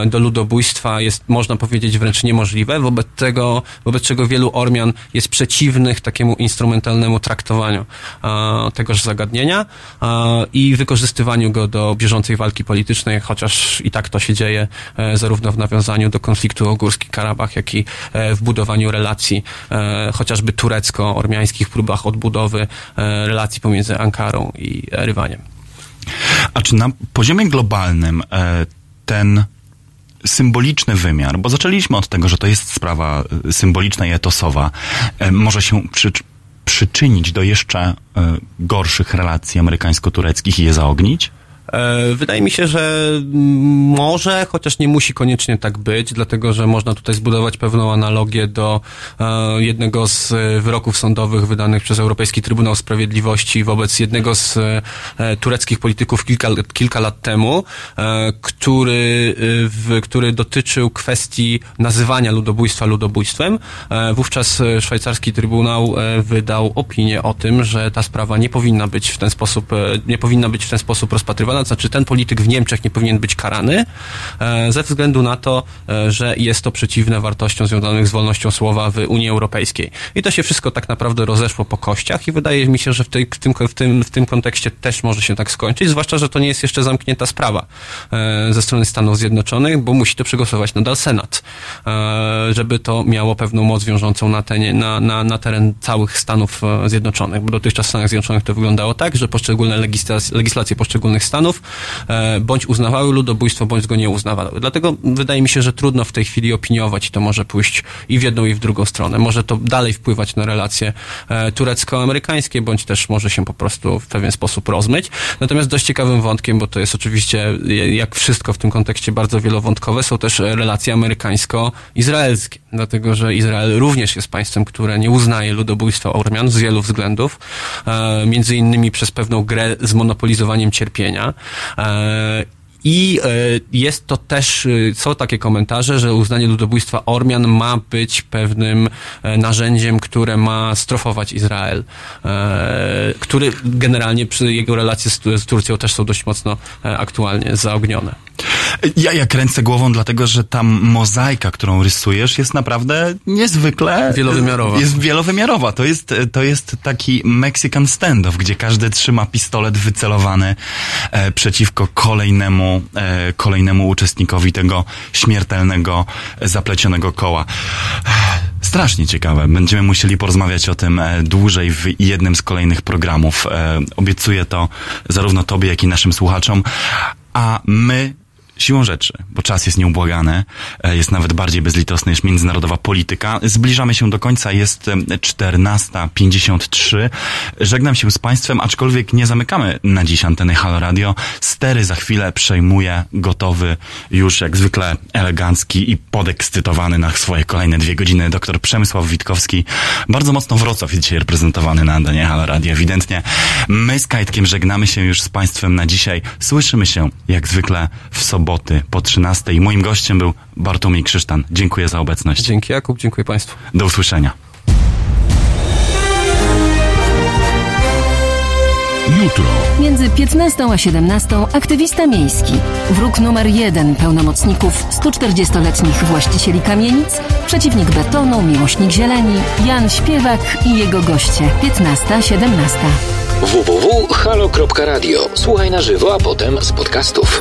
do 0.05 0.19
ludobójstwa 0.19 1.01
jest, 1.01 1.23
można 1.27 1.55
powiedzieć, 1.55 1.97
wręcz 1.97 2.23
niemożliwe, 2.23 2.79
wobec 2.79 3.07
tego, 3.15 3.63
wobec 3.85 4.03
czego 4.03 4.27
wielu 4.27 4.51
Ormian 4.53 4.93
jest 5.13 5.27
przeciwnych 5.27 6.01
takiemu 6.01 6.35
instrumentalnemu 6.35 7.19
traktowaniu 7.19 7.85
tegoż 8.73 9.01
zagadnienia 9.01 9.65
e, 10.01 10.07
i 10.53 10.75
wykorzystywaniu 10.75 11.51
go 11.51 11.67
do 11.67 11.95
bieżącej 11.95 12.37
walki 12.37 12.63
politycznej, 12.63 13.19
chociaż 13.19 13.81
i 13.81 13.91
tak 13.91 14.09
to 14.09 14.19
się 14.19 14.33
dzieje 14.33 14.67
e, 14.97 15.17
zarówno 15.17 15.51
w 15.51 15.57
nawiązaniu 15.57 16.09
do 16.09 16.19
konfliktu 16.19 16.69
o 16.69 16.75
Górski 16.75 17.07
Karabach, 17.09 17.55
jak 17.55 17.75
i 17.75 17.85
e, 18.13 18.35
w 18.35 18.43
budowaniu 18.43 18.91
relacji 18.91 19.43
e, 19.71 20.11
chociażby 20.13 20.53
turecko-ormiańskich 20.53 21.69
próbach 21.69 22.05
odbudowy 22.05 22.67
e, 22.97 23.27
relacji 23.27 23.61
pomiędzy 23.61 23.97
Ankarą 23.97 24.51
i 24.57 24.83
Erywaniem. 24.91 25.41
A 26.53 26.61
czy 26.61 26.75
na 26.75 26.89
poziomie 27.13 27.49
globalnym 27.49 28.23
e, 28.31 28.65
ten 29.05 29.43
symboliczny 30.25 30.95
wymiar, 30.95 31.39
bo 31.39 31.49
zaczęliśmy 31.49 31.97
od 31.97 32.07
tego, 32.07 32.29
że 32.29 32.37
to 32.37 32.47
jest 32.47 32.73
sprawa 32.73 33.23
e, 33.47 33.53
symboliczna 33.53 34.05
i 34.05 34.11
etosowa, 34.11 34.71
e, 35.19 35.31
może 35.31 35.61
się 35.61 35.83
przy, 35.87 36.11
przyczynić 36.67 37.31
do 37.31 37.43
jeszcze 37.43 37.79
e, 37.79 37.93
gorszych 38.59 39.13
relacji 39.13 39.59
amerykańsko-tureckich 39.59 40.59
i 40.59 40.63
je 40.63 40.73
zaognić? 40.73 41.31
E, 41.73 42.15
Wydaje 42.15 42.41
mi 42.41 42.51
się, 42.51 42.67
że 42.67 43.11
może, 43.97 44.47
chociaż 44.49 44.79
nie 44.79 44.87
musi 44.87 45.13
koniecznie 45.13 45.57
tak 45.57 45.77
być, 45.77 46.13
dlatego 46.13 46.53
że 46.53 46.67
można 46.67 46.93
tutaj 46.93 47.15
zbudować 47.15 47.57
pewną 47.57 47.93
analogię 47.93 48.47
do 48.47 48.81
e, 49.19 49.63
jednego 49.63 50.07
z 50.07 50.33
wyroków 50.63 50.97
sądowych 50.97 51.47
wydanych 51.47 51.83
przez 51.83 51.99
Europejski 51.99 52.41
Trybunał 52.41 52.75
Sprawiedliwości 52.75 53.63
wobec 53.63 53.99
jednego 53.99 54.35
z 54.35 54.57
e, 54.57 54.81
tureckich 55.39 55.79
polityków 55.79 56.25
kilka, 56.25 56.49
kilka 56.73 56.99
lat 56.99 57.21
temu, 57.21 57.63
który, 58.41 59.35
w, 59.69 59.99
który 60.03 60.31
dotyczył 60.31 60.89
kwestii 60.89 61.59
nazywania 61.79 62.31
ludobójstwa 62.31 62.85
ludobójstwem. 62.85 63.59
Wówczas 64.13 64.61
szwajcarski 64.79 65.33
Trybunał 65.33 65.95
wydał 66.19 66.71
opinię 66.75 67.23
o 67.23 67.33
tym, 67.33 67.63
że 67.63 67.91
ta 67.91 68.03
sprawa 68.03 68.37
nie 68.37 68.49
powinna 68.49 68.87
być 68.87 69.09
w 69.09 69.17
ten 69.17 69.29
sposób, 69.29 69.71
nie 70.07 70.17
powinna 70.17 70.49
być 70.49 70.65
w 70.65 70.69
ten 70.69 70.79
sposób 70.79 71.13
rozpatrywana, 71.13 71.56
McDonald's, 71.57 71.67
znaczy 71.67 71.89
ten 71.89 72.05
polityk 72.05 72.41
w 72.41 72.47
Niemczech 72.47 72.83
nie 72.83 72.89
powinien 72.89 73.19
być 73.19 73.35
karany 73.35 73.85
e, 74.39 74.71
ze 74.71 74.83
względu 74.83 75.21
na 75.21 75.37
to, 75.37 75.63
e, 75.89 76.11
że 76.11 76.35
jest 76.37 76.61
to 76.61 76.71
przeciwne 76.71 77.21
wartościom 77.21 77.67
związanych 77.67 78.07
z 78.07 78.11
wolnością 78.11 78.51
słowa 78.51 78.91
w 78.91 78.97
Unii 79.07 79.29
Europejskiej. 79.29 79.91
I 80.15 80.21
to 80.21 80.31
się 80.31 80.43
wszystko 80.43 80.71
tak 80.71 80.89
naprawdę 80.89 81.25
rozeszło 81.25 81.65
po 81.65 81.77
kościach 81.77 82.27
i 82.27 82.31
wydaje 82.31 82.67
mi 82.67 82.79
się, 82.79 82.93
że 82.93 83.03
w, 83.03 83.09
tej, 83.09 83.25
w, 83.25 83.39
tym, 83.39 83.53
w, 83.53 83.73
tym, 83.73 84.03
w 84.03 84.09
tym 84.09 84.25
kontekście 84.25 84.71
też 84.71 85.03
może 85.03 85.21
się 85.21 85.35
tak 85.35 85.51
skończyć, 85.51 85.89
zwłaszcza, 85.89 86.17
że 86.17 86.29
to 86.29 86.39
nie 86.39 86.47
jest 86.47 86.63
jeszcze 86.63 86.83
zamknięta 86.83 87.25
sprawa 87.25 87.65
e, 88.13 88.53
ze 88.53 88.61
strony 88.61 88.85
Stanów 88.85 89.17
Zjednoczonych, 89.17 89.77
bo 89.77 89.93
musi 89.93 90.15
to 90.15 90.23
przegłosować 90.23 90.73
nadal 90.73 90.95
Senat, 90.95 91.43
żeby 92.51 92.79
to 92.79 93.03
miało 93.03 93.35
pewną 93.35 93.63
moc 93.63 93.83
wiążącą 93.83 94.29
na, 94.29 94.41
ten, 94.41 94.79
na, 94.79 94.99
na, 94.99 95.23
na 95.23 95.37
teren 95.37 95.73
całych 95.79 96.17
Stanów 96.17 96.61
Zjednoczonych, 96.85 97.41
bo 97.41 97.51
dotychczas 97.51 97.85
w 97.85 97.89
Stanach 97.89 98.09
Zjednoczonych 98.09 98.43
to 98.43 98.53
wyglądało 98.53 98.93
tak, 98.93 99.15
że 99.15 99.27
poszczególne 99.27 99.77
legislacje, 99.77 100.37
legislacje 100.37 100.75
poszczególnych 100.75 101.23
stanów 101.23 101.46
e, 102.07 102.39
bądź 102.39 102.65
uznawały 102.65 103.13
ludobójstwo, 103.13 103.65
bądź 103.65 103.87
go 103.87 103.95
nie 103.95 104.09
uznawały. 104.09 104.59
Dlatego 104.59 104.95
wydaje 105.03 105.41
mi 105.41 105.49
się, 105.49 105.61
że 105.61 105.73
trudno 105.73 106.03
w 106.03 106.11
tej 106.11 106.25
chwili 106.25 106.53
opiniować 106.53 107.07
i 107.07 107.11
to 107.11 107.19
może 107.19 107.45
pójść 107.45 107.83
i 108.09 108.19
w 108.19 108.23
jedną 108.23 108.45
i 108.45 108.53
w 108.53 108.59
drugą 108.59 108.85
stronę. 108.85 109.19
Może 109.19 109.43
to 109.43 109.57
dalej 109.57 109.93
wpływać 109.93 110.35
na 110.35 110.45
relacje 110.45 110.93
e, 111.29 111.51
turecko-amerykańskie, 111.51 112.61
bądź 112.61 112.85
też 112.85 113.09
może 113.09 113.29
się 113.29 113.45
po 113.45 113.53
prostu 113.53 113.99
w 113.99 114.07
pewien 114.07 114.31
sposób 114.31 114.69
rozmyć. 114.69 115.11
Natomiast 115.39 115.69
dość 115.69 115.85
ciekawym 115.85 116.21
wątkiem, 116.21 116.59
bo 116.59 116.67
to 116.67 116.79
jest 116.79 116.95
oczywiście, 116.95 117.57
jak 117.91 118.15
wszystko 118.15 118.53
w 118.53 118.57
tym 118.57 118.71
kontekście 118.71 119.11
bardzo 119.11 119.41
wielowątkowe, 119.41 120.03
są 120.03 120.17
też 120.17 120.39
relacje 120.39 120.93
amerykańsko-izraelskie. 120.93 122.59
Dlatego, 122.73 123.15
że 123.15 123.35
Izrael 123.35 123.79
również 123.79 124.15
jest 124.15 124.27
państwem, 124.27 124.65
które 124.65 124.99
nie 124.99 125.11
uznaje 125.11 125.53
ludobójstwa 125.53 126.13
Ormian 126.13 126.49
z 126.49 126.57
wielu 126.57 126.81
względów, 126.81 127.39
e, 127.87 128.25
między 128.25 128.55
innymi 128.55 128.91
przez 128.91 129.11
pewną 129.11 129.43
grę 129.43 129.75
z 129.81 129.93
monopolizowaniem 129.93 130.71
cierpienia. 130.71 131.33
E, 131.77 132.47
I 132.83 133.19
e, 133.23 133.27
jest 133.73 134.07
to 134.07 134.17
też, 134.17 134.65
e, 134.65 134.69
są 134.95 135.15
takie 135.15 135.37
komentarze, 135.37 135.99
że 135.99 136.13
uznanie 136.13 136.47
ludobójstwa 136.47 137.05
Ormian 137.05 137.47
ma 137.47 137.77
być 137.89 138.21
pewnym 138.21 138.89
e, 139.23 139.37
narzędziem, 139.37 139.99
które 139.99 140.37
ma 140.37 140.75
strofować 140.75 141.33
Izrael, 141.33 141.83
który 143.19 143.51
generalnie 143.63 144.25
przy 144.25 144.53
jego 144.53 144.75
relacje 144.75 145.11
z, 145.11 145.45
Turcją 145.45 145.77
też 145.77 145.93
są 145.93 146.05
dość 146.05 146.25
mocno 146.25 146.57
aktualnie 146.83 147.55
zaognione. 147.55 148.15
Ja, 148.97 149.13
ja 149.13 149.25
kręcę 149.25 149.63
głową, 149.63 149.93
dlatego 149.93 150.27
że 150.27 150.43
ta 150.43 150.63
mozaika, 150.63 151.51
którą 151.51 151.83
rysujesz, 151.83 152.37
jest 152.37 152.53
naprawdę 152.53 153.13
niezwykle... 153.27 154.13
Wielowymiarowa. 154.15 154.79
Jest 154.79 154.99
wielowymiarowa. 154.99 155.71
To 155.71 155.85
jest, 155.85 156.13
to 156.31 156.43
jest 156.43 156.75
taki 156.83 157.21
Mexican 157.25 157.87
standoff, 157.87 158.37
gdzie 158.37 158.55
każdy 158.55 158.89
trzyma 158.89 159.25
pistolet 159.25 159.77
wycelowany 159.77 160.55
przeciwko 161.35 161.87
kolejnemu, 161.93 162.66
e, 162.95 163.33
kolejnemu 163.33 163.87
uczestnikowi 163.87 164.51
tego 164.51 164.85
śmiertelnego, 165.13 166.05
zaplecionego 166.41 167.11
koła. 167.11 167.45
Strasznie 168.61 169.07
ciekawe. 169.07 169.47
Będziemy 169.47 169.83
musieli 169.83 170.17
porozmawiać 170.17 170.69
o 170.69 170.75
tym 170.75 170.99
e, 170.99 171.23
dłużej 171.23 171.71
w 171.71 171.85
jednym 171.99 172.35
z 172.35 172.41
kolejnych 172.41 172.81
programów. 172.81 173.47
E, 173.51 173.79
obiecuję 173.95 174.45
to 174.45 174.69
zarówno 175.09 175.43
tobie, 175.43 175.69
jak 175.69 175.83
i 175.83 175.87
naszym 175.87 176.13
słuchaczom. 176.13 176.63
A 177.33 177.59
my 177.65 178.13
siłą 178.57 178.83
rzeczy, 178.83 179.13
bo 179.29 179.41
czas 179.41 179.65
jest 179.65 179.77
nieubłagany, 179.77 180.43
e, 180.83 180.97
jest 180.97 181.11
nawet 181.11 181.33
bardziej 181.33 181.61
bezlitosny 181.61 182.11
niż 182.11 182.23
międzynarodowa 182.23 182.77
polityka. 182.77 183.39
Zbliżamy 183.43 183.93
się 183.93 184.09
do 184.09 184.19
końca, 184.19 184.51
jest 184.51 184.87
e, 184.87 184.95
14.53. 184.95 187.09
Żegnam 187.59 187.95
się 187.95 188.11
z 188.11 188.17
Państwem, 188.17 188.61
aczkolwiek 188.61 189.13
nie 189.13 189.27
zamykamy 189.27 189.79
na 189.83 190.03
dziś 190.03 190.25
anteny 190.25 190.55
Halo 190.55 190.79
Radio. 190.79 191.15
Stery 191.41 191.85
za 191.85 191.95
chwilę 191.95 192.31
przejmuje 192.31 193.03
gotowy, 193.13 193.77
już 194.11 194.41
jak 194.41 194.57
zwykle 194.57 194.95
elegancki 195.13 195.91
i 195.91 195.97
podekscytowany 195.97 196.97
na 196.97 197.11
swoje 197.11 197.45
kolejne 197.45 197.77
dwie 197.77 197.95
godziny 197.95 198.29
dr 198.29 198.61
Przemysław 198.61 199.07
Witkowski. 199.07 199.65
Bardzo 200.09 200.33
mocno 200.33 200.57
Wrocław 200.57 200.91
jest 200.91 201.03
dzisiaj 201.03 201.19
reprezentowany 201.19 201.83
na 201.83 201.93
antenie 201.93 202.25
Halo 202.25 202.45
Radio, 202.45 202.73
ewidentnie. 202.73 203.23
My 203.67 203.99
z 203.99 204.07
Kajtkiem 204.07 204.45
żegnamy 204.45 204.87
się 204.87 205.01
już 205.01 205.21
z 205.21 205.29
Państwem 205.29 205.75
na 205.75 205.85
dzisiaj. 205.85 206.21
Słyszymy 206.39 206.85
się 206.85 207.09
jak 207.27 207.47
zwykle 207.47 207.89
w 208.11 208.23
soboty 208.47 208.81
po 208.91 209.01
13. 209.01 209.61
Moim 209.61 209.81
gościem 209.81 210.19
był 210.19 210.33
Bartłomiej 210.57 211.03
Krzysztan. 211.03 211.43
Dziękuję 211.51 211.87
za 211.87 211.99
obecność. 211.99 212.43
Dzięki 212.43 212.73
Jakub, 212.73 212.99
dziękuję 212.99 213.25
Państwu. 213.25 213.55
Do 213.73 213.85
usłyszenia. 213.85 214.33
Jutro. 219.23 219.43
Między 219.79 220.09
15 220.09 220.63
a 220.71 220.77
17 220.77 221.35
aktywista 221.53 222.07
miejski. 222.07 222.53
Wróg 222.89 223.19
numer 223.19 223.47
jeden 223.47 223.95
pełnomocników 223.95 224.85
140-letnich 224.89 226.03
właścicieli 226.03 226.61
kamienic, 226.61 227.21
przeciwnik 227.47 227.91
betonu, 227.91 228.41
miłośnik 228.41 228.91
zieleni, 228.91 229.35
Jan 229.65 229.89
Śpiewak 229.89 230.57
i 230.65 230.77
jego 230.77 231.01
goście. 231.01 231.49
15-17. 231.63 232.39
www.halo.radio. 233.41 235.29
Słuchaj 235.33 235.71
na 235.71 235.81
żywo, 235.81 236.15
a 236.15 236.17
potem 236.17 236.61
z 236.61 236.71
podcastów. 236.71 237.39